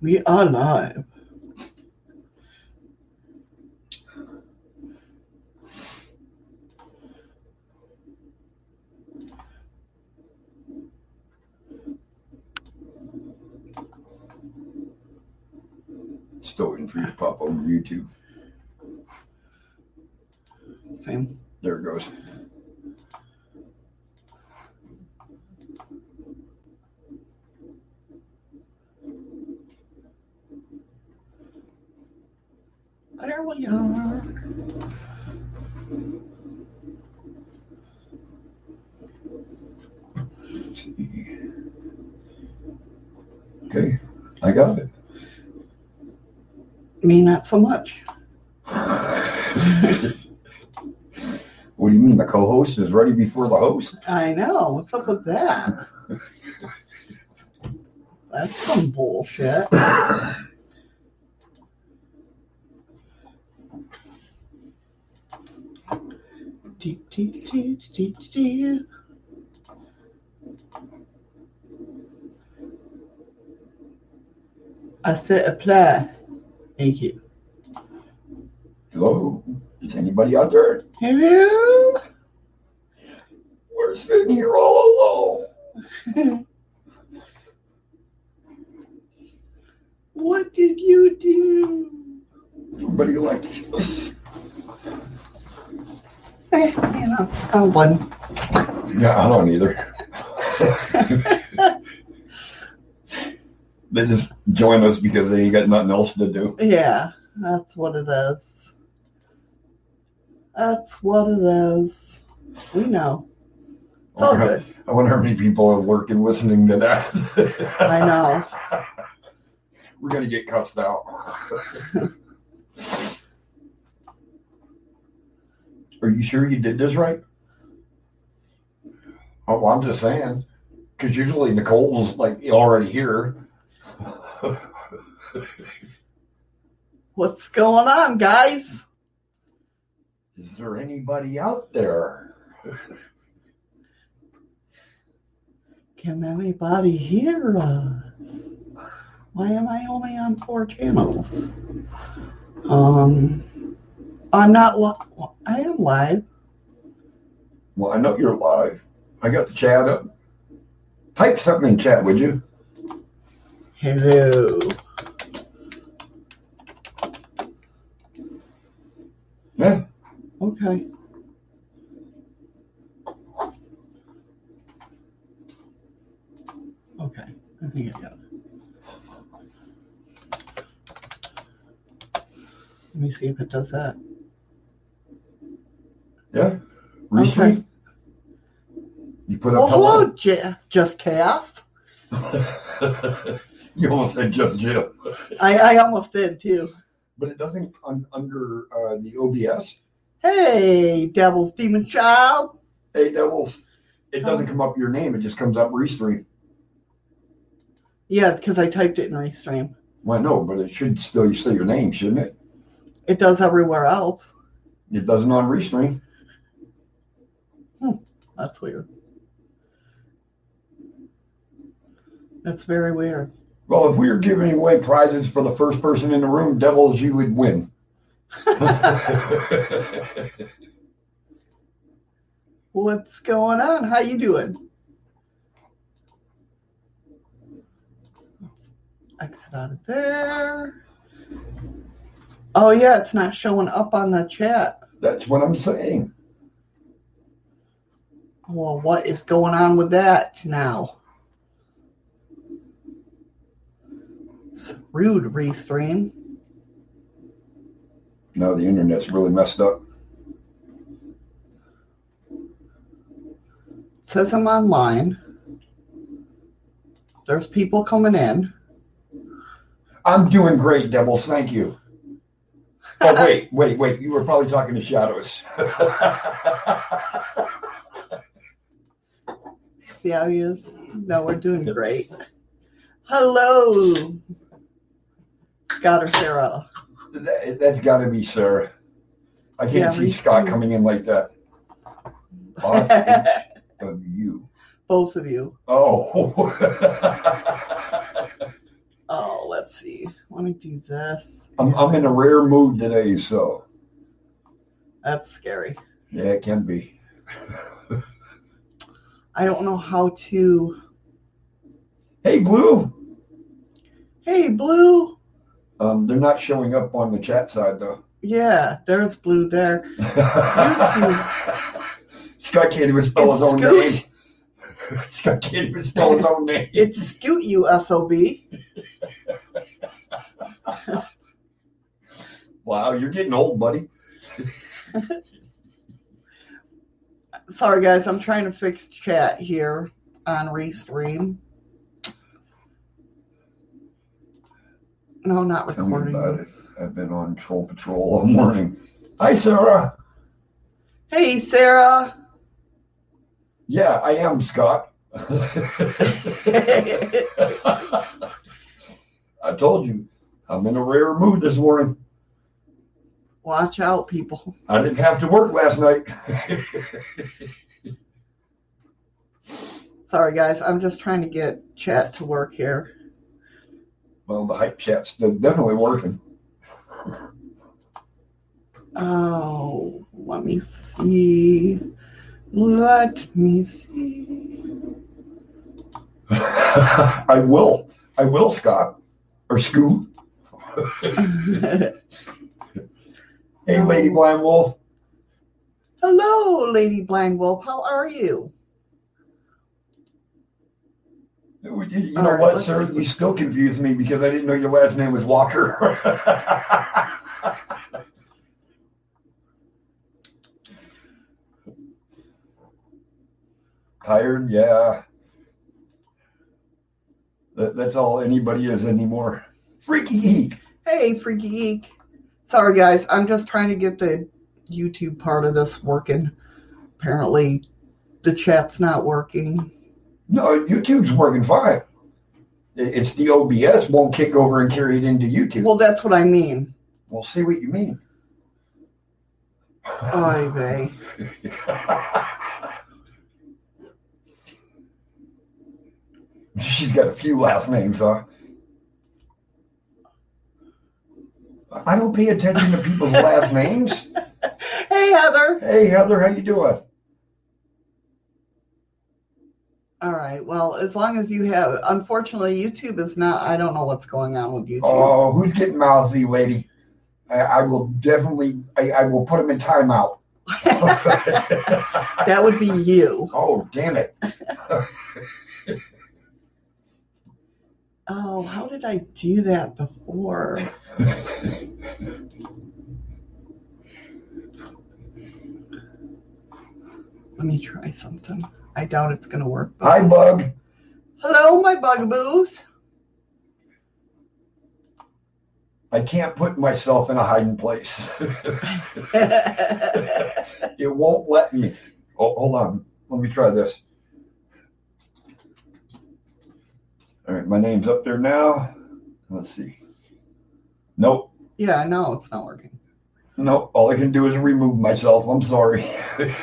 We 0.00 0.22
are 0.22 0.44
live. 0.44 1.04
Still 16.42 16.70
waiting 16.70 16.88
for 16.88 16.98
you 16.98 17.06
to 17.06 17.12
pop 17.12 17.40
over 17.40 17.52
YouTube. 17.52 18.06
Same. 21.04 21.40
There 21.60 21.78
it 21.78 21.82
goes. 21.82 22.08
There 33.20 33.42
we 33.42 33.66
are. 33.66 34.24
Let's 40.40 40.82
see. 40.82 41.08
Okay, 43.66 43.98
I 44.42 44.52
got 44.52 44.78
it. 44.78 44.88
Me, 47.08 47.22
not 47.22 47.46
so 47.46 47.58
much. 47.58 48.02
What 51.76 51.88
do 51.88 51.94
you 51.94 52.00
mean? 52.02 52.18
The 52.18 52.26
co-host 52.28 52.76
is 52.76 52.92
ready 52.92 53.12
before 53.12 53.48
the 53.48 53.56
host? 53.56 53.94
I 54.06 54.34
know. 54.34 54.72
What's 54.74 54.92
up 54.92 55.08
with 55.08 55.24
that? 55.24 55.88
That's 58.30 58.54
some 58.56 58.90
bullshit. 58.90 59.70
Dee, 66.78 67.00
dee, 67.10 67.48
dee, 67.50 67.76
dee, 67.76 67.76
dee, 67.94 68.16
dee. 68.30 68.80
I 75.04 75.14
said 75.14 75.46
apply. 75.46 76.17
Thank 76.78 77.02
you. 77.02 77.20
Hello? 78.92 79.42
Is 79.82 79.96
anybody 79.96 80.36
out 80.36 80.52
there? 80.52 80.84
Hello? 81.00 82.00
We're 83.76 83.96
sitting 83.96 84.36
here 84.36 84.54
all 84.54 85.48
alone. 86.14 86.14
what 90.12 90.54
did 90.54 90.78
you 90.78 91.16
do? 91.16 92.20
Nobody 92.70 93.18
likes 93.18 93.60
us. 93.74 94.10
Eh, 96.52 96.72
you 97.00 97.08
know, 97.08 97.28
I 97.52 97.62
won. 97.62 98.12
Yeah, 98.96 99.18
I 99.18 99.28
don't 99.28 99.50
either. 99.50 99.94
they 103.90 104.06
just 104.06 104.30
join 104.52 104.84
us 104.84 104.98
because 104.98 105.30
they 105.30 105.42
ain't 105.42 105.52
got 105.52 105.68
nothing 105.68 105.90
else 105.90 106.14
to 106.14 106.28
do. 106.28 106.56
Yeah, 106.60 107.12
that's 107.36 107.76
what 107.76 107.94
it 107.94 108.08
is. 108.08 108.72
That's 110.56 111.02
what 111.02 111.28
it 111.28 111.42
is. 111.42 112.18
We 112.74 112.84
know. 112.84 113.28
It's 114.12 114.22
all 114.22 114.36
good. 114.36 114.64
I 114.86 114.92
wonder 114.92 115.10
how 115.10 115.22
many 115.22 115.36
people 115.36 115.68
are 115.68 115.78
lurking 115.78 116.22
listening 116.22 116.66
to 116.68 116.76
that. 116.78 117.14
I 117.80 118.00
know. 118.00 118.44
We're 120.00 120.10
gonna 120.10 120.26
get 120.26 120.46
cussed 120.46 120.78
out. 120.78 121.04
Are 126.00 126.10
you 126.10 126.22
sure 126.22 126.48
you 126.48 126.58
did 126.58 126.78
this 126.78 126.94
right? 126.94 127.20
Oh, 129.48 129.58
well, 129.58 129.72
I'm 129.72 129.82
just 129.82 130.00
saying, 130.00 130.44
because 130.96 131.16
usually 131.16 131.52
Nicole's 131.52 132.14
like 132.16 132.38
already 132.46 132.90
here. 132.90 133.47
What's 137.14 137.48
going 137.48 137.88
on, 137.88 138.18
guys? 138.18 138.68
Is 140.36 140.48
there 140.56 140.78
anybody 140.78 141.38
out 141.38 141.72
there? 141.72 142.34
Can 145.96 146.22
anybody 146.22 146.96
hear 146.96 147.56
us? 147.58 148.54
Why 149.32 149.48
am 149.48 149.68
I 149.68 149.86
only 149.88 150.16
on 150.16 150.36
four 150.36 150.64
channels? 150.66 151.48
Um, 152.68 153.42
I'm 154.32 154.52
not. 154.52 154.80
Li- 154.80 155.26
I 155.46 155.60
am 155.60 155.78
live. 155.78 156.24
Well, 157.76 157.92
I 157.92 157.98
know 157.98 158.16
you're 158.16 158.36
live. 158.36 158.80
I 159.22 159.28
got 159.28 159.48
the 159.48 159.54
chat 159.54 159.88
up. 159.88 160.06
Type 161.16 161.40
something 161.40 161.70
in 161.70 161.78
chat, 161.78 162.04
would 162.04 162.18
you? 162.18 162.42
Hello. 163.80 164.58
Yeah. 169.56 169.82
Okay. 170.42 170.86
Okay. 177.00 177.22
I 177.62 177.68
think 177.72 177.94
I 177.96 178.00
got 178.00 178.12
it. 178.12 178.18
Let 182.94 182.94
me 182.94 183.12
see 183.12 183.26
if 183.26 183.38
it 183.40 183.50
does 183.50 183.70
that. 183.70 183.96
Yeah. 186.32 186.56
Restream. 187.12 187.28
Okay. 187.58 187.64
You 189.28 189.38
put 189.38 189.52
Well, 189.52 189.64
up 189.66 189.72
oh, 189.72 189.72
hello, 189.72 190.12
J- 190.14 190.56
Just 190.68 190.98
Chaos. 190.98 191.62
you 193.82 193.90
almost 193.90 194.14
said 194.14 194.32
just 194.32 194.58
Jim. 194.58 194.90
I, 195.40 195.58
I 195.58 195.76
almost 195.78 196.12
did 196.12 196.40
too. 196.40 196.72
But 197.16 197.30
it 197.30 197.38
doesn't 197.38 197.72
un- 197.84 198.06
under 198.12 198.66
uh, 198.72 198.96
the 198.96 199.16
OBS. 199.16 199.76
Hey, 200.20 201.06
Devil's 201.06 201.52
Demon 201.52 201.86
Child. 201.86 202.58
Hey, 202.92 203.12
Devils. 203.12 203.58
It 204.12 204.20
doesn't 204.20 204.46
come 204.46 204.60
up 204.60 204.76
your 204.76 204.88
name. 204.88 205.14
It 205.14 205.20
just 205.20 205.36
comes 205.36 205.56
up 205.56 205.70
Restream. 205.70 206.24
Yeah, 208.08 208.32
because 208.32 208.58
I 208.58 208.70
typed 208.70 208.98
it 208.98 209.10
in 209.10 209.12
Restream. 209.12 209.74
Well, 210.02 210.20
no, 210.20 210.40
but 210.40 210.58
it 210.58 210.72
should 210.72 210.98
still 210.98 211.32
say 211.34 211.52
your 211.52 211.66
name, 211.66 211.92
shouldn't 211.92 212.18
it? 212.18 212.36
It 213.06 213.18
does 213.18 213.40
everywhere 213.40 213.84
else. 213.84 214.32
It 214.90 215.06
doesn't 215.06 215.30
on 215.30 215.44
Restream. 215.48 216.00
That's 218.38 218.60
weird. 218.60 218.88
That's 222.44 222.62
very 222.62 222.92
weird. 222.92 223.32
Well, 223.68 223.90
if 223.90 223.96
we 223.96 224.08
were 224.08 224.18
giving 224.18 224.54
away 224.54 224.80
prizes 224.80 225.28
for 225.28 225.42
the 225.42 225.54
first 225.54 225.82
person 225.82 226.14
in 226.14 226.22
the 226.22 226.26
room, 226.26 226.58
Devils, 226.58 226.98
you 227.00 227.14
would 227.14 227.36
win. 227.36 227.70
What's 232.72 233.18
going 233.20 233.60
on? 233.60 233.84
How 233.84 234.00
you 234.00 234.16
doing? 234.16 234.56
Let's 238.40 238.70
exit 239.20 239.44
out 239.52 239.72
of 239.72 239.84
there. 239.84 240.86
Oh 242.54 242.70
yeah, 242.70 242.98
it's 242.98 243.12
not 243.12 243.34
showing 243.34 243.68
up 243.68 243.92
on 243.92 244.10
the 244.10 244.24
chat. 244.24 244.80
That's 245.00 245.28
what 245.28 245.42
I'm 245.42 245.54
saying. 245.54 246.14
Well, 248.48 248.80
what 248.80 249.06
is 249.06 249.22
going 249.22 249.52
on 249.52 249.76
with 249.76 249.90
that 249.90 250.42
now? 250.44 250.96
It's 254.46 254.47
rude, 254.92 255.24
Restream. 255.24 256.12
No, 258.34 258.54
the 258.54 258.66
internet's 258.66 259.10
really 259.10 259.30
messed 259.30 259.60
up. 259.60 259.82
It 262.30 262.46
says 264.02 264.32
I'm 264.32 264.46
online. 264.46 265.18
There's 267.26 267.46
people 267.46 267.84
coming 267.84 268.14
in. 268.14 268.52
I'm 270.04 270.30
doing 270.30 270.56
great, 270.56 270.90
Devils. 270.90 271.26
Thank 271.26 271.52
you. 271.52 271.76
Oh, 273.00 273.14
wait, 273.24 273.48
wait, 273.52 273.78
wait. 273.78 274.00
You 274.00 274.10
were 274.10 274.24
probably 274.24 274.50
talking 274.50 274.74
to 274.74 274.82
Shadows. 274.84 275.40
See 280.02 280.10
how 280.10 280.26
he 280.26 280.40
is? 280.40 280.58
No, 280.94 281.22
we're 281.22 281.36
doing 281.36 281.64
great. 281.66 282.10
Hello, 283.04 284.14
Scott 285.70 286.02
or 286.02 286.06
Sarah. 286.06 286.68
That, 287.12 287.58
that's 287.60 287.80
got 287.80 287.98
to 287.98 288.10
be 288.10 288.24
Sarah. 288.24 288.72
I 289.58 289.64
can't 289.66 289.76
Yeah, 289.76 289.90
see 289.92 290.10
Scott 290.10 290.44
too. 290.46 290.50
coming 290.52 290.72
in 290.72 290.82
like 290.82 291.04
that. 291.04 291.30
Of 293.80 294.04
you. 294.08 294.48
Both 294.88 295.14
of 295.16 295.26
you. 295.26 295.56
Oh. 295.68 296.50
Oh, 299.10 299.46
let's 299.48 299.78
see 299.80 300.06
Wanna 300.28 300.52
do 300.52 300.82
this. 300.86 301.48
I'm, 301.58 301.74
I'm 301.76 301.94
in 301.94 302.04
a 302.04 302.12
rare 302.12 302.42
mood 302.44 302.78
today, 302.78 303.16
so 303.16 303.64
That's 305.02 305.30
scary. 305.30 305.76
yeah, 306.10 306.24
it 306.24 306.42
can 306.42 306.62
be. 306.64 307.00
I 309.34 309.44
don't 309.46 309.62
know 309.64 309.76
how 309.78 310.10
to. 310.18 310.82
Hey, 312.24 312.40
Blue. 312.40 312.92
Hey, 314.22 314.48
Blue. 314.50 315.17
Um, 315.80 316.06
they're 316.06 316.16
not 316.16 316.40
showing 316.40 316.74
up 316.74 316.94
on 316.94 317.12
the 317.12 317.18
chat 317.18 317.50
side 317.50 317.78
though. 317.78 318.02
Yeah, 318.20 318.78
there's 318.86 319.14
Blue 319.14 319.48
there. 319.48 319.84
Scott 322.38 322.70
can't 322.70 322.88
even 322.88 323.04
spell 323.04 323.32
his 323.32 323.42
own 323.42 323.60
Scoot. 323.60 323.90
name. 323.92 324.02
Scott 325.10 325.40
can't 325.40 325.68
even 325.68 325.84
spell 325.84 326.16
his 326.16 326.24
own 326.24 326.46
name. 326.46 326.68
It's 326.72 327.00
Scoot, 327.00 327.44
you 327.44 327.68
SOB. 327.78 328.12
Wow, 332.64 332.92
you're 332.92 333.08
getting 333.08 333.32
old, 333.32 333.58
buddy. 333.58 333.88
Sorry, 337.48 337.82
guys. 337.82 338.06
I'm 338.06 338.20
trying 338.20 338.44
to 338.44 338.52
fix 338.52 338.84
chat 338.84 339.40
here 339.40 339.90
on 340.26 340.48
Restream. 340.48 341.38
No, 345.24 345.42
not 345.42 345.74
Tell 345.74 345.86
me 345.86 345.96
about 345.96 346.06
recording. 346.38 346.40
it. 346.40 346.48
I've 346.80 346.94
been 346.94 347.12
on 347.12 347.34
Troll 347.36 347.66
Patrol 347.66 348.20
all 348.20 348.26
morning. 348.26 348.76
Hi, 349.20 349.32
Sarah. 349.32 349.96
Hey, 351.08 351.40
Sarah. 351.40 352.14
Yeah, 353.66 353.94
I 353.98 354.12
am 354.16 354.40
Scott. 354.40 354.92
I 359.42 359.54
told 359.58 359.86
you, 359.86 360.06
I'm 360.48 360.66
in 360.66 360.76
a 360.76 360.82
rare 360.82 361.14
mood 361.14 361.40
this 361.40 361.56
morning. 361.56 361.96
Watch 363.42 363.80
out, 363.80 364.08
people. 364.08 364.54
I 364.68 364.82
didn't 364.82 364.98
have 364.98 365.18
to 365.20 365.26
work 365.26 365.52
last 365.52 365.78
night. 365.78 366.04
Sorry, 370.10 370.34
guys. 370.34 370.60
I'm 370.60 370.80
just 370.80 371.00
trying 371.00 371.22
to 371.22 371.28
get 371.28 371.60
chat 371.76 372.12
to 372.14 372.24
work 372.24 372.54
here. 372.54 372.94
Well, 374.28 374.44
the 374.44 374.54
hype 374.54 374.78
chat's 374.78 375.16
definitely 375.16 375.74
working. 375.74 376.20
Oh, 378.94 380.06
let 380.12 380.44
me 380.44 380.60
see. 380.60 381.80
Let 382.52 383.34
me 383.34 383.64
see. 383.64 384.62
I 386.30 387.42
will. 387.44 387.90
I 388.18 388.24
will, 388.24 388.52
Scott. 388.52 389.00
Or 389.50 389.58
Scoot. 389.58 390.06
Hey, 393.66 393.82
Lady 393.82 394.08
oh. 394.08 394.14
Blind 394.14 394.40
Wolf. 394.40 394.78
Hello, 396.00 396.70
Lady 396.70 397.02
Blind 397.02 397.38
Wolf. 397.38 397.62
How 397.66 397.82
are 397.82 398.08
you? 398.08 398.50
You 401.68 402.12
know 402.12 402.30
right, 402.32 402.40
what, 402.40 402.64
sir? 402.64 402.86
see. 402.88 402.94
You 402.94 403.04
still 403.04 403.34
confuse 403.34 403.78
me 403.78 403.94
because 403.94 404.22
I 404.22 404.30
didn't 404.30 404.46
know 404.46 404.54
your 404.54 404.70
last 404.70 404.96
name 404.96 405.12
was 405.12 405.24
Walker. 405.24 405.98
Tired? 414.04 414.50
Yeah. 414.50 415.02
That, 417.56 417.76
that's 417.76 417.96
all 417.96 418.20
anybody 418.20 418.66
is 418.66 418.86
anymore. 418.86 419.44
Freaky 419.84 420.20
geek. 420.20 420.58
Hey, 420.86 421.18
Freaky 421.18 421.50
Geek. 421.50 421.92
Sorry, 422.46 422.74
guys. 422.74 423.04
I'm 423.10 423.26
just 423.26 423.46
trying 423.46 423.68
to 423.68 423.76
get 423.76 423.98
the 423.98 424.26
YouTube 424.70 425.18
part 425.18 425.44
of 425.44 425.54
this 425.54 425.82
working. 425.82 426.30
Apparently, 426.98 427.68
the 428.22 428.32
chat's 428.32 428.80
not 428.80 429.04
working. 429.04 429.70
No, 430.28 430.64
YouTube's 430.66 431.12
working 431.12 431.44
fine. 431.44 431.82
It's 432.76 433.14
the 433.14 433.30
OBS 433.30 433.88
won't 433.88 434.14
kick 434.14 434.34
over 434.34 434.62
and 434.62 434.70
carry 434.70 434.98
it 434.98 435.04
into 435.04 435.26
YouTube. 435.26 435.64
Well, 435.64 435.78
that's 435.78 436.04
what 436.04 436.12
I 436.12 436.24
mean. 436.24 436.74
We'll 437.08 437.24
see 437.24 437.42
what 437.42 437.60
you 437.60 437.68
mean. 437.68 437.98
Oy 440.14 440.50
vey. 440.50 440.92
She's 446.60 446.92
got 446.92 447.08
a 447.08 447.14
few 447.14 447.38
last 447.38 447.68
names, 447.68 447.98
huh? 447.98 448.24
I 451.86 451.96
don't 451.96 452.14
pay 452.14 452.28
attention 452.28 452.72
to 452.72 452.78
people's 452.78 453.12
last 453.12 453.52
names. 453.52 454.06
Hey, 454.88 455.10
Heather. 455.10 455.58
Hey, 455.60 455.88
Heather, 455.88 456.20
how 456.20 456.28
you 456.28 456.42
doing? 456.42 456.80
All 460.00 460.12
right. 460.12 460.44
Well, 460.44 460.76
as 460.76 460.94
long 460.94 461.18
as 461.18 461.28
you 461.28 461.42
have, 461.44 461.80
unfortunately, 461.84 462.62
YouTube 462.62 463.00
is 463.00 463.16
not. 463.16 463.42
I 463.42 463.56
don't 463.56 463.74
know 463.74 463.84
what's 463.84 464.06
going 464.06 464.36
on 464.36 464.52
with 464.52 464.68
YouTube. 464.68 464.82
Oh, 464.84 465.32
who's 465.32 465.52
getting 465.52 465.76
mouthy, 465.76 466.24
lady? 466.24 466.68
I, 467.28 467.40
I 467.40 467.62
will 467.62 467.88
definitely. 467.88 468.62
I, 468.76 468.92
I 468.92 469.04
will 469.06 469.26
put 469.26 469.40
him 469.40 469.50
in 469.50 469.58
timeout. 469.58 470.18
that 470.64 472.40
would 472.42 472.58
be 472.60 472.66
you. 472.66 473.28
oh, 473.34 473.68
damn 473.72 473.96
it! 473.96 474.16
Oh, 478.08 478.42
how 478.42 478.66
did 478.66 478.84
I 478.84 478.98
do 479.14 479.42
that 479.42 479.76
before? 479.76 480.66
Let 487.36 487.46
me 487.46 487.58
try 487.58 487.90
something. 487.90 488.44
I 488.78 488.84
doubt 488.84 489.10
it's 489.10 489.26
going 489.26 489.42
to 489.42 489.48
work. 489.50 489.72
but- 489.78 489.86
Hi, 489.86 490.00
Bug. 490.06 490.44
Hello, 491.20 491.60
my 491.60 491.74
bugaboos. 491.74 492.62
I 495.90 496.00
can't 496.00 496.36
put 496.36 496.58
myself 496.58 497.10
in 497.10 497.16
a 497.16 497.24
hiding 497.24 497.56
place. 497.56 498.08
it 500.78 500.94
won't 500.94 501.28
let 501.28 501.52
me. 501.52 501.76
Oh, 502.18 502.34
hold 502.36 502.54
on. 502.54 502.84
Let 503.08 503.20
me 503.20 503.28
try 503.28 503.50
this. 503.50 503.82
All 507.26 507.34
right, 507.34 507.46
my 507.48 507.58
name's 507.58 507.88
up 507.88 508.04
there 508.04 508.18
now. 508.18 508.76
Let's 509.28 509.52
see. 509.56 509.76
Nope. 510.96 511.32
yeah, 511.56 511.82
no, 511.84 512.12
it's 512.12 512.30
not 512.30 512.44
working. 512.44 512.78
Nope. 513.36 513.72
All 513.74 513.90
I 513.90 513.96
can 513.96 514.12
do 514.12 514.28
is 514.28 514.36
remove 514.36 514.78
myself. 514.78 515.26
I'm 515.26 515.42
sorry. 515.42 515.90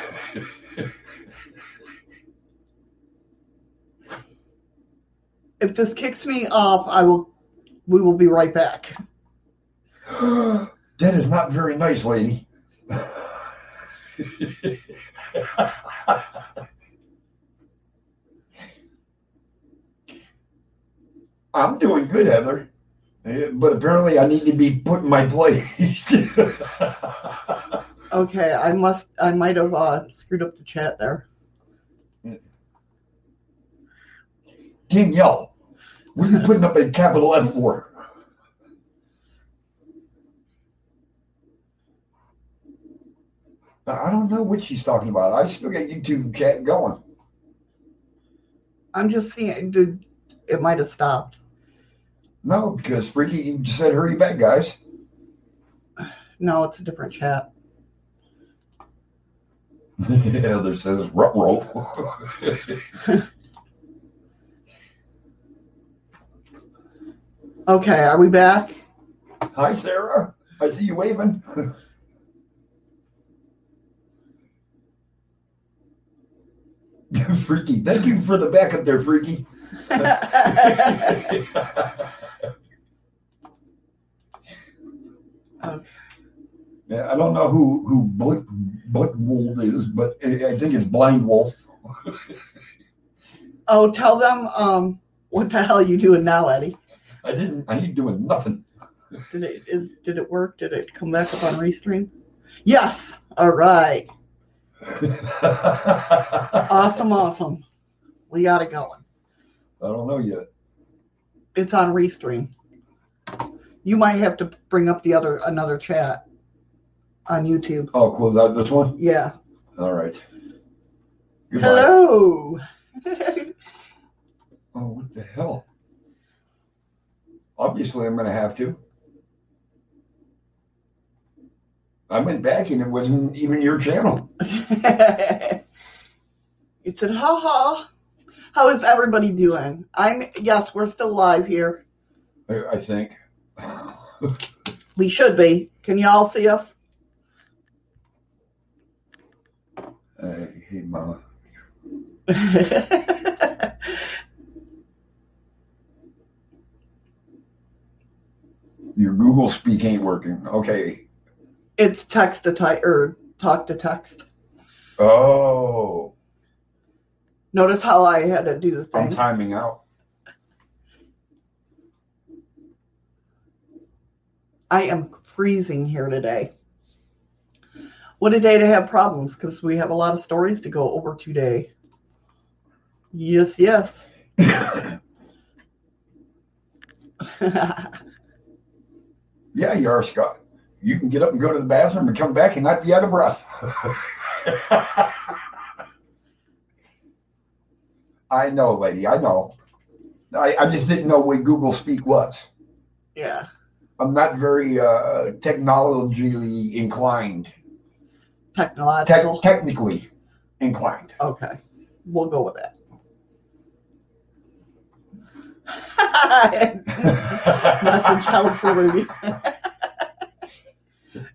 If 5.66 5.74
this 5.74 5.92
kicks 5.92 6.24
me 6.24 6.46
off, 6.46 6.86
I 6.88 7.02
will. 7.02 7.28
We 7.88 8.00
will 8.00 8.16
be 8.16 8.28
right 8.28 8.54
back. 8.54 8.92
that 10.08 10.70
is 11.00 11.28
not 11.28 11.50
very 11.50 11.76
nice, 11.76 12.04
lady. 12.04 12.46
I'm 21.52 21.78
doing 21.80 22.06
good, 22.06 22.26
Heather. 22.26 22.70
Eh, 23.24 23.48
But 23.52 23.72
apparently 23.72 24.20
I 24.20 24.28
need 24.28 24.46
to 24.46 24.52
be 24.52 24.78
put 24.78 25.00
in 25.00 25.08
my 25.08 25.26
place. 25.26 26.14
Okay, 28.12 28.54
I 28.54 28.72
must. 28.72 29.08
I 29.20 29.32
might 29.32 29.56
have 29.56 29.74
uh, 29.74 30.08
screwed 30.12 30.40
up 30.40 30.56
the 30.56 30.62
chat 30.62 30.96
there. 30.96 31.26
Danielle, 34.88 35.55
what 36.16 36.28
are 36.28 36.32
you 36.32 36.38
putting 36.46 36.64
up 36.64 36.74
a 36.76 36.88
capital 36.88 37.34
F 37.34 37.52
for? 37.52 37.90
I 43.86 44.10
don't 44.10 44.30
know 44.30 44.42
what 44.42 44.64
she's 44.64 44.82
talking 44.82 45.10
about. 45.10 45.34
I 45.34 45.46
still 45.46 45.68
got 45.68 45.82
YouTube 45.82 46.34
chat 46.34 46.64
going. 46.64 47.00
I'm 48.94 49.10
just 49.10 49.34
seeing. 49.34 49.70
Did 49.70 50.06
it 50.48 50.62
might 50.62 50.78
have 50.78 50.88
stopped? 50.88 51.36
No, 52.42 52.70
because 52.70 53.10
Freaky 53.10 53.58
just 53.58 53.76
said 53.76 53.92
hurry 53.92 54.16
back, 54.16 54.38
guys. 54.38 54.72
No, 56.38 56.64
it's 56.64 56.78
a 56.78 56.82
different 56.82 57.12
chat. 57.12 57.52
Heather 60.06 60.76
says 60.76 61.10
rut 61.10 61.36
roll. 61.36 61.66
Okay, 67.68 68.04
are 68.04 68.16
we 68.18 68.28
back? 68.28 68.70
Hi, 69.56 69.74
Sarah. 69.74 70.32
I 70.60 70.70
see 70.70 70.84
you 70.84 70.94
waving. 70.94 71.42
Freaky. 77.46 77.80
Thank 77.80 78.06
you 78.06 78.20
for 78.20 78.38
the 78.38 78.46
backup 78.46 78.84
there, 78.84 79.00
Freaky. 79.02 79.46
Okay. 85.64 85.88
Yeah, 86.88 87.10
I 87.10 87.16
don't 87.16 87.32
know 87.34 87.48
who 87.48 87.84
who 87.88 88.02
Buck 88.02 88.44
Buck 88.88 89.10
Wolf 89.16 89.58
is, 89.60 89.88
but 89.88 90.16
I 90.24 90.52
I 90.52 90.58
think 90.58 90.74
it's 90.74 90.84
Blind 90.84 91.26
Wolf. 91.26 91.52
Oh, 93.66 93.90
tell 93.90 94.16
them 94.16 94.46
um 94.56 95.00
what 95.30 95.50
the 95.50 95.60
hell 95.62 95.82
you 95.82 95.96
doing 95.96 96.22
now, 96.22 96.46
Eddie? 96.46 96.76
I 97.26 97.32
didn't. 97.32 97.64
I 97.68 97.78
ain't 97.78 97.94
doing 97.96 98.24
nothing. 98.24 98.64
Did 99.32 99.42
it 99.42 99.64
is 99.66 99.88
did 100.04 100.16
it 100.16 100.30
work? 100.30 100.58
Did 100.58 100.72
it 100.72 100.94
come 100.94 101.10
back 101.10 101.32
up 101.34 101.42
on 101.42 101.54
restream? 101.54 102.08
Yes. 102.64 103.18
All 103.36 103.54
right. 103.54 104.08
Awesome, 106.68 107.12
awesome. 107.12 107.64
We 108.30 108.42
got 108.42 108.62
it 108.62 108.70
going. 108.70 109.00
I 109.82 109.86
don't 109.86 110.06
know 110.06 110.18
yet. 110.18 110.52
It's 111.54 111.74
on 111.74 111.92
restream. 111.92 112.48
You 113.84 113.96
might 113.96 114.16
have 114.16 114.36
to 114.38 114.50
bring 114.68 114.88
up 114.88 115.02
the 115.02 115.14
other 115.14 115.40
another 115.46 115.78
chat 115.78 116.26
on 117.26 117.44
YouTube. 117.44 117.90
Oh, 117.94 118.10
close 118.10 118.36
out 118.36 118.54
this 118.54 118.70
one. 118.70 118.96
Yeah. 118.98 119.32
All 119.78 119.92
right. 119.92 120.20
Goodbye. 121.50 121.66
Hello. 121.68 122.58
Oh, 124.78 124.88
what 124.88 125.14
the 125.14 125.22
hell? 125.22 125.65
Obviously, 127.58 128.06
I'm 128.06 128.14
going 128.14 128.26
to 128.26 128.32
have 128.32 128.56
to. 128.56 128.76
I 132.08 132.20
went 132.20 132.42
back 132.42 132.70
and 132.70 132.80
it 132.80 132.86
wasn't 132.86 133.34
even 133.34 133.60
your 133.60 133.78
channel. 133.78 134.30
it 134.40 135.64
said, 136.94 137.10
ha 137.10 137.40
ha. 137.40 137.90
How 138.52 138.68
is 138.68 138.84
everybody 138.84 139.32
doing? 139.32 139.84
I'm 139.94 140.22
yes, 140.40 140.74
we're 140.74 140.88
still 140.88 141.14
live 141.14 141.46
here. 141.46 141.84
I, 142.48 142.64
I 142.72 142.80
think. 142.80 143.12
We 144.96 145.10
should 145.10 145.36
be. 145.36 145.70
Can 145.82 145.98
you 145.98 146.08
all 146.08 146.26
see 146.26 146.48
us? 146.48 146.74
Uh, 149.78 150.46
hey, 150.70 150.80
Mama. 150.82 151.20
Your 158.96 159.12
Google 159.12 159.50
Speak 159.50 159.84
ain't 159.84 160.02
working. 160.02 160.42
Okay. 160.46 161.06
it's 161.76 162.04
text 162.04 162.44
to 162.44 162.52
type 162.52 162.82
or 162.82 163.18
talk 163.38 163.66
to 163.66 163.74
text. 163.74 164.22
Oh, 164.98 166.14
Notice 167.52 167.82
how 167.82 168.04
I 168.04 168.26
had 168.26 168.44
to 168.46 168.58
do 168.58 168.82
the 168.82 168.98
I'm 168.98 169.10
timing 169.10 169.52
out. 169.52 169.82
I 174.70 174.82
am 174.82 175.10
freezing 175.22 175.86
here 175.86 176.08
today. 176.08 176.52
What 178.18 178.34
a 178.34 178.40
day 178.40 178.58
to 178.58 178.66
have 178.66 178.90
problems 178.90 179.34
because 179.34 179.62
we 179.62 179.76
have 179.76 179.90
a 179.90 179.94
lot 179.94 180.12
of 180.12 180.20
stories 180.20 180.60
to 180.62 180.68
go 180.68 180.90
over 180.92 181.14
today. 181.14 181.72
Yes, 183.12 183.58
yes. 183.58 184.10
Yeah, 189.56 189.72
you 189.72 189.88
are, 189.88 190.02
Scott. 190.02 190.40
You 190.82 190.98
can 191.00 191.08
get 191.08 191.22
up 191.22 191.32
and 191.32 191.40
go 191.40 191.50
to 191.50 191.58
the 191.58 191.64
bathroom 191.64 192.08
and 192.08 192.16
come 192.16 192.34
back 192.34 192.56
and 192.56 192.64
not 192.64 192.84
be 192.84 192.92
out 192.92 193.04
of 193.04 193.10
breath. 193.10 193.42
I 198.30 198.50
know, 198.50 198.74
lady. 198.78 199.06
I 199.06 199.16
know. 199.18 199.54
I, 200.36 200.56
I 200.56 200.68
just 200.70 200.86
didn't 200.88 201.08
know 201.08 201.20
what 201.20 201.42
Google 201.44 201.72
Speak 201.72 202.04
was. 202.06 202.34
yeah. 203.14 203.46
I'm 203.98 204.12
not 204.12 204.36
very 204.36 204.78
uh, 204.78 205.32
technologically 205.40 206.76
inclined, 206.76 207.46
Tec- 208.54 208.76
Technological. 208.76 209.40
technically 209.40 210.10
inclined. 210.60 211.14
Okay. 211.18 211.52
We'll 212.04 212.28
go 212.28 212.42
with 212.42 212.56
that. 212.56 212.75
Message 217.82 218.24
helpfully. 218.24 219.06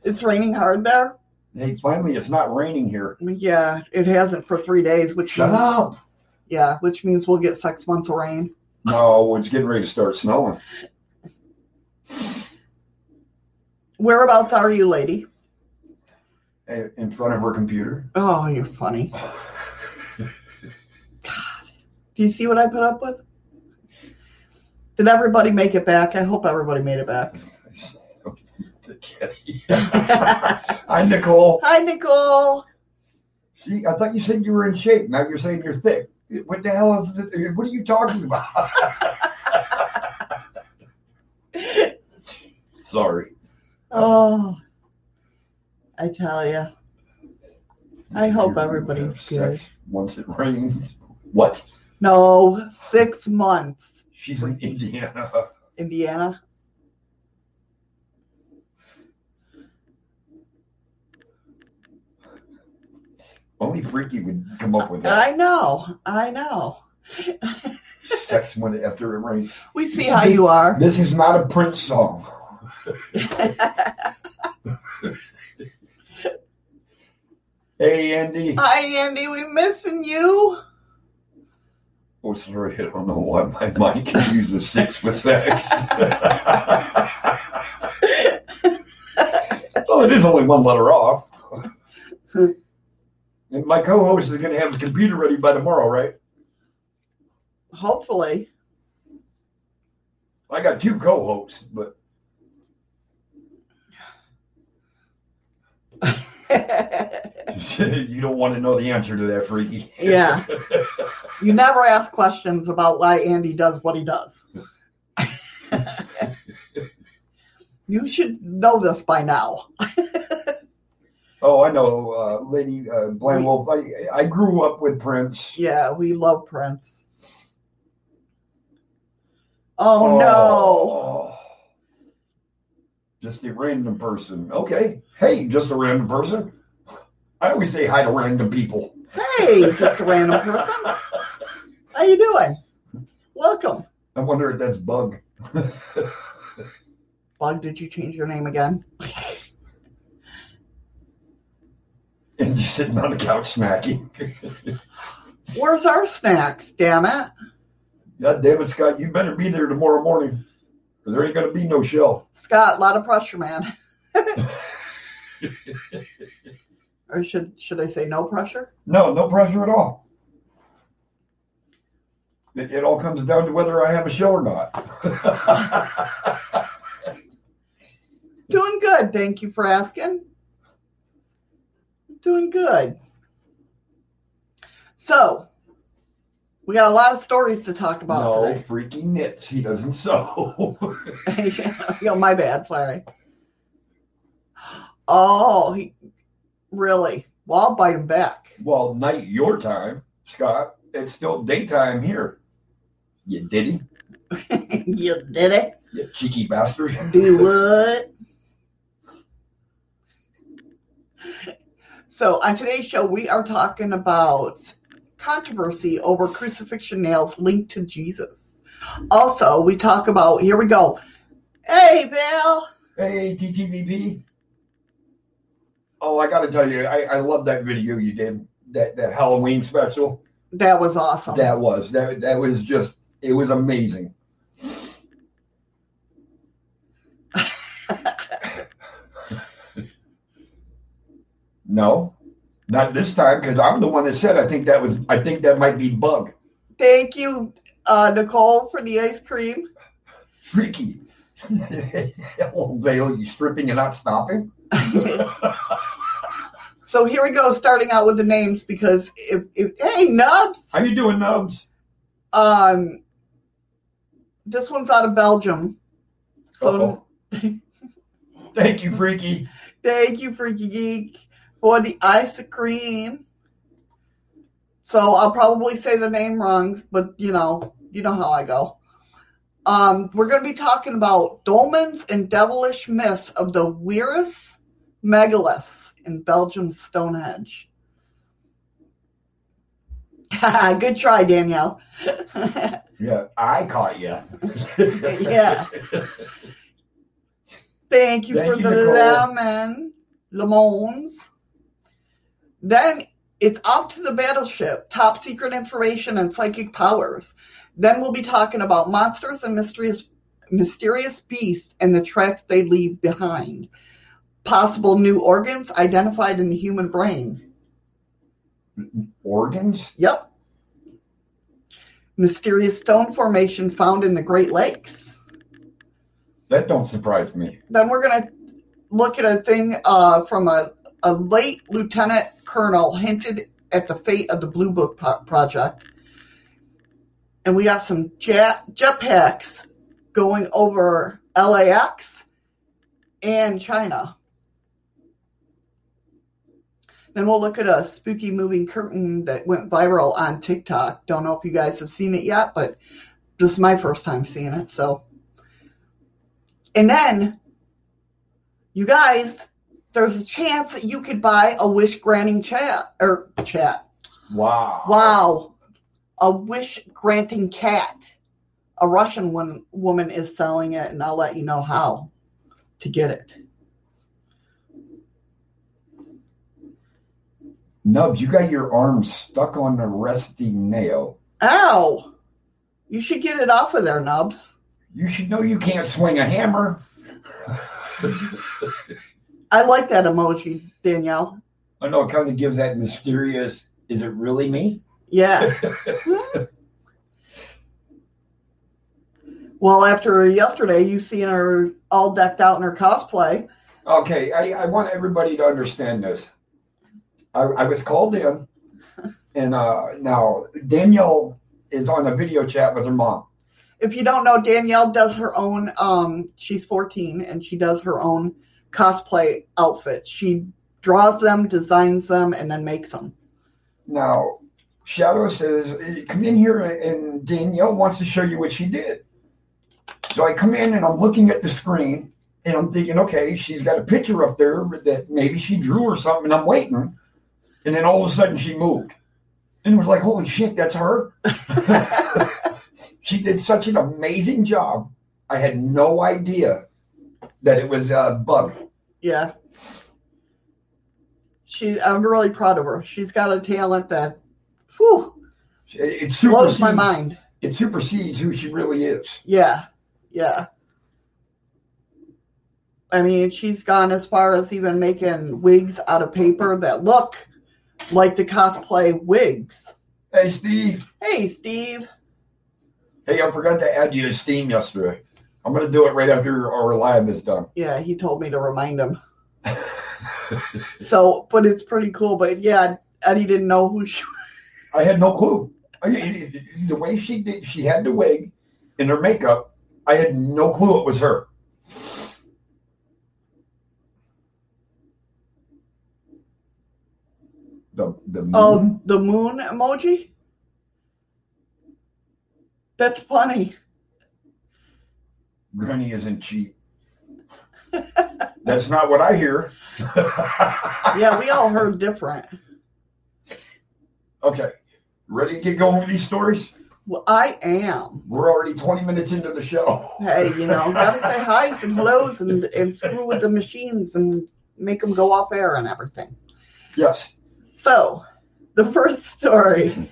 it's 0.04 0.24
raining 0.24 0.54
hard 0.54 0.84
there. 0.84 1.18
hey, 1.56 1.78
finally, 1.82 2.16
it's 2.16 2.30
not 2.30 2.54
raining 2.54 2.88
here. 2.90 3.18
Yeah, 3.20 3.82
it 3.92 4.08
hasn't 4.08 4.48
for 4.48 4.62
three 4.62 4.82
days, 4.82 5.16
which 5.16 5.32
Shut 5.32 5.50
means, 5.50 5.62
up. 5.62 5.98
yeah, 6.48 6.78
which 6.80 7.04
means 7.04 7.28
we'll 7.28 7.38
get 7.40 7.58
six 7.58 7.88
months 7.88 8.10
of 8.10 8.16
rain. 8.16 8.54
No, 8.86 9.36
it's 9.36 9.50
getting 9.50 9.68
ready 9.68 9.86
to 9.86 9.92
start 9.92 10.16
snowing. 10.18 10.60
Whereabouts 13.98 14.54
are 14.54 14.72
you, 14.72 14.88
lady? 14.88 15.28
in 16.98 17.12
front 17.12 17.34
of 17.34 17.42
her 17.42 17.52
computer. 17.52 18.06
Oh, 18.16 18.48
you're 18.48 18.66
funny. 18.66 19.12
God, 20.18 20.32
do 22.16 22.24
you 22.24 22.30
see 22.30 22.48
what 22.48 22.58
I 22.58 22.68
put 22.68 22.82
up 22.82 23.02
with? 23.02 23.20
Did 25.02 25.08
everybody 25.08 25.50
make 25.50 25.74
it 25.74 25.84
back? 25.84 26.16
I 26.16 26.22
hope 26.22 26.46
everybody 26.46 26.84
made 26.84 27.00
it 27.00 27.08
back. 27.08 27.34
Hi, 29.72 31.04
Nicole. 31.10 31.60
Hi, 31.64 31.80
Nicole. 31.80 32.66
See, 33.60 33.84
I 33.88 33.94
thought 33.94 34.14
you 34.14 34.22
said 34.22 34.46
you 34.46 34.52
were 34.52 34.70
in 34.70 34.78
shape. 34.78 35.10
Now 35.10 35.28
you're 35.28 35.40
saying 35.40 35.64
you're 35.64 35.80
thick. 35.80 36.12
What 36.46 36.62
the 36.62 36.70
hell 36.70 37.02
is 37.02 37.12
this? 37.16 37.32
What 37.56 37.66
are 37.66 37.72
you 37.72 37.84
talking 37.84 38.26
about? 38.26 38.70
Sorry. 42.86 43.32
Oh, 43.90 44.56
I 45.98 46.10
tell 46.10 46.48
you. 46.48 46.68
I 48.14 48.28
hope 48.30 48.54
You 48.54 48.62
everybody's 48.62 49.20
good. 49.28 49.60
Once 49.90 50.20
it 50.20 50.28
rains. 50.28 50.94
What? 51.32 51.66
No, 52.02 52.70
six 52.92 53.26
months. 53.26 53.91
She's 54.22 54.44
in 54.44 54.60
Indiana. 54.62 55.32
Indiana. 55.78 56.42
Only 63.60 63.82
Freaky 63.82 64.22
would 64.22 64.46
come 64.60 64.76
up 64.76 64.92
with 64.92 65.02
that. 65.04 65.28
I 65.28 65.36
know. 65.36 65.98
I 66.06 66.30
know. 66.30 66.78
Sex 68.28 68.56
when 68.56 68.84
after 68.84 69.16
it 69.16 69.20
rains. 69.20 69.52
we 69.74 69.88
see 69.88 70.04
how 70.04 70.24
you 70.26 70.46
are. 70.46 70.78
This 70.80 71.00
is 71.00 71.16
not 71.16 71.42
a 71.42 71.48
Prince 71.48 71.82
song. 71.82 72.28
Hey, 77.80 78.14
Andy. 78.14 78.54
Hi, 78.60 78.82
Andy. 79.08 79.28
We 79.28 79.44
missing 79.46 80.04
you. 80.04 80.60
Oh, 82.24 82.34
sorry. 82.36 82.76
I 82.76 82.84
don't 82.84 83.08
know 83.08 83.18
why 83.18 83.44
my 83.44 83.72
mind 83.72 84.08
confuses 84.08 84.70
six 84.70 85.02
with 85.02 85.20
sex. 85.20 85.50
oh, 89.90 90.04
it 90.04 90.12
is 90.12 90.24
only 90.24 90.44
one 90.44 90.64
letter 90.64 90.92
off. 90.92 91.30
And 93.52 93.66
my 93.66 93.82
co-host 93.82 94.32
is 94.32 94.38
going 94.38 94.54
to 94.54 94.60
have 94.60 94.72
the 94.72 94.78
computer 94.78 95.16
ready 95.16 95.36
by 95.36 95.54
tomorrow, 95.54 95.88
right? 95.88 96.14
Hopefully. 97.74 98.50
I 100.50 100.62
got 100.62 100.82
two 100.82 101.00
co-hosts, 101.00 101.64
but 101.74 101.98
you 107.78 108.22
don't 108.22 108.38
want 108.38 108.54
to 108.56 108.62
know 108.62 108.80
the 108.80 108.92
answer 108.92 109.16
to 109.16 109.28
that, 109.28 109.48
Freaky. 109.48 109.94
Yeah. 110.00 110.46
you 111.42 111.54
never 111.54 111.86
ask 111.86 112.12
questions 112.12 112.70
about 112.70 113.00
why 113.00 113.20
Andy 113.20 113.54
does 113.54 113.82
what 113.84 113.96
he 113.96 114.04
does. 114.04 114.40
you 117.88 118.08
should 118.08 118.44
know 118.44 118.80
this 118.80 119.04
by 119.04 119.22
now. 119.22 119.68
oh, 121.42 121.64
I 121.64 121.72
know, 121.72 122.12
uh, 122.14 122.42
Lady 122.50 122.90
uh, 122.90 123.08
Blind 123.10 123.46
Wolf. 123.46 123.68
I, 123.70 124.20
I 124.20 124.26
grew 124.26 124.64
up 124.64 124.82
with 124.82 125.00
Prince. 125.00 125.58
Yeah, 125.58 125.92
we 125.92 126.14
love 126.14 126.46
Prince. 126.46 127.04
Oh, 129.78 130.20
no. 130.20 130.28
Oh. 130.28 131.38
Just 133.22 133.44
a 133.44 133.54
random 133.54 134.00
person. 134.00 134.52
Okay. 134.52 135.02
Hey, 135.18 135.48
just 135.48 135.70
a 135.72 135.76
random 135.76 136.08
person. 136.08 136.52
I 137.42 137.52
always 137.52 137.72
say 137.72 137.88
hi 137.88 138.04
to 138.04 138.12
random 138.12 138.52
people. 138.52 138.94
Hey, 139.12 139.72
just 139.74 140.00
a 140.00 140.06
random 140.06 140.42
person. 140.42 140.76
How 141.94 142.04
you 142.04 142.16
doing? 142.16 142.56
Welcome. 143.34 143.84
I 144.16 144.20
wonder 144.20 144.52
if 144.52 144.60
that's 144.60 144.78
Bug. 144.78 145.18
Bug, 147.40 147.62
did 147.64 147.80
you 147.80 147.90
change 147.90 148.14
your 148.14 148.28
name 148.28 148.46
again? 148.46 148.86
and 152.38 152.56
just 152.56 152.76
sitting 152.76 153.00
on 153.00 153.10
the 153.10 153.18
couch 153.18 153.56
snacking. 153.56 154.08
Where's 155.56 155.88
our 155.88 156.06
snacks, 156.06 156.72
damn 156.72 157.06
it? 157.06 157.32
God 158.22 158.44
damn 158.44 158.62
it, 158.62 158.70
Scott, 158.70 159.00
you 159.00 159.08
better 159.08 159.36
be 159.36 159.50
there 159.50 159.66
tomorrow 159.66 160.04
morning. 160.04 160.44
Or 161.08 161.12
there 161.12 161.26
ain't 161.26 161.34
gonna 161.34 161.52
be 161.52 161.68
no 161.68 161.82
show. 161.82 162.28
Scott, 162.36 162.78
a 162.78 162.80
lot 162.80 162.96
of 162.96 163.04
pressure, 163.04 163.40
man. 163.40 163.64
or 167.12 167.24
should 167.24 167.54
should 167.60 167.80
I 167.80 167.88
say 167.88 168.06
no 168.06 168.24
pressure? 168.24 168.74
No, 168.86 169.14
no 169.14 169.28
pressure 169.28 169.64
at 169.64 169.70
all. 169.70 170.08
It, 172.56 172.72
it 172.72 172.84
all 172.84 173.00
comes 173.00 173.24
down 173.24 173.46
to 173.46 173.52
whether 173.52 173.86
I 173.86 173.94
have 173.94 174.08
a 174.08 174.12
show 174.12 174.32
or 174.32 174.42
not. 174.42 174.74
Doing 178.50 178.80
good. 178.82 179.14
Thank 179.14 179.42
you 179.42 179.52
for 179.52 179.66
asking. 179.66 180.26
Doing 182.22 182.50
good. 182.50 183.00
So, 184.98 185.48
we 186.66 186.76
got 186.76 186.92
a 186.92 186.94
lot 186.94 187.14
of 187.14 187.24
stories 187.24 187.62
to 187.64 187.74
talk 187.74 188.04
about 188.04 188.24
no 188.24 188.48
today. 188.50 188.66
freaking 188.68 189.06
nits. 189.06 189.48
He 189.48 189.62
doesn't 189.62 189.94
sew. 189.94 190.78
Yo, 192.02 192.16
my 192.16 192.36
bad. 192.36 192.68
Sorry. 192.68 193.04
Oh, 195.08 195.74
he 195.74 195.94
really? 196.72 197.28
Well, 197.46 197.60
I'll 197.60 197.76
bite 197.76 197.96
him 197.96 198.08
back. 198.08 198.52
well, 198.64 198.94
night 198.94 199.28
your 199.28 199.60
time, 199.60 200.04
Scott. 200.26 200.76
It's 200.94 201.14
still 201.14 201.44
daytime 201.44 202.02
here. 202.02 202.40
You 203.26 203.48
did 203.48 203.82
diddy, 204.50 204.86
you 204.86 205.22
did 205.32 205.52
it. 205.52 205.80
you 205.94 206.10
cheeky 206.14 206.48
bastard. 206.48 206.98
Do 207.12 207.38
what? 207.38 208.12
So, 212.10 212.40
on 212.42 212.56
today's 212.56 212.86
show, 212.86 213.06
we 213.06 213.30
are 213.30 213.44
talking 213.44 213.94
about 213.94 214.74
controversy 215.18 216.00
over 216.00 216.28
crucifixion 216.28 217.02
nails 217.02 217.38
linked 217.40 217.72
to 217.72 217.86
Jesus. 217.86 218.62
Also, 219.10 219.62
we 219.62 219.76
talk 219.76 220.08
about, 220.08 220.42
here 220.42 220.58
we 220.58 220.66
go. 220.66 221.00
Hey, 221.64 222.10
Val. 222.12 222.70
Hey, 222.98 223.38
TTVP. 223.38 224.24
Oh, 226.02 226.18
I 226.18 226.28
got 226.28 226.42
to 226.42 226.52
tell 226.52 226.70
you, 226.70 226.86
I, 226.86 227.02
I 227.04 227.20
love 227.20 227.46
that 227.46 227.64
video 227.64 227.98
you 227.98 228.14
did, 228.14 228.46
that, 228.72 228.96
that 228.96 229.14
Halloween 229.14 229.64
special. 229.64 230.24
That 230.54 230.80
was 230.80 230.98
awesome. 230.98 231.38
That 231.38 231.60
was 231.60 231.92
that 231.92 232.20
that 232.22 232.38
was 232.38 232.62
just 232.64 232.96
it 233.22 233.32
was 233.32 233.50
amazing. 233.52 234.14
no, 241.66 242.14
not 242.68 242.94
this 242.94 243.14
time 243.14 243.40
because 243.40 243.58
I'm 243.60 243.80
the 243.80 243.88
one 243.88 244.04
that 244.06 244.16
said 244.16 244.36
I 244.36 244.46
think 244.46 244.66
that 244.66 244.82
was 244.82 244.98
I 245.08 245.20
think 245.20 245.42
that 245.44 245.58
might 245.58 245.78
be 245.78 245.90
bug. 245.92 246.34
Thank 246.78 247.16
you, 247.16 247.54
uh, 247.86 248.12
Nicole, 248.14 248.68
for 248.70 248.82
the 248.82 249.00
ice 249.00 249.22
cream. 249.22 249.70
Freaky. 250.42 251.00
Old 252.54 252.84
Vale, 252.84 253.18
you 253.18 253.26
stripping 253.26 253.70
and 253.70 253.78
not 253.78 253.96
stopping? 253.96 254.52
So 256.88 257.06
here 257.06 257.24
we 257.24 257.30
go, 257.32 257.54
starting 257.54 257.90
out 257.92 258.06
with 258.06 258.18
the 258.18 258.24
names 258.26 258.64
because 258.64 259.10
if, 259.16 259.44
if 259.56 259.72
hey 259.80 260.10
Nubs, 260.10 260.62
How 260.74 260.80
you 260.84 260.94
doing, 260.94 261.20
Nubs? 261.20 261.66
um, 262.34 263.04
this 264.46 264.70
one's 264.70 264.90
out 264.90 265.06
of 265.06 265.16
Belgium. 265.16 265.80
So 266.54 267.06
Thank 268.56 268.84
you, 268.84 268.94
Freaky. 268.98 269.48
thank 269.84 270.20
you, 270.20 270.34
Freaky 270.36 270.68
Geek, 270.68 271.18
for 271.62 271.80
the 271.80 271.98
ice 272.02 272.42
cream. 272.50 273.26
So 274.84 275.14
I'll 275.14 275.32
probably 275.32 275.78
say 275.78 275.96
the 275.96 276.10
name 276.10 276.42
wrong, 276.42 276.84
but 276.92 277.14
you 277.18 277.32
know, 277.32 277.74
you 277.92 278.02
know 278.02 278.14
how 278.14 278.32
I 278.32 278.44
go. 278.44 278.78
Um, 279.66 280.10
we're 280.14 280.28
going 280.28 280.44
to 280.44 280.50
be 280.50 280.56
talking 280.56 280.96
about 280.96 281.46
dolmens 281.46 282.04
and 282.12 282.30
devilish 282.30 282.90
myths 282.90 283.30
of 283.30 283.54
the 283.54 283.64
Wéris 283.66 284.58
megaliths 285.04 285.92
in 286.06 286.22
Belgium's 286.22 286.80
Stonehenge. 286.82 287.70
Good 290.80 290.98
try, 290.98 291.24
Danielle. 291.24 291.82
Yeah, 293.00 293.26
I 293.36 293.66
caught 293.66 294.00
you. 294.00 294.16
Yeah. 294.78 295.66
Thank 297.90 298.30
you 298.30 298.36
Thank 298.36 298.54
for 298.54 298.60
you, 298.60 298.64
the 298.64 298.70
Nicole. 298.70 298.94
lemon, 298.94 299.94
lemons. 300.32 301.20
Then 302.62 303.06
it's 303.40 303.60
up 303.66 303.90
to 303.94 304.04
the 304.04 304.12
battleship, 304.14 304.90
top 304.90 305.18
secret 305.18 305.52
information 305.52 306.20
and 306.20 306.32
psychic 306.32 306.74
powers. 306.74 307.34
Then 307.76 308.02
we'll 308.02 308.12
be 308.12 308.22
talking 308.22 308.62
about 308.62 308.90
monsters 308.92 309.44
and 309.44 309.56
mysterious, 309.56 310.10
mysterious 310.52 311.20
beasts 311.22 311.74
and 311.80 311.94
the 311.94 312.02
tracks 312.02 312.44
they 312.44 312.64
leave 312.64 313.02
behind. 313.02 313.68
Possible 314.44 314.98
new 314.98 315.20
organs 315.20 315.72
identified 315.72 316.40
in 316.40 316.50
the 316.50 316.58
human 316.58 316.90
brain. 316.90 317.54
Organs? 319.24 319.92
Yep. 319.98 320.32
Mysterious 322.18 322.80
stone 322.80 323.14
formation 323.14 323.70
found 323.70 324.04
in 324.04 324.14
the 324.14 324.22
Great 324.22 324.52
Lakes. 324.52 325.14
That 326.50 326.68
don't 326.68 326.88
surprise 326.88 327.34
me. 327.34 327.60
then 327.70 327.88
we're 327.88 328.02
going 328.02 328.24
to 328.24 328.30
look 328.90 329.18
at 329.18 329.26
a 329.26 329.42
thing 329.42 329.78
uh, 329.86 330.26
from 330.26 330.48
a, 330.48 330.74
a 331.04 331.14
late 331.14 331.62
lieutenant 331.70 332.28
colonel 332.46 332.96
hinted 332.96 333.50
at 333.72 333.88
the 333.88 333.96
fate 333.96 334.30
of 334.30 334.42
the 334.42 334.48
Blue 334.48 334.72
Book 334.72 334.98
project. 335.26 335.86
And 337.46 337.56
we 337.56 337.64
got 337.64 337.84
some 337.84 338.12
jet, 338.20 338.64
jetpacks 338.74 339.66
going 340.14 340.50
over 340.52 341.22
LAX 341.36 342.24
and 343.24 343.60
China. 343.60 344.18
Then 347.14 347.28
we'll 347.28 347.42
look 347.42 347.60
at 347.60 347.68
a 347.68 347.86
spooky 347.86 348.32
moving 348.32 348.66
curtain 348.66 349.26
that 349.26 349.46
went 349.46 349.70
viral 349.70 350.18
on 350.18 350.40
TikTok. 350.40 351.06
Don't 351.06 351.24
know 351.24 351.38
if 351.38 351.44
you 351.44 351.52
guys 351.52 351.80
have 351.80 351.90
seen 351.90 352.16
it 352.16 352.24
yet, 352.24 352.54
but 352.56 352.78
this 353.38 353.52
is 353.52 353.60
my 353.60 353.76
first 353.76 354.06
time 354.06 354.24
seeing 354.24 354.54
it. 354.54 354.70
So, 354.70 355.04
and 356.74 356.90
then 356.90 357.40
you 358.74 358.86
guys, 358.86 359.42
there's 359.94 360.16
a 360.16 360.24
chance 360.24 360.72
that 360.72 360.86
you 360.86 361.02
could 361.02 361.22
buy 361.22 361.58
a 361.60 361.70
wish 361.70 362.00
granting 362.00 362.42
chat 362.42 362.94
or 363.02 363.30
chat. 363.44 363.88
Wow. 364.34 364.84
Wow, 364.88 365.56
a 366.20 366.32
wish 366.32 366.80
granting 366.94 367.50
cat. 367.50 367.98
A 368.80 368.88
Russian 368.88 369.34
one, 369.34 369.66
woman 369.72 370.10
is 370.10 370.36
selling 370.36 370.74
it, 370.74 370.92
and 370.92 371.04
I'll 371.04 371.18
let 371.18 371.36
you 371.36 371.44
know 371.44 371.62
how 371.62 372.10
to 372.80 372.90
get 372.90 373.12
it. 373.12 373.36
Nubs, 377.84 378.22
you 378.22 378.28
got 378.28 378.52
your 378.52 378.74
arm 378.74 379.04
stuck 379.04 379.58
on 379.58 379.78
the 379.78 379.86
rusty 379.86 380.52
nail. 380.52 381.18
Ow! 381.42 382.14
You 382.90 383.02
should 383.02 383.22
get 383.22 383.40
it 383.40 383.50
off 383.50 383.74
of 383.74 383.84
there, 383.84 384.02
Nubs. 384.02 384.54
You 384.94 385.10
should 385.10 385.30
know 385.30 385.42
you 385.42 385.58
can't 385.58 385.88
swing 385.88 386.20
a 386.20 386.26
hammer. 386.26 386.84
I 389.52 389.64
like 389.64 389.90
that 389.90 390.06
emoji, 390.06 390.62
Danielle. 390.84 391.42
I 391.82 391.90
know 391.90 392.04
it 392.04 392.12
kind 392.12 392.30
of 392.30 392.36
gives 392.36 392.58
that 392.58 392.78
mysterious, 392.78 393.64
is 393.90 394.02
it 394.04 394.10
really 394.10 394.50
me? 394.50 394.82
Yeah. 395.08 395.60
well, 399.60 399.84
after 399.84 400.28
yesterday, 400.28 400.84
you 400.84 401.00
seen 401.00 401.28
her 401.28 401.72
all 401.90 402.14
decked 402.14 402.40
out 402.40 402.58
in 402.58 402.64
her 402.64 402.76
cosplay. 402.76 403.48
okay, 403.88 404.32
I, 404.32 404.52
I 404.52 404.66
want 404.68 404.94
everybody 404.94 405.36
to 405.38 405.46
understand 405.46 406.04
this. 406.04 406.22
I, 407.34 407.42
I 407.42 407.64
was 407.66 407.82
called 407.84 408.16
in, 408.16 408.48
and 409.36 409.56
uh, 409.56 409.88
now 410.00 410.46
Danielle 410.68 411.40
is 411.70 411.88
on 411.88 412.08
a 412.08 412.16
video 412.16 412.46
chat 412.46 412.76
with 412.76 412.86
her 412.86 412.92
mom. 412.92 413.26
If 413.80 413.96
you 413.96 414.04
don't 414.04 414.24
know, 414.24 414.42
Danielle 414.42 414.92
does 414.92 415.16
her 415.18 415.36
own. 415.36 415.72
Um, 415.78 416.30
she's 416.36 416.66
14 416.66 417.22
and 417.22 417.44
she 417.44 417.58
does 417.58 417.82
her 417.82 418.00
own 418.00 418.36
cosplay 418.72 419.46
outfits. 419.58 420.10
She 420.10 420.46
draws 420.82 421.20
them, 421.20 421.48
designs 421.48 422.08
them, 422.08 422.34
and 422.34 422.50
then 422.50 422.64
makes 422.64 422.92
them. 422.92 423.14
Now, 423.88 424.40
Shadow 424.84 425.30
says, 425.30 425.76
"Eh, 425.82 426.04
"Come 426.08 426.26
in 426.26 426.36
here," 426.36 426.60
and 426.60 427.26
Danielle 427.26 427.76
wants 427.76 427.98
to 428.00 428.06
show 428.06 428.24
you 428.24 428.40
what 428.40 428.54
she 428.54 428.66
did. 428.66 429.04
So 430.14 430.28
I 430.28 430.34
come 430.34 430.54
in 430.56 430.74
and 430.74 430.86
I'm 430.86 431.00
looking 431.00 431.30
at 431.30 431.42
the 431.42 431.50
screen, 431.50 432.12
and 432.46 432.56
I'm 432.56 432.72
thinking, 432.72 433.00
okay, 433.00 433.36
she's 433.36 433.64
got 433.64 433.80
a 433.80 433.84
picture 433.84 434.24
up 434.26 434.38
there 434.38 434.66
that 434.86 435.10
maybe 435.10 435.40
she 435.40 435.58
drew 435.58 435.84
or 435.84 435.98
something, 435.98 436.26
and 436.26 436.34
I'm 436.34 436.46
waiting, 436.46 436.98
and 437.66 437.76
then 437.76 437.86
all 437.86 438.06
of 438.06 438.12
a 438.12 438.16
sudden 438.16 438.38
she 438.38 438.56
moved, 438.56 438.94
and 439.64 439.76
it 439.76 439.78
was 439.78 439.88
like, 439.88 440.02
holy 440.02 440.28
shit, 440.28 440.56
that's 440.56 440.76
her. 440.76 441.14
she 443.02 443.22
did 443.22 443.42
such 443.42 443.68
an 443.68 443.78
amazing 443.78 444.46
job. 444.46 444.92
I 445.30 445.38
had 445.38 445.62
no 445.62 446.02
idea 446.02 446.66
that 447.44 447.60
it 447.60 447.70
was 447.70 447.92
uh, 447.92 448.12
a 448.12 448.16
bug. 448.16 448.54
Yeah. 449.02 449.32
She, 451.46 451.80
I'm 451.82 452.02
really 452.02 452.30
proud 452.30 452.58
of 452.58 452.66
her. 452.66 452.84
She's 452.84 453.12
got 453.12 453.32
a 453.32 453.40
talent 453.40 453.90
that, 453.90 454.20
whew, 454.78 455.14
It, 455.74 456.12
it 456.12 456.22
blows 456.22 456.60
my 456.60 456.72
mind. 456.72 457.18
It 457.42 457.56
supersedes 457.56 458.20
who 458.20 458.36
she 458.36 458.50
really 458.50 458.86
is. 458.86 459.08
Yeah, 459.26 459.66
yeah. 460.12 460.48
I 462.92 463.02
mean, 463.02 463.30
she's 463.30 463.64
gone 463.64 463.92
as 463.92 464.06
far 464.06 464.36
as 464.36 464.52
even 464.52 464.80
making 464.80 465.42
wigs 465.42 465.80
out 465.88 466.02
of 466.02 466.14
paper 466.14 466.58
that 466.60 466.84
look 466.84 467.16
like 467.92 468.16
the 468.16 468.26
cosplay 468.26 469.02
wigs. 469.04 469.72
Hey, 470.14 470.30
Steve. 470.30 470.92
Hey, 471.02 471.30
Steve. 471.30 471.88
Hey, 473.06 473.22
I 473.22 473.32
forgot 473.32 473.60
to 473.60 473.78
add 473.78 473.96
you 473.96 474.08
to 474.08 474.14
Steam 474.14 474.50
yesterday. 474.50 475.02
I'm 475.44 475.54
going 475.54 475.66
to 475.66 475.72
do 475.72 475.88
it 475.88 475.92
right 475.92 476.10
after 476.10 476.52
our 476.52 476.76
live 476.76 477.10
is 477.10 477.22
done. 477.24 477.48
Yeah, 477.56 477.80
he 477.80 477.96
told 477.96 478.22
me 478.22 478.30
to 478.30 478.40
remind 478.40 478.80
him. 478.80 479.00
so, 480.80 481.28
but 481.32 481.46
it's 481.46 481.64
pretty 481.64 481.92
cool. 481.92 482.18
But 482.18 482.42
yeah, 482.42 482.76
Eddie 483.04 483.26
didn't 483.26 483.48
know 483.48 483.68
who 483.68 483.86
she 483.86 484.04
I 484.74 484.84
had 484.84 485.00
no 485.00 485.14
clue. 485.14 485.52
I, 485.82 486.32
the 486.68 486.76
way 486.76 487.00
she 487.00 487.22
did, 487.22 487.48
she 487.48 487.64
had 487.64 487.84
the 487.84 487.92
wig 487.92 488.32
in 488.78 488.88
her 488.88 489.02
makeup. 489.02 489.56
I 489.88 489.96
had 489.96 490.16
no 490.16 490.52
clue 490.52 490.80
it 490.80 490.86
was 490.86 491.00
her. 491.00 491.28
The 497.82 497.96
the 498.08 498.22
moon. 498.22 498.32
Oh, 498.36 498.82
the 498.86 499.00
moon 499.00 499.40
emoji? 499.40 500.12
That's 502.78 503.02
funny. 503.02 503.54
Granny 505.58 505.92
isn't 505.92 506.22
cheap. 506.22 506.56
That's 508.44 508.70
not 508.70 508.90
what 508.90 509.02
I 509.02 509.16
hear. 509.18 509.52
yeah, 509.80 511.18
we 511.18 511.30
all 511.30 511.50
heard 511.50 511.80
different. 511.80 512.28
Okay. 514.24 514.52
Ready 515.08 515.36
to 515.36 515.42
get 515.42 515.58
going 515.58 515.80
with 515.80 515.90
these 515.90 516.06
stories? 516.06 516.50
Well, 516.86 517.04
I 517.08 517.38
am. 517.42 518.04
We're 518.08 518.32
already 518.32 518.54
20 518.54 518.86
minutes 518.86 519.12
into 519.12 519.34
the 519.34 519.44
show. 519.44 519.90
Hey, 520.00 520.28
you 520.38 520.46
know, 520.46 520.72
gotta 520.74 521.00
say 521.02 521.24
hi's 521.24 521.64
and 521.64 521.76
hellos 521.76 522.22
and, 522.22 522.44
and 522.46 522.76
screw 522.76 523.08
with 523.08 523.22
the 523.22 523.30
machines 523.30 523.96
and 523.96 524.28
make 524.58 524.82
them 524.82 524.94
go 524.94 525.12
off 525.12 525.30
air 525.34 525.56
and 525.56 525.68
everything. 525.68 526.16
Yes. 526.76 527.14
So, 527.64 528.04
the 528.56 528.72
first 528.72 529.06
story 529.06 529.90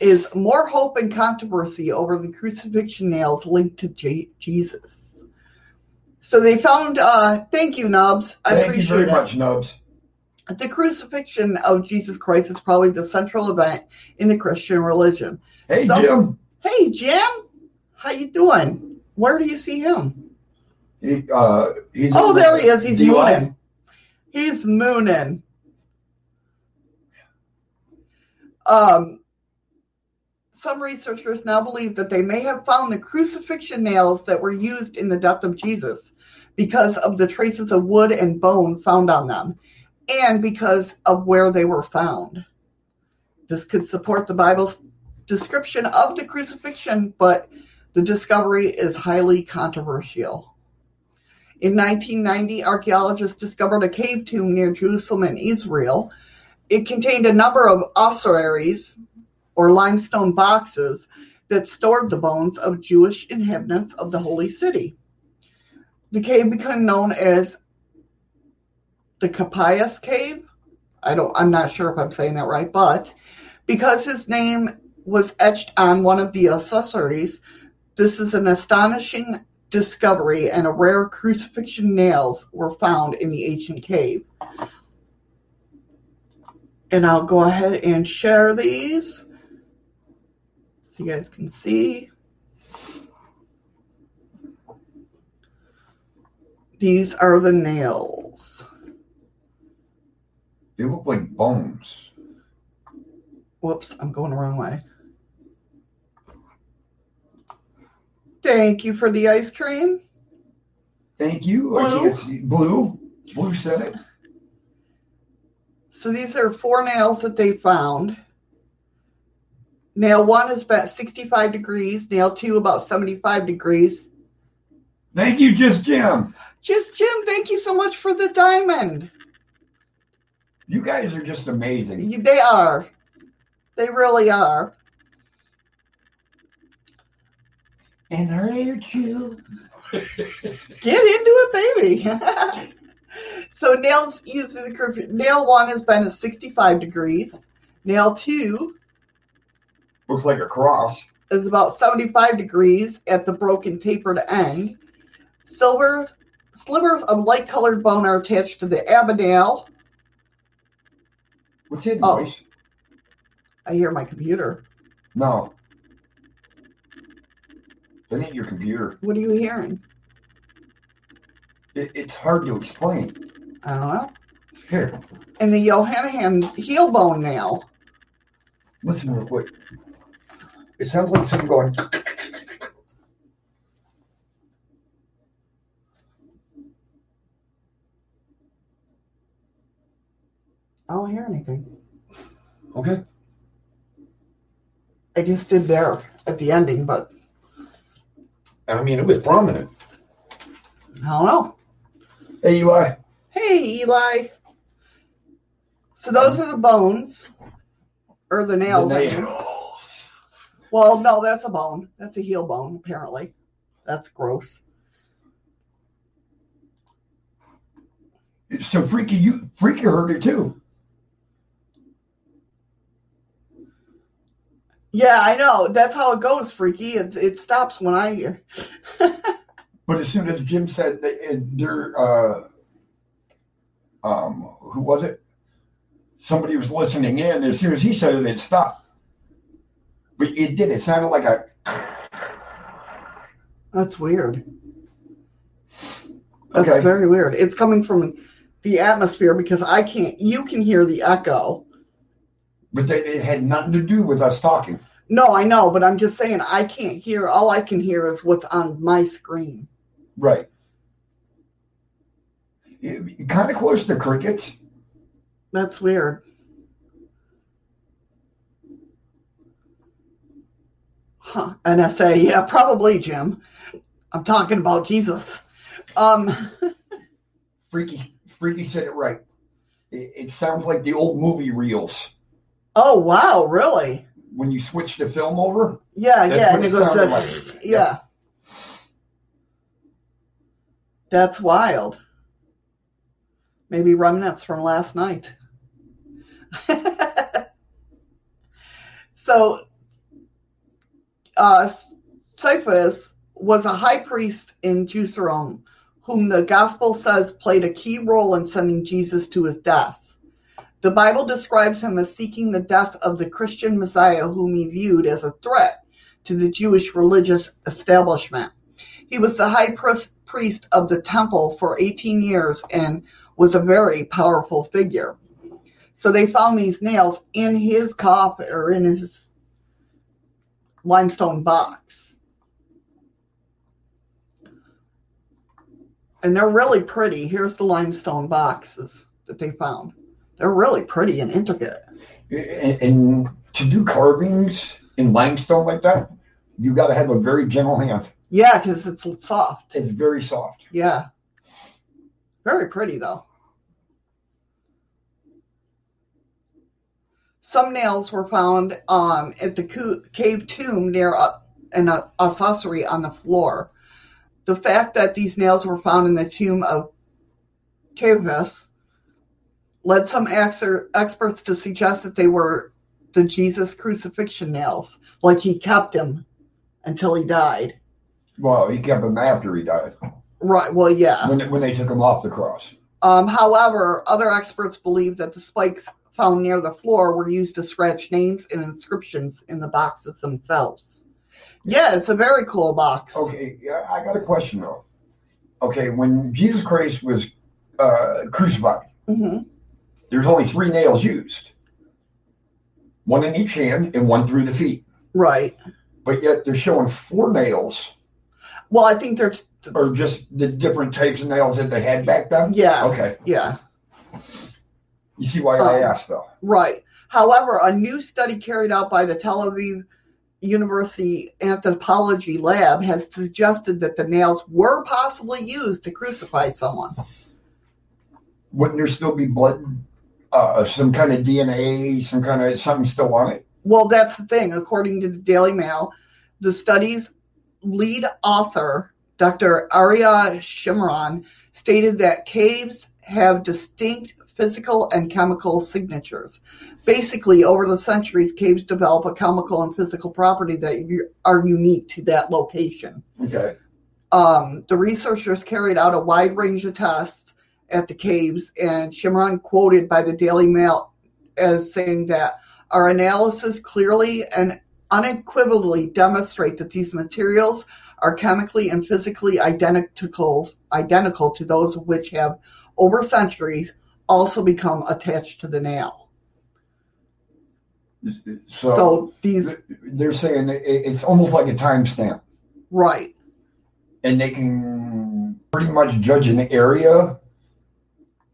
is 0.00 0.26
more 0.34 0.66
hope 0.66 0.96
and 0.96 1.12
controversy 1.14 1.92
over 1.92 2.18
the 2.18 2.32
crucifixion 2.32 3.10
nails 3.10 3.46
linked 3.46 3.78
to 3.80 3.88
J- 3.88 4.30
Jesus. 4.40 5.20
So 6.22 6.40
they 6.40 6.58
found. 6.58 6.98
Uh, 6.98 7.44
thank 7.50 7.76
you, 7.78 7.88
Nubs. 7.88 8.36
I 8.44 8.50
Thank 8.50 8.62
appreciate 8.68 8.82
you 8.88 9.06
very 9.06 9.08
it. 9.08 9.12
much, 9.12 9.36
Nubs. 9.36 9.74
The 10.48 10.68
crucifixion 10.68 11.56
of 11.58 11.86
Jesus 11.86 12.16
Christ 12.16 12.50
is 12.50 12.58
probably 12.60 12.90
the 12.90 13.04
central 13.06 13.50
event 13.50 13.84
in 14.18 14.28
the 14.28 14.36
Christian 14.36 14.80
religion. 14.80 15.40
Hey, 15.68 15.86
So- 15.86 16.00
Jim. 16.00 16.38
Hey, 16.60 16.90
Jim, 16.90 17.28
how 17.96 18.10
you 18.12 18.30
doing? 18.30 19.00
Where 19.16 19.38
do 19.38 19.44
you 19.44 19.58
see 19.58 19.80
him? 19.80 20.30
He, 21.00 21.24
uh, 21.32 21.70
he's 21.92 22.12
Oh, 22.14 22.32
there 22.32 22.56
he 22.56 22.68
is. 22.68 22.82
He's 22.84 23.00
mooning. 23.00 23.56
He's 24.30 24.64
mooning. 24.64 25.42
Um, 28.66 29.20
some 30.54 30.80
researchers 30.80 31.44
now 31.44 31.60
believe 31.60 31.96
that 31.96 32.08
they 32.08 32.22
may 32.22 32.40
have 32.40 32.64
found 32.64 32.92
the 32.92 32.98
crucifixion 32.98 33.82
nails 33.82 34.24
that 34.26 34.40
were 34.40 34.52
used 34.52 34.96
in 34.96 35.08
the 35.08 35.18
death 35.18 35.42
of 35.42 35.56
Jesus 35.56 36.12
because 36.54 36.96
of 36.98 37.18
the 37.18 37.26
traces 37.26 37.72
of 37.72 37.84
wood 37.84 38.12
and 38.12 38.40
bone 38.40 38.80
found 38.82 39.10
on 39.10 39.26
them 39.26 39.58
and 40.08 40.42
because 40.42 40.94
of 41.06 41.26
where 41.26 41.50
they 41.50 41.64
were 41.64 41.82
found. 41.82 42.44
This 43.48 43.64
could 43.64 43.88
support 43.88 44.26
the 44.26 44.34
Bible's 44.34 44.78
description 45.26 45.86
of 45.86 46.16
the 46.16 46.24
crucifixion, 46.24 47.12
but 47.18 47.48
the 47.94 48.02
discovery 48.02 48.66
is 48.68 48.96
highly 48.96 49.42
controversial. 49.42 50.54
In 51.60 51.76
1990, 51.76 52.64
archaeologists 52.64 53.38
discovered 53.38 53.84
a 53.84 53.88
cave 53.88 54.26
tomb 54.26 54.54
near 54.54 54.72
Jerusalem 54.72 55.24
in 55.24 55.36
Israel. 55.36 56.10
It 56.72 56.86
contained 56.86 57.26
a 57.26 57.34
number 57.34 57.68
of 57.68 57.90
ossuaries, 57.96 58.96
or 59.56 59.72
limestone 59.72 60.34
boxes, 60.34 61.06
that 61.50 61.66
stored 61.66 62.08
the 62.08 62.16
bones 62.16 62.56
of 62.56 62.80
Jewish 62.80 63.26
inhabitants 63.26 63.92
of 63.92 64.10
the 64.10 64.18
Holy 64.18 64.48
City. 64.48 64.96
The 66.12 66.22
cave 66.22 66.50
became 66.50 66.86
known 66.86 67.12
as 67.12 67.58
the 69.20 69.28
Caiaphas 69.28 69.98
Cave. 69.98 70.46
I 71.02 71.14
don't. 71.14 71.36
I'm 71.36 71.50
not 71.50 71.70
sure 71.70 71.92
if 71.92 71.98
I'm 71.98 72.10
saying 72.10 72.36
that 72.36 72.46
right, 72.46 72.72
but 72.72 73.12
because 73.66 74.06
his 74.06 74.26
name 74.26 74.70
was 75.04 75.36
etched 75.40 75.72
on 75.76 76.02
one 76.02 76.20
of 76.20 76.32
the 76.32 76.48
accessories, 76.48 77.42
this 77.96 78.18
is 78.18 78.32
an 78.32 78.46
astonishing 78.46 79.44
discovery, 79.68 80.50
and 80.50 80.66
a 80.66 80.70
rare 80.70 81.06
crucifixion 81.10 81.94
nails 81.94 82.46
were 82.50 82.72
found 82.72 83.12
in 83.16 83.28
the 83.28 83.44
ancient 83.44 83.82
cave. 83.82 84.24
And 86.92 87.06
I'll 87.06 87.24
go 87.24 87.42
ahead 87.42 87.84
and 87.84 88.06
share 88.06 88.54
these 88.54 89.20
so 89.20 89.26
you 90.98 91.06
guys 91.06 91.28
can 91.28 91.48
see. 91.48 92.10
These 96.78 97.14
are 97.14 97.40
the 97.40 97.52
nails. 97.52 98.66
They 100.76 100.84
look 100.84 101.06
like 101.06 101.30
bones. 101.30 102.10
Whoops, 103.60 103.94
I'm 104.00 104.12
going 104.12 104.32
the 104.32 104.36
wrong 104.36 104.58
way. 104.58 104.80
Thank 108.42 108.84
you 108.84 108.92
for 108.94 109.10
the 109.10 109.28
ice 109.28 109.48
cream. 109.48 110.00
Thank 111.16 111.46
you. 111.46 111.70
Blue. 111.70 112.42
Blue. 112.42 112.98
Blue 113.34 113.54
said 113.54 113.80
it. 113.80 113.94
So 116.02 116.10
these 116.10 116.34
are 116.34 116.52
four 116.52 116.82
nails 116.82 117.20
that 117.20 117.36
they 117.36 117.52
found. 117.52 118.16
Nail 119.94 120.26
one 120.26 120.50
is 120.50 120.64
about 120.64 120.90
65 120.90 121.52
degrees, 121.52 122.10
nail 122.10 122.34
two 122.34 122.56
about 122.56 122.82
75 122.82 123.46
degrees. 123.46 124.08
Thank 125.14 125.38
you, 125.38 125.54
Just 125.54 125.84
Jim. 125.84 126.34
Just 126.60 126.96
Jim, 126.96 127.24
thank 127.24 127.50
you 127.50 127.60
so 127.60 127.72
much 127.72 127.98
for 127.98 128.14
the 128.14 128.30
diamond. 128.30 129.12
You 130.66 130.82
guys 130.82 131.14
are 131.14 131.22
just 131.22 131.46
amazing. 131.46 132.20
They 132.22 132.40
are. 132.40 132.88
They 133.76 133.88
really 133.88 134.28
are. 134.28 134.76
And 138.10 138.28
hurt 138.28 138.92
you. 138.92 139.40
Get 139.92 141.00
into 141.00 141.30
it, 141.44 141.52
baby. 141.76 142.74
so 143.58 143.74
nails 143.74 144.20
the 144.22 144.74
curve. 144.76 144.96
Nail 145.10 145.46
one 145.46 145.68
has 145.68 145.82
been 145.82 146.04
at 146.04 146.12
65 146.12 146.80
degrees. 146.80 147.46
Nail 147.84 148.14
two 148.14 148.74
Looks 150.08 150.24
like 150.24 150.40
a 150.40 150.46
cross. 150.46 151.02
is 151.30 151.46
about 151.46 151.76
75 151.76 152.36
degrees 152.36 153.00
at 153.06 153.24
the 153.24 153.32
broken 153.32 153.78
tapered 153.78 154.20
end. 154.28 154.76
Silvers, 155.44 156.14
slivers 156.54 157.02
of 157.04 157.24
light 157.24 157.48
colored 157.48 157.82
bone 157.82 158.04
are 158.06 158.20
attached 158.20 158.60
to 158.60 158.66
the 158.66 158.86
abdominal. 158.88 159.68
What's 161.68 161.84
that 161.84 161.98
Oh. 162.02 162.18
noise? 162.18 162.40
I 163.66 163.74
hear 163.74 163.90
my 163.90 164.04
computer. 164.04 164.64
No. 165.14 165.54
That 168.10 168.20
ain't 168.22 168.34
your 168.34 168.44
computer. 168.46 168.98
What 169.00 169.16
are 169.16 169.20
you 169.20 169.30
hearing? 169.30 169.80
It, 171.74 171.90
it's 171.94 172.14
hard 172.14 172.46
to 172.46 172.56
explain. 172.56 173.30
I 173.64 173.74
don't 173.78 173.94
know. 173.94 174.12
Here, 174.68 175.00
And 175.40 175.52
the 175.52 175.66
Jehohanan 175.66 176.42
heel 176.56 176.90
bone 176.90 177.22
nail. 177.22 177.68
listen 178.82 179.10
real 179.14 179.26
quick. 179.26 179.46
It 180.78 180.88
sounds 180.88 181.10
like 181.10 181.28
something 181.28 181.48
going. 181.48 181.74
I 190.88 190.94
don't 190.94 191.10
hear 191.10 191.24
anything. 191.28 191.76
Okay. 192.76 193.00
I 195.16 195.22
just 195.22 195.48
did 195.48 195.66
there 195.68 196.02
at 196.26 196.38
the 196.38 196.52
ending, 196.52 196.84
but 196.86 197.10
I 198.68 198.82
mean, 198.82 198.98
it 198.98 199.06
was 199.06 199.18
prominent. 199.20 199.70
I 201.04 201.08
don't 201.08 201.26
know. 201.26 201.56
Hey, 202.42 202.56
Eli. 202.56 202.94
Hey, 203.30 203.80
Eli. 203.82 204.26
So 205.94 206.10
those 206.10 206.40
are 206.40 206.50
the 206.50 206.56
bones, 206.56 207.30
or 208.32 208.44
the 208.46 208.56
nails. 208.56 208.90
The 208.90 208.96
I 208.96 209.06
mean. 209.06 209.24
nails. 209.24 210.08
Well, 210.72 210.98
no, 210.98 211.22
that's 211.22 211.44
a 211.44 211.48
bone. 211.48 211.88
That's 211.98 212.16
a 212.16 212.20
heel 212.20 212.44
bone, 212.44 212.80
apparently. 212.84 213.32
That's 213.86 214.08
gross. 214.08 214.58
So 218.70 218.84
freaky, 218.84 219.14
you 219.14 219.48
freaky 219.54 219.82
heard 219.82 220.10
it 220.10 220.22
too. 220.24 220.60
Yeah, 224.90 225.20
I 225.22 225.36
know. 225.36 225.68
That's 225.68 225.94
how 225.94 226.12
it 226.12 226.20
goes, 226.20 226.50
freaky. 226.50 226.94
It, 226.96 227.16
it 227.16 227.38
stops 227.38 227.80
when 227.80 227.94
I 227.94 228.14
hear. 228.14 228.42
But 229.86 230.00
as 230.00 230.08
soon 230.08 230.28
as 230.28 230.40
Jim 230.42 230.68
said 230.68 231.00
that 231.02 231.18
there, 231.52 231.98
uh, 231.98 232.48
um, 234.04 234.54
who 234.60 234.80
was 234.80 235.02
it? 235.02 235.22
Somebody 236.22 236.56
was 236.56 236.70
listening 236.70 237.18
in. 237.18 237.42
As 237.42 237.58
soon 237.58 237.72
as 237.72 237.82
he 237.82 237.94
said 237.94 238.14
it, 238.14 238.26
it 238.26 238.38
stopped. 238.38 238.86
But 240.18 240.28
it 240.38 240.56
did. 240.56 240.70
It 240.70 240.82
sounded 240.82 241.08
like 241.08 241.24
a. 241.24 241.46
That's 243.72 243.98
weird. 243.98 244.44
That's 246.52 246.68
Okay. 246.68 246.80
very 246.80 247.08
weird. 247.08 247.34
It's 247.34 247.54
coming 247.54 247.82
from 247.82 248.12
the 248.62 248.78
atmosphere 248.78 249.34
because 249.34 249.62
I 249.62 249.82
can't. 249.82 250.20
You 250.20 250.44
can 250.44 250.60
hear 250.60 250.84
the 250.84 251.02
echo. 251.02 251.64
But 252.72 252.86
they, 252.86 253.04
it 253.04 253.24
had 253.24 253.42
nothing 253.42 253.72
to 253.72 253.82
do 253.82 254.02
with 254.02 254.22
us 254.22 254.38
talking. 254.40 254.78
No, 255.08 255.34
I 255.34 255.44
know, 255.44 255.70
but 255.70 255.82
I'm 255.82 255.98
just 255.98 256.16
saying 256.16 256.40
I 256.40 256.64
can't 256.64 257.02
hear. 257.02 257.26
All 257.28 257.50
I 257.50 257.60
can 257.60 257.80
hear 257.80 258.12
is 258.12 258.22
what's 258.24 258.44
on 258.46 258.82
my 258.82 259.04
screen. 259.04 259.66
Right. 260.16 260.48
Kind 263.28 263.50
of 263.50 263.56
close 263.56 263.86
to 263.86 263.96
crickets. 263.96 264.50
That's 265.52 265.80
weird. 265.80 266.22
Huh. 271.18 271.54
say, 271.90 272.20
yeah, 272.20 272.42
probably, 272.42 272.98
Jim. 272.98 273.42
I'm 274.12 274.24
talking 274.24 274.58
about 274.58 274.86
Jesus. 274.86 275.38
Um, 275.96 276.50
Freaky, 277.70 278.14
Freaky 278.38 278.68
said 278.68 278.84
it 278.84 278.94
right. 278.94 279.20
It, 279.90 280.12
it 280.16 280.32
sounds 280.32 280.64
like 280.64 280.82
the 280.82 280.94
old 280.94 281.18
movie 281.20 281.50
reels 281.50 282.10
oh 282.74 282.98
wow, 282.98 283.44
really? 283.44 284.06
when 284.34 284.50
you 284.50 284.62
switch 284.62 284.96
the 284.96 285.08
film 285.08 285.38
over. 285.38 285.80
Yeah, 285.94 286.24
yeah, 286.24 286.54
and 286.54 286.64
it 286.64 286.72
goes, 286.72 286.96
uh, 286.96 287.06
like. 287.06 287.62
yeah. 287.62 287.98
That's 291.12 291.42
wild. 291.42 291.98
Maybe 293.68 293.94
remnants 293.94 294.42
from 294.42 294.62
last 294.62 294.94
night. 294.94 295.30
so, 299.16 299.66
uh, 301.36 301.70
Caiaphas 302.40 303.10
was 303.34 303.66
a 303.66 303.74
high 303.74 303.98
priest 303.98 304.54
in 304.62 304.86
Jerusalem, 304.86 305.64
whom 306.00 306.30
the 306.30 306.44
gospel 306.44 306.94
says 306.94 307.32
played 307.32 307.64
a 307.64 307.74
key 307.74 307.98
role 307.98 308.36
in 308.36 308.46
sending 308.46 308.82
Jesus 308.82 309.28
to 309.28 309.44
his 309.44 309.58
death. 309.58 310.14
The 310.80 310.92
Bible 310.92 311.26
describes 311.26 311.82
him 311.82 311.98
as 311.98 312.16
seeking 312.16 312.50
the 312.50 312.60
death 312.60 312.96
of 313.02 313.18
the 313.18 313.28
Christian 313.28 313.78
Messiah, 313.78 314.26
whom 314.26 314.54
he 314.54 314.68
viewed 314.68 315.04
as 315.04 315.24
a 315.24 315.34
threat 315.42 315.84
to 316.24 316.38
the 316.38 316.48
Jewish 316.48 316.94
religious 316.94 317.50
establishment. 317.66 318.50
He 319.10 319.18
was 319.18 319.36
the 319.36 319.46
high 319.46 319.72
pris- 319.72 320.10
priest 320.32 320.66
of 320.72 320.88
the 320.88 321.02
temple 321.02 321.56
for 321.58 321.78
18 321.78 322.22
years 322.22 322.62
and 322.72 323.02
was 323.36 323.54
a 323.54 323.60
very 323.60 324.06
powerful 324.06 324.64
figure. 324.64 325.16
So 325.94 326.10
they 326.10 326.26
found 326.26 326.58
these 326.58 326.80
nails 326.80 327.20
in 327.34 327.54
his 327.54 327.92
coffin 327.92 328.46
or 328.50 328.72
in 328.72 328.84
his 328.84 329.28
limestone 330.84 331.42
box. 331.42 332.14
And 336.22 336.34
they're 336.34 336.48
really 336.48 336.82
pretty. 336.82 337.28
Here's 337.28 337.58
the 337.58 337.64
limestone 337.64 338.26
boxes 338.26 339.04
that 339.26 339.38
they 339.38 339.50
found. 339.50 339.92
They're 340.38 340.54
really 340.54 340.84
pretty 340.84 341.20
and 341.20 341.30
intricate. 341.30 341.82
And, 342.30 342.82
and 342.82 343.28
to 343.52 343.64
do 343.66 343.84
carvings 343.84 344.76
in 344.96 345.12
limestone 345.12 345.66
like 345.66 345.82
that, 345.82 346.10
you 346.58 346.74
got 346.74 346.86
to 346.86 346.94
have 346.94 347.10
a 347.10 347.20
very 347.20 347.46
gentle 347.46 347.78
hand. 347.78 348.08
Yeah, 348.32 348.56
because 348.58 348.86
it's 348.86 349.26
soft. 349.26 349.76
It's 349.76 349.90
very 349.90 350.22
soft. 350.22 350.64
Yeah. 350.72 351.08
Very 352.44 352.70
pretty 352.70 352.96
though. 352.96 353.26
Some 357.42 357.74
nails 357.74 358.10
were 358.10 358.26
found 358.26 358.80
um, 358.88 359.34
at 359.42 359.54
the 359.54 359.64
co- 359.64 360.00
cave 360.14 360.46
tomb 360.46 360.90
near 360.90 361.14
uh, 361.14 361.40
an 361.72 361.90
uh, 361.90 362.08
ossuary 362.18 362.86
on 362.86 363.02
the 363.02 363.10
floor. 363.10 363.70
The 364.46 364.56
fact 364.56 364.94
that 364.94 365.12
these 365.12 365.36
nails 365.36 365.66
were 365.66 365.82
found 365.82 366.06
in 366.06 366.14
the 366.14 366.26
tomb 366.26 366.62
of 366.62 366.90
Caiaphas 367.96 368.66
led 369.84 370.08
some 370.08 370.26
ex- 370.26 370.64
experts 370.94 371.42
to 371.42 371.54
suggest 371.54 372.02
that 372.04 372.16
they 372.16 372.28
were 372.28 372.72
the 373.12 373.24
Jesus 373.24 373.74
crucifixion 373.74 374.52
nails, 374.52 374.96
like 375.22 375.38
he 375.38 375.58
kept 375.58 375.92
them 375.92 376.24
until 376.86 377.14
he 377.14 377.26
died. 377.26 377.78
Well, 378.42 378.68
he 378.68 378.80
kept 378.80 379.02
them 379.02 379.16
after 379.16 379.54
he 379.54 379.62
died 379.62 379.94
Right. 380.40 380.74
Well, 380.74 380.90
yeah. 380.90 381.28
when 381.28 381.48
when 381.52 381.60
they 381.60 381.74
took 381.74 381.88
him 381.88 382.02
off 382.02 382.24
the 382.24 382.28
cross. 382.28 382.72
Um, 383.02 383.28
however, 383.28 384.02
other 384.08 384.30
experts 384.30 384.76
believe 384.76 385.16
that 385.18 385.32
the 385.32 385.40
spikes 385.40 385.88
found 386.16 386.42
near 386.42 386.60
the 386.60 386.72
floor 386.72 387.16
were 387.16 387.28
used 387.28 387.54
to 387.54 387.62
scratch 387.62 388.10
names 388.10 388.44
and 388.50 388.60
inscriptions 388.60 389.44
in 389.48 389.60
the 389.60 389.68
boxes 389.68 390.20
themselves. 390.20 391.00
Yeah, 391.64 391.94
it's 391.94 392.08
a 392.08 392.16
very 392.16 392.44
cool 392.46 392.72
box. 392.72 393.16
Okay, 393.16 393.56
yeah, 393.62 393.86
I 393.88 394.04
got 394.04 394.16
a 394.16 394.20
question 394.20 394.60
though. 394.60 394.84
Okay, 395.62 395.90
when 395.90 396.34
Jesus 396.34 396.62
Christ 396.62 397.04
was 397.04 397.28
uh, 397.78 398.24
crucified, 398.32 398.88
hmm 399.06 399.38
there's 400.10 400.26
only 400.26 400.46
three 400.46 400.68
nails 400.68 401.02
used, 401.04 401.52
one 403.04 403.24
in 403.24 403.34
each 403.34 403.52
hand 403.52 403.94
and 403.94 404.06
one 404.06 404.26
through 404.28 404.44
the 404.44 404.52
feet. 404.52 404.84
Right. 405.14 405.56
But 406.04 406.22
yet 406.22 406.44
they're 406.44 406.58
showing 406.58 406.88
four 406.88 407.32
nails, 407.32 407.92
Well, 408.72 408.86
I 408.86 408.94
think 408.94 409.18
there's, 409.18 409.42
or 409.74 409.90
just 409.92 410.22
the 410.36 410.48
different 410.48 410.94
types 410.94 411.20
of 411.20 411.28
nails 411.28 411.58
that 411.58 411.68
they 411.68 411.82
had 411.82 412.06
back 412.06 412.30
then. 412.30 412.54
yeah, 412.54 412.86
Okay, 412.86 413.16
yeah, 413.26 413.58
you 415.18 415.28
see 415.28 415.40
why 415.40 415.58
I 415.58 415.76
Um, 415.84 415.90
asked 415.90 416.08
though. 416.08 416.24
right. 416.40 416.82
However, 417.08 417.60
a 417.62 417.70
new 417.70 418.00
study 418.00 418.38
carried 418.38 418.72
out 418.72 418.88
by 418.90 419.04
the 419.04 419.14
Tel 419.14 419.44
Aviv 419.44 419.84
University 420.40 421.34
Anthropology 421.42 422.38
Lab 422.38 422.82
has 422.82 423.12
suggested 423.12 423.78
that 423.80 423.96
the 423.98 424.04
nails 424.04 424.42
were 424.48 424.82
possibly 424.84 425.42
used 425.42 425.84
to 425.84 425.90
crucify 425.90 426.48
someone. 426.48 426.94
Wouldn't 428.52 428.78
there 428.78 428.88
still 428.88 429.14
be 429.14 429.26
blood, 429.26 429.62
uh, 430.32 430.64
some 430.64 430.94
kind 430.94 431.12
of 431.12 431.20
DNA, 431.26 432.02
some 432.02 432.22
kind 432.22 432.40
of 432.42 432.58
something 432.58 432.86
still 432.86 433.14
on 433.14 433.32
it? 433.32 433.46
Well, 433.64 433.86
that's 433.86 434.16
the 434.16 434.24
thing. 434.24 434.54
According 434.54 435.02
to 435.02 435.10
the 435.10 435.18
Daily 435.18 435.52
Mail, 435.52 435.92
the 436.40 436.52
study's 436.52 437.10
lead 437.62 438.04
author, 438.22 438.92
Dr. 439.18 439.68
Aryeh 439.72 440.38
Shimron, 440.38 441.24
stated 441.52 441.98
that 441.98 442.26
caves 442.26 442.88
have 443.02 443.42
distinct 443.42 444.14
physical 444.36 444.90
and 444.92 445.10
chemical 445.10 445.60
signatures. 445.60 446.40
Basically, 446.84 447.44
over 447.44 447.66
the 447.66 447.76
centuries, 447.76 448.32
caves 448.32 448.64
develop 448.64 449.04
a 449.04 449.14
chemical 449.14 449.62
and 449.62 449.76
physical 449.76 450.10
property 450.10 450.56
that 450.56 451.08
are 451.24 451.46
unique 451.46 451.88
to 451.90 452.02
that 452.02 452.30
location. 452.30 453.02
Okay. 453.22 453.56
Um, 454.10 454.64
the 454.68 454.76
researchers 454.76 455.44
carried 455.44 455.78
out 455.78 455.94
a 455.94 456.00
wide 456.00 456.36
range 456.36 456.64
of 456.64 456.74
tests 456.74 457.32
at 457.70 457.88
the 457.88 457.94
caves, 457.94 458.52
and 458.60 458.92
Shimron 458.92 459.42
quoted 459.42 459.88
by 459.88 460.02
the 460.02 460.12
Daily 460.12 460.46
Mail 460.46 460.92
as 461.36 461.72
saying 461.72 462.06
that 462.06 462.34
our 462.70 462.88
analysis 462.88 463.58
clearly 463.58 464.24
and 464.36 464.60
unequivocally 464.92 465.88
demonstrate 465.88 466.58
that 466.58 466.70
these 466.70 466.94
materials 466.94 467.64
are 467.98 468.14
chemically 468.14 468.68
and 468.68 468.86
physically 468.86 469.40
identical, 469.40 470.48
identical 470.72 471.30
to 471.32 471.44
those 471.44 471.76
which 471.78 472.10
have, 472.10 472.38
over 472.76 473.02
centuries, 473.02 473.72
also 474.08 474.44
become 474.44 474.84
attached 474.88 475.40
to 475.40 475.48
the 475.48 475.60
nail. 475.60 476.08
So, 478.04 478.40
So, 478.48 479.12
these, 479.22 479.56
they're 479.82 480.12
saying 480.12 480.48
it's 480.50 481.04
almost 481.04 481.32
like 481.32 481.46
a 481.46 481.54
timestamp, 481.54 482.20
right, 482.70 483.14
and 484.02 484.20
they 484.20 484.30
can 484.30 485.38
pretty 485.52 485.70
much 485.70 486.00
judge 486.00 486.26
an 486.26 486.40
area 486.50 487.16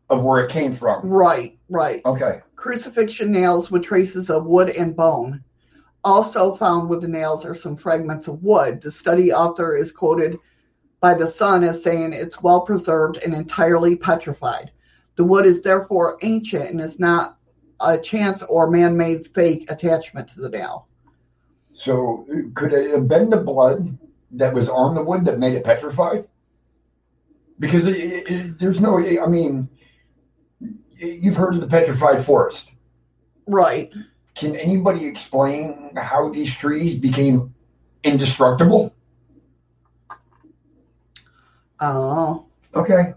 of 0.08 0.22
where 0.22 0.42
it 0.46 0.50
came 0.50 0.74
from. 0.74 1.06
right, 1.06 1.58
right. 1.68 2.00
Okay. 2.06 2.40
crucifixion 2.56 3.30
nails 3.30 3.70
with 3.70 3.84
traces 3.84 4.30
of 4.30 4.46
wood 4.46 4.70
and 4.70 4.96
bone. 4.96 5.44
Also 6.08 6.56
found 6.56 6.88
with 6.88 7.02
the 7.02 7.08
nails 7.08 7.44
are 7.44 7.54
some 7.54 7.76
fragments 7.76 8.28
of 8.28 8.42
wood. 8.42 8.80
The 8.80 8.90
study 8.90 9.30
author 9.30 9.76
is 9.76 9.92
quoted 9.92 10.38
by 11.02 11.12
the 11.12 11.28
Sun 11.28 11.64
as 11.64 11.82
saying 11.82 12.14
it's 12.14 12.42
well 12.42 12.62
preserved 12.62 13.22
and 13.22 13.34
entirely 13.34 13.94
petrified. 13.94 14.70
The 15.16 15.24
wood 15.24 15.44
is 15.44 15.60
therefore 15.60 16.16
ancient 16.22 16.70
and 16.70 16.80
is 16.80 16.98
not 16.98 17.36
a 17.80 17.98
chance 17.98 18.42
or 18.44 18.70
man 18.70 18.96
made 18.96 19.28
fake 19.34 19.70
attachment 19.70 20.28
to 20.28 20.40
the 20.40 20.48
nail. 20.48 20.88
So 21.74 22.26
could 22.54 22.72
it 22.72 22.90
have 22.90 23.06
been 23.06 23.28
the 23.28 23.36
blood 23.36 23.98
that 24.30 24.54
was 24.54 24.70
on 24.70 24.94
the 24.94 25.02
wood 25.02 25.26
that 25.26 25.38
made 25.38 25.56
it 25.56 25.64
petrified? 25.64 26.26
Because 27.58 27.86
it, 27.86 28.30
it, 28.30 28.58
there's 28.58 28.80
no, 28.80 28.98
I 28.98 29.26
mean, 29.26 29.68
you've 30.96 31.36
heard 31.36 31.54
of 31.54 31.60
the 31.60 31.66
petrified 31.66 32.24
forest. 32.24 32.70
Right. 33.46 33.92
Can 34.38 34.54
anybody 34.54 35.04
explain 35.04 35.90
how 35.96 36.30
these 36.30 36.54
trees 36.54 36.98
became 36.98 37.52
indestructible? 38.04 38.94
Oh. 41.80 42.46
Okay. 42.74 43.14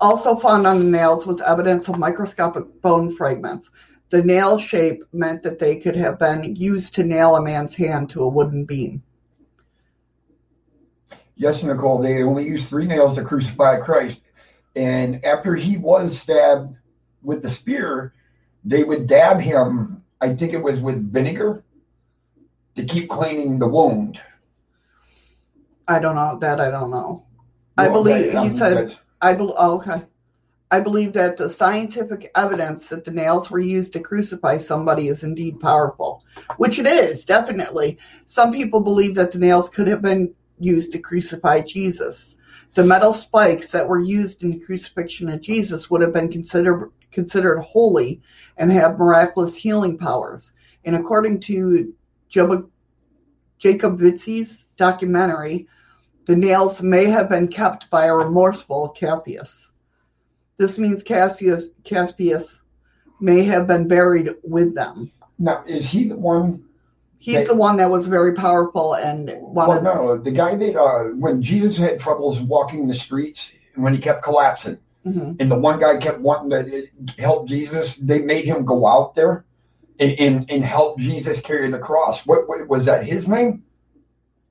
Also 0.00 0.36
found 0.36 0.66
on 0.66 0.78
the 0.78 0.84
nails 0.84 1.26
was 1.26 1.40
evidence 1.40 1.88
of 1.88 1.98
microscopic 1.98 2.64
bone 2.82 3.16
fragments. 3.16 3.70
The 4.10 4.22
nail 4.22 4.58
shape 4.58 5.02
meant 5.12 5.42
that 5.42 5.58
they 5.58 5.76
could 5.78 5.96
have 5.96 6.18
been 6.18 6.56
used 6.56 6.94
to 6.94 7.04
nail 7.04 7.36
a 7.36 7.42
man's 7.42 7.74
hand 7.74 8.10
to 8.10 8.22
a 8.22 8.28
wooden 8.28 8.64
beam. 8.64 9.02
Yes, 11.36 11.62
Nicole, 11.62 12.02
they 12.02 12.22
only 12.22 12.44
used 12.44 12.68
three 12.68 12.86
nails 12.86 13.16
to 13.16 13.24
crucify 13.24 13.80
Christ. 13.80 14.20
And 14.76 15.24
after 15.24 15.54
he 15.54 15.78
was 15.78 16.18
stabbed 16.18 16.76
with 17.22 17.42
the 17.42 17.50
spear, 17.50 18.14
they 18.64 18.84
would 18.84 19.06
dab 19.06 19.40
him, 19.40 19.99
I 20.20 20.34
think 20.34 20.52
it 20.52 20.62
was 20.62 20.80
with 20.80 21.12
vinegar, 21.12 21.64
to 22.76 22.84
keep 22.84 23.08
cleaning 23.08 23.58
the 23.58 23.66
wound. 23.68 24.20
I 25.88 25.98
don't 25.98 26.14
know 26.14 26.38
that. 26.40 26.60
I 26.60 26.70
don't 26.70 26.90
know. 26.90 27.26
I 27.76 27.88
Well, 27.88 28.02
believe 28.02 28.30
he 28.30 28.36
um, 28.36 28.50
said. 28.50 28.98
I 29.20 29.34
bel 29.34 29.54
oh, 29.58 29.76
okay. 29.78 30.04
I 30.70 30.80
believe 30.80 31.14
that 31.14 31.36
the 31.36 31.50
scientific 31.50 32.30
evidence 32.36 32.88
that 32.88 33.04
the 33.04 33.10
nails 33.10 33.50
were 33.50 33.58
used 33.58 33.92
to 33.94 34.00
crucify 34.00 34.58
somebody 34.58 35.08
is 35.08 35.24
indeed 35.24 35.58
powerful, 35.60 36.22
which 36.58 36.78
it 36.78 36.86
is 36.86 37.24
definitely. 37.24 37.98
Some 38.26 38.52
people 38.52 38.80
believe 38.80 39.16
that 39.16 39.32
the 39.32 39.38
nails 39.40 39.68
could 39.68 39.88
have 39.88 40.00
been 40.00 40.32
used 40.60 40.92
to 40.92 41.00
crucify 41.00 41.62
Jesus. 41.62 42.36
The 42.74 42.84
metal 42.84 43.12
spikes 43.12 43.70
that 43.72 43.88
were 43.88 43.98
used 43.98 44.44
in 44.44 44.50
the 44.52 44.60
crucifixion 44.60 45.28
of 45.28 45.40
Jesus 45.40 45.90
would 45.90 46.02
have 46.02 46.12
been 46.12 46.30
considered 46.30 46.92
considered 47.12 47.60
holy 47.60 48.20
and 48.56 48.70
have 48.72 48.98
miraculous 48.98 49.54
healing 49.54 49.98
powers. 49.98 50.52
And 50.84 50.96
according 50.96 51.40
to 51.40 51.92
Job- 52.28 52.68
Jacobovici's 53.62 54.66
documentary, 54.76 55.68
the 56.26 56.36
nails 56.36 56.82
may 56.82 57.06
have 57.06 57.28
been 57.28 57.48
kept 57.48 57.90
by 57.90 58.06
a 58.06 58.14
remorseful 58.14 58.94
Caiaphas. 58.98 59.70
This 60.58 60.78
means 60.78 61.02
Cassius, 61.02 61.68
Caspius 61.84 62.62
may 63.20 63.42
have 63.44 63.66
been 63.66 63.88
buried 63.88 64.30
with 64.42 64.74
them. 64.74 65.10
Now, 65.38 65.64
is 65.66 65.86
he 65.86 66.08
the 66.08 66.16
one? 66.16 66.64
He's 67.18 67.36
They- 67.36 67.44
the 67.46 67.56
one 67.56 67.76
that 67.78 67.90
was 67.90 68.06
very 68.06 68.34
powerful 68.34 68.94
and 68.94 69.28
Well, 69.40 69.68
wanted. 69.68 69.84
no, 69.84 70.16
the 70.16 70.30
guy 70.30 70.54
that 70.56 70.80
uh, 70.80 71.04
when 71.18 71.42
Jesus 71.42 71.76
had 71.76 72.00
troubles 72.00 72.40
walking 72.40 72.86
the 72.88 72.94
streets, 72.94 73.50
when 73.76 73.94
he 73.94 74.00
kept 74.00 74.22
collapsing, 74.22 74.78
Mhm. 75.06 75.36
and 75.40 75.50
the 75.50 75.56
one 75.56 75.78
guy 75.80 75.96
kept 75.96 76.20
wanting 76.20 76.50
to 76.50 76.86
help 77.18 77.48
Jesus, 77.48 77.94
they 77.94 78.20
made 78.20 78.44
him 78.44 78.64
go 78.66 78.86
out 78.86 79.14
there 79.14 79.44
and, 79.98 80.12
and, 80.18 80.50
and 80.50 80.62
help 80.64 80.98
Jesus 80.98 81.40
carry 81.40 81.70
the 81.70 81.78
cross. 81.78 82.26
What, 82.26 82.48
what 82.48 82.68
was 82.68 82.84
that? 82.84 83.04
His 83.04 83.26
name? 83.26 83.64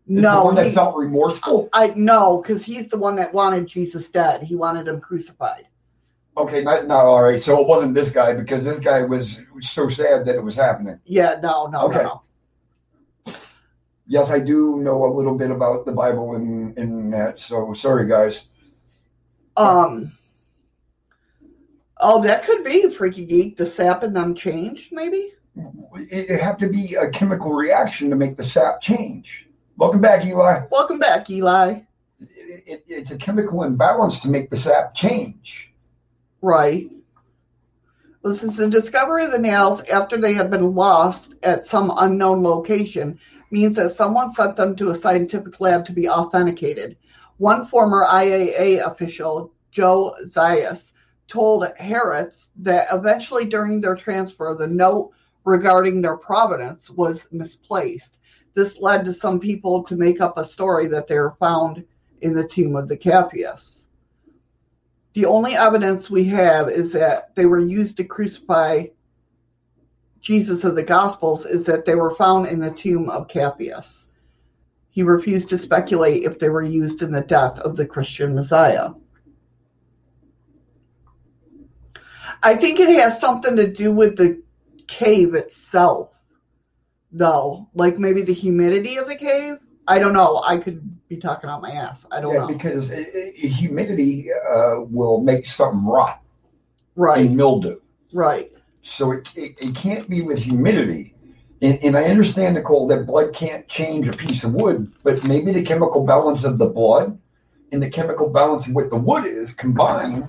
No, 0.08 0.40
the 0.40 0.46
one 0.46 0.56
that 0.56 0.66
he- 0.68 0.72
felt 0.74 0.96
remorseful. 0.96 1.70
I 1.72 1.94
no, 1.96 2.42
because 2.42 2.64
he's 2.64 2.90
the 2.90 2.98
one 2.98 3.16
that 3.18 3.32
wanted 3.32 3.68
Jesus 3.68 4.10
dead. 4.10 4.42
He 4.42 4.56
wanted 4.56 4.88
him 4.88 5.00
crucified. 5.00 5.68
Okay, 6.36 6.64
not, 6.64 6.88
no, 6.88 6.96
all 6.96 7.22
right. 7.22 7.44
So 7.44 7.62
it 7.62 7.68
wasn't 7.68 7.94
this 7.94 8.10
guy 8.10 8.34
because 8.34 8.64
this 8.64 8.80
guy 8.80 9.04
was 9.04 9.38
so 9.62 9.88
sad 9.90 10.26
that 10.26 10.34
it 10.36 10.44
was 10.44 10.56
happening. 10.56 11.00
Yeah, 11.06 11.36
no, 11.44 11.68
no, 11.68 11.82
Okay. 11.82 11.98
no, 12.04 12.22
no. 13.28 13.34
Yes, 14.08 14.32
I 14.32 14.40
do 14.40 14.78
know 14.78 15.06
a 15.06 15.14
little 15.14 15.38
bit 15.38 15.52
about 15.52 15.86
the 15.86 15.92
Bible 15.92 16.36
and, 16.36 16.76
and 16.80 17.14
that. 17.14 17.40
So 17.40 17.76
sorry, 17.76 18.08
guys. 18.08 18.42
Um. 19.58 20.12
Oh, 22.00 22.24
that 22.24 22.44
could 22.44 22.64
be 22.64 22.90
freaky 22.92 23.26
geek. 23.26 23.58
The 23.58 23.66
sap 23.66 24.04
in 24.04 24.14
them 24.14 24.34
changed, 24.34 24.94
maybe. 24.94 25.34
It, 25.96 26.30
it 26.30 26.42
have 26.42 26.58
to 26.60 26.68
be 26.68 26.96
a 26.96 27.10
chemical 27.10 27.52
reaction 27.52 28.10
to 28.10 28.16
make 28.16 28.38
the 28.38 28.46
sap 28.46 28.82
change. 28.82 29.46
Welcome 29.76 30.00
back, 30.00 30.26
Eli. 30.26 30.62
Welcome 30.72 31.00
back, 31.00 31.30
Eli. 31.30 31.82
It, 32.22 32.64
it, 32.66 32.84
it's 32.88 33.12
a 33.12 33.18
chemical 33.18 33.64
imbalance 33.64 34.20
to 34.22 34.30
make 34.30 34.50
the 34.50 34.56
sap 34.56 34.96
change. 34.96 35.70
Right. 36.42 36.90
This 38.24 38.44
is 38.44 38.56
the 38.56 38.70
discovery 38.70 39.26
of 39.26 39.32
the 39.32 39.40
nails 39.40 39.82
after 39.90 40.18
they 40.18 40.34
had 40.34 40.50
been 40.50 40.76
lost 40.76 41.34
at 41.44 41.66
some 41.66 41.92
unknown 41.98 42.44
location 42.44 43.20
means 43.52 43.76
that 43.76 43.92
someone 43.92 44.34
sent 44.34 44.56
them 44.56 44.76
to 44.78 44.92
a 44.92 44.96
scientific 44.96 45.60
lab 45.60 45.86
to 45.86 45.92
be 45.92 46.08
authenticated. 46.08 46.98
One 47.38 47.66
former 47.66 48.06
IAA 48.06 48.86
official, 48.86 49.54
Joe 49.72 50.16
Zias, 50.26 50.92
told 51.30 51.64
Haaretz 51.80 52.50
that 52.58 52.88
eventually 52.92 53.46
during 53.46 53.80
their 53.80 53.96
transfer, 53.96 54.56
the 54.58 54.68
note 54.68 55.12
regarding 55.46 56.02
their 56.02 56.18
provenance 56.18 56.90
was 56.90 57.28
misplaced. 57.32 58.18
This 58.56 58.80
led 58.80 59.06
to 59.06 59.14
some 59.14 59.40
people 59.40 59.84
to 59.84 59.96
make 59.96 60.20
up 60.20 60.38
a 60.38 60.44
story 60.44 60.88
that 60.88 61.08
they 61.08 61.18
were 61.18 61.38
found 61.40 61.86
in 62.22 62.34
the 62.34 62.48
tomb 62.48 62.76
of 62.76 62.88
the 62.88 62.98
Caiaphas. 62.98 63.86
The 65.14 65.26
only 65.26 65.56
evidence 65.56 66.10
we 66.10 66.26
have 66.26 66.70
is 66.70 66.92
that 66.94 67.36
they 67.36 67.46
were 67.46 67.60
used 67.60 67.98
to 67.98 68.04
crucify 68.04 68.86
Jesus 70.22 70.64
of 70.64 70.76
the 70.76 70.84
Gospels 70.84 71.46
is 71.46 71.66
that 71.66 71.86
they 71.86 71.96
were 71.96 72.16
found 72.16 72.48
in 72.48 72.60
the 72.60 72.72
tomb 72.72 73.10
of 73.10 73.28
Caiaphas. 73.28 74.08
He 74.90 75.04
refused 75.04 75.50
to 75.50 75.58
speculate 75.58 76.24
if 76.24 76.40
they 76.40 76.50
were 76.50 76.64
used 76.64 77.02
in 77.02 77.12
the 77.12 77.22
death 77.22 77.58
of 77.60 77.76
the 77.76 77.86
Christian 77.86 78.36
Messiah. 78.36 78.90
I 82.44 82.56
think 82.56 82.80
it 82.80 82.90
has 83.00 83.20
something 83.20 83.56
to 83.58 83.72
do 83.72 83.92
with 83.92 84.18
the 84.18 84.42
cave 84.88 85.34
itself, 85.34 86.10
though. 87.12 87.68
Like 87.74 87.98
maybe 88.00 88.22
the 88.22 88.34
humidity 88.34 88.98
of 88.98 89.08
the 89.08 89.16
cave. 89.16 89.58
I 89.88 90.00
don't 90.00 90.14
know. 90.14 90.42
I 90.48 90.58
could 90.58 91.08
be 91.10 91.18
talking 91.18 91.50
out 91.50 91.62
my 91.62 91.72
ass. 91.72 92.06
I 92.12 92.22
don't 92.22 92.34
yeah, 92.34 92.42
know. 92.42 92.48
because 92.48 92.92
it, 92.92 93.08
it, 93.14 93.36
humidity 93.50 94.30
uh, 94.32 94.82
will 94.82 95.20
make 95.22 95.48
something 95.48 95.86
rot 95.86 96.22
Right, 96.96 97.26
and 97.28 97.36
mildew. 97.36 97.80
right. 98.14 98.52
So 98.82 99.12
it, 99.14 99.28
it, 99.36 99.56
it 99.60 99.76
can't 99.76 100.10
be 100.10 100.22
with 100.22 100.40
humidity. 100.40 101.16
And, 101.62 101.80
and 101.84 101.98
I 101.98 102.04
understand, 102.06 102.56
Nicole, 102.56 102.88
that 102.88 103.06
blood 103.06 103.34
can't 103.34 103.68
change 103.68 104.08
a 104.08 104.14
piece 104.14 104.44
of 104.44 104.54
wood, 104.54 104.92
but 105.04 105.24
maybe 105.24 105.52
the 105.52 105.64
chemical 105.64 106.06
balance 106.06 106.44
of 106.44 106.58
the 106.58 106.68
blood 106.68 107.18
and 107.72 107.82
the 107.82 107.90
chemical 107.90 108.30
balance 108.30 108.68
of 108.68 108.74
what 108.74 108.90
the 108.90 108.96
wood 108.96 109.26
is 109.26 109.52
combined 109.54 110.28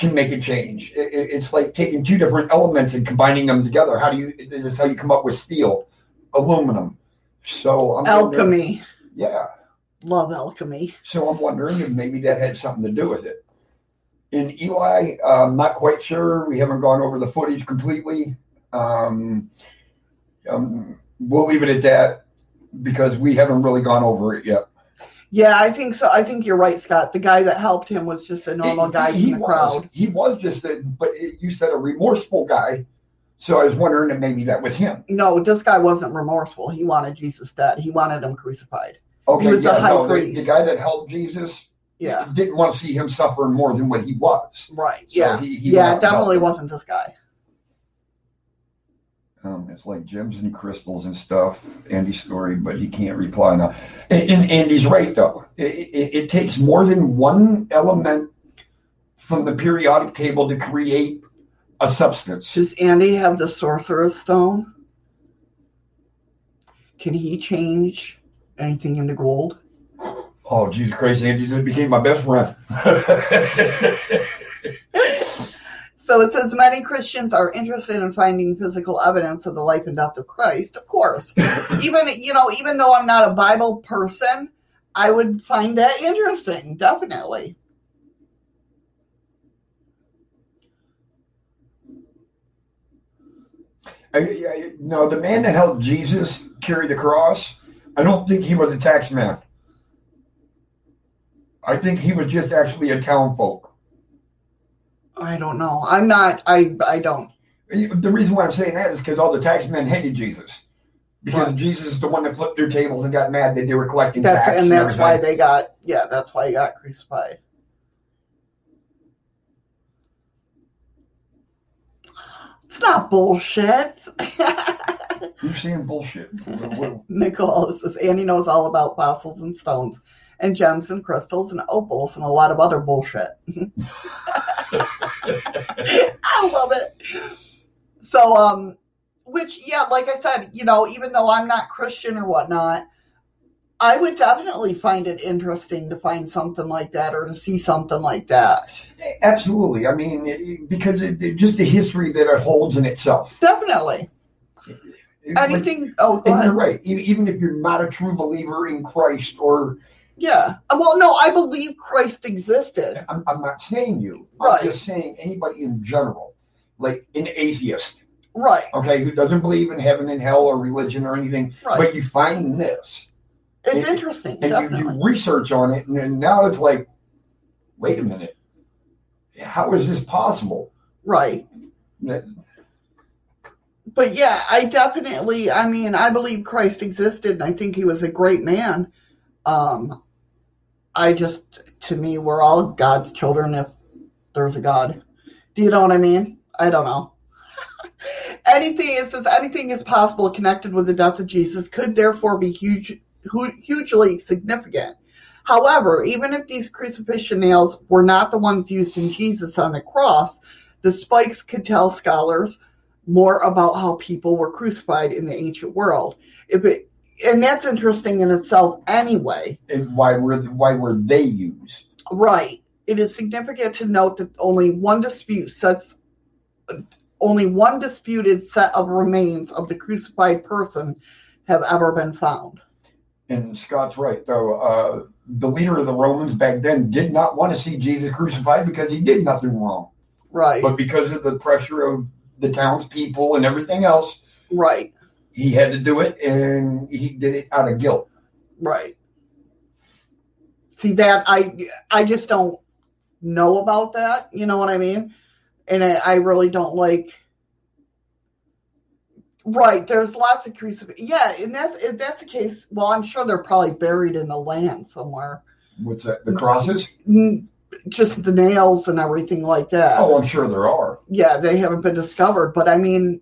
can 0.00 0.14
make 0.14 0.32
a 0.32 0.40
change. 0.40 0.92
It, 0.96 1.12
it, 1.12 1.30
it's 1.30 1.52
like 1.52 1.74
taking 1.74 2.02
two 2.02 2.18
different 2.18 2.50
elements 2.50 2.94
and 2.94 3.06
combining 3.06 3.46
them 3.46 3.62
together. 3.62 3.98
How 3.98 4.10
do 4.10 4.16
you? 4.16 4.62
That's 4.62 4.78
how 4.78 4.86
you 4.86 4.96
come 4.96 5.10
up 5.10 5.24
with 5.24 5.38
steel, 5.38 5.88
aluminum. 6.34 6.98
So 7.44 7.98
I'm 7.98 8.06
Alchemy. 8.06 8.82
yeah. 9.14 9.46
Love 10.02 10.32
alchemy. 10.32 10.94
So 11.04 11.28
I'm 11.28 11.38
wondering 11.38 11.80
if 11.80 11.90
maybe 11.90 12.22
that 12.22 12.40
had 12.40 12.56
something 12.56 12.82
to 12.84 12.90
do 12.90 13.10
with 13.10 13.26
it. 13.26 13.44
In 14.32 14.58
Eli, 14.62 15.16
I'm 15.22 15.56
not 15.56 15.74
quite 15.74 16.02
sure. 16.02 16.48
We 16.48 16.58
haven't 16.58 16.80
gone 16.80 17.02
over 17.02 17.18
the 17.18 17.26
footage 17.26 17.66
completely. 17.66 18.34
Um, 18.72 19.50
um, 20.48 20.98
we'll 21.18 21.46
leave 21.46 21.62
it 21.62 21.68
at 21.68 21.82
that 21.82 22.24
because 22.82 23.18
we 23.18 23.34
haven't 23.34 23.62
really 23.62 23.82
gone 23.82 24.02
over 24.02 24.34
it 24.34 24.46
yet. 24.46 24.69
Yeah, 25.30 25.54
I 25.58 25.70
think 25.72 25.94
so. 25.94 26.08
I 26.12 26.24
think 26.24 26.44
you're 26.44 26.56
right, 26.56 26.80
Scott. 26.80 27.12
The 27.12 27.18
guy 27.20 27.42
that 27.44 27.56
helped 27.58 27.88
him 27.88 28.04
was 28.04 28.26
just 28.26 28.46
a 28.48 28.56
normal 28.56 28.86
He- 28.86 28.92
guy 28.92 29.12
he 29.12 29.24
in 29.26 29.32
the 29.34 29.38
was, 29.38 29.48
crowd. 29.48 29.90
He 29.92 30.08
was 30.08 30.38
just 30.38 30.64
a, 30.64 30.82
but 30.84 31.10
it, 31.14 31.36
you 31.40 31.52
said 31.52 31.70
a 31.72 31.76
remorseful 31.76 32.46
guy. 32.46 32.84
So 33.38 33.60
I 33.60 33.64
was 33.64 33.74
wondering 33.76 34.10
if 34.10 34.18
maybe 34.18 34.44
that 34.44 34.60
was 34.60 34.76
him. 34.76 35.02
No, 35.08 35.40
this 35.42 35.62
guy 35.62 35.78
wasn't 35.78 36.14
remorseful. 36.14 36.68
He 36.68 36.84
wanted 36.84 37.14
Jesus 37.14 37.52
dead. 37.52 37.78
He 37.78 37.90
wanted 37.90 38.22
him 38.22 38.34
crucified. 38.36 38.98
Okay, 39.28 39.44
he 39.46 39.50
was 39.52 39.62
the 39.62 39.70
yeah, 39.70 39.80
high 39.80 39.88
no, 39.90 40.02
the, 40.02 40.08
priest. 40.08 40.34
the 40.40 40.44
guy 40.44 40.64
that 40.64 40.78
helped 40.78 41.10
Jesus 41.10 41.66
Yeah, 41.98 42.28
didn't 42.34 42.56
want 42.56 42.74
to 42.74 42.78
see 42.80 42.92
him 42.92 43.08
suffering 43.08 43.52
more 43.54 43.72
than 43.74 43.88
what 43.88 44.02
he 44.02 44.16
was. 44.16 44.50
right. 44.72 45.06
So 45.08 45.20
yeah, 45.20 45.40
he, 45.40 45.56
he 45.56 45.70
yeah. 45.70 45.96
It 45.96 46.00
definitely 46.02 46.38
wasn't 46.38 46.70
this 46.70 46.82
guy. 46.82 47.14
Um, 49.42 49.68
it's 49.72 49.86
like 49.86 50.04
gems 50.04 50.36
and 50.36 50.54
crystals 50.54 51.06
and 51.06 51.16
stuff. 51.16 51.58
Andy's 51.90 52.22
story, 52.22 52.56
but 52.56 52.78
he 52.78 52.88
can't 52.88 53.16
reply 53.16 53.56
now. 53.56 53.74
And, 54.10 54.30
and 54.30 54.50
Andy's 54.50 54.84
right 54.84 55.14
though. 55.14 55.46
It, 55.56 55.64
it, 55.64 56.14
it 56.14 56.28
takes 56.28 56.58
more 56.58 56.84
than 56.84 57.16
one 57.16 57.68
element 57.70 58.30
from 59.16 59.46
the 59.46 59.54
periodic 59.54 60.14
table 60.14 60.48
to 60.50 60.56
create 60.56 61.22
a 61.80 61.90
substance. 61.90 62.52
Does 62.52 62.74
Andy 62.74 63.14
have 63.14 63.38
the 63.38 63.48
sorcerer's 63.48 64.18
stone? 64.18 64.74
Can 66.98 67.14
he 67.14 67.38
change 67.38 68.18
anything 68.58 68.96
into 68.96 69.14
gold? 69.14 69.56
Oh, 70.44 70.70
Jesus 70.70 70.94
Christ! 70.98 71.22
Andy 71.22 71.46
just 71.46 71.64
became 71.64 71.88
my 71.88 72.00
best 72.00 72.26
friend. 72.26 72.56
So 76.10 76.20
it 76.22 76.32
says 76.32 76.52
many 76.52 76.82
Christians 76.82 77.32
are 77.32 77.52
interested 77.52 78.02
in 78.02 78.12
finding 78.12 78.56
physical 78.56 79.00
evidence 79.00 79.46
of 79.46 79.54
the 79.54 79.60
life 79.60 79.86
and 79.86 79.94
death 79.94 80.16
of 80.16 80.26
Christ. 80.26 80.76
Of 80.76 80.88
course, 80.88 81.32
even 81.84 82.08
you 82.20 82.34
know, 82.34 82.50
even 82.50 82.78
though 82.78 82.92
I'm 82.92 83.06
not 83.06 83.30
a 83.30 83.32
Bible 83.32 83.76
person, 83.76 84.50
I 84.92 85.12
would 85.12 85.40
find 85.40 85.78
that 85.78 86.02
interesting. 86.02 86.76
Definitely. 86.76 87.54
I, 94.12 94.18
I, 94.18 94.72
no, 94.80 95.08
the 95.08 95.20
man 95.20 95.42
that 95.42 95.54
helped 95.54 95.80
Jesus 95.80 96.40
carry 96.60 96.88
the 96.88 96.96
cross, 96.96 97.54
I 97.96 98.02
don't 98.02 98.26
think 98.26 98.44
he 98.44 98.56
was 98.56 98.74
a 98.74 98.78
tax 98.78 99.12
man. 99.12 99.38
I, 101.62 101.74
I 101.74 101.76
think 101.76 102.00
he 102.00 102.14
was 102.14 102.32
just 102.32 102.50
actually 102.50 102.90
a 102.90 103.00
town 103.00 103.36
folk. 103.36 103.69
I 105.20 105.36
don't 105.36 105.58
know. 105.58 105.84
I'm 105.86 106.08
not. 106.08 106.42
I 106.46 106.76
I 106.86 106.98
don't. 106.98 107.30
The 107.68 108.10
reason 108.10 108.34
why 108.34 108.44
I'm 108.44 108.52
saying 108.52 108.74
that 108.74 108.90
is 108.90 108.98
because 108.98 109.18
all 109.18 109.32
the 109.32 109.40
tax 109.40 109.68
men 109.68 109.86
hated 109.86 110.14
Jesus. 110.14 110.50
Because 111.22 111.48
Right. 111.48 111.56
Jesus 111.56 111.86
is 111.86 112.00
the 112.00 112.08
one 112.08 112.24
that 112.24 112.34
flipped 112.34 112.56
their 112.56 112.70
tables 112.70 113.04
and 113.04 113.12
got 113.12 113.30
mad 113.30 113.54
that 113.56 113.66
they 113.66 113.74
were 113.74 113.86
collecting 113.86 114.22
That's 114.22 114.46
tax. 114.46 114.58
and 114.58 114.70
that's 114.70 114.96
why 114.96 115.18
they 115.18 115.36
got. 115.36 115.72
Yeah, 115.84 116.06
that's 116.10 116.32
why 116.32 116.48
he 116.48 116.52
got 116.54 116.76
crucified. 116.76 117.38
It's 122.64 122.80
not 122.80 123.10
bullshit. 123.10 123.98
You're 125.42 125.56
saying 125.56 125.84
bullshit. 125.84 126.30
Nicole 127.08 127.78
says 127.80 127.96
Annie 127.96 128.24
knows 128.24 128.48
all 128.48 128.66
about 128.66 128.96
fossils 128.96 129.40
and 129.42 129.54
stones 129.54 129.98
and 130.40 130.56
gems 130.56 130.90
and 130.90 131.04
crystals 131.04 131.52
and 131.52 131.60
opals 131.68 132.16
and 132.16 132.24
a 132.24 132.28
lot 132.28 132.50
of 132.50 132.58
other 132.60 132.80
bullshit. 132.80 133.28
I 134.72 136.50
love 136.52 136.72
it. 136.72 137.02
So, 138.08 138.36
um, 138.36 138.76
which, 139.24 139.60
yeah, 139.66 139.82
like 139.82 140.08
I 140.08 140.16
said, 140.18 140.50
you 140.52 140.64
know, 140.64 140.86
even 140.88 141.12
though 141.12 141.30
I'm 141.30 141.46
not 141.46 141.68
Christian 141.68 142.16
or 142.16 142.26
whatnot, 142.26 142.86
I 143.82 143.96
would 143.96 144.16
definitely 144.16 144.74
find 144.74 145.06
it 145.06 145.22
interesting 145.22 145.88
to 145.90 145.96
find 145.96 146.28
something 146.28 146.68
like 146.68 146.92
that 146.92 147.14
or 147.14 147.26
to 147.26 147.34
see 147.34 147.58
something 147.58 148.00
like 148.02 148.26
that. 148.28 148.68
Absolutely. 149.22 149.86
I 149.86 149.94
mean, 149.94 150.66
because 150.68 151.00
it, 151.02 151.22
it- 151.22 151.36
just 151.36 151.56
the 151.56 151.64
history 151.64 152.12
that 152.12 152.26
it 152.26 152.42
holds 152.42 152.76
in 152.76 152.84
itself. 152.84 153.38
Definitely. 153.40 154.10
It- 154.66 155.38
Anything. 155.38 155.94
Oh, 155.98 156.18
go 156.18 156.32
ahead. 156.32 156.46
you're 156.46 156.54
right. 156.54 156.80
Even 156.82 157.28
if 157.28 157.40
you're 157.40 157.52
not 157.52 157.84
a 157.84 157.88
true 157.88 158.14
believer 158.16 158.66
in 158.66 158.82
Christ, 158.82 159.36
or 159.38 159.76
Yeah. 160.20 160.56
Well, 160.70 160.98
no, 160.98 161.14
I 161.14 161.30
believe 161.30 161.78
Christ 161.78 162.26
existed. 162.26 163.02
I'm, 163.08 163.24
I'm 163.26 163.40
not 163.40 163.62
saying 163.62 164.00
you, 164.02 164.28
Right. 164.38 164.60
I'm 164.60 164.66
just 164.66 164.84
saying 164.84 165.16
anybody 165.18 165.62
in 165.62 165.82
general, 165.82 166.34
like 166.78 167.06
an 167.14 167.26
atheist, 167.34 167.94
Right. 168.34 168.64
okay, 168.74 169.02
who 169.02 169.12
doesn't 169.12 169.40
believe 169.40 169.70
in 169.72 169.78
heaven 169.80 170.10
and 170.10 170.20
hell 170.20 170.42
or 170.42 170.58
religion 170.58 171.06
or 171.06 171.16
anything, 171.16 171.54
Right. 171.64 171.78
but 171.78 171.94
you 171.94 172.02
find 172.04 172.60
this 172.60 173.08
It's 173.64 173.88
and- 173.88 173.96
interesting. 173.96 174.36
and 174.44 174.72
you 174.72 174.78
do 174.78 175.02
research 175.02 175.52
on 175.52 175.72
it, 175.72 175.86
and 175.86 175.96
then 175.96 176.18
now 176.18 176.44
it's 176.44 176.58
like, 176.58 176.86
wait 177.78 177.98
a 177.98 178.02
minute, 178.02 178.36
how 179.40 179.72
is 179.72 179.88
this 179.88 180.04
possible? 180.04 180.70
Right. 181.02 181.46
That- 182.02 182.24
But 183.86 184.14
yeah, 184.14 184.38
I 184.50 184.66
definitely, 184.66 185.50
I 185.50 185.66
mean, 185.66 185.94
I 185.94 186.10
believe 186.10 186.44
Christ 186.44 186.82
existed 186.82 187.32
and 187.32 187.42
I 187.42 187.52
think 187.52 187.74
he 187.74 187.86
was 187.86 188.02
a 188.02 188.08
great 188.12 188.42
man. 188.42 188.92
Um, 189.46 190.02
I 190.94 191.12
just, 191.12 191.70
to 191.82 191.96
me, 191.96 192.18
we're 192.18 192.42
all 192.42 192.68
God's 192.68 193.12
children 193.12 193.54
if 193.54 193.68
there's 194.34 194.56
a 194.56 194.60
God. 194.60 195.02
Do 195.54 195.62
you 195.62 195.70
know 195.70 195.80
what 195.80 195.92
I 195.92 195.98
mean? 195.98 196.38
I 196.58 196.70
don't 196.70 196.84
know. 196.84 197.12
anything, 198.46 199.08
says 199.08 199.26
anything 199.26 199.70
is 199.70 199.82
possible 199.82 200.30
connected 200.30 200.72
with 200.72 200.86
the 200.86 200.92
death 200.92 201.20
of 201.20 201.26
Jesus 201.26 201.68
could 201.68 201.94
therefore 201.94 202.38
be 202.38 202.50
huge, 202.50 203.00
hugely 203.62 204.18
significant. 204.18 204.96
However, 205.44 206.04
even 206.04 206.32
if 206.32 206.46
these 206.46 206.68
crucifixion 206.68 207.40
nails 207.40 207.78
were 207.88 208.02
not 208.02 208.30
the 208.30 208.38
ones 208.38 208.70
used 208.70 208.96
in 208.96 209.10
Jesus 209.10 209.58
on 209.58 209.72
the 209.72 209.80
cross, 209.80 210.38
the 210.82 210.92
spikes 210.92 211.42
could 211.42 211.64
tell 211.64 211.90
scholars 211.90 212.58
more 213.06 213.40
about 213.40 213.74
how 213.74 213.94
people 213.96 214.36
were 214.36 214.52
crucified 214.52 215.12
in 215.12 215.24
the 215.24 215.34
ancient 215.34 215.74
world. 215.74 216.16
If 216.48 216.64
it, 216.64 216.89
and 217.26 217.42
that's 217.42 217.64
interesting 217.64 218.20
in 218.20 218.30
itself 218.30 218.80
anyway. 218.86 219.58
and 219.68 219.94
why 219.96 220.12
were 220.16 220.42
why 220.42 220.72
were 220.72 220.94
they 220.94 221.22
used? 221.22 221.84
Right. 222.10 222.56
It 222.86 222.98
is 222.98 223.14
significant 223.14 223.76
to 223.76 223.86
note 223.86 224.16
that 224.16 224.30
only 224.38 224.70
one 224.70 225.00
dispute 225.00 225.50
sets 225.50 225.94
only 227.20 227.46
one 227.46 227.78
disputed 227.78 228.42
set 228.50 228.74
of 228.74 228.88
remains 228.88 229.52
of 229.52 229.68
the 229.68 229.74
crucified 229.74 230.44
person 230.44 230.96
have 231.46 231.62
ever 231.70 231.92
been 231.92 232.14
found. 232.14 232.60
And 233.28 233.56
Scott's 233.58 233.96
right, 233.96 234.26
though. 234.26 234.60
Uh, 234.60 235.04
the 235.26 235.48
leader 235.48 235.76
of 235.76 235.86
the 235.86 235.92
Romans 235.94 236.34
back 236.34 236.62
then 236.62 236.90
did 236.90 237.12
not 237.12 237.36
want 237.36 237.52
to 237.54 237.60
see 237.60 237.76
Jesus 237.76 238.12
crucified 238.14 238.66
because 238.66 238.90
he 238.90 239.00
did 239.00 239.24
nothing 239.24 239.60
wrong. 239.60 239.90
Right. 240.32 240.62
But 240.62 240.76
because 240.76 241.14
of 241.14 241.22
the 241.22 241.38
pressure 241.38 241.82
of 241.82 242.06
the 242.38 242.50
townspeople 242.50 243.36
and 243.36 243.44
everything 243.44 243.84
else, 243.84 244.18
Right. 244.50 244.92
He 245.32 245.52
had 245.52 245.72
to 245.72 245.78
do 245.78 246.00
it, 246.00 246.20
and 246.20 246.88
he 246.90 247.10
did 247.10 247.34
it 247.34 247.48
out 247.52 247.70
of 247.70 247.78
guilt. 247.78 248.08
Right. 248.60 248.96
See 250.68 250.92
that 250.94 251.24
I 251.26 251.56
I 251.90 252.04
just 252.04 252.28
don't 252.28 252.58
know 253.22 253.58
about 253.58 253.92
that. 253.94 254.30
You 254.32 254.46
know 254.46 254.56
what 254.56 254.70
I 254.70 254.78
mean? 254.78 255.14
And 255.68 255.84
I, 255.84 256.00
I 256.04 256.14
really 256.14 256.50
don't 256.50 256.74
like. 256.74 257.14
Right. 259.44 259.86
There's 259.86 260.14
lots 260.14 260.46
of 260.46 260.56
crucifix. 260.56 261.00
Yeah, 261.00 261.32
and 261.32 261.54
that's 261.54 261.82
if 261.82 261.98
that's 261.98 262.20
the 262.20 262.26
case. 262.26 262.66
Well, 262.70 262.86
I'm 262.86 263.02
sure 263.02 263.24
they're 263.24 263.42
probably 263.42 263.72
buried 263.72 264.16
in 264.16 264.28
the 264.28 264.38
land 264.38 264.86
somewhere. 264.88 265.42
What's 265.82 266.04
that? 266.04 266.24
The 266.24 266.32
crosses? 266.32 266.88
Just 267.88 268.24
the 268.24 268.32
nails 268.32 268.88
and 268.88 268.98
everything 268.98 269.42
like 269.42 269.68
that. 269.70 269.98
Oh, 269.98 270.18
I'm 270.18 270.26
sure 270.26 270.48
there 270.48 270.68
are. 270.68 270.98
Yeah, 271.08 271.36
they 271.38 271.56
haven't 271.56 271.82
been 271.82 271.94
discovered. 271.94 272.52
But 272.52 272.68
I 272.68 272.76
mean, 272.76 273.20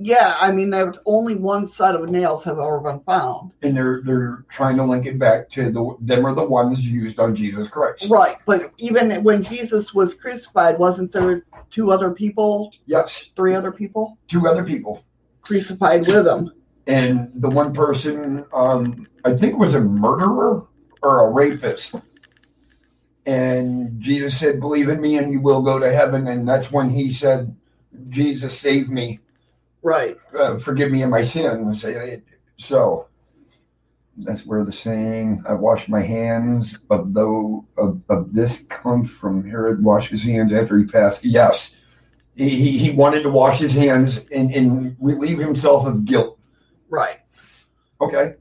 yeah, 0.00 0.34
I 0.40 0.50
mean, 0.50 0.70
there 0.70 0.94
only 1.04 1.34
one 1.36 1.66
set 1.66 1.94
of 1.94 2.08
nails 2.08 2.42
have 2.44 2.58
ever 2.58 2.80
been 2.80 3.00
found. 3.00 3.52
And 3.62 3.76
they're 3.76 4.00
they're 4.04 4.44
trying 4.50 4.76
to 4.76 4.84
link 4.84 5.06
it 5.06 5.18
back 5.18 5.50
to 5.50 5.70
the 5.70 5.96
them 6.00 6.26
are 6.26 6.34
the 6.34 6.44
ones 6.44 6.80
used 6.80 7.18
on 7.18 7.36
Jesus 7.36 7.68
Christ. 7.68 8.06
Right, 8.08 8.36
but 8.46 8.72
even 8.78 9.22
when 9.22 9.42
Jesus 9.42 9.92
was 9.92 10.14
crucified, 10.14 10.78
wasn't 10.78 11.12
there 11.12 11.44
two 11.68 11.92
other 11.92 12.10
people, 12.12 12.72
Yes, 12.86 13.26
three 13.36 13.54
other 13.54 13.72
people 13.72 14.18
two 14.28 14.48
other 14.48 14.64
people. 14.64 15.04
crucified 15.42 16.06
with 16.06 16.26
him? 16.26 16.50
and 16.86 17.30
the 17.34 17.50
one 17.50 17.74
person 17.74 18.44
um, 18.54 19.06
I 19.24 19.36
think 19.36 19.58
was 19.58 19.74
a 19.74 19.80
murderer 19.80 20.66
or 21.02 21.26
a 21.26 21.30
rapist. 21.30 21.94
And 23.26 24.00
Jesus 24.00 24.38
said, 24.38 24.60
"Believe 24.60 24.88
in 24.88 25.00
me, 25.00 25.18
and 25.18 25.30
you 25.30 25.40
will 25.40 25.62
go 25.62 25.78
to 25.78 25.92
heaven." 25.92 26.26
And 26.26 26.48
that's 26.48 26.72
when 26.72 26.88
he 26.88 27.12
said, 27.12 27.54
"Jesus 28.08 28.58
save 28.58 28.88
me, 28.88 29.20
Right, 29.82 30.16
uh, 30.38 30.58
forgive 30.58 30.90
me 30.90 31.02
of 31.02 31.10
my 31.10 31.24
sins." 31.24 31.84
So 32.58 33.06
that's 34.18 34.44
where 34.44 34.64
the 34.64 34.72
saying, 34.72 35.42
"I 35.48 35.54
washed 35.54 35.88
my 35.88 36.02
hands 36.02 36.76
of 36.90 37.14
though 37.14 37.64
of, 37.76 38.00
of 38.08 38.32
this 38.34 38.58
comes 38.68 39.10
from." 39.10 39.48
Herod 39.48 39.82
washed 39.82 40.10
his 40.10 40.22
hands 40.22 40.52
after 40.52 40.76
he 40.78 40.84
passed. 40.84 41.24
Yes, 41.24 41.70
he 42.34 42.50
he, 42.50 42.78
he 42.78 42.90
wanted 42.90 43.22
to 43.22 43.30
wash 43.30 43.58
his 43.58 43.72
hands 43.72 44.20
and, 44.32 44.52
and 44.52 44.96
relieve 45.00 45.38
himself 45.38 45.86
of 45.86 46.04
guilt. 46.04 46.38
right. 46.88 47.18
Okay. 48.00 48.34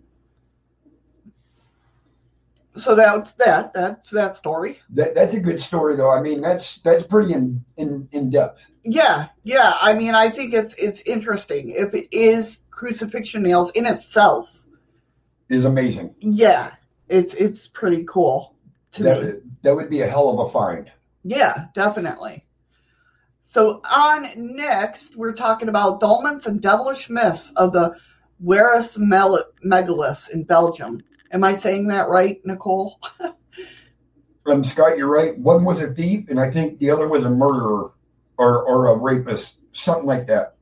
So 2.80 2.96
that's 2.96 3.34
that. 3.34 3.74
That's 3.74 4.10
that 4.12 4.36
story. 4.36 4.80
That 4.92 5.16
that's 5.16 5.34
a 5.34 5.40
good 5.40 5.62
story 5.62 5.96
though. 5.96 6.12
I 6.12 6.22
mean, 6.22 6.42
that's 6.42 6.80
that's 6.84 7.04
pretty 7.04 7.34
in 7.34 7.64
in, 7.78 8.08
in 8.12 8.30
depth. 8.30 8.62
Yeah, 8.84 9.28
yeah. 9.44 9.74
I 9.82 9.94
mean, 9.94 10.16
I 10.16 10.30
think 10.30 10.54
it's 10.54 10.74
it's 10.76 11.02
interesting 11.02 11.72
if 11.72 11.94
it 11.94 12.08
is 12.12 12.60
crucifixion 12.72 13.44
nails 13.44 13.72
in 13.72 13.86
itself. 13.86 14.50
Is 15.50 15.66
amazing. 15.66 16.16
Yeah, 16.20 16.72
it's 17.08 17.34
it's 17.34 17.68
pretty 17.68 18.06
cool 18.08 18.56
to 18.94 19.04
me. 19.04 19.10
That 19.10 19.44
that 19.64 19.76
would 19.76 19.90
be 19.90 20.02
a 20.02 20.10
hell 20.10 20.30
of 20.30 20.48
a 20.48 20.52
find. 20.52 20.92
Yeah, 21.24 21.66
definitely. 21.74 22.46
So 23.42 23.82
on 23.84 24.28
next, 24.36 25.16
we're 25.16 25.34
talking 25.34 25.70
about 25.70 26.00
dolmens 26.02 26.46
and 26.46 26.62
devilish 26.62 27.10
myths 27.10 27.52
of 27.56 27.74
the 27.74 27.96
Wéris 28.44 28.98
Mel- 28.98 29.52
Megalith 29.64 30.30
in 30.30 30.44
Belgium. 30.44 31.02
Am 31.32 31.44
I 31.44 31.56
saying 31.56 31.88
that 31.88 32.10
right, 32.10 32.40
Nicole? 32.46 33.00
Um, 34.46 34.64
Scott, 34.64 34.98
you're 34.98 35.08
right. 35.08 35.38
One 35.38 35.64
was 35.64 35.80
a 35.80 35.94
thief, 35.94 36.26
and 36.30 36.40
I 36.40 36.50
think 36.50 36.80
the 36.80 36.90
other 36.90 37.08
was 37.08 37.24
a 37.24 37.30
murderer 37.30 37.92
or 38.38 38.64
or 38.64 38.88
a 38.88 38.98
rapist, 38.98 39.56
something 39.74 40.08
like 40.08 40.26
that. 40.26 40.56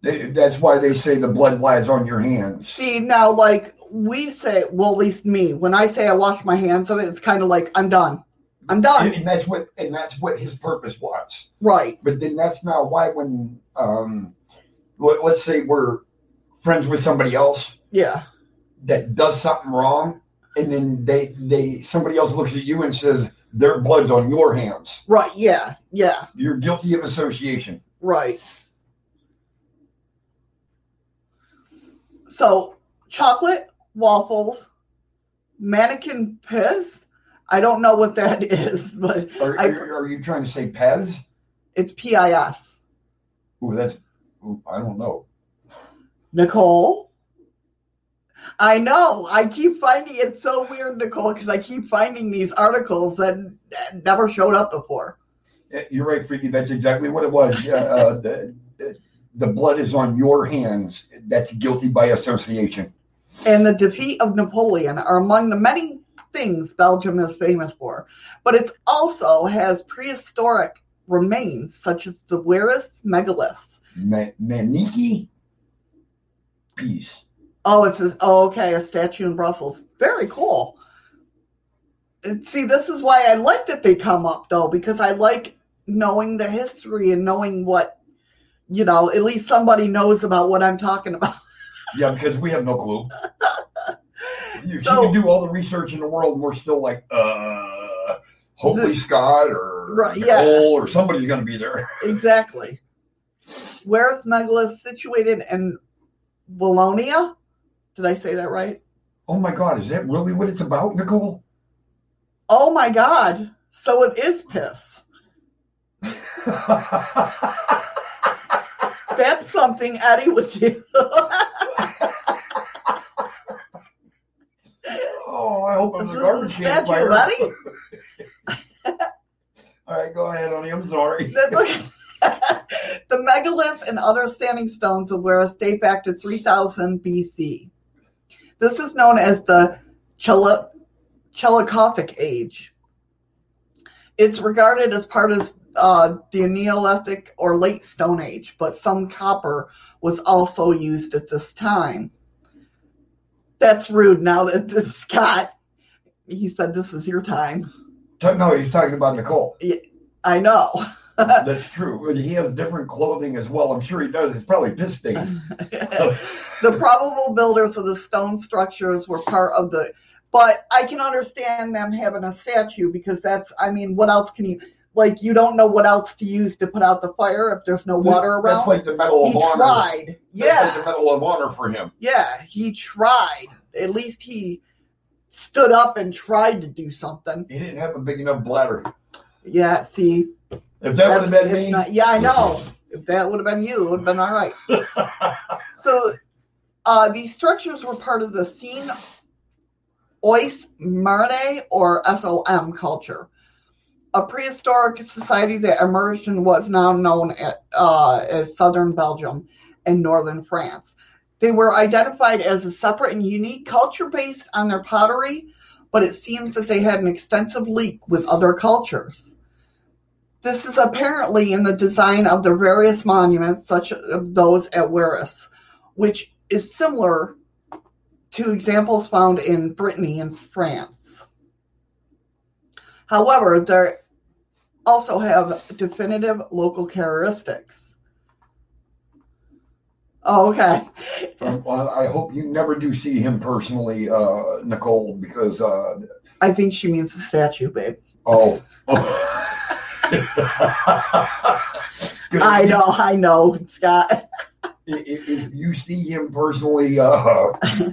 They, 0.00 0.30
that's 0.30 0.58
why 0.58 0.78
they 0.78 0.94
say 0.94 1.16
the 1.16 1.28
blood 1.28 1.60
lies 1.60 1.88
on 1.88 2.06
your 2.06 2.20
hands. 2.20 2.68
See, 2.68 3.00
now, 3.00 3.32
like 3.32 3.74
we 3.90 4.30
say, 4.30 4.64
well, 4.70 4.92
at 4.92 4.98
least 4.98 5.24
me, 5.24 5.54
when 5.54 5.74
I 5.74 5.86
say 5.86 6.06
I 6.06 6.12
wash 6.12 6.44
my 6.44 6.56
hands 6.56 6.90
of 6.90 6.98
it, 6.98 7.08
it's 7.08 7.20
kind 7.20 7.42
of 7.42 7.48
like 7.48 7.70
I'm 7.74 7.88
done. 7.88 8.22
I'm 8.68 8.80
done. 8.80 9.06
And, 9.06 9.16
and 9.16 9.26
that's 9.26 9.46
what 9.46 9.68
and 9.76 9.94
that's 9.94 10.20
what 10.20 10.38
his 10.38 10.54
purpose 10.56 11.00
was. 11.00 11.46
Right. 11.60 11.98
But 12.02 12.20
then 12.20 12.36
that's 12.36 12.64
not 12.64 12.90
why 12.90 13.08
when 13.10 13.58
um, 13.76 14.34
let, 14.98 15.22
let's 15.24 15.42
say 15.42 15.62
we're 15.62 15.98
friends 16.62 16.86
with 16.88 17.02
somebody 17.02 17.34
else 17.34 17.74
Yeah. 17.90 18.22
that 18.84 19.14
does 19.14 19.40
something 19.40 19.70
wrong, 19.70 20.20
and 20.56 20.72
then 20.72 21.04
they 21.04 21.34
they 21.38 21.82
somebody 21.82 22.16
else 22.16 22.32
looks 22.32 22.52
at 22.52 22.64
you 22.64 22.82
and 22.84 22.94
says 22.94 23.30
their 23.52 23.80
blood's 23.80 24.10
on 24.10 24.30
your 24.30 24.54
hands. 24.54 25.02
Right. 25.06 25.30
Yeah. 25.36 25.74
Yeah. 25.92 26.26
You're 26.34 26.56
guilty 26.56 26.94
of 26.94 27.04
association. 27.04 27.82
Right. 28.00 28.40
So 32.28 32.76
chocolate 33.08 33.68
waffles, 33.94 34.66
Manneken 35.62 36.42
Pis. 36.42 37.03
I 37.50 37.60
don't 37.60 37.82
know 37.82 37.94
what 37.94 38.14
that 38.16 38.42
is, 38.52 38.82
but 38.92 39.30
Are, 39.40 39.58
I- 39.58 39.66
are, 39.68 39.94
are 40.02 40.08
you 40.08 40.22
trying 40.22 40.44
to 40.44 40.50
say 40.50 40.68
PES? 40.68 41.20
it's 41.76 41.92
PIS. 41.92 42.76
Ooh, 43.62 43.74
that's. 43.74 43.98
Ooh, 44.44 44.62
I 44.70 44.78
don't 44.78 44.98
know. 44.98 45.26
Nicole. 46.32 47.10
I 48.58 48.78
know. 48.78 49.26
I 49.30 49.46
keep 49.46 49.80
finding 49.80 50.16
it 50.16 50.40
so 50.40 50.66
weird, 50.68 50.98
Nicole, 50.98 51.32
because 51.32 51.48
I 51.48 51.58
keep 51.58 51.86
finding 51.86 52.30
these 52.30 52.52
articles 52.52 53.16
that, 53.16 53.52
that 53.70 54.04
never 54.04 54.28
showed 54.28 54.54
up 54.54 54.70
before. 54.70 55.18
You're 55.90 56.06
right, 56.06 56.26
Freaky. 56.28 56.48
That's 56.48 56.70
exactly 56.70 57.08
what 57.08 57.24
it 57.24 57.30
was. 57.32 57.60
Yeah, 57.62 57.74
uh, 57.76 58.14
the, 58.20 58.54
the 59.36 59.46
blood 59.46 59.80
is 59.80 59.94
on 59.94 60.16
your 60.16 60.44
hands. 60.46 61.04
That's 61.26 61.52
guilty 61.54 61.88
by 61.88 62.06
association. 62.06 62.92
and 63.46 63.64
the 63.66 63.74
defeat 63.74 64.20
of 64.20 64.36
Napoleon 64.36 64.98
are 64.98 65.16
among 65.18 65.48
the 65.50 65.56
many 65.56 65.98
things 66.32 66.72
Belgium 66.74 67.18
is 67.18 67.36
famous 67.36 67.72
for. 67.72 68.06
But 68.42 68.54
it 68.54 68.70
also 68.86 69.44
has 69.44 69.82
prehistoric 69.84 70.72
remains 71.06 71.74
such 71.74 72.06
as 72.06 72.14
the 72.28 72.42
Wéris 72.42 73.04
megaliths. 73.04 73.78
Ma- 73.96 74.32
Maniki 74.42 75.28
peace. 76.76 77.22
Oh, 77.64 77.84
it's 77.84 77.98
says, 77.98 78.16
oh, 78.20 78.48
okay, 78.48 78.74
a 78.74 78.80
statue 78.80 79.26
in 79.26 79.36
Brussels. 79.36 79.84
Very 79.98 80.26
cool. 80.26 80.78
And 82.24 82.44
see, 82.46 82.64
this 82.64 82.88
is 82.88 83.02
why 83.02 83.26
I 83.28 83.34
like 83.34 83.66
that 83.66 83.82
they 83.82 83.94
come 83.94 84.26
up, 84.26 84.48
though, 84.48 84.68
because 84.68 85.00
I 85.00 85.12
like 85.12 85.56
knowing 85.86 86.36
the 86.36 86.48
history 86.48 87.12
and 87.12 87.24
knowing 87.24 87.64
what, 87.64 87.98
you 88.68 88.84
know, 88.84 89.10
at 89.10 89.22
least 89.22 89.46
somebody 89.48 89.88
knows 89.88 90.24
about 90.24 90.48
what 90.50 90.62
I'm 90.62 90.78
talking 90.78 91.14
about. 91.14 91.36
Yeah, 91.96 92.12
because 92.12 92.36
we 92.38 92.50
have 92.50 92.64
no 92.64 92.76
clue. 92.76 93.08
You, 94.64 94.78
she 94.80 94.84
So- 94.84 95.02
can 95.02 95.12
do 95.12 95.28
all 95.28 95.42
the 95.42 95.50
research 95.50 95.92
in 95.92 96.00
the 96.00 96.08
world, 96.08 96.34
and 96.34 96.42
we're 96.42 96.54
still 96.54 96.80
like, 96.80 97.04
uh, 97.10 98.16
hopefully 98.54 98.94
Scott 98.96 99.48
or 99.50 99.94
Right, 99.94 100.16
yeah. 100.16 100.40
Nicole 100.40 100.72
or 100.72 100.88
somebody's 100.88 101.26
going 101.28 101.40
to 101.40 101.46
be 101.46 101.56
there. 101.56 101.88
Exactly. 102.02 102.80
Wéris 103.86 104.24
Megalith 104.24 104.80
situated 104.80 105.42
in 105.50 105.76
Wallonia? 106.56 107.36
Did 107.94 108.06
I 108.06 108.14
say 108.14 108.34
that 108.34 108.50
right? 108.50 108.80
Oh 109.28 109.38
my 109.38 109.54
God, 109.54 109.80
is 109.80 109.88
that 109.90 110.08
really 110.08 110.32
what 110.32 110.48
it's 110.48 110.60
about, 110.62 110.96
Nicole? 110.96 111.42
Oh 112.48 112.72
my 112.72 112.90
god. 112.90 113.50
So 113.72 114.02
it 114.04 114.18
is 114.18 114.42
piss. 114.42 115.02
That's 119.16 119.50
something 119.50 119.98
Eddie 120.02 120.30
would 120.30 120.50
do. 120.52 120.82
oh, 125.44 125.64
I 125.64 125.74
hope 125.74 125.94
I'm 125.98 126.06
the 126.06 126.14
garbage 126.14 126.54
can 126.54 126.86
fire. 126.86 127.08
buddy. 127.08 127.34
All 129.86 130.02
right, 130.02 130.14
go 130.14 130.26
ahead, 130.26 130.50
honey. 130.52 130.70
I'm 130.70 130.88
sorry. 130.88 131.34
The 133.08 133.18
megalith 133.22 133.86
and 133.86 133.98
other 133.98 134.28
standing 134.28 134.70
stones 134.70 135.12
of 135.12 135.20
Wéris 135.20 135.58
date 135.58 135.80
back 135.80 136.04
to 136.04 136.14
3000 136.14 137.00
BC. 137.00 137.68
This 138.58 138.78
is 138.78 138.94
known 138.94 139.18
as 139.18 139.44
the 139.44 139.78
Chela- 140.16 140.70
Chelacothic 141.36 142.14
Age. 142.18 142.72
It's 144.16 144.38
regarded 144.38 144.92
as 144.94 145.06
part 145.06 145.32
of 145.32 145.52
uh, 145.76 146.16
the 146.32 146.46
Neolithic 146.46 147.34
or 147.36 147.56
Late 147.56 147.84
Stone 147.84 148.20
Age, 148.20 148.56
but 148.58 148.76
some 148.76 149.08
copper 149.08 149.70
was 150.00 150.18
also 150.20 150.70
used 150.70 151.14
at 151.14 151.28
this 151.28 151.52
time. 151.52 152.10
That's 153.58 153.90
rude 153.90 154.22
now 154.22 154.44
that 154.44 154.92
Scott, 154.94 155.54
he 156.26 156.48
said 156.48 156.74
this 156.74 156.92
is 156.92 157.06
your 157.06 157.22
time. 157.22 157.70
No, 158.22 158.56
he's 158.56 158.72
talking 158.72 158.94
about 158.94 159.16
Nicole. 159.16 159.56
I 160.22 160.38
know. 160.38 160.70
That's 161.16 161.68
true. 161.68 162.12
He 162.14 162.32
has 162.34 162.52
different 162.52 162.88
clothing 162.88 163.36
as 163.36 163.48
well. 163.48 163.72
I'm 163.72 163.80
sure 163.80 164.00
he 164.00 164.08
does. 164.08 164.34
It's 164.34 164.44
probably 164.44 164.70
piss 164.70 164.96
stained. 164.96 165.40
the 166.62 166.78
probable 166.78 167.34
builders 167.34 167.76
of 167.76 167.84
the 167.84 167.96
stone 167.96 168.38
structures 168.38 169.06
were 169.06 169.22
part 169.22 169.52
of 169.52 169.70
the 169.70 169.92
but 170.32 170.66
i 170.72 170.84
can 170.84 171.00
understand 171.00 171.74
them 171.74 171.92
having 171.92 172.24
a 172.24 172.32
statue 172.32 172.90
because 172.90 173.20
that's 173.20 173.52
i 173.58 173.70
mean 173.70 173.94
what 173.96 174.10
else 174.10 174.30
can 174.30 174.44
you 174.44 174.60
like 174.94 175.22
you 175.22 175.34
don't 175.34 175.56
know 175.56 175.66
what 175.66 175.86
else 175.86 176.14
to 176.16 176.24
use 176.24 176.56
to 176.56 176.66
put 176.66 176.82
out 176.82 177.02
the 177.02 177.12
fire 177.14 177.52
if 177.56 177.64
there's 177.64 177.86
no 177.86 177.98
water 177.98 178.28
around. 178.28 178.56
That's 178.58 178.68
like 178.68 178.84
the 178.84 178.96
Medal 178.96 179.26
of 179.26 179.32
he 179.32 179.38
Honor. 179.42 179.56
tried 179.56 180.04
That's 180.06 180.08
like 180.08 180.20
yeah 180.32 180.76
the 180.78 180.84
Medal 180.84 181.12
of 181.12 181.22
Honor 181.22 181.52
for 181.54 181.68
him. 181.70 181.90
yeah 181.98 182.42
he 182.48 182.72
tried 182.72 183.46
at 183.80 183.90
least 183.90 184.22
he 184.22 184.62
stood 185.30 185.72
up 185.72 185.96
and 185.96 186.14
tried 186.14 186.60
to 186.60 186.68
do 186.68 186.90
something 186.92 187.44
He 187.48 187.58
didn't 187.58 187.78
have 187.78 187.96
a 187.96 187.98
big 187.98 188.20
enough 188.20 188.44
bladder. 188.44 188.84
yeah 189.44 189.82
see 189.82 190.28
If 190.80 190.94
that 190.96 191.08
would 191.20 191.28
have 191.28 191.30
been 191.30 191.52
me, 191.52 191.70
not- 191.72 191.92
yeah 191.92 192.04
i 192.06 192.18
know 192.18 192.60
if 192.90 193.04
that 193.06 193.28
would 193.28 193.38
have 193.40 193.46
been 193.46 193.64
you 193.64 193.84
it 193.86 193.90
would 193.90 193.98
have 194.00 194.04
been 194.04 194.20
all 194.20 194.32
right 194.32 194.54
So 195.82 196.14
uh, 196.86 197.10
these 197.10 197.34
structures 197.34 197.82
were 197.84 197.96
part 197.96 198.22
of 198.22 198.32
the 198.32 198.46
Scene 198.46 198.90
Ois 200.24 200.66
Marne 200.78 201.60
or 201.70 202.02
SOM 202.16 202.72
culture, 202.72 203.28
a 204.14 204.26
prehistoric 204.26 205.02
society 205.02 205.58
that 205.58 205.82
emerged 205.82 206.28
and 206.28 206.44
was 206.44 206.68
now 206.68 206.92
known 206.92 207.32
at, 207.32 207.64
uh, 207.72 208.24
as 208.30 208.56
southern 208.56 208.92
Belgium 208.92 209.46
and 209.86 210.02
northern 210.02 210.42
France. 210.44 210.94
They 211.40 211.50
were 211.50 211.76
identified 211.76 212.40
as 212.40 212.64
a 212.64 212.72
separate 212.72 213.12
and 213.12 213.26
unique 213.26 213.66
culture 213.66 214.08
based 214.08 214.48
on 214.54 214.68
their 214.68 214.82
pottery, 214.82 215.48
but 215.92 216.02
it 216.02 216.14
seems 216.14 216.54
that 216.54 216.66
they 216.66 216.80
had 216.80 217.00
an 217.00 217.08
extensive 217.08 217.68
link 217.68 218.00
with 218.08 218.26
other 218.26 218.54
cultures. 218.54 219.34
This 220.42 220.64
is 220.64 220.78
apparently 220.78 221.52
in 221.52 221.62
the 221.62 221.76
design 221.76 222.26
of 222.26 222.42
the 222.42 222.54
various 222.54 223.04
monuments, 223.04 223.66
such 223.66 223.92
as 223.92 223.98
those 224.22 224.66
at 224.68 224.88
Wéris 224.88 225.48
which 225.94 226.32
is 226.50 226.74
similar 226.74 227.36
to 228.32 228.50
examples 228.50 229.08
found 229.08 229.38
in 229.38 229.72
Brittany 229.72 230.20
and 230.20 230.38
France. 230.38 231.24
However, 233.06 233.60
they 233.60 233.92
also 234.86 235.18
have 235.18 235.62
definitive 235.76 236.42
local 236.50 236.86
characteristics. 236.86 237.94
Oh, 240.22 240.50
okay. 240.50 240.88
Um, 241.42 241.62
I 241.68 242.06
hope 242.06 242.34
you 242.34 242.44
never 242.44 242.74
do 242.74 242.94
see 242.94 243.20
him 243.20 243.38
personally, 243.38 244.08
uh, 244.08 244.60
Nicole, 244.64 245.16
because 245.16 245.60
uh, 245.60 246.00
I 246.40 246.52
think 246.52 246.72
she 246.72 246.88
means 246.88 247.12
the 247.12 247.20
statue, 247.20 247.70
babe. 247.70 247.96
oh. 248.26 248.64
I 252.32 252.64
know, 252.64 252.82
I 252.86 253.14
know, 253.16 253.58
Scott. 253.68 254.28
If, 254.86 255.28
if 255.28 255.54
you 255.54 255.74
see 255.74 256.08
him 256.08 256.32
personally, 256.32 256.98
uh, 256.98 257.52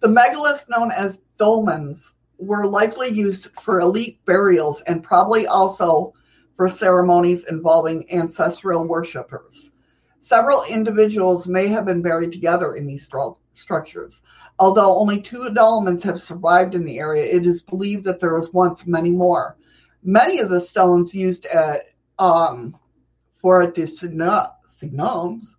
The 0.00 0.08
megaliths 0.08 0.68
known 0.68 0.92
as 0.92 1.18
dolmens 1.38 2.10
were 2.40 2.66
likely 2.66 3.08
used 3.08 3.48
for 3.62 3.80
elite 3.80 4.24
burials 4.24 4.80
and 4.82 5.04
probably 5.04 5.46
also 5.46 6.12
for 6.56 6.68
ceremonies 6.68 7.44
involving 7.48 8.10
ancestral 8.12 8.84
worshippers. 8.84 9.70
Several 10.20 10.64
individuals 10.64 11.46
may 11.46 11.66
have 11.68 11.84
been 11.84 12.02
buried 12.02 12.32
together 12.32 12.74
in 12.74 12.86
these 12.86 13.08
stru- 13.08 13.36
structures. 13.54 14.20
Although 14.58 14.98
only 14.98 15.20
two 15.20 15.50
dolmens 15.50 16.02
have 16.02 16.20
survived 16.20 16.74
in 16.74 16.84
the 16.84 16.98
area, 16.98 17.24
it 17.24 17.46
is 17.46 17.62
believed 17.62 18.04
that 18.04 18.20
there 18.20 18.38
was 18.38 18.52
once 18.52 18.86
many 18.86 19.10
more. 19.10 19.56
Many 20.02 20.38
of 20.38 20.50
the 20.50 20.60
stones 20.60 21.14
used 21.14 21.46
at 21.46 21.86
um, 22.18 22.78
for 23.40 23.66
the 23.66 23.86
signomes, 23.86 25.56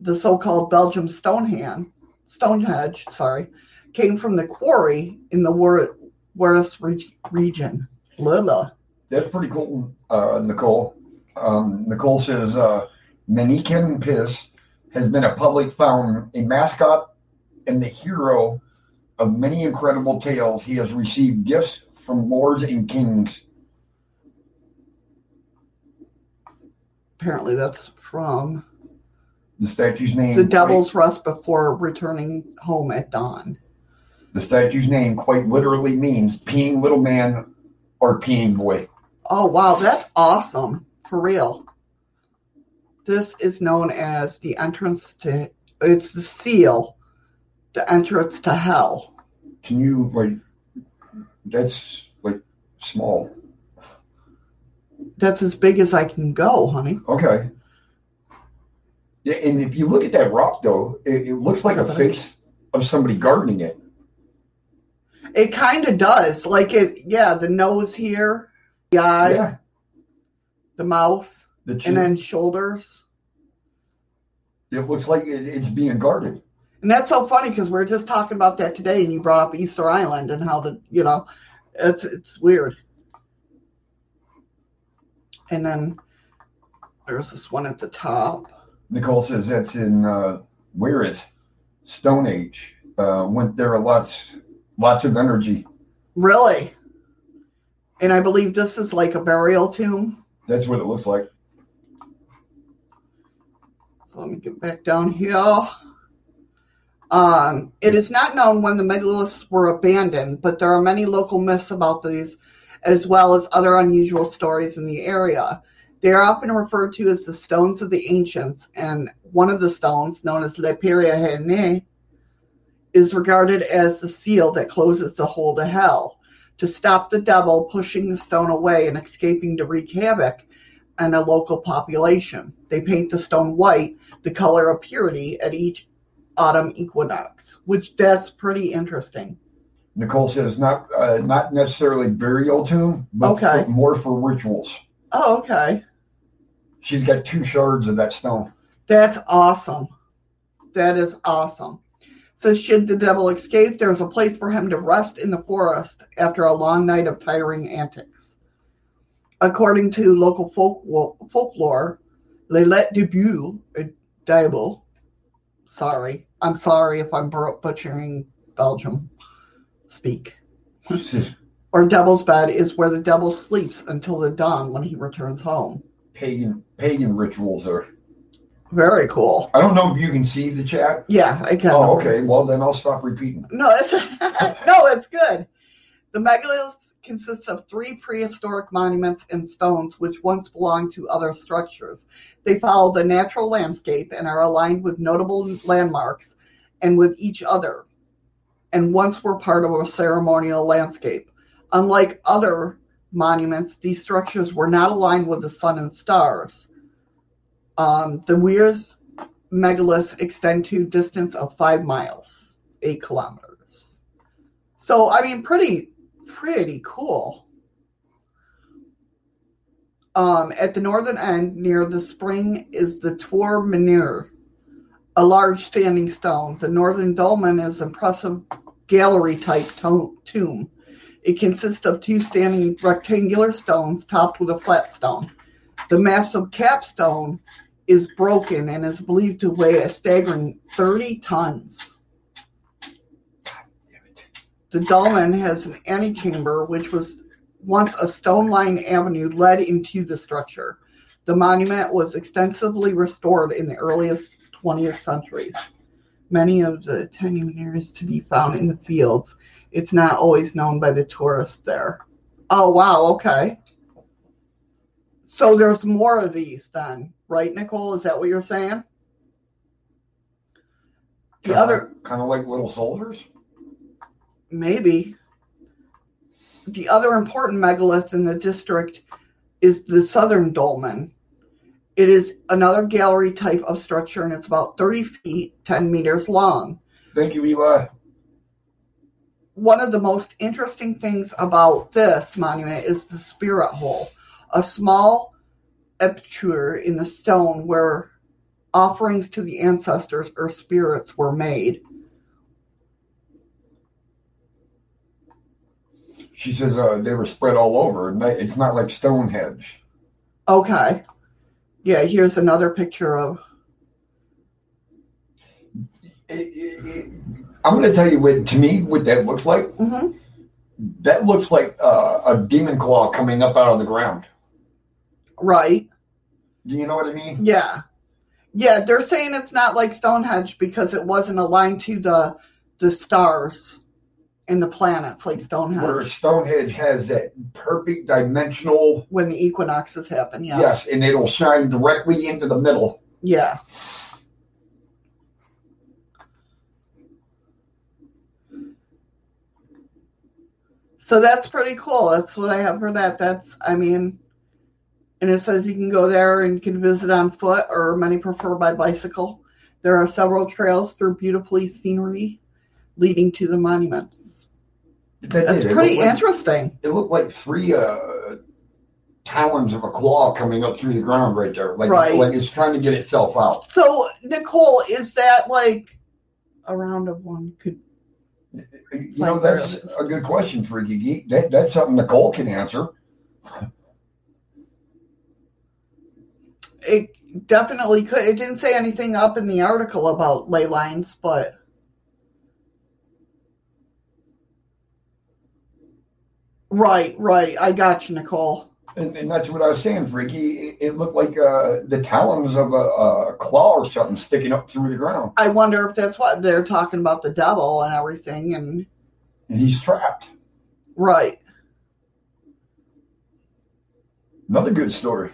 the 0.00 0.16
so-called 0.16 0.70
Belgium 0.70 1.08
Stonehenge, 1.08 1.88
Stonehenge, 2.26 3.04
sorry, 3.10 3.48
came 3.96 4.18
from 4.18 4.36
the 4.36 4.46
quarry 4.46 5.18
in 5.30 5.42
the 5.42 5.50
Wer- 5.50 5.96
Wéris 6.38 6.76
reg- 6.80 7.02
region. 7.32 7.88
Lila. 8.18 8.72
that's 9.08 9.28
pretty 9.28 9.48
cool, 9.48 9.90
uh, 10.10 10.40
Nicole. 10.42 10.94
Um, 11.36 11.84
Nicole 11.86 12.20
says 12.20 12.56
uh, 12.56 12.86
Manneken 13.30 14.00
Pis 14.02 14.48
has 14.92 15.08
been 15.10 15.24
a 15.24 15.34
public 15.34 15.72
fountain, 15.72 16.30
a 16.34 16.42
mascot, 16.42 17.12
and 17.66 17.82
the 17.82 17.86
hero 17.88 18.60
of 19.18 19.38
many 19.38 19.64
incredible 19.64 20.20
tales. 20.20 20.62
He 20.62 20.76
has 20.76 20.92
received 20.92 21.44
gifts 21.44 21.80
from 21.94 22.30
lords 22.30 22.62
and 22.62 22.88
kings. 22.88 23.42
Apparently, 27.20 27.54
that's 27.54 27.90
from 28.10 28.64
The 29.60 29.68
statue's 29.68 30.14
name. 30.14 30.36
the 30.36 30.44
Devil's 30.44 30.94
Rust 30.94 31.24
before 31.24 31.76
returning 31.76 32.44
home 32.62 32.92
at 32.92 33.10
dawn. 33.10 33.58
The 34.36 34.42
statue's 34.42 34.86
name 34.86 35.16
quite 35.16 35.48
literally 35.48 35.96
means 35.96 36.38
peeing 36.38 36.82
little 36.82 37.00
man 37.00 37.54
or 38.00 38.20
peeing 38.20 38.54
boy. 38.54 38.86
Oh 39.30 39.46
wow, 39.46 39.76
that's 39.76 40.04
awesome 40.14 40.84
for 41.08 41.18
real. 41.18 41.64
This 43.06 43.34
is 43.40 43.62
known 43.62 43.90
as 43.90 44.36
the 44.36 44.58
entrance 44.58 45.14
to 45.22 45.50
It's 45.80 46.12
the 46.12 46.20
seal, 46.20 46.98
the 47.72 47.90
entrance 47.90 48.38
to 48.40 48.54
hell. 48.54 49.14
Can 49.62 49.80
you 49.80 50.10
like? 50.12 50.32
That's 51.46 52.04
like 52.22 52.42
small. 52.82 53.34
That's 55.16 55.40
as 55.40 55.54
big 55.54 55.78
as 55.78 55.94
I 55.94 56.04
can 56.04 56.34
go, 56.34 56.66
honey. 56.66 57.00
Okay. 57.08 57.48
Yeah, 59.24 59.36
and 59.36 59.62
if 59.62 59.76
you 59.76 59.88
look 59.88 60.04
at 60.04 60.12
that 60.12 60.30
rock 60.30 60.60
though, 60.60 61.00
it, 61.06 61.26
it 61.26 61.36
looks 61.36 61.64
like 61.64 61.78
a 61.78 61.94
face 61.94 62.36
of 62.74 62.86
somebody 62.86 63.16
gardening 63.16 63.60
it. 63.60 63.80
It 65.36 65.52
kind 65.52 65.86
of 65.86 65.98
does. 65.98 66.46
Like 66.46 66.72
it, 66.72 67.00
yeah, 67.06 67.34
the 67.34 67.48
nose 67.48 67.94
here, 67.94 68.50
the 68.90 68.98
eye, 68.98 69.34
yeah. 69.34 69.56
the 70.76 70.84
mouth, 70.84 71.46
The 71.66 71.80
and 71.84 71.96
then 71.96 72.16
shoulders. 72.16 73.04
it 74.72 74.88
looks 74.88 75.06
like 75.06 75.24
it, 75.26 75.46
it's 75.46 75.68
being 75.68 75.98
guarded. 75.98 76.42
And 76.82 76.90
that's 76.90 77.08
so 77.10 77.26
funny 77.26 77.50
because 77.50 77.68
we 77.70 77.78
are 77.78 77.84
just 77.84 78.06
talking 78.06 78.36
about 78.36 78.56
that 78.58 78.74
today, 78.74 79.04
and 79.04 79.12
you 79.12 79.20
brought 79.20 79.48
up 79.48 79.54
Easter 79.54 79.88
Island 79.90 80.30
and 80.30 80.42
how 80.42 80.60
the, 80.60 80.80
you 80.90 81.04
know, 81.04 81.26
it's 81.74 82.04
it's 82.04 82.40
weird. 82.40 82.74
And 85.50 85.64
then 85.64 85.98
there's 87.06 87.30
this 87.30 87.52
one 87.52 87.66
at 87.66 87.78
the 87.78 87.88
top. 87.88 88.50
Nicole 88.90 89.22
says 89.22 89.46
that's 89.46 89.74
in 89.74 90.04
uh, 90.04 90.40
where 90.74 91.02
is 91.02 91.22
Stone 91.84 92.26
Age. 92.26 92.74
Uh, 92.98 93.26
went 93.28 93.56
there 93.56 93.74
a 93.74 93.80
lots, 93.80 94.24
lots 94.78 95.04
of 95.04 95.16
energy. 95.16 95.66
Really? 96.14 96.74
And 98.00 98.12
I 98.12 98.20
believe 98.20 98.54
this 98.54 98.78
is 98.78 98.92
like 98.92 99.14
a 99.14 99.20
burial 99.20 99.68
tomb. 99.68 100.24
That's 100.46 100.66
what 100.66 100.80
it 100.80 100.86
looks 100.86 101.06
like. 101.06 101.30
So 104.08 104.20
let 104.20 104.28
me 104.28 104.36
get 104.36 104.60
back 104.60 104.84
down 104.84 105.10
here. 105.10 105.66
Um, 107.10 107.72
it 107.80 107.94
is 107.94 108.10
not 108.10 108.34
known 108.34 108.62
when 108.62 108.76
the 108.76 108.84
megaliths 108.84 109.50
were 109.50 109.68
abandoned, 109.68 110.42
but 110.42 110.58
there 110.58 110.72
are 110.72 110.82
many 110.82 111.04
local 111.04 111.40
myths 111.40 111.70
about 111.70 112.02
these, 112.02 112.36
as 112.82 113.06
well 113.06 113.34
as 113.34 113.48
other 113.52 113.78
unusual 113.78 114.24
stories 114.24 114.76
in 114.76 114.86
the 114.86 115.06
area. 115.06 115.62
They 116.00 116.12
are 116.12 116.22
often 116.22 116.52
referred 116.52 116.94
to 116.94 117.08
as 117.08 117.24
the 117.24 117.34
stones 117.34 117.80
of 117.80 117.90
the 117.90 118.06
ancients, 118.10 118.68
and 118.74 119.08
one 119.32 119.50
of 119.50 119.60
the 119.60 119.70
stones, 119.70 120.24
known 120.24 120.42
as 120.42 120.58
Le 120.58 120.74
Hene, 120.74 121.82
is 122.96 123.12
regarded 123.14 123.62
as 123.62 124.00
the 124.00 124.08
seal 124.08 124.50
that 124.52 124.70
closes 124.70 125.14
the 125.14 125.26
hole 125.26 125.54
to 125.54 125.66
hell. 125.66 126.18
To 126.58 126.66
stop 126.66 127.10
the 127.10 127.20
devil 127.20 127.64
pushing 127.70 128.10
the 128.10 128.16
stone 128.16 128.48
away 128.50 128.88
and 128.88 128.96
escaping 128.96 129.58
to 129.58 129.66
wreak 129.66 129.92
havoc 129.92 130.46
on 130.98 131.12
a 131.12 131.20
local 131.20 131.58
population. 131.58 132.54
They 132.70 132.80
paint 132.80 133.10
the 133.10 133.18
stone 133.18 133.54
white, 133.58 133.98
the 134.22 134.30
color 134.30 134.70
of 134.70 134.80
purity, 134.80 135.38
at 135.40 135.52
each 135.52 135.86
autumn 136.38 136.72
equinox, 136.74 137.58
which 137.66 137.94
that's 137.96 138.30
pretty 138.30 138.72
interesting. 138.72 139.36
Nicole 139.96 140.30
says 140.30 140.58
not 140.58 140.88
uh, 140.98 141.18
not 141.18 141.52
necessarily 141.52 142.08
burial 142.08 142.66
tomb, 142.66 143.06
but 143.12 143.32
Okay. 143.32 143.64
for- 143.64 143.70
more 143.70 143.94
for 143.98 144.18
rituals. 144.18 144.74
Oh, 145.12 145.38
okay. 145.38 145.84
She's 146.80 147.04
got 147.04 147.26
two 147.26 147.44
shards 147.44 147.86
of 147.88 147.96
that 147.96 148.14
stone. 148.14 148.52
That's 148.86 149.18
awesome. 149.28 149.88
That 150.72 150.96
is 150.96 151.16
awesome. 151.24 151.80
So, 152.38 152.54
should 152.54 152.86
the 152.86 152.96
devil 152.96 153.30
escape, 153.30 153.78
there 153.78 153.90
is 153.90 154.02
a 154.02 154.06
place 154.06 154.36
for 154.36 154.50
him 154.50 154.68
to 154.68 154.78
rest 154.78 155.18
in 155.18 155.30
the 155.30 155.42
forest 155.42 156.02
after 156.18 156.44
a 156.44 156.52
long 156.52 156.84
night 156.84 157.06
of 157.06 157.18
tiring 157.18 157.70
antics. 157.70 158.34
According 159.40 159.90
to 159.92 160.14
local 160.14 160.50
folk, 160.50 160.84
folklore, 161.32 161.98
Lilette 162.50 162.92
Debut, 162.92 163.58
a 163.76 163.88
devil, 164.26 164.84
sorry, 165.66 166.26
I'm 166.42 166.56
sorry 166.56 167.00
if 167.00 167.12
I'm 167.12 167.30
butchering 167.30 168.26
Belgium 168.54 169.08
speak, 169.88 170.36
or 171.72 171.88
devil's 171.88 172.22
bed 172.22 172.50
is 172.50 172.76
where 172.76 172.90
the 172.90 173.00
devil 173.00 173.32
sleeps 173.32 173.82
until 173.88 174.18
the 174.18 174.30
dawn 174.30 174.72
when 174.72 174.82
he 174.82 174.94
returns 174.94 175.40
home. 175.40 175.82
pagan 176.12 176.62
pagan 176.76 177.16
rituals 177.16 177.66
are. 177.66 177.86
Very 178.72 179.06
cool. 179.08 179.50
I 179.54 179.60
don't 179.60 179.74
know 179.74 179.94
if 179.94 180.00
you 180.00 180.10
can 180.10 180.24
see 180.24 180.50
the 180.50 180.64
chat. 180.64 181.04
Yeah, 181.08 181.40
I 181.44 181.56
can. 181.56 181.70
Oh, 181.70 181.96
okay. 181.96 182.22
Well, 182.22 182.44
then 182.44 182.62
I'll 182.62 182.74
stop 182.74 183.04
repeating. 183.04 183.46
No, 183.50 183.70
it's 183.70 183.92
no, 184.66 184.86
it's 184.86 185.06
good. 185.06 185.46
The 186.12 186.20
megalith 186.20 186.76
consists 187.02 187.46
of 187.46 187.66
three 187.68 187.94
prehistoric 187.96 188.72
monuments 188.72 189.24
and 189.30 189.48
stones 189.48 190.00
which 190.00 190.22
once 190.24 190.48
belonged 190.48 190.92
to 190.94 191.08
other 191.08 191.32
structures. 191.32 192.04
They 192.44 192.58
follow 192.58 192.92
the 192.92 193.04
natural 193.04 193.48
landscape 193.48 194.12
and 194.16 194.26
are 194.26 194.42
aligned 194.42 194.82
with 194.82 194.98
notable 194.98 195.56
landmarks 195.64 196.34
and 196.82 196.98
with 196.98 197.14
each 197.18 197.42
other, 197.42 197.86
and 198.72 198.92
once 198.92 199.22
were 199.22 199.38
part 199.38 199.64
of 199.64 199.70
a 199.70 199.86
ceremonial 199.86 200.66
landscape. 200.66 201.30
Unlike 201.72 202.20
other 202.24 202.78
monuments, 203.12 203.76
these 203.76 204.02
structures 204.02 204.52
were 204.52 204.68
not 204.68 204.90
aligned 204.90 205.28
with 205.28 205.42
the 205.42 205.50
sun 205.50 205.78
and 205.78 205.92
stars. 205.92 206.66
Um, 207.78 208.22
the 208.26 208.34
Wéris 208.34 208.96
megaliths 209.52 210.20
extend 210.20 210.64
to 210.66 210.82
a 210.82 210.84
distance 210.84 211.34
of 211.34 211.56
five 211.56 211.84
miles, 211.84 212.54
eight 212.82 213.02
kilometers. 213.02 214.00
So 214.76 215.10
I 215.10 215.22
mean, 215.22 215.42
pretty, 215.42 215.90
pretty 216.26 216.80
cool. 216.84 217.46
Um, 220.14 220.52
at 220.58 220.72
the 220.72 220.80
northern 220.80 221.18
end, 221.18 221.56
near 221.56 221.84
the 221.84 222.00
spring, 222.00 222.68
is 222.72 223.00
the 223.00 223.16
Tor 223.16 223.62
Menir, 223.62 224.30
a 225.16 225.24
large 225.24 225.66
standing 225.66 226.10
stone. 226.10 226.56
The 226.58 226.68
northern 226.68 227.14
dolmen 227.14 227.58
is 227.60 227.82
an 227.82 227.88
impressive 227.88 228.40
gallery-type 228.86 229.76
to- 229.76 230.16
tomb. 230.24 230.70
It 231.22 231.38
consists 231.38 231.84
of 231.84 232.00
two 232.00 232.22
standing 232.22 232.78
rectangular 232.82 233.52
stones 233.52 234.06
topped 234.06 234.40
with 234.40 234.48
a 234.48 234.58
flat 234.58 234.90
stone. 234.90 235.30
The 235.90 235.98
massive 235.98 236.50
capstone 236.50 237.38
is 237.86 238.08
broken 238.16 238.68
and 238.68 238.84
is 238.84 239.00
believed 239.00 239.40
to 239.40 239.50
weigh 239.50 239.82
a 239.82 239.88
staggering 239.88 240.60
30 240.72 241.18
tons. 241.18 241.96
The 244.70 244.80
dolmen 244.80 245.32
has 245.34 245.66
an 245.66 245.76
antechamber, 245.86 246.64
which 246.64 246.92
was 246.92 247.22
once 247.64 247.94
a 248.00 248.08
stone 248.08 248.48
lined 248.48 248.84
avenue 248.84 249.30
led 249.30 249.60
into 249.60 250.04
the 250.04 250.18
structure. 250.18 250.78
The 251.24 251.36
monument 251.36 251.92
was 251.92 252.14
extensively 252.14 252.92
restored 252.92 253.52
in 253.52 253.66
the 253.66 253.76
earliest 253.76 254.28
20th 254.62 254.96
centuries. 254.96 255.54
Many 256.30 256.62
of 256.62 256.82
the 256.82 257.06
tiny 257.06 257.42
menhirs 257.42 257.92
to 257.92 258.04
be 258.04 258.20
found 258.20 258.58
in 258.58 258.66
the 258.66 258.76
fields. 258.76 259.34
It's 259.72 259.92
not 259.92 260.18
always 260.18 260.54
known 260.54 260.80
by 260.80 260.90
the 260.90 261.04
tourists 261.04 261.60
there. 261.60 262.00
Oh, 262.50 262.70
wow, 262.70 263.02
okay. 263.14 263.58
So 265.26 265.56
there's 265.56 265.84
more 265.84 266.20
of 266.20 266.32
these 266.32 266.68
then, 266.68 267.12
right, 267.26 267.52
Nicole? 267.52 267.94
Is 267.94 268.04
that 268.04 268.16
what 268.16 268.28
you're 268.28 268.40
saying? 268.40 268.84
The 271.42 271.54
other, 271.54 271.92
kind 272.04 272.22
of 272.22 272.28
like 272.28 272.46
little 272.46 272.70
soldiers. 272.70 273.18
maybe. 274.50 275.16
The 276.68 276.88
other 276.88 277.14
important 277.14 277.60
megalith 277.60 278.12
in 278.12 278.24
the 278.24 278.38
district 278.38 279.02
is 279.60 279.82
the 279.82 280.06
southern 280.06 280.52
dolmen. 280.52 281.12
It 281.96 282.08
is 282.08 282.38
another 282.50 282.86
gallery 282.86 283.32
type 283.32 283.62
of 283.62 283.80
structure 283.80 284.22
and 284.22 284.32
it's 284.32 284.46
about 284.46 284.78
30 284.78 285.02
feet, 285.04 285.64
10 285.64 285.90
meters 285.90 286.28
long. 286.28 286.78
Thank 287.16 287.34
you, 287.34 287.44
Eli. 287.44 287.86
One 289.54 289.80
of 289.80 289.90
the 289.90 289.98
most 289.98 290.36
interesting 290.38 290.94
things 290.94 291.34
about 291.38 291.90
this 291.90 292.36
monument 292.36 292.84
is 292.84 293.04
the 293.04 293.18
spirit 293.18 293.72
hole, 293.72 294.10
a 294.52 294.62
small 294.62 295.34
aperture 296.00 296.74
in 296.76 296.96
the 296.96 297.04
stone 297.04 297.66
where 297.66 298.10
offerings 298.74 299.30
to 299.30 299.42
the 299.42 299.60
ancestors 299.60 300.30
or 300.36 300.50
spirits 300.50 301.16
were 301.16 301.32
made. 301.32 301.80
She 306.34 306.52
says 306.52 306.76
uh, 306.76 306.98
they 307.02 307.14
were 307.14 307.26
spread 307.26 307.56
all 307.56 307.78
over. 307.78 308.14
It's 308.38 308.56
not 308.56 308.74
like 308.74 308.90
Stonehenge. 308.90 309.80
Okay. 310.46 311.02
Yeah, 311.82 312.04
here's 312.04 312.36
another 312.36 312.70
picture 312.70 313.16
of. 313.16 313.38
I'm 316.28 317.74
going 317.74 317.82
to 317.82 317.92
tell 317.92 318.10
you 318.10 318.20
what, 318.20 318.46
to 318.48 318.58
me, 318.58 318.82
what 318.82 319.04
that 319.06 319.24
looks 319.24 319.46
like. 319.46 319.74
hmm 319.76 320.12
That 321.00 321.24
looks 321.24 321.50
like 321.50 321.76
uh, 321.82 322.20
a 322.26 322.36
demon 322.46 322.78
claw 322.78 323.10
coming 323.10 323.42
up 323.42 323.56
out 323.56 323.72
of 323.72 323.78
the 323.78 323.84
ground. 323.84 324.26
Right. 325.40 325.88
Do 326.66 326.76
you 326.76 326.86
know 326.86 326.96
what 326.96 327.06
I 327.06 327.12
mean? 327.12 327.44
Yeah. 327.44 327.82
Yeah, 328.54 328.80
they're 328.80 329.02
saying 329.02 329.34
it's 329.34 329.52
not 329.52 329.74
like 329.74 329.92
Stonehenge 329.92 330.58
because 330.58 330.94
it 330.94 331.04
wasn't 331.04 331.38
aligned 331.38 331.82
to 331.82 331.98
the 331.98 332.36
the 332.78 332.90
stars 332.90 333.80
and 334.48 334.62
the 334.62 334.66
planets 334.66 335.26
like 335.26 335.40
Stonehenge. 335.40 335.82
Where 335.82 336.08
Stonehenge 336.08 336.72
has 336.72 337.08
that 337.08 337.32
perfect 337.52 338.06
dimensional 338.06 339.06
when 339.10 339.28
the 339.28 339.44
equinoxes 339.44 340.08
happen, 340.08 340.44
yes. 340.44 340.60
Yes, 340.60 340.86
and 340.86 341.04
it'll 341.04 341.26
shine 341.26 341.68
directly 341.68 342.28
into 342.28 342.46
the 342.46 342.58
middle. 342.58 343.02
Yeah. 343.22 343.58
So 350.98 351.20
that's 351.20 351.48
pretty 351.48 351.76
cool. 351.76 352.10
That's 352.10 352.36
what 352.36 352.50
I 352.50 352.56
have 352.62 352.80
for 352.80 352.92
that. 352.92 353.18
That's 353.18 353.56
I 353.60 353.76
mean 353.76 354.18
and 355.20 355.30
it 355.30 355.40
says 355.40 355.66
you 355.66 355.72
can 355.74 355.88
go 355.88 356.08
there 356.10 356.42
and 356.42 356.54
you 356.54 356.60
can 356.60 356.80
visit 356.80 357.10
on 357.10 357.30
foot, 357.30 357.64
or 357.70 357.96
many 357.96 358.18
prefer 358.18 358.54
by 358.54 358.74
bicycle. 358.74 359.42
There 359.82 359.96
are 359.96 360.08
several 360.08 360.46
trails 360.50 360.94
through 360.94 361.16
beautifully 361.16 361.68
scenery 361.68 362.40
leading 362.96 363.30
to 363.32 363.46
the 363.46 363.56
monuments. 363.56 364.46
That 365.22 365.46
That's 365.46 365.62
did. 365.62 365.72
It 365.72 365.74
pretty 365.74 365.94
looked 365.96 366.06
like- 366.06 366.14
interesting. 366.14 366.78
It 366.82 366.88
looked 366.90 367.10
like 367.10 367.32
three 367.32 367.72
uh, 367.74 368.36
talons 369.24 369.72
of 369.74 369.82
a 369.84 369.90
claw 369.90 370.32
coming 370.32 370.62
up 370.64 370.78
through 370.78 370.94
the 370.94 371.00
ground 371.02 371.36
right 371.36 371.54
there, 371.54 371.76
like 371.76 371.90
Right. 371.90 372.14
like 372.14 372.32
it's 372.34 372.48
trying 372.50 372.74
to 372.74 372.78
get 372.80 372.94
itself 372.94 373.36
out. 373.36 373.64
So, 373.64 374.08
Nicole, 374.22 374.82
is 374.90 375.14
that 375.14 375.48
like 375.48 375.98
a 376.66 376.76
round 376.76 377.08
of 377.08 377.24
one 377.24 377.52
could? 377.58 377.78
You 378.92 379.12
know, 379.16 379.38
that's 379.38 379.74
a 379.98 380.04
good 380.04 380.22
question, 380.24 380.64
Freaky 380.64 380.98
Geek. 380.98 381.28
That 381.28 381.50
that's 381.50 381.72
something 381.74 381.96
Nicole 381.96 382.32
can 382.32 382.48
answer. 382.48 382.88
It 386.88 387.46
definitely 387.46 388.04
could. 388.04 388.24
It 388.24 388.36
didn't 388.36 388.56
say 388.56 388.74
anything 388.74 389.16
up 389.16 389.36
in 389.36 389.46
the 389.46 389.62
article 389.62 390.08
about 390.08 390.50
ley 390.50 390.66
lines, 390.66 391.14
but 391.20 391.54
right, 396.70 397.14
right. 397.18 397.56
I 397.60 397.72
got 397.72 398.08
you, 398.08 398.14
Nicole. 398.14 398.70
And, 398.96 399.14
and 399.16 399.30
that's 399.30 399.50
what 399.50 399.60
I 399.60 399.68
was 399.68 399.82
saying, 399.82 400.06
Freaky. 400.06 400.68
It, 400.68 400.76
it 400.80 400.96
looked 400.96 401.14
like 401.14 401.38
uh, 401.38 401.80
the 401.86 402.00
talons 402.02 402.56
of 402.56 402.72
a, 402.72 402.76
a 402.76 403.36
claw 403.38 403.74
or 403.74 403.90
something 403.90 404.16
sticking 404.16 404.52
up 404.52 404.70
through 404.70 404.88
the 404.88 404.96
ground, 404.96 405.32
I 405.36 405.48
wonder 405.48 405.88
if 405.88 405.96
that's 405.96 406.18
what 406.18 406.40
they're 406.40 406.64
talking 406.64 407.00
about 407.00 407.20
the 407.20 407.30
devil 407.30 407.82
and 407.82 407.92
everything. 407.94 408.54
And 408.54 408.86
and 409.48 409.60
he's 409.60 409.80
trapped. 409.80 410.30
right, 410.96 411.38
Another 414.48 414.70
good 414.70 414.92
story. 414.92 415.32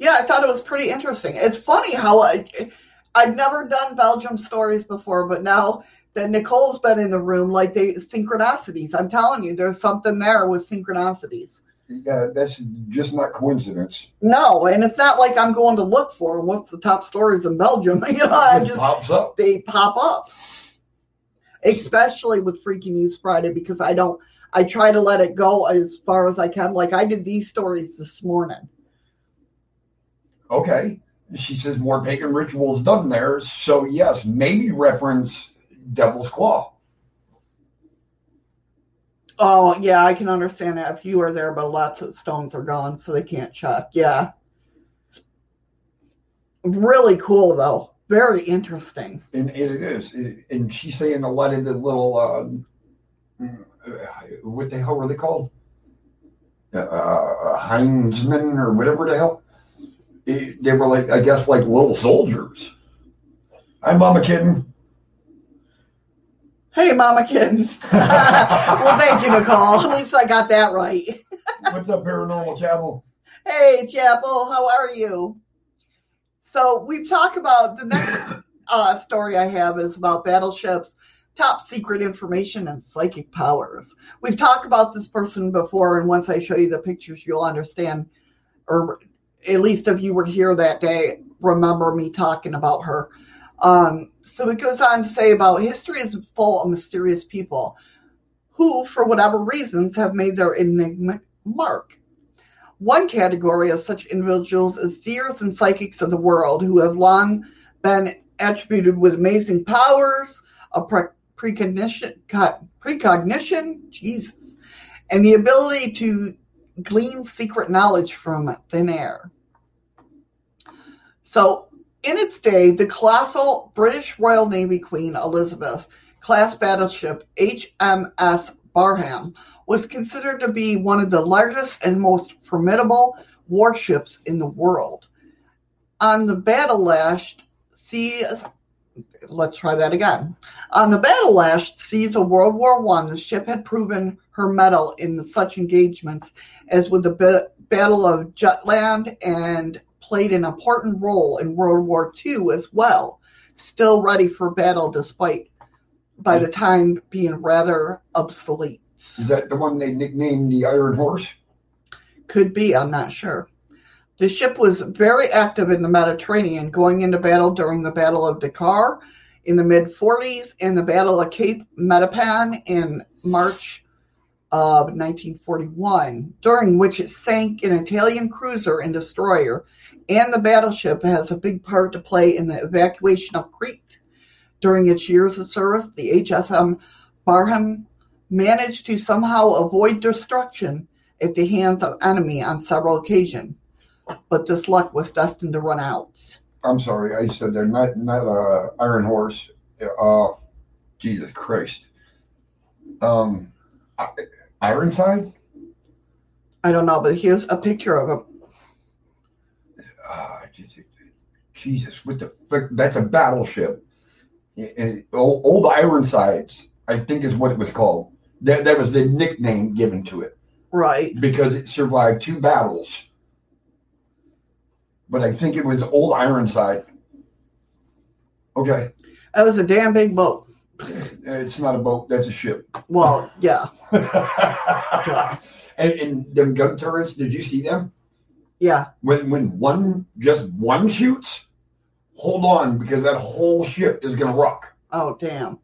Yeah, 0.00 0.16
I 0.18 0.22
thought 0.22 0.42
it 0.42 0.48
was 0.48 0.62
pretty 0.62 0.88
interesting. 0.88 1.34
It's 1.36 1.58
funny 1.58 1.94
how 1.94 2.22
I, 2.22 2.46
I've 3.14 3.36
never 3.36 3.68
done 3.68 3.94
Belgium 3.94 4.38
stories 4.38 4.82
before, 4.82 5.28
but 5.28 5.42
now 5.42 5.84
that 6.14 6.30
Nicole's 6.30 6.78
been 6.78 6.98
in 6.98 7.10
the 7.10 7.20
room, 7.20 7.50
like 7.50 7.74
they 7.74 7.92
synchronicities. 7.92 8.98
I'm 8.98 9.10
telling 9.10 9.44
you, 9.44 9.54
there's 9.54 9.78
something 9.78 10.18
there 10.18 10.48
with 10.48 10.68
synchronicities. 10.68 11.60
Yeah, 11.86 12.28
that's 12.34 12.56
just 12.88 13.12
not 13.12 13.34
coincidence. 13.34 14.06
No, 14.22 14.66
and 14.66 14.82
it's 14.82 14.96
not 14.96 15.18
like 15.18 15.36
I'm 15.36 15.52
going 15.52 15.76
to 15.76 15.82
look 15.82 16.14
for 16.14 16.38
them. 16.38 16.46
what's 16.46 16.70
the 16.70 16.78
top 16.78 17.04
stories 17.04 17.44
in 17.44 17.58
Belgium. 17.58 18.02
You 18.08 18.26
know, 18.26 18.30
I 18.30 18.64
just 18.64 18.80
pops 18.80 19.10
up. 19.10 19.36
they 19.36 19.60
pop 19.62 19.96
up, 19.98 20.30
especially 21.62 22.40
with 22.40 22.64
Freaking 22.64 22.92
News 22.92 23.18
Friday 23.18 23.52
because 23.52 23.82
I 23.82 23.92
don't. 23.92 24.18
I 24.54 24.64
try 24.64 24.92
to 24.92 25.00
let 25.00 25.20
it 25.20 25.34
go 25.34 25.66
as 25.66 25.98
far 26.06 26.26
as 26.26 26.38
I 26.38 26.48
can. 26.48 26.72
Like 26.72 26.94
I 26.94 27.04
did 27.04 27.24
these 27.24 27.50
stories 27.50 27.98
this 27.98 28.24
morning. 28.24 28.68
Okay. 30.50 31.00
She 31.36 31.56
says 31.58 31.78
more 31.78 32.04
pagan 32.04 32.32
rituals 32.34 32.82
done 32.82 33.08
there. 33.08 33.40
So 33.40 33.84
yes, 33.84 34.24
maybe 34.24 34.72
reference 34.72 35.50
Devil's 35.92 36.28
Claw. 36.28 36.72
Oh 39.38 39.76
yeah, 39.80 40.04
I 40.04 40.12
can 40.12 40.28
understand 40.28 40.76
that 40.78 40.98
if 40.98 41.04
you 41.04 41.20
are 41.20 41.32
there, 41.32 41.52
but 41.54 41.70
lots 41.70 42.02
of 42.02 42.16
stones 42.18 42.54
are 42.54 42.62
gone, 42.62 42.98
so 42.98 43.12
they 43.12 43.22
can't 43.22 43.52
check. 43.54 43.88
Yeah, 43.92 44.32
really 46.64 47.16
cool 47.16 47.56
though. 47.56 47.92
Very 48.08 48.42
interesting. 48.42 49.22
And, 49.32 49.50
and 49.50 49.58
it 49.70 49.82
is. 49.82 50.12
It- 50.14 50.44
and 50.50 50.74
she's 50.74 50.98
saying 50.98 51.22
a 51.22 51.30
lot 51.30 51.54
of 51.54 51.64
the 51.64 51.72
little, 51.72 52.18
um, 52.18 52.66
uh, 53.40 53.88
what 54.42 54.68
the 54.68 54.78
hell 54.78 54.96
were 54.96 55.06
they 55.06 55.14
called? 55.14 55.50
Uh, 56.74 56.78
uh, 56.78 57.58
Heinzmen 57.58 58.58
or 58.58 58.72
whatever 58.72 59.08
the 59.08 59.16
hell. 59.16 59.39
They 60.24 60.72
were 60.72 60.86
like, 60.86 61.10
I 61.10 61.20
guess, 61.20 61.48
like 61.48 61.62
little 61.62 61.94
soldiers. 61.94 62.74
I'm 63.82 63.98
Mama 63.98 64.22
Kitten. 64.22 64.72
Hey, 66.72 66.92
Mama 66.92 67.26
Kitten. 67.26 67.68
well, 67.92 68.98
thank 68.98 69.24
you, 69.24 69.32
Nicole. 69.32 69.80
At 69.80 69.98
least 69.98 70.14
I 70.14 70.24
got 70.24 70.48
that 70.50 70.72
right. 70.72 71.04
What's 71.72 71.88
up, 71.88 72.04
Paranormal 72.04 72.58
Channel? 72.58 73.04
Hey, 73.46 73.86
Chapel, 73.90 74.52
how 74.52 74.68
are 74.68 74.94
you? 74.94 75.36
So 76.52 76.84
we've 76.84 77.08
talked 77.08 77.36
about 77.36 77.78
the 77.78 77.86
next 77.86 78.44
uh, 78.68 78.98
story 78.98 79.36
I 79.36 79.46
have 79.46 79.78
is 79.78 79.96
about 79.96 80.24
battleships, 80.24 80.92
top 81.36 81.62
secret 81.62 82.02
information, 82.02 82.68
and 82.68 82.82
psychic 82.82 83.32
powers. 83.32 83.94
We've 84.20 84.36
talked 84.36 84.66
about 84.66 84.94
this 84.94 85.08
person 85.08 85.50
before, 85.50 85.98
and 85.98 86.08
once 86.08 86.28
I 86.28 86.38
show 86.38 86.56
you 86.56 86.68
the 86.68 86.78
pictures, 86.78 87.24
you'll 87.26 87.42
understand, 87.42 88.06
or 88.68 89.00
at 89.48 89.60
least 89.60 89.88
if 89.88 90.00
you 90.00 90.14
were 90.14 90.24
here 90.24 90.54
that 90.54 90.80
day, 90.80 91.20
remember 91.40 91.94
me 91.94 92.10
talking 92.10 92.54
about 92.54 92.84
her. 92.84 93.10
Um, 93.60 94.10
so 94.22 94.48
it 94.48 94.58
goes 94.58 94.80
on 94.80 95.02
to 95.02 95.08
say 95.08 95.32
about 95.32 95.60
history 95.60 96.00
is 96.00 96.16
full 96.34 96.62
of 96.62 96.70
mysterious 96.70 97.24
people 97.24 97.76
who, 98.50 98.84
for 98.84 99.04
whatever 99.04 99.38
reasons, 99.38 99.96
have 99.96 100.14
made 100.14 100.36
their 100.36 100.56
enigmatic 100.56 101.22
mark. 101.44 101.98
One 102.78 103.08
category 103.08 103.70
of 103.70 103.80
such 103.80 104.06
individuals 104.06 104.78
is 104.78 105.02
seers 105.02 105.42
and 105.42 105.54
psychics 105.54 106.00
of 106.00 106.10
the 106.10 106.16
world 106.16 106.62
who 106.62 106.78
have 106.80 106.96
long 106.96 107.44
been 107.82 108.14
attributed 108.38 108.96
with 108.96 109.14
amazing 109.14 109.64
powers, 109.64 110.40
a 110.72 110.82
pre- 110.82 111.12
precognition, 111.36 112.14
precognition, 112.80 113.82
Jesus, 113.90 114.56
and 115.10 115.24
the 115.24 115.34
ability 115.34 115.92
to 115.92 116.34
glean 116.82 117.24
secret 117.24 117.70
knowledge 117.70 118.14
from 118.14 118.56
thin 118.70 118.88
air. 118.88 119.30
So, 121.22 121.68
in 122.02 122.16
its 122.16 122.40
day, 122.40 122.70
the 122.70 122.86
colossal 122.86 123.72
British 123.74 124.18
Royal 124.18 124.48
Navy 124.48 124.78
Queen 124.78 125.14
Elizabeth 125.16 125.86
class 126.20 126.54
battleship 126.54 127.28
HMS 127.36 128.54
Barham 128.72 129.34
was 129.66 129.86
considered 129.86 130.40
to 130.40 130.52
be 130.52 130.76
one 130.76 131.00
of 131.00 131.10
the 131.10 131.20
largest 131.20 131.84
and 131.84 132.00
most 132.00 132.34
formidable 132.48 133.16
warships 133.48 134.18
in 134.26 134.38
the 134.38 134.46
world. 134.46 135.06
On 136.00 136.26
the 136.26 136.36
battle 136.36 136.82
lashed 136.82 137.44
seas, 137.74 138.42
let's 139.28 139.58
try 139.58 139.74
that 139.74 139.92
again. 139.92 140.36
On 140.72 140.90
the 140.90 140.98
battle 140.98 141.34
lashed 141.34 141.80
seas 141.80 142.16
of 142.16 142.28
World 142.28 142.54
War 142.54 142.80
One, 142.80 143.10
the 143.10 143.18
ship 143.18 143.46
had 143.46 143.64
proven 143.64 144.18
her 144.32 144.52
mettle 144.52 144.94
in 144.98 145.22
such 145.24 145.58
engagements 145.58 146.30
as 146.68 146.90
with 146.90 147.02
the 147.02 147.14
ba- 147.14 147.48
Battle 147.68 148.06
of 148.06 148.34
Jutland 148.34 149.16
and 149.24 149.80
played 150.00 150.32
an 150.32 150.44
important 150.44 151.00
role 151.00 151.38
in 151.38 151.54
World 151.54 151.86
War 151.86 152.12
II 152.24 152.48
as 152.52 152.72
well. 152.72 153.20
Still 153.58 154.02
ready 154.02 154.28
for 154.28 154.50
battle 154.50 154.90
despite 154.90 155.50
by 156.18 156.38
the 156.38 156.48
time 156.48 157.00
being 157.10 157.34
rather 157.34 158.02
obsolete. 158.14 158.80
Is 159.18 159.28
that 159.28 159.48
the 159.48 159.56
one 159.56 159.78
they 159.78 159.92
nicknamed 159.92 160.50
the 160.52 160.64
Iron 160.64 160.96
Horse? 160.96 161.26
Could 162.26 162.52
be, 162.52 162.74
I'm 162.74 162.90
not 162.90 163.12
sure. 163.12 163.48
The 164.20 164.28
ship 164.28 164.58
was 164.58 164.82
very 164.82 165.28
active 165.28 165.70
in 165.70 165.80
the 165.80 165.88
Mediterranean, 165.88 166.70
going 166.70 167.00
into 167.00 167.18
battle 167.18 167.52
during 167.52 167.82
the 167.82 167.90
Battle 167.90 168.26
of 168.26 168.38
Dakar 168.38 169.00
in 169.46 169.56
the 169.56 169.64
mid 169.64 169.96
40s 169.96 170.52
and 170.60 170.76
the 170.76 170.82
Battle 170.82 171.22
of 171.22 171.30
Cape 171.30 171.62
Matapan 171.78 172.62
in 172.66 173.02
March 173.22 173.82
of 174.52 174.88
1941, 174.88 176.34
during 176.42 176.76
which 176.76 177.00
it 177.00 177.10
sank 177.10 177.64
an 177.64 177.72
Italian 177.72 178.28
cruiser 178.28 178.80
and 178.80 178.92
destroyer, 178.92 179.64
and 180.10 180.30
the 180.30 180.38
battleship 180.38 181.02
has 181.02 181.30
a 181.30 181.36
big 181.38 181.64
part 181.64 181.94
to 181.94 181.98
play 181.98 182.36
in 182.36 182.46
the 182.46 182.62
evacuation 182.62 183.36
of 183.36 183.50
Crete. 183.52 183.96
During 184.60 184.88
its 184.88 185.08
years 185.08 185.38
of 185.38 185.50
service, 185.50 185.88
the 185.96 186.22
HSM 186.24 186.78
Barham 187.24 187.86
managed 188.28 188.84
to 188.84 188.98
somehow 188.98 189.52
avoid 189.52 190.00
destruction 190.00 190.88
at 191.22 191.34
the 191.34 191.46
hands 191.46 191.82
of 191.82 191.96
enemy 192.02 192.42
on 192.42 192.60
several 192.60 192.98
occasions, 192.98 193.54
but 194.28 194.46
this 194.46 194.68
luck 194.68 194.94
was 194.94 195.10
destined 195.10 195.52
to 195.54 195.60
run 195.60 195.80
out. 195.80 196.10
I'm 196.64 196.78
sorry, 196.80 197.16
I 197.16 197.32
said 197.32 197.52
they're 197.54 197.64
not 197.66 197.96
not 197.96 198.26
a 198.26 198.70
Iron 198.80 199.04
Horse. 199.04 199.50
Uh, 200.00 200.28
Jesus 200.98 201.30
Christ. 201.32 201.86
Um, 203.00 203.50
Ironside. 204.60 205.32
I 206.62 206.72
don't 206.72 206.84
know, 206.84 207.00
but 207.00 207.16
here's 207.16 207.48
a 207.48 207.56
picture 207.56 207.96
of 207.96 208.10
him. 208.10 208.24
Uh, 210.06 210.40
Jesus, 211.54 212.04
what 212.04 212.18
the 212.18 212.32
frick? 212.48 212.66
That's 212.72 212.96
a 212.96 213.02
battleship. 213.02 213.84
And 214.56 215.04
old, 215.12 215.44
old 215.44 215.72
Ironsides, 215.72 216.68
I 216.88 216.98
think, 217.00 217.24
is 217.24 217.34
what 217.34 217.52
it 217.52 217.58
was 217.58 217.70
called. 217.70 218.12
That 218.42 218.64
that 218.64 218.78
was 218.78 218.92
the 218.92 219.04
nickname 219.06 219.74
given 219.74 220.02
to 220.04 220.22
it 220.22 220.36
Right. 220.72 221.18
because 221.20 221.54
it 221.54 221.68
survived 221.68 222.22
two 222.22 222.40
battles. 222.40 223.04
But 225.10 225.22
I 225.22 225.32
think 225.34 225.56
it 225.56 225.64
was 225.64 225.82
old 225.82 226.14
Ironside. 226.14 226.86
Okay. 228.56 228.92
That 229.34 229.44
was 229.44 229.58
a 229.58 229.64
damn 229.64 229.92
big 229.92 230.16
boat. 230.16 230.46
It's 230.80 231.58
not 231.58 231.74
a 231.74 231.78
boat. 231.78 232.08
That's 232.08 232.28
a 232.28 232.32
ship. 232.32 232.66
Well, 232.88 233.30
yeah. 233.40 233.66
Yeah. 233.92 235.38
and, 235.76 235.92
and 235.92 236.34
them 236.34 236.54
gun 236.54 236.78
turrets, 236.78 237.14
did 237.14 237.34
you 237.34 237.42
see 237.42 237.60
them? 237.62 237.92
Yeah. 238.60 238.86
When 239.02 239.28
when 239.30 239.58
one 239.58 240.06
just 240.18 240.44
one 240.50 240.88
shoots, 240.88 241.44
hold 242.16 242.44
on 242.44 242.78
because 242.78 243.04
that 243.04 243.18
whole 243.18 243.66
ship 243.66 244.04
is 244.04 244.14
gonna 244.14 244.36
rock. 244.36 244.72
Oh, 244.90 245.16
damn. 245.20 245.58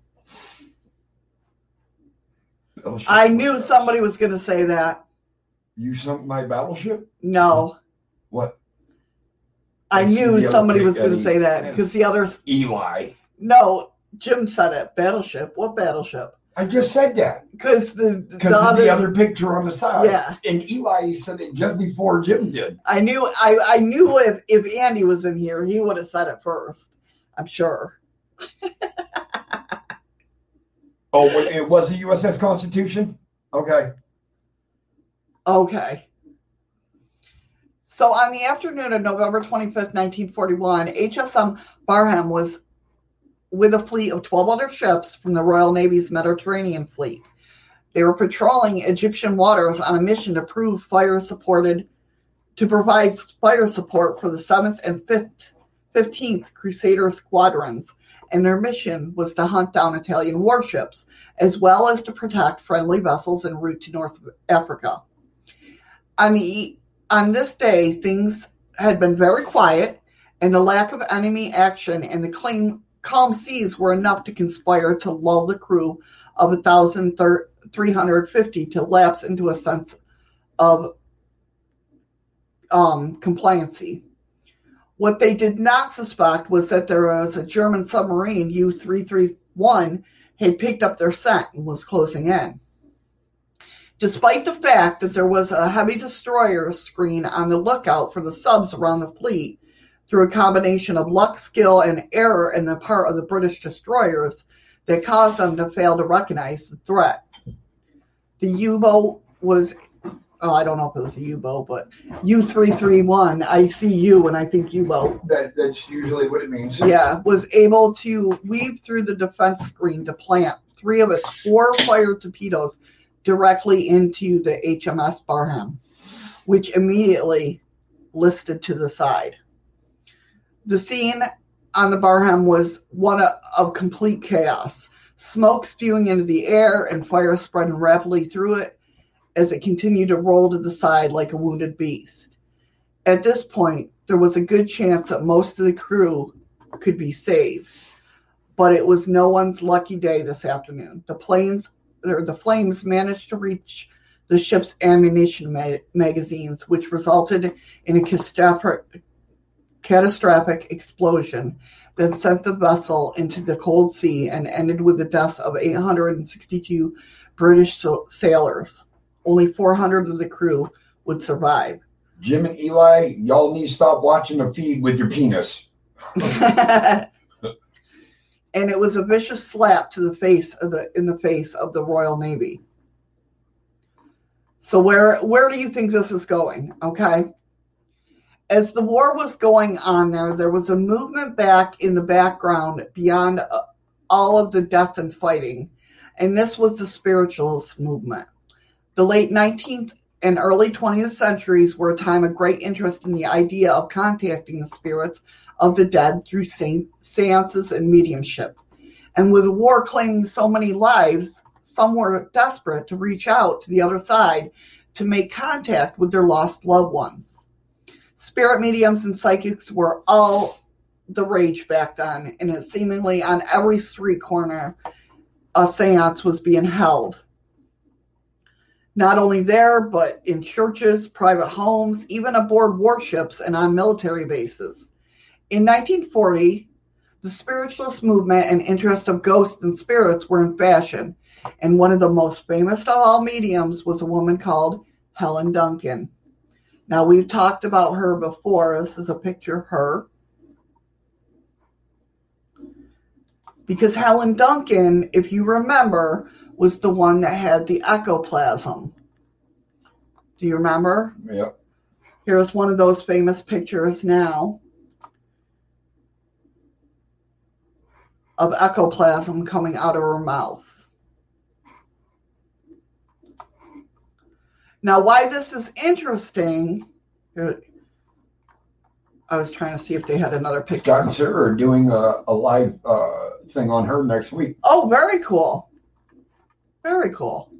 Battleship. 2.86 3.10
I 3.10 3.28
knew 3.28 3.60
somebody 3.60 4.00
was 4.00 4.16
going 4.16 4.32
to 4.32 4.38
say 4.38 4.64
that. 4.64 5.04
You 5.76 5.94
sunk 5.94 6.24
my 6.24 6.42
battleship? 6.42 7.08
No. 7.22 7.78
I 9.90 10.04
knew 10.04 10.40
somebody 10.50 10.84
was 10.84 10.96
going 10.96 11.16
to 11.16 11.22
say 11.22 11.38
that 11.38 11.70
because 11.70 11.92
the 11.92 12.04
others. 12.04 12.38
Eli. 12.48 13.10
No, 13.38 13.92
Jim 14.18 14.48
said 14.48 14.72
it. 14.72 14.94
Battleship. 14.96 15.52
What 15.56 15.76
battleship? 15.76 16.34
I 16.58 16.64
just 16.64 16.90
said 16.90 17.14
that. 17.16 17.44
Because 17.52 17.92
the, 17.92 18.24
the, 18.28 18.36
Because 18.36 18.54
of 18.54 18.62
other. 18.62 18.82
the 18.82 18.88
other 18.88 19.12
picture 19.12 19.58
on 19.58 19.66
the 19.66 19.76
side. 19.76 20.06
Yeah. 20.06 20.36
And 20.44 20.68
Eli 20.70 21.14
said 21.16 21.40
it 21.40 21.54
just 21.54 21.78
before 21.78 22.22
Jim 22.22 22.50
did. 22.50 22.78
I 22.86 23.00
knew. 23.00 23.26
I, 23.26 23.58
I 23.66 23.76
knew 23.78 24.18
if, 24.18 24.42
if 24.48 24.74
Andy 24.78 25.04
was 25.04 25.24
in 25.24 25.36
here, 25.36 25.64
he 25.64 25.80
would 25.80 25.98
have 25.98 26.08
said 26.08 26.28
it 26.28 26.38
first. 26.42 26.88
I'm 27.38 27.46
sure. 27.46 28.00
Oh, 31.12 31.28
it 31.28 31.66
was 31.66 31.88
the 31.88 31.96
USS 32.02 32.38
Constitution? 32.38 33.18
Okay. 33.54 33.92
Okay. 35.46 36.08
So 37.96 38.12
on 38.12 38.30
the 38.30 38.44
afternoon 38.44 38.92
of 38.92 39.00
November 39.00 39.40
25th, 39.40 39.94
1941, 39.94 40.88
HSM 40.88 41.58
Barham 41.86 42.28
was 42.28 42.60
with 43.50 43.72
a 43.72 43.86
fleet 43.86 44.10
of 44.10 44.22
12 44.22 44.50
other 44.50 44.68
ships 44.68 45.14
from 45.14 45.32
the 45.32 45.42
Royal 45.42 45.72
Navy's 45.72 46.10
Mediterranean 46.10 46.86
Fleet. 46.86 47.22
They 47.94 48.04
were 48.04 48.12
patrolling 48.12 48.82
Egyptian 48.82 49.34
waters 49.34 49.80
on 49.80 49.96
a 49.96 50.02
mission 50.02 50.34
to 50.34 50.42
prove 50.42 50.82
fire 50.82 51.22
supported 51.22 51.88
to 52.56 52.66
provide 52.66 53.18
fire 53.40 53.70
support 53.70 54.20
for 54.20 54.30
the 54.30 54.36
7th 54.36 54.80
and 54.84 55.00
5th 55.06 55.30
15th 55.94 56.52
Crusader 56.52 57.10
squadrons, 57.10 57.90
and 58.30 58.44
their 58.44 58.60
mission 58.60 59.14
was 59.16 59.32
to 59.32 59.46
hunt 59.46 59.72
down 59.72 59.94
Italian 59.94 60.40
warships 60.40 61.06
as 61.38 61.56
well 61.56 61.88
as 61.88 62.02
to 62.02 62.12
protect 62.12 62.60
friendly 62.60 63.00
vessels 63.00 63.46
en 63.46 63.56
route 63.56 63.80
to 63.80 63.90
North 63.90 64.18
Africa. 64.50 65.00
On 66.18 66.34
the 66.34 66.76
on 67.10 67.32
this 67.32 67.54
day, 67.54 67.94
things 67.94 68.48
had 68.76 69.00
been 69.00 69.16
very 69.16 69.44
quiet, 69.44 70.00
and 70.40 70.54
the 70.54 70.60
lack 70.60 70.92
of 70.92 71.02
enemy 71.10 71.52
action 71.52 72.02
and 72.02 72.22
the 72.22 72.78
calm 73.02 73.32
seas 73.32 73.78
were 73.78 73.92
enough 73.92 74.24
to 74.24 74.32
conspire 74.32 74.96
to 74.96 75.10
lull 75.10 75.46
the 75.46 75.58
crew 75.58 75.98
of 76.36 76.50
1,350 76.50 78.66
to 78.66 78.82
lapse 78.82 79.22
into 79.22 79.48
a 79.48 79.54
sense 79.54 79.94
of 80.58 80.96
um, 82.70 83.18
compliancy. 83.20 84.02
What 84.98 85.18
they 85.18 85.34
did 85.34 85.58
not 85.58 85.92
suspect 85.92 86.50
was 86.50 86.68
that 86.70 86.88
there 86.88 87.06
was 87.06 87.36
a 87.36 87.46
German 87.46 87.86
submarine, 87.86 88.50
U 88.50 88.72
331, 88.72 90.04
had 90.38 90.58
picked 90.58 90.82
up 90.82 90.98
their 90.98 91.12
scent 91.12 91.46
and 91.54 91.64
was 91.64 91.84
closing 91.84 92.26
in. 92.26 92.60
Despite 93.98 94.44
the 94.44 94.54
fact 94.54 95.00
that 95.00 95.14
there 95.14 95.26
was 95.26 95.52
a 95.52 95.68
heavy 95.68 95.96
destroyer 95.96 96.70
screen 96.72 97.24
on 97.24 97.48
the 97.48 97.56
lookout 97.56 98.12
for 98.12 98.20
the 98.20 98.32
subs 98.32 98.74
around 98.74 99.00
the 99.00 99.10
fleet, 99.12 99.58
through 100.08 100.24
a 100.24 100.30
combination 100.30 100.96
of 100.96 101.10
luck, 101.10 101.38
skill, 101.38 101.80
and 101.80 102.04
error 102.12 102.52
in 102.56 102.64
the 102.64 102.76
part 102.76 103.08
of 103.08 103.16
the 103.16 103.22
British 103.22 103.60
destroyers 103.60 104.44
that 104.86 105.04
caused 105.04 105.38
them 105.38 105.56
to 105.56 105.70
fail 105.70 105.96
to 105.96 106.04
recognize 106.04 106.68
the 106.68 106.76
threat. 106.86 107.24
The 108.38 108.48
U 108.48 108.78
boat 108.78 109.20
was, 109.40 109.74
oh, 110.40 110.54
I 110.54 110.62
don't 110.62 110.76
know 110.76 110.90
if 110.90 110.96
it 110.96 111.02
was 111.02 111.16
a 111.16 111.20
U 111.20 111.38
boat, 111.38 111.66
but 111.66 111.88
U 112.22 112.42
331, 112.42 113.42
I 113.42 113.66
see 113.68 113.92
U 113.92 114.22
when 114.22 114.36
I 114.36 114.44
think 114.44 114.72
U 114.74 114.84
boat 114.84 115.26
That, 115.26 115.56
that's 115.56 115.88
usually 115.88 116.28
what 116.28 116.42
it 116.42 116.50
means. 116.50 116.78
yeah, 116.78 117.20
was 117.24 117.48
able 117.52 117.94
to 117.94 118.38
weave 118.44 118.80
through 118.84 119.04
the 119.04 119.14
defense 119.14 119.62
screen 119.66 120.04
to 120.04 120.12
plant 120.12 120.58
three 120.76 121.00
of 121.00 121.10
its 121.10 121.28
four 121.40 121.72
fire 121.78 122.14
torpedoes 122.14 122.76
directly 123.26 123.88
into 123.88 124.40
the 124.40 124.60
HMS 124.64 125.26
Barham, 125.26 125.80
which 126.44 126.70
immediately 126.76 127.60
listed 128.14 128.62
to 128.62 128.74
the 128.74 128.88
side. 128.88 129.34
The 130.64 130.78
scene 130.78 131.22
on 131.74 131.90
the 131.90 131.96
Barham 131.96 132.46
was 132.46 132.80
one 132.90 133.20
of, 133.58 133.74
complete 133.74 134.22
chaos. 134.22 134.88
Smoke 135.18 135.66
spewing 135.66 136.06
into 136.06 136.22
the 136.22 136.46
air 136.46 136.84
and 136.84 137.06
fire 137.06 137.36
spreading 137.36 137.74
rapidly 137.74 138.28
through 138.28 138.60
it 138.60 138.78
as 139.34 139.50
it 139.50 139.62
continued 139.62 140.08
to 140.08 140.16
roll 140.16 140.48
to 140.50 140.58
the 140.58 140.70
side 140.70 141.10
like 141.10 141.32
a 141.32 141.36
wounded 141.36 141.76
beast. 141.76 142.36
At 143.06 143.24
this 143.24 143.42
point, 143.42 143.90
there 144.06 144.18
was 144.18 144.36
a 144.36 144.40
good 144.40 144.68
chance 144.68 145.08
that 145.08 145.24
most 145.24 145.58
of 145.58 145.64
the 145.64 145.72
crew 145.72 146.32
could 146.80 146.96
be 146.96 147.12
saved. 147.12 147.66
But 148.56 148.72
it 148.72 148.86
was 148.86 149.08
no 149.08 149.28
one's 149.28 149.62
lucky 149.62 149.96
day 149.96 150.22
this 150.22 150.44
afternoon. 150.44 151.02
The 151.06 151.14
planes 151.16 151.70
or 152.04 152.24
the 152.24 152.34
flames 152.34 152.84
managed 152.84 153.28
to 153.30 153.36
reach 153.36 153.88
the 154.28 154.38
ship's 154.38 154.74
ammunition 154.82 155.52
ma- 155.52 155.78
magazines, 155.94 156.68
which 156.68 156.90
resulted 156.90 157.54
in 157.84 157.96
a 157.96 158.02
catastrophic, 158.02 159.02
catastrophic 159.82 160.66
explosion 160.70 161.56
that 161.96 162.14
sent 162.14 162.42
the 162.42 162.54
vessel 162.54 163.14
into 163.16 163.40
the 163.40 163.56
cold 163.56 163.94
sea 163.94 164.28
and 164.28 164.46
ended 164.48 164.80
with 164.80 164.98
the 164.98 165.04
deaths 165.04 165.38
of 165.38 165.56
862 165.56 166.96
British 167.36 167.76
so- 167.76 168.06
sailors. 168.10 168.84
Only 169.24 169.52
400 169.52 170.08
of 170.08 170.18
the 170.18 170.28
crew 170.28 170.70
would 171.04 171.22
survive. 171.22 171.80
Jim 172.20 172.46
and 172.46 172.58
Eli, 172.58 173.14
y'all 173.18 173.52
need 173.52 173.68
to 173.68 173.72
stop 173.72 174.02
watching 174.02 174.38
the 174.38 174.52
feed 174.52 174.82
with 174.82 174.98
your 174.98 175.10
penis. 175.10 175.62
and 178.56 178.70
it 178.70 178.78
was 178.78 178.96
a 178.96 179.02
vicious 179.02 179.46
slap 179.46 179.90
to 179.92 180.00
the 180.00 180.16
face 180.16 180.54
of 180.54 180.70
the 180.70 180.90
in 180.96 181.04
the 181.04 181.18
face 181.18 181.54
of 181.54 181.74
the 181.74 181.84
Royal 181.84 182.16
Navy. 182.16 182.62
So 184.58 184.80
where 184.80 185.18
where 185.18 185.50
do 185.50 185.60
you 185.60 185.68
think 185.68 185.92
this 185.92 186.10
is 186.10 186.24
going? 186.24 186.72
Okay. 186.82 187.26
As 188.48 188.72
the 188.72 188.80
war 188.80 189.14
was 189.14 189.36
going 189.36 189.76
on 189.78 190.10
there, 190.10 190.34
there 190.34 190.50
was 190.50 190.70
a 190.70 190.76
movement 190.76 191.36
back 191.36 191.82
in 191.82 191.94
the 191.94 192.00
background 192.00 192.86
beyond 192.94 193.40
uh, 193.40 193.62
all 194.08 194.38
of 194.38 194.52
the 194.52 194.62
death 194.62 194.98
and 194.98 195.14
fighting, 195.14 195.68
and 196.18 196.38
this 196.38 196.56
was 196.56 196.78
the 196.78 196.86
spiritualist 196.86 197.78
movement. 197.78 198.26
The 198.94 199.04
late 199.04 199.30
19th 199.30 199.92
and 200.22 200.38
early 200.38 200.70
20th 200.70 201.10
centuries 201.10 201.76
were 201.76 201.90
a 201.90 201.96
time 201.96 202.24
of 202.24 202.34
great 202.34 202.60
interest 202.60 203.04
in 203.04 203.12
the 203.12 203.26
idea 203.26 203.72
of 203.72 203.90
contacting 203.90 204.60
the 204.60 204.68
spirits 204.68 205.20
of 205.58 205.76
the 205.76 205.84
dead 205.84 206.24
through 206.26 206.44
seances 206.44 207.72
and 207.72 207.90
mediumship. 207.90 208.56
And 209.16 209.32
with 209.32 209.48
war 209.48 209.84
claiming 209.84 210.26
so 210.26 210.46
many 210.48 210.72
lives, 210.72 211.42
some 211.62 211.94
were 211.94 212.30
desperate 212.32 212.86
to 212.88 212.96
reach 212.96 213.26
out 213.26 213.62
to 213.62 213.70
the 213.70 213.82
other 213.82 213.98
side 213.98 214.50
to 214.94 215.04
make 215.04 215.32
contact 215.32 215.98
with 215.98 216.10
their 216.10 216.24
lost 216.24 216.64
loved 216.64 216.92
ones. 216.92 217.38
Spirit 218.18 218.60
mediums 218.60 219.04
and 219.04 219.16
psychics 219.16 219.70
were 219.70 220.02
all 220.06 220.60
the 221.08 221.24
rage 221.24 221.68
back 221.68 221.96
then, 221.96 222.36
and 222.40 222.50
it 222.50 222.64
seemingly 222.64 223.22
on 223.22 223.42
every 223.52 223.78
street 223.78 224.20
corner 224.20 224.76
a 225.54 225.66
seance 225.66 226.24
was 226.24 226.40
being 226.40 226.64
held. 226.64 227.18
Not 228.94 229.18
only 229.18 229.42
there, 229.42 229.82
but 229.82 230.22
in 230.24 230.42
churches, 230.42 231.08
private 231.08 231.48
homes, 231.48 232.04
even 232.08 232.34
aboard 232.34 232.78
warships 232.78 233.40
and 233.40 233.54
on 233.54 233.74
military 233.74 234.24
bases. 234.24 234.85
In 235.48 235.64
1940, 235.64 236.68
the 237.22 237.30
spiritualist 237.30 238.02
movement 238.02 238.46
and 238.46 238.60
interest 238.60 239.06
of 239.06 239.22
ghosts 239.22 239.62
and 239.62 239.78
spirits 239.78 240.28
were 240.28 240.44
in 240.44 240.56
fashion, 240.58 241.14
and 241.60 241.78
one 241.78 241.92
of 241.92 242.00
the 242.00 242.08
most 242.08 242.48
famous 242.48 242.82
of 242.82 242.88
all 242.88 243.22
mediums 243.22 243.86
was 243.86 244.02
a 244.02 244.06
woman 244.06 244.38
called 244.38 244.84
Helen 245.12 245.52
Duncan. 245.52 246.08
Now, 246.88 247.04
we've 247.04 247.28
talked 247.28 247.64
about 247.64 247.94
her 247.94 248.16
before. 248.16 248.80
This 248.80 248.98
is 248.98 249.08
a 249.08 249.14
picture 249.14 249.60
of 249.60 249.66
her. 249.66 250.08
Because 253.66 253.94
Helen 253.94 254.34
Duncan, 254.34 255.10
if 255.12 255.30
you 255.32 255.44
remember, 255.44 256.28
was 256.56 256.80
the 256.80 256.90
one 256.90 257.20
that 257.20 257.34
had 257.34 257.66
the 257.66 257.82
ectoplasm. 257.86 258.92
Do 260.38 260.46
you 260.46 260.54
remember? 260.56 261.14
Yep. 261.30 261.58
Here's 262.24 262.52
one 262.52 262.68
of 262.68 262.78
those 262.78 263.02
famous 263.02 263.42
pictures 263.42 264.02
now 264.02 264.60
of 268.38 268.54
ectoplasm 268.58 269.46
coming 269.46 269.76
out 269.76 269.96
of 269.96 270.02
her 270.02 270.18
mouth. 270.18 270.64
Now, 274.82 275.00
why 275.00 275.28
this 275.28 275.52
is 275.52 275.72
interesting, 275.82 276.86
uh, 277.40 277.54
I 279.28 279.36
was 279.36 279.50
trying 279.50 279.76
to 279.76 279.82
see 279.82 279.94
if 279.94 280.06
they 280.06 280.16
had 280.16 280.32
another 280.32 280.60
picture. 280.60 280.92
And 280.94 281.18
are 281.20 281.54
doing 281.54 281.90
a, 281.90 282.22
a 282.28 282.32
live 282.32 282.78
uh, 282.84 283.30
thing 283.50 283.70
on 283.70 283.86
her 283.86 284.04
next 284.04 284.32
week. 284.32 284.56
Oh, 284.62 284.86
very 284.88 285.18
cool. 285.20 285.70
Very 286.84 287.12
cool. 287.14 287.50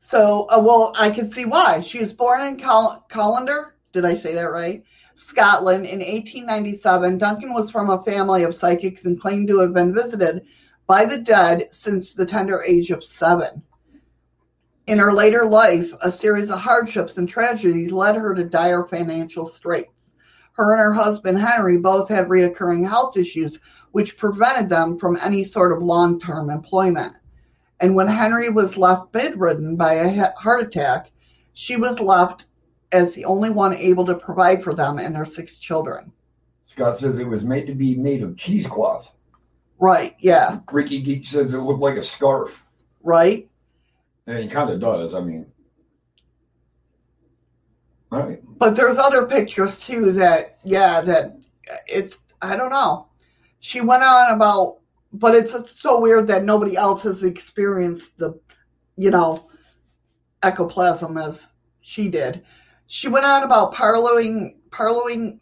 So, 0.00 0.46
uh, 0.50 0.60
well, 0.60 0.94
I 0.98 1.10
can 1.10 1.30
see 1.30 1.44
why. 1.44 1.82
She 1.82 1.98
was 1.98 2.12
born 2.12 2.40
in 2.40 2.58
Col- 2.58 3.04
Callander. 3.10 3.76
Did 3.92 4.04
I 4.04 4.14
say 4.14 4.34
that 4.34 4.50
right? 4.50 4.82
Scotland 5.20 5.86
in 5.86 6.00
1897. 6.00 7.18
Duncan 7.18 7.52
was 7.52 7.70
from 7.70 7.90
a 7.90 8.02
family 8.02 8.42
of 8.42 8.54
psychics 8.54 9.04
and 9.04 9.20
claimed 9.20 9.48
to 9.48 9.60
have 9.60 9.74
been 9.74 9.94
visited 9.94 10.44
by 10.86 11.04
the 11.04 11.18
dead 11.18 11.68
since 11.70 12.14
the 12.14 12.26
tender 12.26 12.62
age 12.66 12.90
of 12.90 13.04
seven. 13.04 13.62
In 14.86 14.98
her 14.98 15.12
later 15.12 15.44
life, 15.44 15.92
a 16.02 16.10
series 16.10 16.50
of 16.50 16.58
hardships 16.58 17.16
and 17.16 17.28
tragedies 17.28 17.92
led 17.92 18.16
her 18.16 18.34
to 18.34 18.44
dire 18.44 18.84
financial 18.84 19.46
straits. 19.46 20.10
Her 20.54 20.72
and 20.72 20.80
her 20.80 20.92
husband 20.92 21.38
Henry 21.38 21.78
both 21.78 22.08
had 22.08 22.28
reoccurring 22.28 22.88
health 22.88 23.16
issues, 23.16 23.58
which 23.92 24.18
prevented 24.18 24.68
them 24.68 24.98
from 24.98 25.16
any 25.22 25.44
sort 25.44 25.72
of 25.72 25.82
long 25.82 26.18
term 26.18 26.50
employment. 26.50 27.14
And 27.78 27.94
when 27.94 28.08
Henry 28.08 28.48
was 28.48 28.76
left 28.76 29.12
bedridden 29.12 29.76
by 29.76 29.94
a 29.94 30.32
heart 30.32 30.62
attack, 30.62 31.12
she 31.52 31.76
was 31.76 32.00
left 32.00 32.44
as 32.92 33.14
the 33.14 33.24
only 33.24 33.50
one 33.50 33.76
able 33.76 34.04
to 34.06 34.14
provide 34.14 34.62
for 34.62 34.74
them 34.74 34.98
and 34.98 35.14
their 35.14 35.24
six 35.24 35.56
children. 35.56 36.12
Scott 36.66 36.96
says 36.96 37.18
it 37.18 37.26
was 37.26 37.42
made 37.42 37.66
to 37.66 37.74
be 37.74 37.96
made 37.96 38.22
of 38.22 38.36
cheesecloth. 38.36 39.10
Right, 39.78 40.14
yeah. 40.18 40.60
Ricky 40.70 41.00
Geek 41.00 41.24
says 41.24 41.52
it 41.52 41.58
looked 41.58 41.80
like 41.80 41.96
a 41.96 42.04
scarf. 42.04 42.64
Right? 43.02 43.48
And 44.26 44.38
it 44.38 44.50
kind 44.50 44.70
of 44.70 44.80
does. 44.80 45.14
I 45.14 45.20
mean, 45.20 45.46
right. 48.10 48.40
But 48.58 48.76
there's 48.76 48.98
other 48.98 49.26
pictures 49.26 49.78
too 49.78 50.12
that, 50.12 50.58
yeah, 50.64 51.00
that 51.00 51.38
it's, 51.86 52.18
I 52.42 52.56
don't 52.56 52.70
know. 52.70 53.08
She 53.60 53.80
went 53.80 54.02
on 54.02 54.34
about, 54.34 54.78
but 55.12 55.34
it's 55.34 55.80
so 55.80 55.98
weird 55.98 56.28
that 56.28 56.44
nobody 56.44 56.76
else 56.76 57.02
has 57.02 57.22
experienced 57.22 58.16
the, 58.18 58.38
you 58.96 59.10
know, 59.10 59.50
ectoplasm 60.42 61.16
as 61.16 61.48
she 61.80 62.08
did. 62.08 62.44
She 62.92 63.06
went 63.06 63.24
on 63.24 63.44
about 63.44 63.72
parlaying, 63.72 64.56
parlaying, 64.70 65.38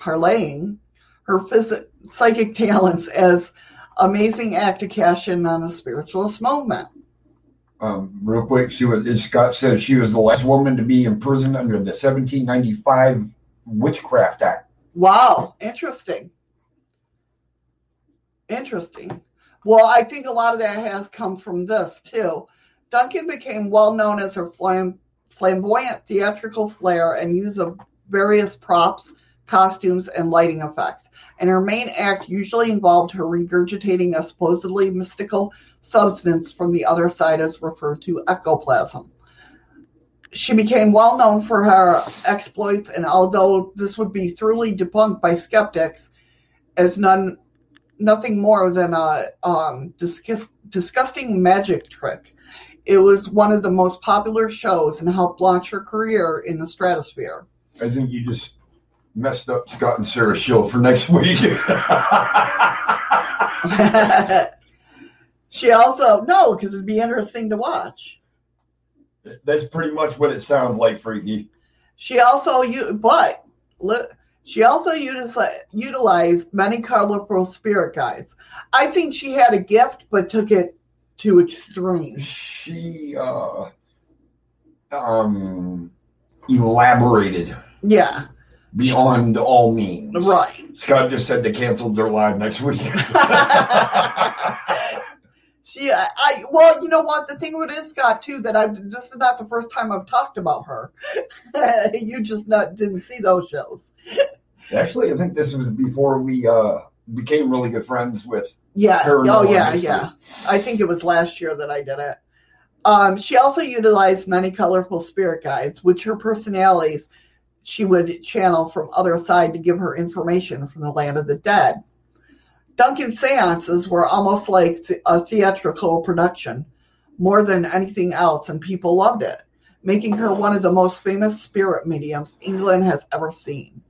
parlaying 0.00 0.78
her 1.22 1.38
phys- 1.38 1.84
psychic 2.10 2.56
talents 2.56 3.06
as 3.06 3.52
amazing 3.98 4.56
act 4.56 4.80
to 4.80 4.88
cash 4.88 5.28
in 5.28 5.46
on 5.46 5.62
a 5.62 5.70
spiritualist 5.70 6.42
movement. 6.42 6.88
Um, 7.80 8.18
real 8.24 8.44
quick, 8.44 8.72
she 8.72 8.86
was. 8.86 9.06
As 9.06 9.22
Scott 9.22 9.54
said 9.54 9.80
she 9.80 9.94
was 9.94 10.10
the 10.10 10.18
last 10.18 10.42
woman 10.42 10.76
to 10.76 10.82
be 10.82 11.04
imprisoned 11.04 11.56
under 11.56 11.74
the 11.74 11.92
1795 11.92 13.24
Witchcraft 13.66 14.42
Act. 14.42 14.68
Wow, 14.94 15.54
interesting. 15.60 16.32
Interesting. 18.48 19.20
Well, 19.64 19.86
I 19.86 20.02
think 20.02 20.26
a 20.26 20.32
lot 20.32 20.54
of 20.54 20.58
that 20.58 20.76
has 20.76 21.08
come 21.08 21.36
from 21.36 21.66
this 21.66 22.00
too. 22.00 22.48
Duncan 22.90 23.28
became 23.28 23.70
well 23.70 23.94
known 23.94 24.18
as 24.18 24.34
her 24.34 24.50
flam- 24.50 24.98
flamboyant 25.30 26.06
theatrical 26.06 26.68
flair 26.68 27.14
and 27.14 27.36
use 27.36 27.58
of 27.58 27.78
various 28.08 28.56
props, 28.56 29.10
costumes, 29.46 30.08
and 30.08 30.30
lighting 30.30 30.60
effects. 30.60 31.08
And 31.38 31.48
her 31.48 31.60
main 31.60 31.88
act 31.88 32.28
usually 32.28 32.70
involved 32.70 33.12
her 33.12 33.24
regurgitating 33.24 34.18
a 34.18 34.22
supposedly 34.22 34.90
mystical 34.90 35.52
substance 35.82 36.52
from 36.52 36.72
the 36.72 36.84
other 36.84 37.08
side, 37.08 37.40
as 37.40 37.62
referred 37.62 38.02
to 38.02 38.22
ectoplasm. 38.28 39.10
She 40.32 40.52
became 40.52 40.92
well 40.92 41.16
known 41.16 41.42
for 41.42 41.64
her 41.64 42.04
exploits, 42.24 42.90
and 42.90 43.04
although 43.04 43.72
this 43.74 43.98
would 43.98 44.12
be 44.12 44.30
thoroughly 44.30 44.74
debunked 44.76 45.20
by 45.20 45.34
skeptics 45.34 46.10
as 46.76 46.96
none 46.96 47.38
nothing 47.98 48.40
more 48.40 48.70
than 48.70 48.94
a 48.94 49.26
um, 49.42 49.92
disgust, 49.98 50.48
disgusting 50.68 51.42
magic 51.42 51.90
trick, 51.90 52.34
it 52.86 52.98
was 52.98 53.28
one 53.28 53.52
of 53.52 53.62
the 53.62 53.70
most 53.70 54.00
popular 54.00 54.50
shows 54.50 55.00
and 55.00 55.08
helped 55.08 55.40
launch 55.40 55.70
her 55.70 55.80
career 55.80 56.42
in 56.46 56.58
the 56.58 56.66
stratosphere. 56.66 57.46
I 57.80 57.90
think 57.90 58.10
you 58.10 58.24
just 58.24 58.52
messed 59.14 59.48
up 59.48 59.68
Scott 59.70 59.98
and 59.98 60.06
Sarah's 60.06 60.40
show 60.40 60.66
for 60.66 60.78
next 60.78 61.08
week. 61.08 61.38
she 65.50 65.72
also 65.72 66.22
no, 66.22 66.54
because 66.54 66.72
it'd 66.72 66.86
be 66.86 66.98
interesting 66.98 67.50
to 67.50 67.56
watch. 67.56 68.20
That's 69.44 69.66
pretty 69.66 69.92
much 69.92 70.18
what 70.18 70.32
it 70.32 70.42
sounds 70.42 70.78
like, 70.78 71.00
Freaky. 71.00 71.50
She 71.96 72.20
also 72.20 72.62
you, 72.62 72.94
but 72.94 73.44
she 74.44 74.62
also 74.62 74.92
utilized, 74.92 75.38
utilized 75.72 76.52
many 76.52 76.80
colorful 76.80 77.44
spirit 77.44 77.94
guides. 77.94 78.34
I 78.72 78.86
think 78.86 79.14
she 79.14 79.32
had 79.32 79.52
a 79.52 79.60
gift, 79.60 80.06
but 80.10 80.30
took 80.30 80.50
it 80.50 80.76
to 81.20 81.40
extreme. 81.40 82.18
She 82.20 83.14
uh, 83.16 83.70
um, 84.90 85.90
elaborated. 86.48 87.56
Yeah. 87.82 88.26
Beyond 88.76 89.36
all 89.36 89.72
means. 89.74 90.16
Right. 90.16 90.70
Scott 90.74 91.10
just 91.10 91.26
said 91.26 91.42
they 91.42 91.52
canceled 91.52 91.96
their 91.96 92.08
live 92.08 92.38
next 92.38 92.60
week. 92.60 92.80
she, 95.64 95.90
I, 95.90 96.06
I, 96.16 96.44
well, 96.50 96.82
you 96.82 96.88
know 96.88 97.02
what? 97.02 97.28
The 97.28 97.36
thing 97.36 97.58
with 97.58 97.70
this 97.70 97.90
Scott 97.90 98.22
too 98.22 98.40
that 98.42 98.56
I 98.56 98.68
this 98.68 99.06
is 99.06 99.16
not 99.16 99.38
the 99.38 99.44
first 99.46 99.70
time 99.72 99.92
I've 99.92 100.06
talked 100.06 100.38
about 100.38 100.66
her. 100.66 100.92
you 101.94 102.22
just 102.22 102.46
not 102.46 102.76
didn't 102.76 103.00
see 103.00 103.18
those 103.20 103.48
shows. 103.48 103.82
Actually, 104.72 105.12
I 105.12 105.16
think 105.16 105.34
this 105.34 105.52
was 105.52 105.72
before 105.72 106.20
we 106.20 106.46
uh, 106.46 106.82
became 107.12 107.50
really 107.50 107.70
good 107.70 107.86
friends 107.86 108.24
with. 108.24 108.46
Yeah. 108.74 109.02
Oh, 109.06 109.50
yeah, 109.50 109.74
yeah. 109.74 110.10
I 110.48 110.58
think 110.58 110.80
it 110.80 110.88
was 110.88 111.04
last 111.04 111.40
year 111.40 111.54
that 111.56 111.70
I 111.70 111.82
did 111.82 111.98
it. 111.98 112.16
Um, 112.84 113.20
she 113.20 113.36
also 113.36 113.60
utilized 113.60 114.26
many 114.26 114.50
colorful 114.50 115.02
spirit 115.02 115.44
guides, 115.44 115.84
which 115.84 116.04
her 116.04 116.16
personalities 116.16 117.08
she 117.62 117.84
would 117.84 118.22
channel 118.22 118.68
from 118.68 118.90
other 118.96 119.18
side 119.18 119.52
to 119.52 119.58
give 119.58 119.78
her 119.78 119.96
information 119.96 120.66
from 120.66 120.82
the 120.82 120.90
land 120.90 121.18
of 121.18 121.26
the 121.26 121.36
dead. 121.36 121.82
Duncan's 122.76 123.20
seances 123.20 123.88
were 123.88 124.06
almost 124.06 124.48
like 124.48 124.78
a 125.04 125.20
theatrical 125.20 126.00
production, 126.00 126.64
more 127.18 127.44
than 127.44 127.66
anything 127.66 128.14
else, 128.14 128.48
and 128.48 128.60
people 128.60 128.96
loved 128.96 129.22
it, 129.22 129.42
making 129.82 130.16
her 130.16 130.32
one 130.32 130.56
of 130.56 130.62
the 130.62 130.72
most 130.72 131.02
famous 131.02 131.42
spirit 131.42 131.86
mediums 131.86 132.38
England 132.40 132.84
has 132.84 133.06
ever 133.12 133.30
seen. 133.30 133.82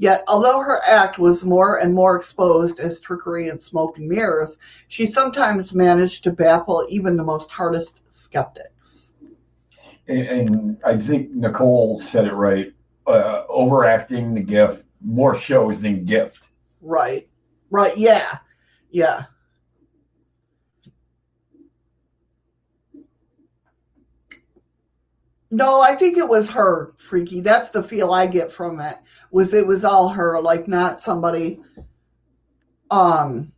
Yet, 0.00 0.22
although 0.28 0.60
her 0.60 0.78
act 0.86 1.18
was 1.18 1.44
more 1.44 1.78
and 1.80 1.92
more 1.92 2.16
exposed 2.16 2.78
as 2.78 3.00
trickery 3.00 3.48
and 3.48 3.60
smoke 3.60 3.98
and 3.98 4.08
mirrors, 4.08 4.58
she 4.86 5.06
sometimes 5.06 5.74
managed 5.74 6.22
to 6.24 6.30
baffle 6.30 6.86
even 6.88 7.16
the 7.16 7.24
most 7.24 7.50
hardest 7.50 8.00
skeptics. 8.10 9.14
And, 10.06 10.20
and 10.20 10.78
I 10.84 10.96
think 10.96 11.32
Nicole 11.32 12.00
said 12.00 12.26
it 12.26 12.32
right. 12.32 12.72
Uh, 13.08 13.42
overacting 13.48 14.34
the 14.34 14.40
gift, 14.40 14.84
more 15.00 15.36
shows 15.36 15.80
than 15.80 16.04
gift. 16.04 16.38
Right. 16.80 17.28
Right. 17.70 17.96
Yeah. 17.96 18.38
Yeah. 18.90 19.24
No, 25.50 25.80
I 25.80 25.96
think 25.96 26.18
it 26.18 26.28
was 26.28 26.50
her, 26.50 26.92
Freaky. 26.98 27.40
That's 27.40 27.70
the 27.70 27.82
feel 27.82 28.12
I 28.12 28.26
get 28.26 28.52
from 28.52 28.80
it. 28.80 28.98
Was 29.30 29.52
it 29.52 29.66
was 29.66 29.84
all 29.84 30.08
her, 30.10 30.40
like 30.40 30.68
not 30.68 31.00
somebody 31.00 31.60
um 32.90 33.52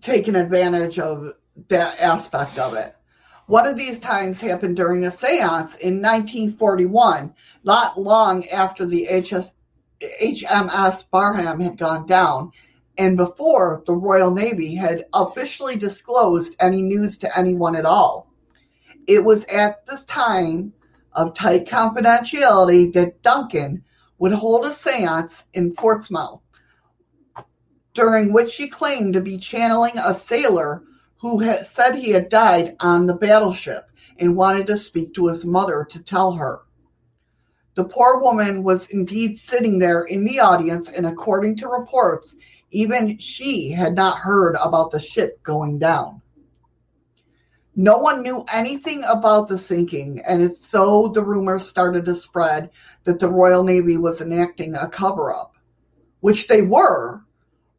taking 0.00 0.36
advantage 0.36 0.98
of 0.98 1.32
that 1.68 2.00
aspect 2.00 2.58
of 2.58 2.74
it. 2.74 2.94
One 3.46 3.66
of 3.66 3.76
these 3.76 4.00
times 4.00 4.40
happened 4.40 4.76
during 4.76 5.04
a 5.04 5.10
seance 5.10 5.76
in 5.76 6.02
1941, 6.02 7.34
not 7.64 8.00
long 8.00 8.46
after 8.48 8.84
the 8.84 9.06
HS, 9.06 9.52
HMS 10.22 11.04
Barham 11.10 11.60
had 11.60 11.78
gone 11.78 12.06
down, 12.06 12.52
and 12.98 13.16
before 13.16 13.82
the 13.86 13.94
Royal 13.94 14.30
Navy 14.30 14.74
had 14.74 15.06
officially 15.12 15.76
disclosed 15.76 16.56
any 16.60 16.82
news 16.82 17.18
to 17.18 17.38
anyone 17.38 17.76
at 17.76 17.86
all. 17.86 18.30
It 19.06 19.24
was 19.24 19.44
at 19.44 19.86
this 19.86 20.04
time 20.04 20.72
of 21.16 21.32
tight 21.34 21.66
confidentiality 21.66 22.92
that 22.92 23.22
Duncan 23.22 23.82
would 24.18 24.32
hold 24.32 24.66
a 24.66 24.72
seance 24.72 25.44
in 25.54 25.74
Portsmouth, 25.74 26.40
during 27.94 28.32
which 28.32 28.54
he 28.56 28.68
claimed 28.68 29.14
to 29.14 29.20
be 29.22 29.38
channeling 29.38 29.96
a 29.96 30.14
sailor 30.14 30.82
who 31.16 31.38
had 31.40 31.66
said 31.66 31.94
he 31.94 32.10
had 32.10 32.28
died 32.28 32.76
on 32.80 33.06
the 33.06 33.14
battleship 33.14 33.86
and 34.18 34.36
wanted 34.36 34.66
to 34.66 34.78
speak 34.78 35.14
to 35.14 35.28
his 35.28 35.44
mother 35.44 35.86
to 35.90 36.02
tell 36.02 36.32
her. 36.32 36.60
The 37.74 37.84
poor 37.84 38.20
woman 38.20 38.62
was 38.62 38.86
indeed 38.88 39.36
sitting 39.36 39.78
there 39.78 40.04
in 40.04 40.24
the 40.24 40.40
audience, 40.40 40.90
and 40.90 41.06
according 41.06 41.56
to 41.56 41.68
reports, 41.68 42.34
even 42.70 43.18
she 43.18 43.70
had 43.70 43.94
not 43.94 44.18
heard 44.18 44.56
about 44.62 44.90
the 44.90 45.00
ship 45.00 45.42
going 45.42 45.78
down. 45.78 46.20
No 47.78 47.98
one 47.98 48.22
knew 48.22 48.42
anything 48.54 49.04
about 49.04 49.48
the 49.48 49.58
sinking, 49.58 50.22
and 50.26 50.42
it's 50.42 50.58
so 50.58 51.08
the 51.08 51.22
rumors 51.22 51.68
started 51.68 52.06
to 52.06 52.14
spread 52.14 52.70
that 53.04 53.18
the 53.18 53.28
Royal 53.28 53.62
Navy 53.62 53.98
was 53.98 54.22
enacting 54.22 54.74
a 54.74 54.88
cover 54.88 55.34
up, 55.34 55.56
which 56.20 56.48
they 56.48 56.62
were. 56.62 57.20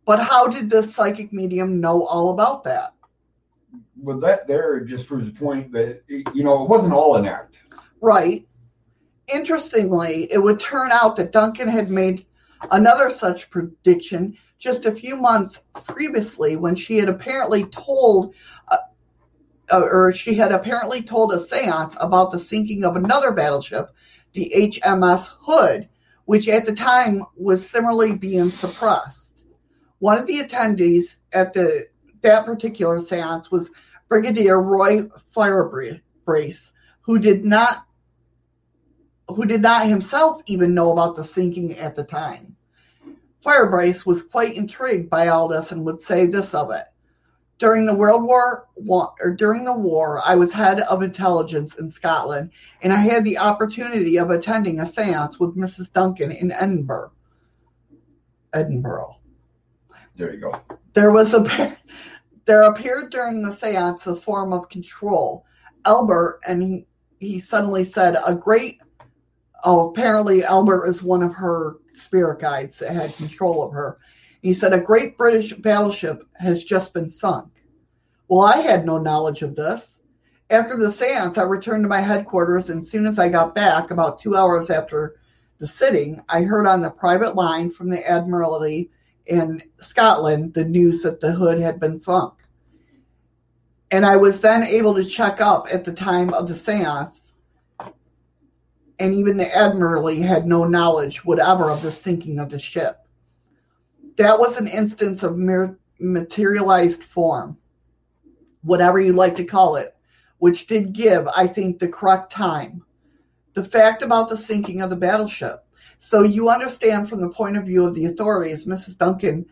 But 0.06 0.20
how 0.20 0.48
did 0.48 0.70
the 0.70 0.84
psychic 0.84 1.34
medium 1.34 1.82
know 1.82 2.04
all 2.04 2.30
about 2.30 2.64
that? 2.66 2.94
Well, 4.00 4.20
that 4.20 4.48
there 4.48 4.80
just 4.82 5.08
proves 5.08 5.26
the 5.26 5.38
point 5.38 5.72
that 5.72 6.04
you 6.08 6.44
know 6.44 6.64
it 6.64 6.70
wasn't 6.70 6.94
all 6.94 7.16
an 7.16 7.26
act. 7.26 7.58
Right. 8.00 8.48
Interestingly, 9.34 10.32
it 10.32 10.38
would 10.38 10.60
turn 10.60 10.92
out 10.92 11.16
that 11.16 11.32
Duncan 11.32 11.68
had 11.68 11.90
made 11.90 12.24
another 12.70 13.12
such 13.12 13.50
prediction 13.50 14.38
just 14.60 14.86
a 14.86 14.96
few 14.96 15.16
months 15.16 15.62
previously 15.88 16.56
when 16.56 16.76
she 16.76 16.98
had 16.98 17.10
apparently 17.10 17.66
told 17.66 18.34
uh, 18.70 18.78
uh, 19.72 19.82
or 19.82 20.14
she 20.14 20.34
had 20.34 20.52
apparently 20.52 21.02
told 21.02 21.34
a 21.34 21.42
seance 21.42 21.96
about 22.00 22.32
the 22.32 22.40
sinking 22.40 22.86
of 22.86 22.96
another 22.96 23.32
battleship, 23.32 23.90
the 24.34 24.52
HMS 24.56 25.28
Hood, 25.40 25.88
which 26.26 26.48
at 26.48 26.66
the 26.66 26.76
time 26.76 27.24
was 27.36 27.68
similarly 27.68 28.16
being 28.16 28.52
suppressed. 28.52 29.44
One 30.00 30.18
of 30.18 30.28
the 30.28 30.40
attendees 30.40 31.18
at 31.34 31.54
the 31.54 31.86
that 32.22 32.46
particular 32.46 33.02
seance 33.02 33.52
was 33.52 33.70
Brigadier 34.10 34.62
Roy 34.62 35.04
Firebrace, 35.36 36.72
who 37.02 37.20
did 37.20 37.46
not 37.46 37.84
who 39.30 39.46
did 39.46 39.62
not 39.62 39.88
himself 39.88 40.42
even 40.46 40.74
know 40.74 40.92
about 40.92 41.16
the 41.16 41.24
sinking 41.24 41.78
at 41.78 41.96
the 41.96 42.04
time. 42.04 42.56
Firebrace 43.46 44.06
was 44.06 44.22
quite 44.22 44.56
intrigued 44.56 45.10
by 45.10 45.28
all 45.28 45.48
this 45.48 45.72
and 45.72 45.86
would 45.86 46.02
say 46.02 46.26
this 46.26 46.54
of 46.54 46.72
it. 46.72 46.86
During 47.60 47.86
the 47.86 47.96
World 47.96 48.24
War 48.24 48.68
or 49.20 49.34
during 49.36 49.64
the 49.64 49.74
war, 49.74 50.22
I 50.26 50.36
was 50.36 50.52
head 50.52 50.82
of 50.82 51.02
intelligence 51.02 51.74
in 51.80 51.90
Scotland, 51.90 52.52
and 52.84 52.94
I 52.94 52.98
had 52.98 53.24
the 53.24 53.40
opportunity 53.40 54.18
of 54.18 54.30
attending 54.30 54.80
a 54.80 54.84
séance 54.84 55.40
with 55.40 55.58
Mrs. 55.58 55.92
Duncan 55.92 56.32
in 56.32 56.52
Edinburgh. 56.52 57.12
Edinburgh. 58.54 59.18
There 60.16 60.34
you 60.34 60.40
go. 60.40 60.62
There 60.94 61.12
was 61.12 61.34
a 61.34 61.78
there 62.46 62.64
appeared 62.64 63.12
during 63.12 63.42
the 63.42 63.52
séance 63.52 64.06
a 64.06 64.16
form 64.16 64.54
of 64.54 64.70
control. 64.70 65.46
Albert, 65.86 66.40
and 66.46 66.62
he, 66.62 66.88
he 67.20 67.40
suddenly 67.40 67.86
said, 67.86 68.18
a 68.26 68.36
great 68.36 68.82
oh, 69.64 69.90
apparently 69.90 70.44
Albert 70.44 70.88
is 70.88 71.04
one 71.04 71.24
of 71.24 71.34
her 71.34 71.78
spirit 71.94 72.40
guides 72.40 72.80
that 72.80 72.94
had 72.94 73.16
control 73.16 73.64
of 73.64 73.74
her. 73.74 73.98
He 74.42 74.54
said, 74.54 74.74
A 74.74 74.80
great 74.80 75.18
British 75.18 75.54
battleship 75.54 76.24
has 76.36 76.64
just 76.64 76.94
been 76.94 77.10
sunk. 77.10 77.50
Well, 78.28 78.42
I 78.42 78.58
had 78.58 78.86
no 78.86 78.98
knowledge 78.98 79.42
of 79.42 79.56
this. 79.56 80.00
After 80.50 80.78
the 80.78 80.92
seance, 80.92 81.38
I 81.38 81.44
returned 81.44 81.84
to 81.84 81.90
my 81.90 82.00
headquarters, 82.00 82.70
and 82.70 82.86
soon 82.86 83.06
as 83.06 83.20
I 83.20 83.30
got 83.30 83.56
back, 83.56 83.92
about 83.92 84.20
two 84.20 84.36
hours 84.36 84.70
after 84.70 85.16
the 85.60 85.68
sitting, 85.68 86.22
I 86.30 86.44
heard 86.44 86.68
on 86.68 86.82
the 86.82 86.90
private 86.90 87.36
line 87.36 87.72
from 87.72 87.90
the 87.90 88.08
Admiralty 88.10 88.92
in 89.26 89.62
Scotland 89.80 90.54
the 90.54 90.64
news 90.64 91.02
that 91.02 91.20
the 91.20 91.32
hood 91.32 91.60
had 91.60 91.80
been 91.80 92.00
sunk. 92.00 92.34
And 93.92 94.06
I 94.06 94.16
was 94.18 94.40
then 94.40 94.64
able 94.64 94.96
to 94.96 95.04
check 95.04 95.42
up 95.42 95.68
at 95.74 95.84
the 95.84 95.94
time 95.94 96.34
of 96.34 96.48
the 96.48 96.56
seance 96.56 97.28
and 99.00 99.14
even 99.14 99.38
the 99.38 99.56
Admiralty 99.56 100.22
had 100.22 100.48
no 100.48 100.64
knowledge 100.64 101.24
whatever 101.24 101.70
of 101.70 101.82
the 101.82 101.92
sinking 101.92 102.40
of 102.40 102.50
the 102.50 102.60
ship. 102.60 103.07
That 104.18 104.40
was 104.40 104.58
an 104.58 104.68
instance 104.68 105.24
of 105.24 105.38
materialized 106.00 107.04
form, 107.04 107.58
whatever 108.64 109.00
you 109.00 109.14
like 109.14 109.36
to 109.38 109.46
call 109.46 109.76
it, 109.76 109.96
which 110.40 110.68
did 110.68 110.94
give, 110.94 111.28
I 111.28 111.48
think, 111.48 111.80
the 111.80 111.88
correct 111.88 112.32
time. 112.32 112.84
The 113.54 113.64
fact 113.64 114.02
about 114.02 114.30
the 114.30 114.38
sinking 114.38 114.82
of 114.82 114.90
the 114.90 114.96
battleship. 114.96 115.64
So 116.00 116.24
you 116.24 116.50
understand 116.50 117.10
from 117.10 117.22
the 117.22 117.30
point 117.30 117.58
of 117.58 117.66
view 117.66 117.86
of 117.86 117.96
the 117.96 118.06
authorities, 118.06 118.66
Mrs. 118.66 118.98
Duncan 118.98 119.46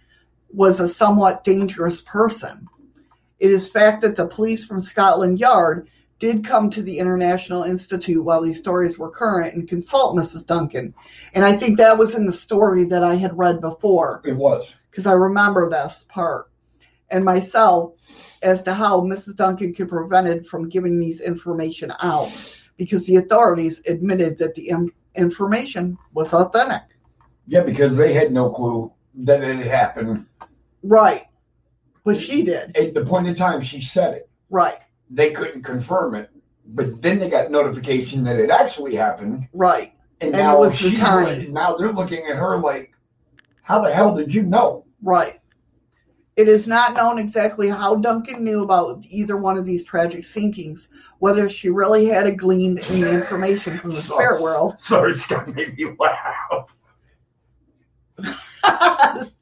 was 0.52 0.80
a 0.80 0.88
somewhat 0.88 1.44
dangerous 1.44 2.02
person. 2.02 2.68
It 3.40 3.52
is 3.52 3.68
fact 3.68 4.02
that 4.02 4.16
the 4.16 4.28
police 4.28 4.66
from 4.66 4.80
Scotland 4.80 5.40
Yard 5.40 5.90
did 6.20 6.46
come 6.46 6.70
to 6.70 6.82
the 6.82 6.98
International 6.98 7.64
Institute 7.64 8.24
while 8.24 8.42
these 8.42 8.60
stories 8.60 8.98
were 8.98 9.10
current 9.10 9.54
and 9.54 9.68
consult 9.68 10.16
Mrs. 10.16 10.46
Duncan. 10.46 10.94
And 11.34 11.44
I 11.44 11.54
think 11.54 11.78
that 11.78 11.98
was 11.98 12.16
in 12.16 12.26
the 12.26 12.34
story 12.34 12.86
that 12.86 13.04
I 13.04 13.16
had 13.16 13.38
read 13.38 13.60
before. 13.60 14.22
It 14.24 14.36
was. 14.36 14.66
Because 14.90 15.06
I 15.06 15.14
remember 15.14 15.70
this 15.70 16.06
part. 16.10 16.50
And 17.12 17.24
myself 17.24 17.94
as 18.42 18.64
to 18.64 18.74
how 18.74 19.02
Mrs. 19.02 19.36
Duncan 19.36 19.74
could 19.74 19.90
prevent 19.90 20.28
it 20.28 20.48
from 20.48 20.70
giving 20.70 21.00
these 21.00 21.20
information 21.20 21.92
out 22.02 22.32
because 22.78 23.06
the 23.06 23.18
authorities 23.18 23.82
admitted 23.88 24.38
that 24.38 24.56
the 24.56 24.70
Im- 24.70 24.94
information 25.16 25.98
was 26.14 26.34
authentic. 26.34 26.82
Yeah, 27.46 27.64
because 27.64 27.96
they 27.96 28.14
had 28.14 28.32
no 28.32 28.50
clue 28.50 28.92
that 29.16 29.44
it 29.44 29.58
had 29.58 29.68
happened. 29.68 30.26
Right. 30.82 31.24
But 32.04 32.18
she 32.20 32.44
did. 32.44 32.76
At 32.78 32.94
the 32.94 33.06
point 33.06 33.28
in 33.28 33.36
time 33.36 33.64
she 33.64 33.82
said 33.82 34.14
it. 34.16 34.30
Right 34.50 34.78
they 35.10 35.32
couldn't 35.32 35.64
confirm 35.64 36.16
it, 36.16 36.30
but 36.68 37.02
then 37.02 37.20
they 37.20 37.30
got 37.30 37.52
notification 37.52 38.24
that 38.24 38.40
it 38.40 38.50
actually 38.50 38.96
happened. 38.96 39.48
Right. 39.54 39.94
And, 40.22 40.34
and 40.34 40.44
now 40.44 40.58
it 40.58 40.60
was 40.60 40.80
the 40.80 40.92
time. 40.96 41.54
Now 41.54 41.76
they're 41.76 41.92
looking 41.92 42.26
at 42.26 42.38
her 42.38 42.58
like, 42.58 42.94
how 43.62 43.82
the 43.82 43.94
hell 43.94 44.16
did 44.16 44.34
you 44.34 44.44
know? 44.44 44.86
Right. 45.02 45.40
It 46.36 46.50
is 46.50 46.68
not 46.68 46.96
known 46.96 47.18
exactly 47.18 47.70
how 47.70 47.96
Duncan 47.96 48.44
knew 48.44 48.64
about 48.64 49.06
either 49.08 49.38
one 49.38 49.58
of 49.58 49.66
these 49.66 49.86
tragic 49.86 50.24
sinkings, 50.24 50.88
whether 51.20 51.50
she 51.50 51.70
really 51.70 52.08
had 52.08 52.28
a 52.28 52.32
gleaned 52.32 52.80
any 52.90 53.04
information 53.04 53.78
from 53.78 53.92
the 53.92 54.02
spirit 54.02 54.42
world. 54.42 54.76
Sorry, 54.82 55.14
it's 55.14 55.26
gonna 55.28 55.54
make 55.54 55.78
me 55.78 55.96
laugh. 55.98 56.68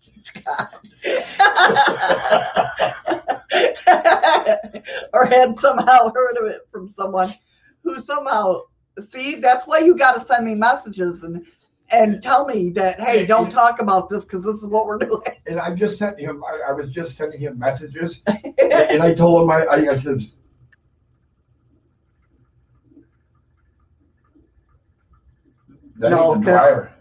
or 5.14 5.26
had 5.26 5.60
somehow 5.60 6.12
heard 6.14 6.38
of 6.38 6.46
it 6.46 6.62
from 6.72 6.94
someone 6.98 7.34
who 7.84 8.02
somehow 8.04 8.62
see 9.04 9.36
that's 9.36 9.66
why 9.68 9.80
you 9.80 9.98
got 9.98 10.14
to 10.14 10.22
send 10.22 10.46
me 10.46 10.56
messages 10.56 11.24
and 11.24 11.46
and 11.92 12.22
tell 12.22 12.46
me 12.46 12.70
that 12.70 13.00
hey 13.00 13.26
don't 13.26 13.50
talk 13.50 13.82
about 13.82 14.10
this 14.10 14.24
because 14.24 14.44
this 14.44 14.56
is 14.56 14.66
what 14.66 14.86
we're 14.86 14.98
doing. 14.98 15.22
And 15.48 15.60
i 15.60 15.74
just 15.74 15.98
sent 15.98 16.20
him 16.20 16.44
i, 16.44 16.70
I 16.70 16.72
was 16.72 16.90
just 16.90 17.18
sending 17.18 17.40
him 17.40 17.60
messages. 17.60 18.22
And 18.28 19.04
i 19.04 19.14
told 19.14 19.44
him 19.44 19.52
i 19.52 19.66
i, 19.66 19.76
I 19.76 19.98
said 19.98 20.20
that 25.98 26.12
no, 26.12 26.36
dryer. 26.36 26.94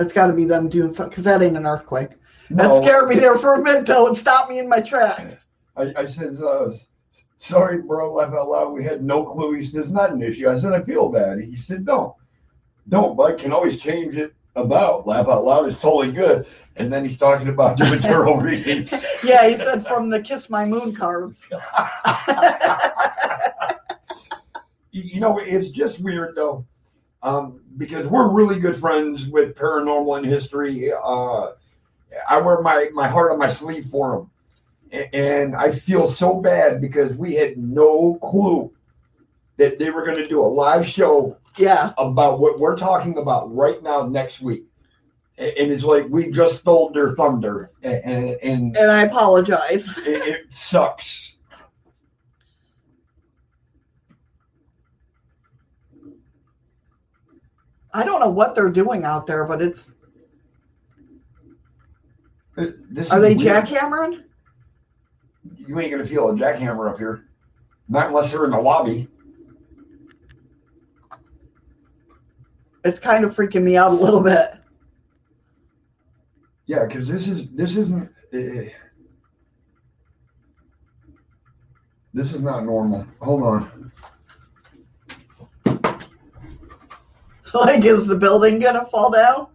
That's 0.00 0.14
got 0.14 0.28
to 0.28 0.32
be 0.32 0.46
them 0.46 0.70
doing 0.70 0.90
something 0.90 1.10
because 1.10 1.24
that 1.24 1.42
ain't 1.42 1.58
an 1.58 1.66
earthquake. 1.66 2.12
No. 2.48 2.80
That 2.80 2.82
scared 2.82 3.10
me 3.10 3.16
there 3.16 3.38
for 3.38 3.52
a 3.52 3.62
minute 3.62 3.84
though 3.84 4.06
and 4.06 4.16
stopped 4.16 4.48
me 4.48 4.58
in 4.58 4.66
my 4.66 4.80
tracks. 4.80 5.36
I, 5.76 5.92
I 5.94 6.06
said, 6.06 6.38
uh, 6.42 6.70
sorry, 7.38 7.82
bro, 7.82 8.14
laugh 8.14 8.32
out 8.32 8.48
loud. 8.48 8.72
We 8.72 8.82
had 8.82 9.04
no 9.04 9.24
clue. 9.24 9.52
He 9.52 9.66
says, 9.66 9.74
it's 9.74 9.90
not 9.90 10.10
an 10.10 10.22
issue. 10.22 10.48
I 10.48 10.58
said, 10.58 10.72
I 10.72 10.80
feel 10.80 11.10
bad. 11.10 11.40
He 11.40 11.54
said, 11.54 11.84
don't. 11.84 12.14
Don't, 12.88 13.14
but 13.14 13.38
can 13.38 13.52
always 13.52 13.76
change 13.76 14.16
it 14.16 14.32
about. 14.56 15.06
Laugh 15.06 15.28
out 15.28 15.44
loud 15.44 15.68
is 15.68 15.78
totally 15.80 16.12
good. 16.12 16.46
And 16.76 16.90
then 16.90 17.04
he's 17.04 17.18
talking 17.18 17.48
about 17.48 17.76
doing 17.76 17.90
material 17.90 18.36
reading. 18.40 18.88
yeah, 19.22 19.46
he 19.50 19.58
said 19.58 19.86
from 19.86 20.08
the 20.08 20.22
Kiss 20.22 20.48
My 20.48 20.64
Moon 20.64 20.96
cards. 20.96 21.38
you 24.92 25.20
know, 25.20 25.38
it's 25.38 25.68
just 25.72 26.00
weird 26.00 26.36
though 26.36 26.64
um, 27.22 27.60
because 27.76 28.06
we're 28.06 28.28
really 28.28 28.58
good 28.58 28.78
friends 28.78 29.28
with 29.28 29.54
paranormal 29.54 30.18
and 30.18 30.26
history. 30.26 30.90
Uh, 30.92 31.52
I 32.28 32.38
wear 32.40 32.60
my, 32.60 32.88
my 32.92 33.08
heart 33.08 33.32
on 33.32 33.38
my 33.38 33.50
sleeve 33.50 33.86
for 33.86 34.28
them. 34.92 35.10
And 35.12 35.54
I 35.54 35.70
feel 35.70 36.08
so 36.08 36.40
bad 36.40 36.80
because 36.80 37.14
we 37.14 37.34
had 37.34 37.56
no 37.56 38.14
clue 38.14 38.72
that 39.56 39.78
they 39.78 39.90
were 39.90 40.04
going 40.04 40.16
to 40.16 40.26
do 40.26 40.40
a 40.40 40.46
live 40.46 40.86
show 40.86 41.36
yeah. 41.56 41.92
about 41.96 42.40
what 42.40 42.58
we're 42.58 42.76
talking 42.76 43.18
about 43.18 43.54
right 43.54 43.80
now 43.82 44.06
next 44.06 44.40
week. 44.40 44.66
And 45.38 45.70
it's 45.70 45.84
like 45.84 46.06
we 46.08 46.30
just 46.30 46.58
stole 46.58 46.90
their 46.92 47.14
thunder. 47.14 47.70
And, 47.82 48.36
and, 48.42 48.76
and 48.76 48.90
I 48.90 49.02
apologize. 49.02 49.88
It, 49.98 50.26
it 50.26 50.40
sucks. 50.52 51.36
I 57.92 58.04
don't 58.04 58.20
know 58.20 58.28
what 58.30 58.54
they're 58.54 58.70
doing 58.70 59.04
out 59.04 59.26
there, 59.26 59.44
but 59.44 59.60
it's. 59.62 59.90
This 62.56 63.10
Are 63.10 63.20
they 63.20 63.34
weird. 63.34 63.64
jackhammering? 63.64 64.24
You 65.56 65.78
ain't 65.80 65.90
gonna 65.90 66.04
feel 66.04 66.28
a 66.30 66.34
jackhammer 66.34 66.90
up 66.90 66.98
here, 66.98 67.24
not 67.88 68.08
unless 68.08 68.30
they're 68.30 68.44
in 68.44 68.50
the 68.50 68.60
lobby. 68.60 69.08
It's 72.84 72.98
kind 72.98 73.24
of 73.24 73.34
freaking 73.34 73.62
me 73.62 73.76
out 73.76 73.92
a 73.92 73.94
little 73.94 74.20
bit. 74.20 74.54
Yeah, 76.66 76.86
because 76.86 77.08
this 77.08 77.28
is 77.28 77.48
this 77.50 77.76
isn't. 77.76 78.10
Uh, 78.34 78.70
This 82.12 82.32
is 82.32 82.42
not 82.42 82.64
normal. 82.64 83.06
Hold 83.20 83.42
on. 83.44 83.79
Like, 87.54 87.84
is 87.84 88.06
the 88.06 88.14
building 88.16 88.60
gonna 88.60 88.86
fall 88.86 89.10
down? 89.10 89.48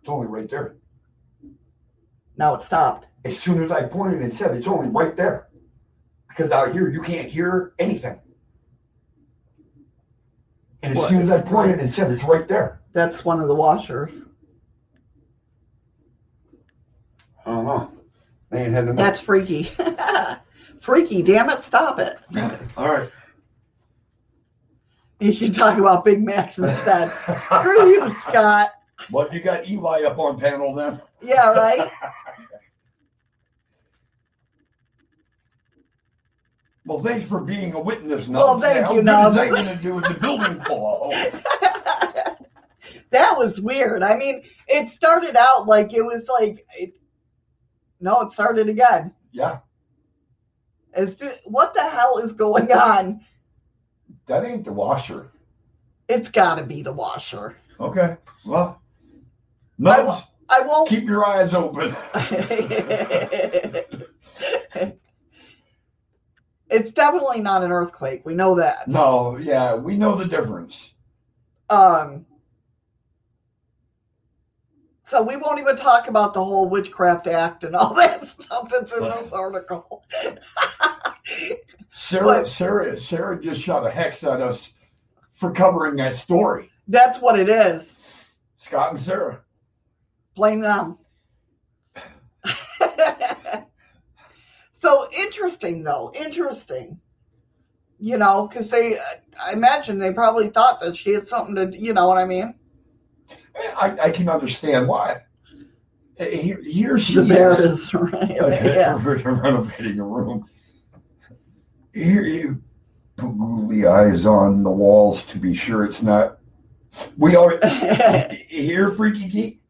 It's 0.00 0.08
only 0.08 0.26
right 0.26 0.50
there. 0.50 0.74
Now 2.36 2.54
it 2.54 2.62
stopped. 2.62 3.06
As 3.24 3.38
soon 3.38 3.62
as 3.62 3.70
I 3.70 3.82
pointed 3.84 4.22
and 4.22 4.32
said 4.32 4.56
it's 4.56 4.66
only 4.66 4.88
right 4.88 5.14
there. 5.16 5.48
Because 6.28 6.52
out 6.52 6.72
here 6.72 6.88
you 6.88 7.02
can't 7.02 7.28
hear 7.28 7.74
anything. 7.78 8.18
And 10.82 10.92
as 10.92 10.98
What? 10.98 11.08
soon 11.10 11.22
as 11.22 11.30
I 11.30 11.42
pointed 11.42 11.78
and 11.78 11.90
said 11.90 12.10
it's 12.10 12.24
right 12.24 12.48
there. 12.48 12.80
That's 12.92 13.24
one 13.24 13.40
of 13.40 13.48
the 13.48 13.54
washers. 13.54 14.10
I 17.44 17.50
don't 17.50 17.66
know. 17.66 17.92
I 18.52 18.56
ain't 18.56 18.72
had 18.72 18.84
enough. 18.84 18.96
That's 18.96 19.20
freaky. 19.20 19.70
freaky, 20.80 21.22
damn 21.22 21.50
it, 21.50 21.62
stop 21.62 21.98
it. 21.98 22.18
All 22.76 22.88
right. 22.88 23.10
You 25.20 25.32
should 25.32 25.54
talk 25.54 25.78
about 25.78 26.04
Big 26.04 26.24
Macs 26.24 26.58
instead. 26.58 27.12
Screw 27.46 27.88
you, 27.88 28.14
Scott. 28.22 28.70
Well, 29.10 29.28
you 29.32 29.40
got 29.40 29.68
Eli 29.68 30.02
up 30.04 30.18
on 30.18 30.40
panel 30.40 30.74
then. 30.74 31.00
Yeah, 31.20 31.50
right? 31.50 31.90
Well, 36.86 37.02
thanks 37.02 37.28
for 37.28 37.38
being 37.38 37.74
a 37.74 37.80
witness, 37.80 38.26
Nubs. 38.26 38.44
Well, 38.44 38.60
thank 38.60 38.84
How 38.84 38.94
you, 38.94 39.02
Nubs. 39.02 39.36
is 39.36 39.42
that 39.42 39.50
going 39.50 39.76
to 39.76 39.80
do 39.80 39.94
with 39.94 40.04
the 40.08 40.14
building 40.14 40.60
fall? 40.64 41.10
that 43.10 43.36
was 43.38 43.60
weird. 43.60 44.02
I 44.02 44.16
mean, 44.16 44.42
it 44.66 44.88
started 44.88 45.36
out 45.36 45.68
like 45.68 45.94
it 45.94 46.02
was 46.02 46.26
like, 46.40 46.66
it, 46.76 46.94
no, 48.00 48.22
it 48.22 48.32
started 48.32 48.68
again. 48.68 49.14
Yeah, 49.30 49.58
As 50.94 51.14
to, 51.16 51.32
what 51.44 51.72
the 51.74 51.82
hell 51.82 52.18
is 52.18 52.32
going 52.32 52.70
on? 52.72 53.20
that 54.26 54.44
ain't 54.44 54.64
the 54.64 54.72
washer. 54.72 55.30
It's 56.08 56.28
got 56.28 56.56
to 56.56 56.64
be 56.64 56.82
the 56.82 56.92
washer. 56.92 57.56
Okay. 57.78 58.16
Well, 58.44 58.80
I 59.78 59.82
Nubs, 59.82 60.06
won't- 60.08 60.24
I 60.48 60.60
won't. 60.62 60.88
keep 60.88 61.04
your 61.04 61.24
eyes 61.24 61.54
open. 61.54 61.96
it's 66.68 66.90
definitely 66.92 67.40
not 67.40 67.62
an 67.62 67.70
earthquake. 67.72 68.22
We 68.24 68.34
know 68.34 68.54
that. 68.56 68.88
No, 68.88 69.36
yeah, 69.36 69.74
we 69.74 69.96
know 69.96 70.16
the 70.16 70.26
difference. 70.26 70.76
Um. 71.68 72.26
So 75.10 75.20
we 75.20 75.34
won't 75.36 75.58
even 75.58 75.76
talk 75.76 76.06
about 76.06 76.34
the 76.34 76.44
whole 76.44 76.68
witchcraft 76.68 77.26
act 77.26 77.64
and 77.64 77.74
all 77.74 77.94
that 77.96 78.28
stuff 78.28 78.68
that's 78.70 78.92
in 78.92 79.02
this 79.02 79.32
article. 79.32 80.04
Sarah, 81.92 82.24
What? 82.24 82.48
Sarah, 82.48 83.00
Sarah 83.00 83.42
just 83.42 83.60
shot 83.60 83.84
a 83.84 83.90
hex 83.90 84.22
at 84.22 84.40
us 84.40 84.68
for 85.32 85.50
covering 85.50 85.96
that 85.96 86.14
story. 86.14 86.70
That's 86.86 87.20
what 87.20 87.40
it 87.40 87.48
is. 87.48 87.98
Scott 88.56 88.90
and 88.92 89.00
Sarah. 89.00 89.40
Blame 90.36 90.60
them. 90.60 90.96
so 94.74 95.08
interesting, 95.18 95.82
though. 95.82 96.12
Interesting. 96.14 97.00
You 97.98 98.16
know, 98.16 98.46
because 98.46 98.70
they, 98.70 98.96
I 99.44 99.54
imagine 99.54 99.98
they 99.98 100.12
probably 100.12 100.50
thought 100.50 100.80
that 100.80 100.96
she 100.96 101.14
had 101.14 101.26
something 101.26 101.56
to, 101.56 101.76
you 101.76 101.94
know 101.94 102.06
what 102.06 102.16
I 102.16 102.26
mean? 102.26 102.59
I, 103.56 103.96
I 104.04 104.10
can 104.10 104.28
understand 104.28 104.88
why. 104.88 105.22
Here, 106.18 106.60
here 106.62 106.98
she 106.98 107.14
The 107.16 107.24
bear 107.24 107.52
is. 107.52 107.80
is 107.82 107.94
right. 107.94 108.30
Yeah. 108.64 108.94
renovating 109.02 110.00
a 110.00 110.04
room. 110.04 110.46
Here 111.94 112.22
you 112.24 112.62
put 113.16 113.36
googly 113.38 113.86
eyes 113.86 114.26
on 114.26 114.62
the 114.62 114.70
walls 114.70 115.24
to 115.26 115.38
be 115.38 115.56
sure 115.56 115.84
it's 115.84 116.02
not. 116.02 116.38
We 117.16 117.36
are 117.36 117.58
here, 118.48 118.92
freaky 118.92 119.28
geek. 119.28 119.60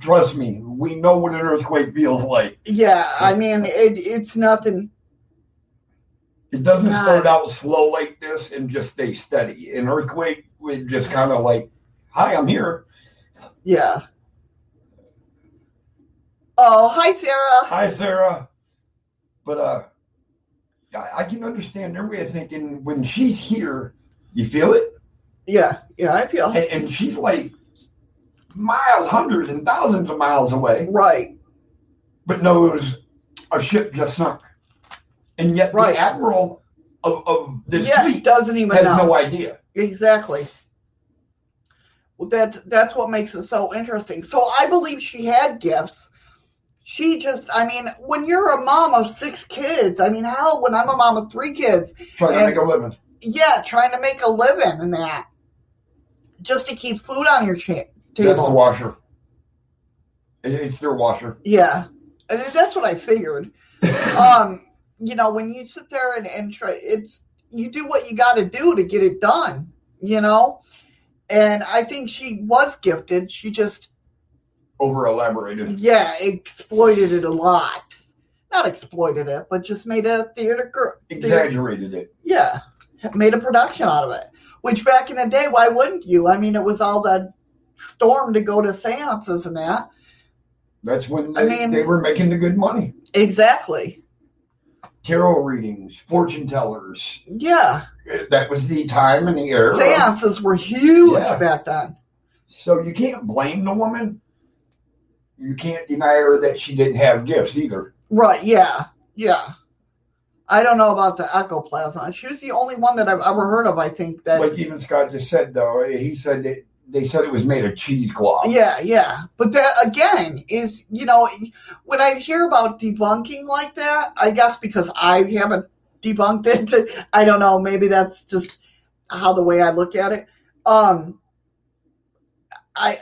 Trust 0.00 0.34
me, 0.34 0.60
we 0.62 0.96
know 0.96 1.18
what 1.18 1.32
an 1.34 1.40
earthquake 1.40 1.94
feels 1.94 2.22
like. 2.24 2.58
yeah, 2.64 3.08
I 3.20 3.34
mean, 3.34 3.64
it, 3.64 3.96
it's 3.98 4.34
nothing. 4.34 4.90
It 6.50 6.62
doesn't 6.62 6.90
God. 6.90 7.02
start 7.02 7.26
out 7.26 7.50
slow 7.50 7.88
like 7.90 8.18
this 8.20 8.50
and 8.52 8.70
just 8.70 8.92
stay 8.92 9.14
steady. 9.14 9.76
An 9.76 9.88
earthquake 9.88 10.46
would 10.58 10.88
just 10.88 11.10
kind 11.10 11.30
of 11.30 11.42
like, 11.44 11.70
"Hi, 12.10 12.34
I'm 12.34 12.46
here. 12.48 12.86
Yeah. 13.64 14.02
Oh, 16.56 16.88
hi, 16.88 17.12
Sarah. 17.12 17.66
Hi, 17.66 17.88
Sarah." 17.88 18.48
But 19.44 19.58
uh, 19.58 19.82
I, 20.94 21.20
I 21.22 21.24
can 21.24 21.44
understand 21.44 21.94
their 21.94 22.06
way 22.06 22.24
of 22.26 22.32
thinking. 22.32 22.82
When 22.84 23.02
she's 23.04 23.38
here, 23.38 23.94
you 24.34 24.46
feel 24.48 24.72
it. 24.74 24.94
Yeah, 25.46 25.80
yeah, 25.96 26.12
I 26.14 26.26
feel 26.26 26.46
and, 26.46 26.56
and 26.66 26.92
she's 26.92 27.16
like 27.16 27.52
miles, 28.54 29.08
hundreds 29.08 29.48
and 29.50 29.64
thousands 29.64 30.10
of 30.10 30.18
miles 30.18 30.52
away, 30.52 30.86
right. 30.90 31.38
but 32.26 32.42
knows 32.42 32.96
a 33.52 33.62
ship 33.62 33.94
just 33.94 34.16
sunk. 34.16 34.40
And 35.38 35.56
yet 35.56 35.72
Right. 35.72 35.92
the 35.94 35.98
admiral 36.00 36.62
of, 37.04 37.26
of 37.26 37.60
this 37.66 37.88
Yeah, 37.88 38.02
fleet 38.02 38.24
doesn't 38.24 38.56
even 38.58 38.76
has 38.76 38.84
know. 38.84 39.06
no 39.06 39.14
idea. 39.14 39.58
Exactly. 39.74 40.46
That's 42.20 42.58
that's 42.64 42.96
what 42.96 43.10
makes 43.10 43.34
it 43.34 43.44
so 43.48 43.74
interesting. 43.74 44.24
So 44.24 44.44
I 44.58 44.66
believe 44.66 45.02
she 45.02 45.24
had 45.26 45.60
gifts. 45.60 46.08
She 46.82 47.18
just, 47.18 47.48
I 47.54 47.66
mean, 47.66 47.86
when 48.00 48.24
you're 48.24 48.50
a 48.58 48.64
mom 48.64 48.94
of 48.94 49.10
six 49.10 49.44
kids, 49.44 50.00
I 50.00 50.08
mean, 50.08 50.24
how? 50.24 50.62
When 50.62 50.74
I'm 50.74 50.88
a 50.88 50.96
mom 50.96 51.18
of 51.18 51.30
three 51.30 51.52
kids, 51.52 51.92
Trying 52.16 52.38
to 52.38 52.46
make 52.46 52.56
a 52.56 52.62
living. 52.62 52.96
yeah, 53.20 53.62
trying 53.64 53.90
to 53.90 54.00
make 54.00 54.22
a 54.22 54.30
living 54.30 54.80
and 54.80 54.94
that, 54.94 55.26
just 56.40 56.66
to 56.68 56.74
keep 56.74 57.02
food 57.04 57.26
on 57.26 57.46
your 57.46 57.56
cha- 57.56 57.74
That's 57.74 57.90
the 58.14 58.22
table. 58.24 58.52
washer. 58.52 58.96
It- 60.42 60.54
It's 60.54 60.78
their 60.78 60.94
washer. 60.94 61.36
Yeah, 61.44 61.88
and 62.30 62.40
that's 62.52 62.74
what 62.74 62.84
I 62.86 62.94
figured. 62.94 63.50
um, 64.16 64.60
you 64.98 65.14
know, 65.14 65.30
when 65.30 65.52
you 65.52 65.66
sit 65.66 65.90
there 65.90 66.14
and, 66.16 66.26
and 66.26 66.52
try, 66.52 66.78
it's 66.82 67.20
you 67.50 67.70
do 67.70 67.86
what 67.86 68.10
you 68.10 68.16
got 68.16 68.34
to 68.36 68.44
do 68.46 68.74
to 68.76 68.82
get 68.82 69.02
it 69.02 69.20
done, 69.20 69.72
you 70.00 70.20
know. 70.20 70.62
And 71.30 71.62
I 71.64 71.84
think 71.84 72.08
she 72.10 72.40
was 72.42 72.76
gifted. 72.76 73.30
She 73.30 73.50
just, 73.50 73.88
Over 74.80 75.06
elaborated. 75.06 75.78
yeah, 75.78 76.14
exploited 76.20 77.12
it 77.12 77.24
a 77.24 77.30
lot. 77.30 77.82
Not 78.50 78.66
exploited 78.66 79.28
it, 79.28 79.46
but 79.50 79.62
just 79.62 79.84
made 79.86 80.06
it 80.06 80.20
a 80.20 80.24
theater. 80.34 80.72
theater 80.72 80.98
Exaggerated 81.10 81.92
it. 81.94 82.14
yeah, 82.24 82.60
made 83.14 83.34
a 83.34 83.38
production 83.38 83.86
out 83.86 84.04
of 84.04 84.12
it. 84.12 84.24
Which 84.62 84.84
back 84.84 85.10
in 85.10 85.16
the 85.16 85.26
day, 85.26 85.46
why 85.50 85.68
wouldn't 85.68 86.06
you? 86.06 86.28
I 86.28 86.38
mean, 86.38 86.56
it 86.56 86.64
was 86.64 86.80
all 86.80 87.02
the 87.02 87.32
storm 87.76 88.32
to 88.32 88.40
go 88.40 88.60
to 88.62 88.72
seances 88.72 89.44
and 89.46 89.56
that. 89.56 89.88
That's 90.82 91.08
when 91.08 91.36
I 91.36 91.44
mean- 91.44 91.70
they 91.70 91.82
were 91.82 92.00
making 92.00 92.30
the 92.30 92.38
good 92.38 92.56
money. 92.56 92.94
Exactly. 93.14 94.02
Tarot 95.08 95.40
readings, 95.40 95.98
fortune 96.06 96.46
tellers. 96.46 97.22
Yeah. 97.26 97.86
That 98.28 98.50
was 98.50 98.68
the 98.68 98.84
time 98.84 99.26
and 99.26 99.38
the 99.38 99.48
era. 99.48 99.70
Seances 99.74 100.42
were 100.42 100.54
huge 100.54 101.12
Yeah. 101.22 101.38
back 101.38 101.64
then. 101.64 101.96
So 102.48 102.82
you 102.82 102.92
can't 102.92 103.26
blame 103.26 103.64
the 103.64 103.72
woman. 103.72 104.20
You 105.38 105.54
can't 105.54 105.88
deny 105.88 106.16
her 106.16 106.42
that 106.42 106.60
she 106.60 106.76
didn't 106.76 106.96
have 106.96 107.24
gifts 107.24 107.56
either. 107.56 107.94
Right, 108.10 108.44
yeah. 108.44 108.86
Yeah. 109.14 109.54
I 110.46 110.62
don't 110.62 110.76
know 110.76 110.92
about 110.92 111.16
the 111.16 111.24
ecoplasma. 111.24 112.12
She 112.12 112.26
was 112.26 112.40
the 112.40 112.52
only 112.52 112.76
one 112.76 112.96
that 112.96 113.08
I've 113.08 113.22
ever 113.22 113.48
heard 113.48 113.66
of, 113.66 113.78
I 113.78 113.88
think, 113.88 114.24
that. 114.24 114.40
Like 114.40 114.58
even 114.58 114.78
Scott 114.78 115.10
just 115.10 115.30
said, 115.30 115.54
though, 115.54 115.88
he 115.88 116.14
said 116.16 116.42
that 116.42 116.66
they 116.88 117.04
said 117.04 117.24
it 117.24 117.32
was 117.32 117.44
made 117.44 117.64
of 117.64 117.76
cheesecloth. 117.76 118.46
yeah, 118.48 118.80
yeah. 118.80 119.24
But 119.36 119.52
that, 119.52 119.74
again, 119.84 120.44
is, 120.48 120.84
you 120.90 121.04
know, 121.06 121.28
when 121.84 122.00
I 122.00 122.14
hear 122.14 122.46
about 122.46 122.80
debunking 122.80 123.44
like 123.46 123.74
that, 123.74 124.12
I 124.20 124.30
guess 124.30 124.56
because 124.56 124.90
I 124.96 125.22
haven't 125.24 125.66
debunked 126.02 126.46
it, 126.46 127.06
I 127.12 127.24
don't 127.24 127.40
know, 127.40 127.58
maybe 127.58 127.88
that's 127.88 128.22
just 128.24 128.58
how 129.10 129.32
the 129.34 129.42
way 129.42 129.60
I 129.60 129.70
look 129.70 129.94
at 129.96 130.12
it. 130.12 130.26
Um, 130.66 131.18
I, 132.76 132.98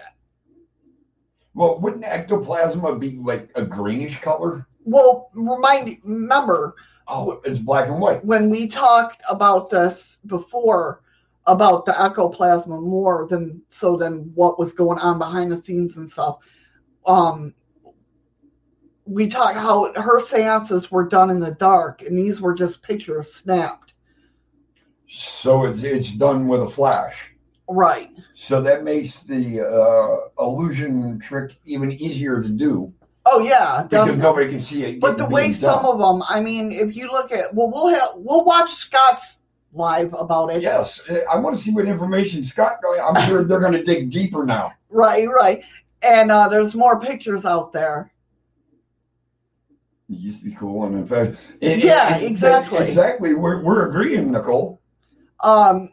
Well, 1.55 1.81
wouldn't 1.81 2.05
ectoplasma 2.05 2.99
be 3.01 3.19
like 3.23 3.51
a 3.55 3.65
greenish 3.65 4.21
color? 4.21 4.67
well, 4.85 5.31
remind, 5.35 5.99
remember, 6.05 6.75
Oh, 7.09 7.41
it's 7.45 7.59
black 7.59 7.89
and 7.89 8.01
white. 8.01 8.25
when 8.25 8.51
we 8.51 8.67
talked 8.69 9.23
about 9.31 9.71
this 9.71 10.19
before 10.27 11.03
about 11.47 11.85
the 11.85 11.93
ecoplasma 11.93 12.81
more 12.83 13.27
than 13.31 13.63
so 13.69 13.97
than 13.97 14.33
what 14.35 14.59
was 14.59 14.73
going 14.73 14.99
on 14.99 15.19
behind 15.19 15.51
the 15.53 15.57
scenes 15.59 15.97
and 15.97 16.09
stuff 16.09 16.39
um 17.07 17.55
we 19.07 19.29
talked 19.29 19.57
how 19.59 19.93
her 19.95 20.21
seances 20.21 20.91
were 20.91 21.05
done 21.09 21.31
in 21.31 21.41
the 21.41 21.53
dark 21.53 22.03
and 22.03 22.19
these 22.19 22.41
were 22.41 22.55
just 22.55 22.83
pictures 22.83 23.33
snapped 23.35 23.95
So 25.09 25.65
it's 25.67 25.83
it's 25.83 26.13
done 26.13 26.49
with 26.49 26.63
a 26.63 26.69
flash. 26.71 27.17
right 27.69 28.11
So 28.35 28.61
that 28.63 28.85
makes 28.85 29.21
the 29.21 29.61
uh, 29.63 30.43
illusion 30.43 31.19
trick 31.21 31.57
even 31.65 31.93
easier 31.93 32.43
to 32.43 32.49
do. 32.49 32.93
Oh 33.27 33.41
yeah, 33.41 33.85
because 33.89 34.17
nobody 34.17 34.51
can 34.51 34.63
see 34.63 34.85
it. 34.85 35.01
But 35.01 35.19
the 35.19 35.27
way 35.27 35.53
some 35.53 35.83
done. 35.83 35.85
of 35.85 35.99
them, 35.99 36.23
I 36.29 36.41
mean, 36.41 36.73
if 36.73 36.97
you 36.97 37.09
look 37.09 37.33
at, 37.33 37.55
well, 37.55 37.71
we'll 37.73 37.89
have, 37.89 38.11
we'll 38.17 38.45
watch 38.45 38.73
Scott's 38.75 39.41
live 39.73 40.15
about 40.15 40.53
it. 40.53 40.63
Yes, 40.63 41.01
I 41.31 41.37
want 41.39 41.57
to 41.57 41.63
see 41.63 41.71
what 41.73 41.87
information 41.87 42.47
Scott. 42.49 42.79
Going. 42.83 43.01
I'm 43.01 43.29
sure 43.29 43.45
they're 43.45 43.61
going 43.61 43.73
to 43.73 43.85
dig 43.85 44.11
deeper 44.11 44.45
now. 44.45 44.73
Right, 44.91 45.29
right. 45.29 45.63
And 46.03 46.31
uh, 46.31 46.49
there's 46.49 46.75
more 46.75 47.01
pictures 47.01 47.45
out 47.45 47.73
there. 47.73 48.13
It 50.09 50.19
used 50.19 50.39
to 50.41 50.45
be 50.47 50.55
cool, 50.55 50.85
and 50.87 50.95
in 50.97 51.07
fact, 51.07 51.37
it- 51.61 51.79
Yeah, 51.81 52.17
it- 52.17 52.31
exactly. 52.31 52.89
exactly. 52.89 53.35
We're 53.35 53.63
we're 53.63 53.89
agreeing, 53.89 54.31
Nicole. 54.31 54.81
Um, 55.41 55.89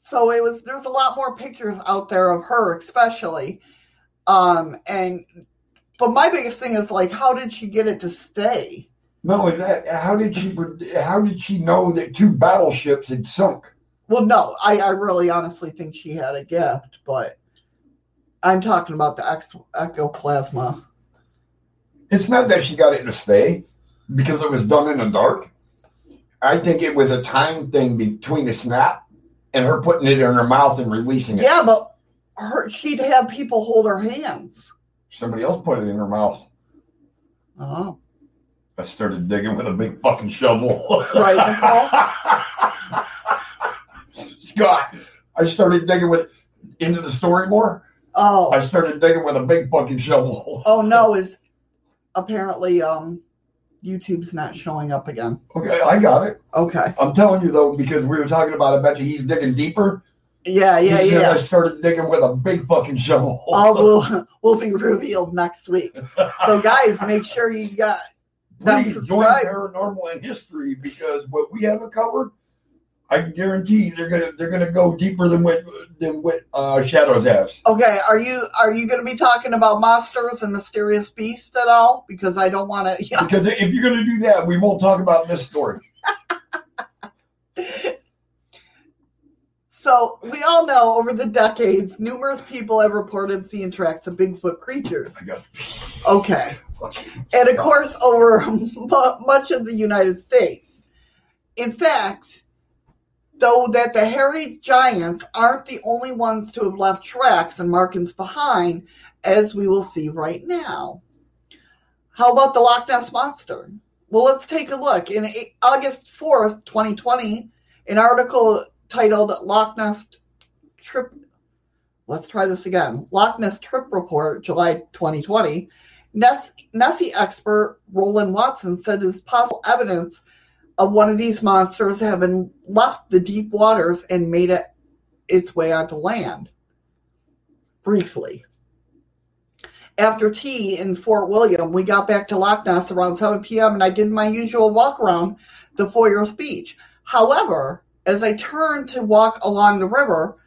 so 0.00 0.32
it 0.32 0.42
was 0.42 0.64
there's 0.64 0.86
a 0.86 0.90
lot 0.90 1.14
more 1.16 1.36
pictures 1.36 1.78
out 1.86 2.08
there 2.08 2.30
of 2.32 2.42
her, 2.44 2.78
especially. 2.78 3.60
Um, 4.26 4.76
and 4.86 5.24
but 5.98 6.12
my 6.12 6.28
biggest 6.30 6.58
thing 6.58 6.74
is 6.74 6.90
like, 6.90 7.10
how 7.10 7.32
did 7.34 7.52
she 7.52 7.66
get 7.66 7.86
it 7.86 8.00
to 8.00 8.10
stay? 8.10 8.88
Not 9.22 9.40
only 9.40 9.56
that, 9.56 9.86
how 9.88 10.16
did 10.16 10.36
she 10.36 10.56
how 10.96 11.20
did 11.20 11.42
she 11.42 11.58
know 11.58 11.92
that 11.92 12.16
two 12.16 12.30
battleships 12.30 13.08
had 13.08 13.26
sunk? 13.26 13.64
Well, 14.08 14.24
no, 14.24 14.56
I, 14.64 14.78
I 14.80 14.88
really 14.90 15.30
honestly 15.30 15.70
think 15.70 15.94
she 15.94 16.10
had 16.12 16.34
a 16.34 16.44
gift, 16.44 16.98
but 17.06 17.38
I'm 18.42 18.60
talking 18.60 18.94
about 18.94 19.16
the 19.16 19.30
ex- 19.30 19.46
ectoplasma. 19.74 20.84
It's 22.10 22.28
not 22.28 22.48
that 22.48 22.64
she 22.64 22.74
got 22.74 22.94
it 22.94 23.04
to 23.04 23.12
stay 23.12 23.64
because 24.14 24.42
it 24.42 24.50
was 24.50 24.66
done 24.66 24.90
in 24.90 24.98
the 24.98 25.10
dark. 25.10 25.50
I 26.42 26.58
think 26.58 26.82
it 26.82 26.94
was 26.94 27.10
a 27.10 27.22
time 27.22 27.70
thing 27.70 27.96
between 27.96 28.46
the 28.46 28.54
snap 28.54 29.06
and 29.52 29.66
her 29.66 29.80
putting 29.82 30.08
it 30.08 30.18
in 30.18 30.34
her 30.34 30.46
mouth 30.46 30.78
and 30.78 30.90
releasing 30.90 31.38
it. 31.38 31.42
Yeah, 31.42 31.62
but 31.64 31.94
her 32.36 32.70
she'd 32.70 32.98
have 33.00 33.28
people 33.28 33.64
hold 33.64 33.86
her 33.86 33.98
hands. 33.98 34.72
Somebody 35.12 35.42
else 35.42 35.62
put 35.64 35.78
it 35.78 35.86
in 35.86 35.96
her 35.96 36.08
mouth. 36.08 36.46
Oh, 37.60 37.98
I 38.80 38.84
started 38.84 39.28
digging 39.28 39.56
with 39.56 39.66
a 39.66 39.72
big 39.72 40.00
fucking 40.00 40.30
shovel. 40.30 41.04
Right, 41.14 41.36
Nicole? 41.36 41.90
Scott, 44.40 44.96
I 45.36 45.44
started 45.44 45.86
digging 45.86 46.08
with 46.08 46.28
into 46.78 47.02
the 47.02 47.12
story 47.12 47.46
more. 47.48 47.84
oh, 48.14 48.50
I 48.52 48.66
started 48.66 48.98
digging 48.98 49.22
with 49.22 49.36
a 49.36 49.42
big 49.42 49.68
fucking 49.68 49.98
shovel. 49.98 50.62
oh 50.64 50.80
no! 50.80 51.14
Is 51.14 51.36
apparently 52.14 52.80
um, 52.80 53.20
YouTube's 53.84 54.32
not 54.32 54.56
showing 54.56 54.92
up 54.92 55.08
again. 55.08 55.38
Okay, 55.54 55.78
I 55.78 55.98
got 55.98 56.26
it. 56.26 56.40
Okay. 56.54 56.94
I'm 56.98 57.12
telling 57.12 57.42
you 57.42 57.52
though, 57.52 57.74
because 57.74 58.06
we 58.06 58.16
were 58.16 58.28
talking 58.28 58.54
about. 58.54 58.78
I 58.78 58.82
bet 58.82 58.98
you 58.98 59.04
he's 59.04 59.24
digging 59.24 59.54
deeper. 59.54 60.02
Yeah, 60.46 60.78
yeah, 60.78 60.96
said 61.00 61.36
I 61.36 61.38
started 61.38 61.82
digging 61.82 62.08
with 62.08 62.22
a 62.22 62.34
big 62.34 62.66
fucking 62.66 62.96
shovel. 62.96 63.44
All 63.48 63.74
will 63.74 64.26
will 64.40 64.56
be 64.56 64.72
revealed 64.72 65.34
next 65.34 65.68
week. 65.68 65.94
So 66.46 66.62
guys, 66.62 66.98
make 67.02 67.26
sure 67.26 67.52
you 67.52 67.68
got 67.76 67.98
Please 68.60 69.06
join 69.06 69.24
paranormal 69.24 70.12
and 70.12 70.24
history 70.24 70.74
because 70.74 71.26
what 71.28 71.50
we 71.52 71.62
haven't 71.62 71.92
covered, 71.92 72.30
I 73.08 73.22
can 73.22 73.32
guarantee 73.32 73.90
they're 73.90 74.08
gonna 74.08 74.32
they're 74.32 74.50
gonna 74.50 74.70
go 74.70 74.94
deeper 74.96 75.28
than 75.28 75.42
what 75.42 75.64
than 75.98 76.22
what 76.22 76.42
uh, 76.52 76.84
Shadows 76.84 77.24
has. 77.24 77.60
Okay, 77.66 77.98
are 78.08 78.18
you 78.18 78.46
are 78.58 78.74
you 78.74 78.86
going 78.86 79.00
to 79.00 79.10
be 79.10 79.16
talking 79.16 79.54
about 79.54 79.80
monsters 79.80 80.42
and 80.42 80.52
mysterious 80.52 81.10
beasts 81.10 81.56
at 81.56 81.68
all? 81.68 82.04
Because 82.08 82.36
I 82.36 82.48
don't 82.48 82.68
want 82.68 82.86
to. 82.86 83.04
Yeah. 83.10 83.24
Because 83.24 83.46
if 83.46 83.72
you're 83.72 83.82
gonna 83.82 84.04
do 84.04 84.18
that, 84.20 84.46
we 84.46 84.58
won't 84.58 84.80
talk 84.80 85.00
about 85.00 85.26
this 85.26 85.44
story. 85.44 85.80
So 89.82 90.18
we 90.22 90.42
all 90.42 90.66
know 90.66 90.98
over 90.98 91.14
the 91.14 91.24
decades, 91.24 91.98
numerous 91.98 92.42
people 92.42 92.80
have 92.80 92.92
reported 92.92 93.48
seeing 93.48 93.70
tracks 93.70 94.06
of 94.06 94.14
Bigfoot 94.14 94.60
creatures. 94.60 95.10
Okay, 96.06 96.58
and 97.32 97.48
of 97.48 97.56
course 97.56 97.94
over 98.00 98.40
much 99.20 99.50
of 99.50 99.64
the 99.64 99.74
United 99.74 100.18
States. 100.18 100.82
In 101.56 101.72
fact, 101.72 102.42
though 103.40 103.68
that 103.72 103.92
the 103.92 104.04
hairy 104.04 104.58
giants 104.62 105.24
aren't 105.34 105.66
the 105.66 105.80
only 105.84 106.12
ones 106.12 106.52
to 106.52 106.64
have 106.64 106.78
left 106.78 107.04
tracks 107.04 107.58
and 107.58 107.70
markings 107.70 108.12
behind, 108.12 108.86
as 109.24 109.54
we 109.54 109.66
will 109.66 109.82
see 109.82 110.08
right 110.08 110.46
now. 110.46 111.02
How 112.10 112.32
about 112.32 112.54
the 112.54 112.60
Loch 112.60 112.88
Ness 112.88 113.12
Monster? 113.12 113.70
Well, 114.10 114.24
let's 114.24 114.46
take 114.46 114.70
a 114.70 114.76
look. 114.76 115.10
In 115.10 115.26
August 115.62 116.06
4th, 116.18 116.64
2020, 116.66 117.48
an 117.88 117.98
article 117.98 118.64
titled 118.88 119.32
Loch 119.42 119.76
Ness 119.76 120.04
Trip. 120.78 121.14
Let's 122.06 122.26
try 122.26 122.44
this 122.46 122.66
again. 122.66 123.06
Loch 123.10 123.38
Ness 123.38 123.58
Trip 123.60 123.86
Report, 123.90 124.42
July 124.44 124.82
2020. 124.92 125.68
Ness, 126.12 126.52
Nessie 126.72 127.12
expert 127.14 127.80
Roland 127.92 128.32
Watson 128.32 128.76
said 128.76 129.00
there's 129.00 129.20
possible 129.20 129.62
evidence 129.68 130.20
of 130.78 130.92
one 130.92 131.08
of 131.08 131.18
these 131.18 131.42
monsters 131.42 132.00
having 132.00 132.50
left 132.66 133.10
the 133.10 133.20
deep 133.20 133.50
waters 133.50 134.02
and 134.04 134.30
made 134.30 134.50
it 134.50 134.64
its 135.28 135.54
way 135.54 135.72
onto 135.72 135.94
land. 135.94 136.48
Briefly. 137.82 138.44
After 139.98 140.30
tea 140.30 140.78
in 140.78 140.96
Fort 140.96 141.28
William, 141.28 141.72
we 141.72 141.82
got 141.82 142.08
back 142.08 142.26
to 142.28 142.38
Loch 142.38 142.64
Ness 142.64 142.90
around 142.90 143.16
7 143.16 143.42
p.m. 143.42 143.74
and 143.74 143.84
I 143.84 143.90
did 143.90 144.10
my 144.10 144.28
usual 144.28 144.70
walk 144.70 144.98
around 144.98 145.36
the 145.76 145.90
Foyers 145.90 146.32
Beach. 146.32 146.76
However, 147.04 147.84
as 148.06 148.22
I 148.22 148.34
turned 148.34 148.88
to 148.90 149.02
walk 149.02 149.40
along 149.42 149.78
the 149.78 149.86
river, 149.86 150.38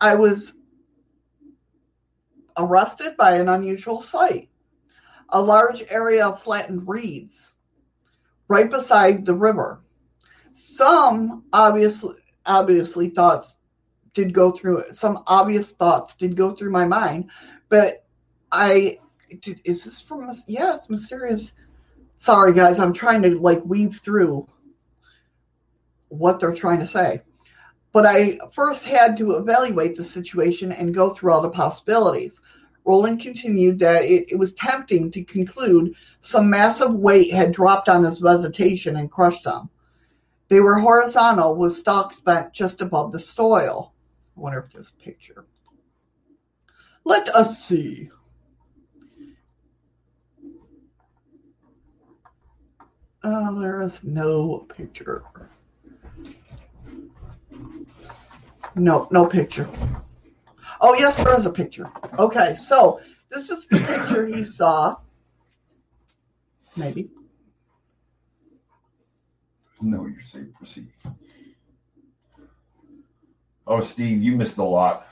I 0.00 0.16
was 0.16 0.52
arrested 2.56 3.16
by 3.16 3.36
an 3.36 3.48
unusual 3.48 4.02
sight. 4.02 4.48
A 5.30 5.40
large 5.40 5.82
area 5.90 6.26
of 6.26 6.42
flattened 6.42 6.86
reeds 6.86 7.52
right 8.48 8.70
beside 8.70 9.24
the 9.24 9.34
river. 9.34 9.80
Some 10.52 11.44
obviously 11.52 12.16
obviously 12.46 13.08
thoughts 13.08 13.56
did 14.12 14.32
go 14.32 14.52
through 14.52 14.78
it. 14.78 14.96
Some 14.96 15.18
obvious 15.26 15.72
thoughts 15.72 16.14
did 16.14 16.36
go 16.36 16.54
through 16.54 16.70
my 16.70 16.84
mind, 16.84 17.30
but 17.68 18.04
I 18.52 18.98
did, 19.40 19.60
is 19.64 19.84
this 19.84 20.00
from 20.00 20.30
yes, 20.46 20.88
mysterious. 20.88 21.52
Sorry 22.18 22.52
guys, 22.52 22.78
I'm 22.78 22.92
trying 22.92 23.22
to 23.22 23.38
like 23.38 23.64
weave 23.64 24.00
through 24.04 24.46
what 26.08 26.38
they're 26.38 26.54
trying 26.54 26.78
to 26.78 26.86
say. 26.86 27.22
But 27.94 28.06
I 28.06 28.40
first 28.52 28.84
had 28.84 29.16
to 29.18 29.36
evaluate 29.36 29.96
the 29.96 30.02
situation 30.02 30.72
and 30.72 30.92
go 30.92 31.14
through 31.14 31.30
all 31.32 31.40
the 31.40 31.48
possibilities. 31.48 32.40
Roland 32.84 33.20
continued 33.20 33.78
that 33.78 34.02
it, 34.02 34.32
it 34.32 34.36
was 34.36 34.52
tempting 34.54 35.12
to 35.12 35.22
conclude 35.22 35.94
some 36.20 36.50
massive 36.50 36.92
weight 36.92 37.32
had 37.32 37.52
dropped 37.52 37.88
on 37.88 38.02
his 38.02 38.18
vegetation 38.18 38.96
and 38.96 39.12
crushed 39.12 39.44
them. 39.44 39.70
They 40.48 40.58
were 40.58 40.80
horizontal 40.80 41.54
with 41.54 41.76
stalks 41.76 42.18
bent 42.18 42.52
just 42.52 42.80
above 42.80 43.12
the 43.12 43.20
soil. 43.20 43.94
I 44.36 44.40
wonder 44.40 44.58
if 44.58 44.72
there's 44.72 44.90
a 44.90 45.02
picture. 45.04 45.46
Let 47.04 47.28
us 47.28 47.62
see. 47.64 48.10
Oh, 53.22 53.60
there 53.60 53.80
is 53.82 54.02
no 54.02 54.66
picture. 54.76 55.22
No, 58.74 59.08
no 59.10 59.26
picture. 59.26 59.68
Oh, 60.80 60.94
yes, 60.94 61.16
there 61.16 61.38
is 61.38 61.46
a 61.46 61.50
picture. 61.50 61.90
Okay, 62.18 62.54
so 62.56 63.00
this 63.30 63.50
is 63.50 63.66
the 63.68 63.78
picture 63.78 64.26
he 64.26 64.44
saw. 64.44 64.96
Maybe. 66.76 67.10
No, 69.80 70.06
you're 70.06 70.22
safe. 70.32 70.52
Proceed. 70.58 70.88
Oh, 73.66 73.80
Steve, 73.80 74.22
you 74.22 74.36
missed 74.36 74.58
a 74.58 74.64
lot. 74.64 75.06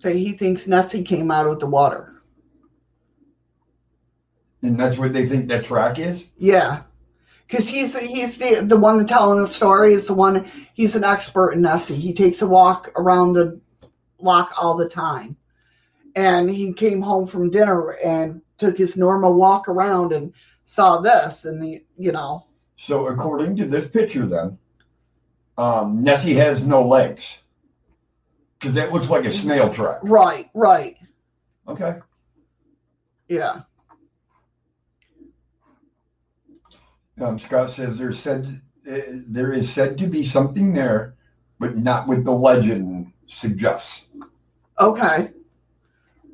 That 0.00 0.16
he 0.16 0.32
thinks 0.32 0.66
Nessie 0.66 1.02
came 1.02 1.30
out 1.30 1.46
of 1.46 1.58
the 1.60 1.66
water. 1.66 2.22
And 4.62 4.78
that's 4.78 4.98
what 4.98 5.12
they 5.12 5.28
think 5.28 5.48
that 5.48 5.66
track 5.66 5.98
is? 5.98 6.24
Yeah. 6.38 6.82
Because 7.50 7.66
he's 7.66 7.98
he's 7.98 8.38
the 8.38 8.64
the 8.64 8.76
one 8.76 9.04
telling 9.06 9.40
the 9.40 9.48
story 9.48 9.92
is 9.92 10.06
the 10.06 10.14
one 10.14 10.44
he's 10.74 10.94
an 10.94 11.02
expert 11.02 11.50
in 11.50 11.62
Nessie. 11.62 11.96
He 11.96 12.14
takes 12.14 12.42
a 12.42 12.46
walk 12.46 12.92
around 12.96 13.32
the 13.32 13.60
lock 14.20 14.52
all 14.56 14.76
the 14.76 14.88
time. 14.88 15.36
And 16.14 16.48
he 16.48 16.72
came 16.72 17.00
home 17.02 17.26
from 17.26 17.50
dinner 17.50 17.96
and 18.04 18.42
took 18.58 18.76
his 18.78 18.96
normal 18.96 19.34
walk 19.34 19.68
around 19.68 20.12
and 20.12 20.32
saw 20.64 21.00
this 21.00 21.44
and 21.44 21.62
the, 21.62 21.82
you 21.98 22.12
know 22.12 22.46
So 22.76 23.08
according 23.08 23.56
to 23.56 23.66
this 23.66 23.88
picture 23.88 24.26
then, 24.26 24.58
um, 25.58 26.04
Nessie 26.04 26.34
has 26.34 26.64
no 26.64 26.82
legs. 26.86 27.38
Because 28.58 28.74
that 28.74 28.92
looks 28.92 29.08
like 29.08 29.24
a 29.24 29.32
snail 29.32 29.72
track. 29.72 30.00
right, 30.02 30.48
right. 30.54 30.98
Okay. 31.66 31.96
Yeah. 33.28 33.62
Um, 37.20 37.38
Scott 37.38 37.70
says 37.70 37.98
there's 37.98 38.18
said 38.18 38.60
uh, 38.90 38.98
there 39.28 39.52
is 39.52 39.70
said 39.72 39.98
to 39.98 40.06
be 40.06 40.24
something 40.24 40.72
there, 40.72 41.14
but 41.58 41.76
not 41.76 42.08
what 42.08 42.24
the 42.24 42.32
legend 42.32 43.12
suggests. 43.28 44.02
Okay. 44.78 45.30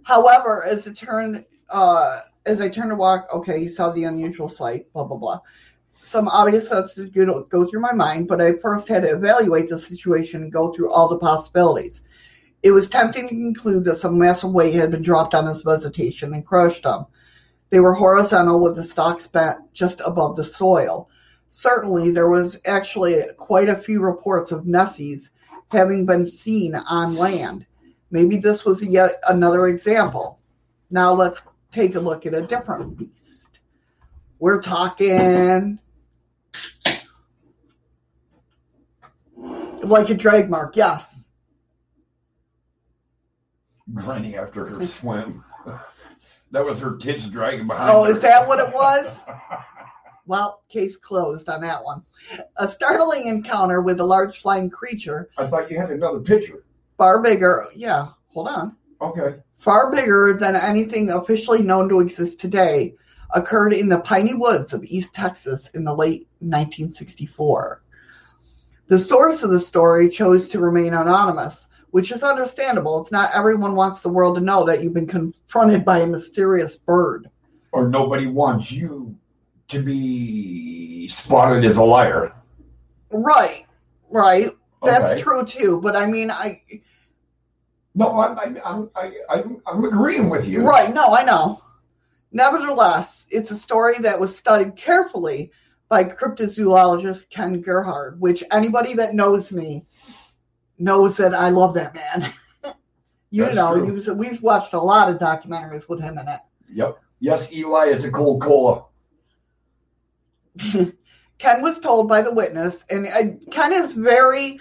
However, 0.04 0.64
as 0.64 0.86
it 0.86 0.96
turned, 0.96 1.44
uh, 1.70 2.20
as 2.46 2.60
I 2.60 2.68
turned 2.68 2.90
to 2.90 2.96
walk, 2.96 3.26
okay, 3.34 3.58
he 3.58 3.68
saw 3.68 3.90
the 3.90 4.04
unusual 4.04 4.48
sight, 4.48 4.92
blah 4.92 5.04
blah 5.04 5.16
blah. 5.16 5.40
Some 6.04 6.28
obvious 6.28 6.68
thoughts 6.68 6.94
did 6.94 7.12
go 7.14 7.68
through 7.68 7.80
my 7.80 7.92
mind, 7.92 8.28
but 8.28 8.40
I 8.40 8.52
first 8.52 8.86
had 8.86 9.02
to 9.02 9.10
evaluate 9.10 9.68
the 9.68 9.78
situation 9.78 10.42
and 10.42 10.52
go 10.52 10.72
through 10.72 10.92
all 10.92 11.08
the 11.08 11.18
possibilities. 11.18 12.02
It 12.62 12.70
was 12.70 12.88
tempting 12.88 13.28
to 13.28 13.34
conclude 13.34 13.84
that 13.84 13.98
some 13.98 14.16
massive 14.16 14.52
weight 14.52 14.74
had 14.74 14.92
been 14.92 15.02
dropped 15.02 15.34
on 15.34 15.46
his 15.46 15.62
vegetation 15.62 16.32
and 16.32 16.46
crushed 16.46 16.84
them. 16.84 17.06
They 17.70 17.80
were 17.80 17.94
horizontal 17.94 18.60
with 18.60 18.76
the 18.76 18.84
stalks 18.84 19.26
bent 19.26 19.58
just 19.72 20.00
above 20.06 20.36
the 20.36 20.44
soil. 20.44 21.08
Certainly, 21.48 22.10
there 22.10 22.28
was 22.28 22.60
actually 22.66 23.22
quite 23.36 23.68
a 23.68 23.76
few 23.76 24.00
reports 24.00 24.52
of 24.52 24.64
Nessies 24.64 25.28
having 25.68 26.06
been 26.06 26.26
seen 26.26 26.74
on 26.74 27.16
land. 27.16 27.66
Maybe 28.10 28.36
this 28.36 28.64
was 28.64 28.82
yet 28.82 29.14
another 29.28 29.66
example. 29.66 30.38
Now 30.90 31.12
let's 31.12 31.40
take 31.72 31.96
a 31.96 32.00
look 32.00 32.24
at 32.26 32.34
a 32.34 32.42
different 32.42 32.96
beast. 32.96 33.58
We're 34.38 34.62
talking 34.62 35.80
like 39.82 40.10
a 40.10 40.14
drag 40.14 40.50
mark, 40.50 40.76
yes. 40.76 41.30
Running 43.88 44.36
after 44.36 44.66
her 44.66 44.86
swim. 44.86 45.44
That 46.52 46.64
was 46.64 46.78
her 46.80 46.92
kids 46.96 47.26
dragging 47.28 47.66
behind. 47.66 47.90
Oh, 47.90 48.04
her. 48.04 48.12
is 48.12 48.20
that 48.20 48.46
what 48.46 48.58
it 48.60 48.72
was? 48.72 49.24
Well, 50.28 50.62
case 50.68 50.96
closed 50.96 51.48
on 51.48 51.60
that 51.60 51.84
one. 51.84 52.02
A 52.56 52.66
startling 52.66 53.28
encounter 53.28 53.80
with 53.80 54.00
a 54.00 54.04
large 54.04 54.42
flying 54.42 54.68
creature, 54.68 55.30
I 55.38 55.46
thought 55.46 55.70
you 55.70 55.78
had 55.78 55.92
another 55.92 56.18
picture. 56.18 56.64
far 56.98 57.22
bigger. 57.22 57.66
Yeah, 57.76 58.08
hold 58.26 58.48
on. 58.48 58.76
Okay. 59.00 59.36
far 59.58 59.88
bigger 59.92 60.36
than 60.36 60.56
anything 60.56 61.10
officially 61.10 61.62
known 61.62 61.88
to 61.90 62.00
exist 62.00 62.40
today, 62.40 62.94
occurred 63.36 63.72
in 63.72 63.88
the 63.88 64.00
piney 64.00 64.34
woods 64.34 64.72
of 64.72 64.82
East 64.82 65.14
Texas 65.14 65.70
in 65.74 65.84
the 65.84 65.94
late 65.94 66.26
1964. 66.40 67.82
The 68.88 68.98
source 68.98 69.44
of 69.44 69.50
the 69.50 69.60
story 69.60 70.08
chose 70.10 70.48
to 70.48 70.58
remain 70.58 70.92
anonymous, 70.94 71.68
which 71.96 72.12
is 72.12 72.22
understandable. 72.22 73.00
It's 73.00 73.10
not 73.10 73.34
everyone 73.34 73.74
wants 73.74 74.02
the 74.02 74.10
world 74.10 74.36
to 74.36 74.42
know 74.42 74.66
that 74.66 74.82
you've 74.82 74.92
been 74.92 75.06
confronted 75.06 75.82
by 75.82 76.00
a 76.00 76.06
mysterious 76.06 76.76
bird. 76.76 77.30
Or 77.72 77.88
nobody 77.88 78.26
wants 78.26 78.70
you 78.70 79.16
to 79.68 79.82
be 79.82 81.08
spotted 81.08 81.64
as 81.64 81.78
a 81.78 81.82
liar. 81.82 82.34
Right, 83.10 83.64
right. 84.10 84.50
That's 84.84 85.12
Okay. 85.12 85.22
true 85.22 85.46
too. 85.46 85.80
But 85.80 85.96
I 85.96 86.04
mean, 86.04 86.30
I 86.30 86.60
No, 87.94 88.20
I'm 88.20 88.58
I'm 88.62 88.90
I'm 89.30 89.62
I'm 89.66 89.84
agreeing 89.86 90.28
with 90.28 90.46
you. 90.46 90.64
Right, 90.66 90.92
no, 90.92 91.14
I 91.14 91.24
know. 91.24 91.62
Nevertheless, 92.30 93.26
it's 93.30 93.50
a 93.50 93.56
story 93.56 93.94
that 94.00 94.20
was 94.20 94.36
studied 94.36 94.76
carefully 94.76 95.50
by 95.88 96.04
cryptozoologist 96.04 97.30
Ken 97.30 97.62
Gerhard, 97.62 98.20
which 98.20 98.44
anybody 98.50 98.92
that 98.92 99.14
knows 99.14 99.50
me 99.50 99.86
knows 100.78 101.16
that 101.16 101.34
I 101.34 101.48
love 101.50 101.74
that 101.74 101.94
man. 101.94 102.32
you 103.30 103.44
That's 103.44 103.56
know, 103.56 103.74
true. 103.74 103.84
he 103.86 103.90
was, 103.92 104.08
we've 104.08 104.42
watched 104.42 104.72
a 104.74 104.80
lot 104.80 105.08
of 105.10 105.18
documentaries 105.18 105.88
with 105.88 106.00
him 106.00 106.18
in 106.18 106.28
it. 106.28 106.40
Yep. 106.72 106.98
Yes, 107.20 107.50
Eli, 107.52 107.86
it's 107.86 108.04
a 108.04 108.10
cold 108.10 108.42
cola. 108.42 108.84
Ken 111.38 111.62
was 111.62 111.80
told 111.80 112.08
by 112.08 112.22
the 112.22 112.32
witness, 112.32 112.84
and 112.90 113.06
uh, 113.06 113.36
Ken 113.50 113.72
is 113.72 113.92
very 113.92 114.58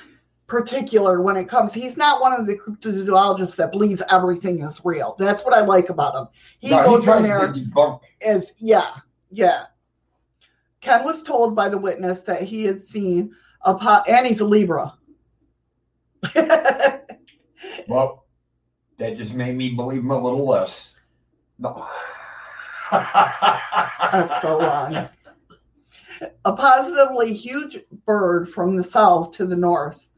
particular 0.48 1.22
when 1.22 1.36
it 1.38 1.48
comes. 1.50 1.74
He's 1.74 1.98
not 1.98 2.22
one 2.22 2.34
of 2.34 2.46
the 2.46 2.58
cryptozoologists 2.58 3.56
that 3.56 3.72
believes 3.72 4.02
everything 4.12 4.62
is 4.62 4.82
real. 4.84 5.16
That's 5.18 5.44
what 5.44 5.54
I 5.54 5.62
like 5.62 5.90
about 5.90 6.16
him. 6.16 6.28
He 6.60 6.72
No, 6.72 6.84
goes 6.84 7.04
tries 7.06 7.18
in 7.18 7.24
there. 7.24 7.54
debunk. 7.54 8.02
yeah, 8.60 8.88
yeah. 9.32 9.64
Ken 10.82 11.04
was 11.04 11.24
told 11.24 11.56
by 11.56 11.70
the 11.70 11.78
witness 11.78 12.22
that 12.22 12.42
he 12.44 12.64
had 12.66 12.80
seen 12.80 13.34
a 13.62 13.74
pot, 13.74 14.08
and 14.08 14.28
he's 14.28 14.42
a 14.42 14.46
Libra. 14.46 14.94
Well, 17.88 18.26
that 18.98 19.18
just 19.18 19.34
made 19.34 19.56
me 19.56 19.76
believe 19.76 20.00
him 20.00 20.12
a 20.12 20.22
little 20.22 20.48
less. 20.48 20.90
No. 21.60 21.88
That's 22.92 24.42
so 24.42 24.60
wrong. 24.60 25.08
A 26.46 26.56
positively 26.56 27.34
huge 27.34 27.80
bird 28.06 28.50
from 28.50 28.76
the 28.76 28.84
south 28.84 29.34
to 29.34 29.46
the 29.46 29.56
north. 29.56 30.10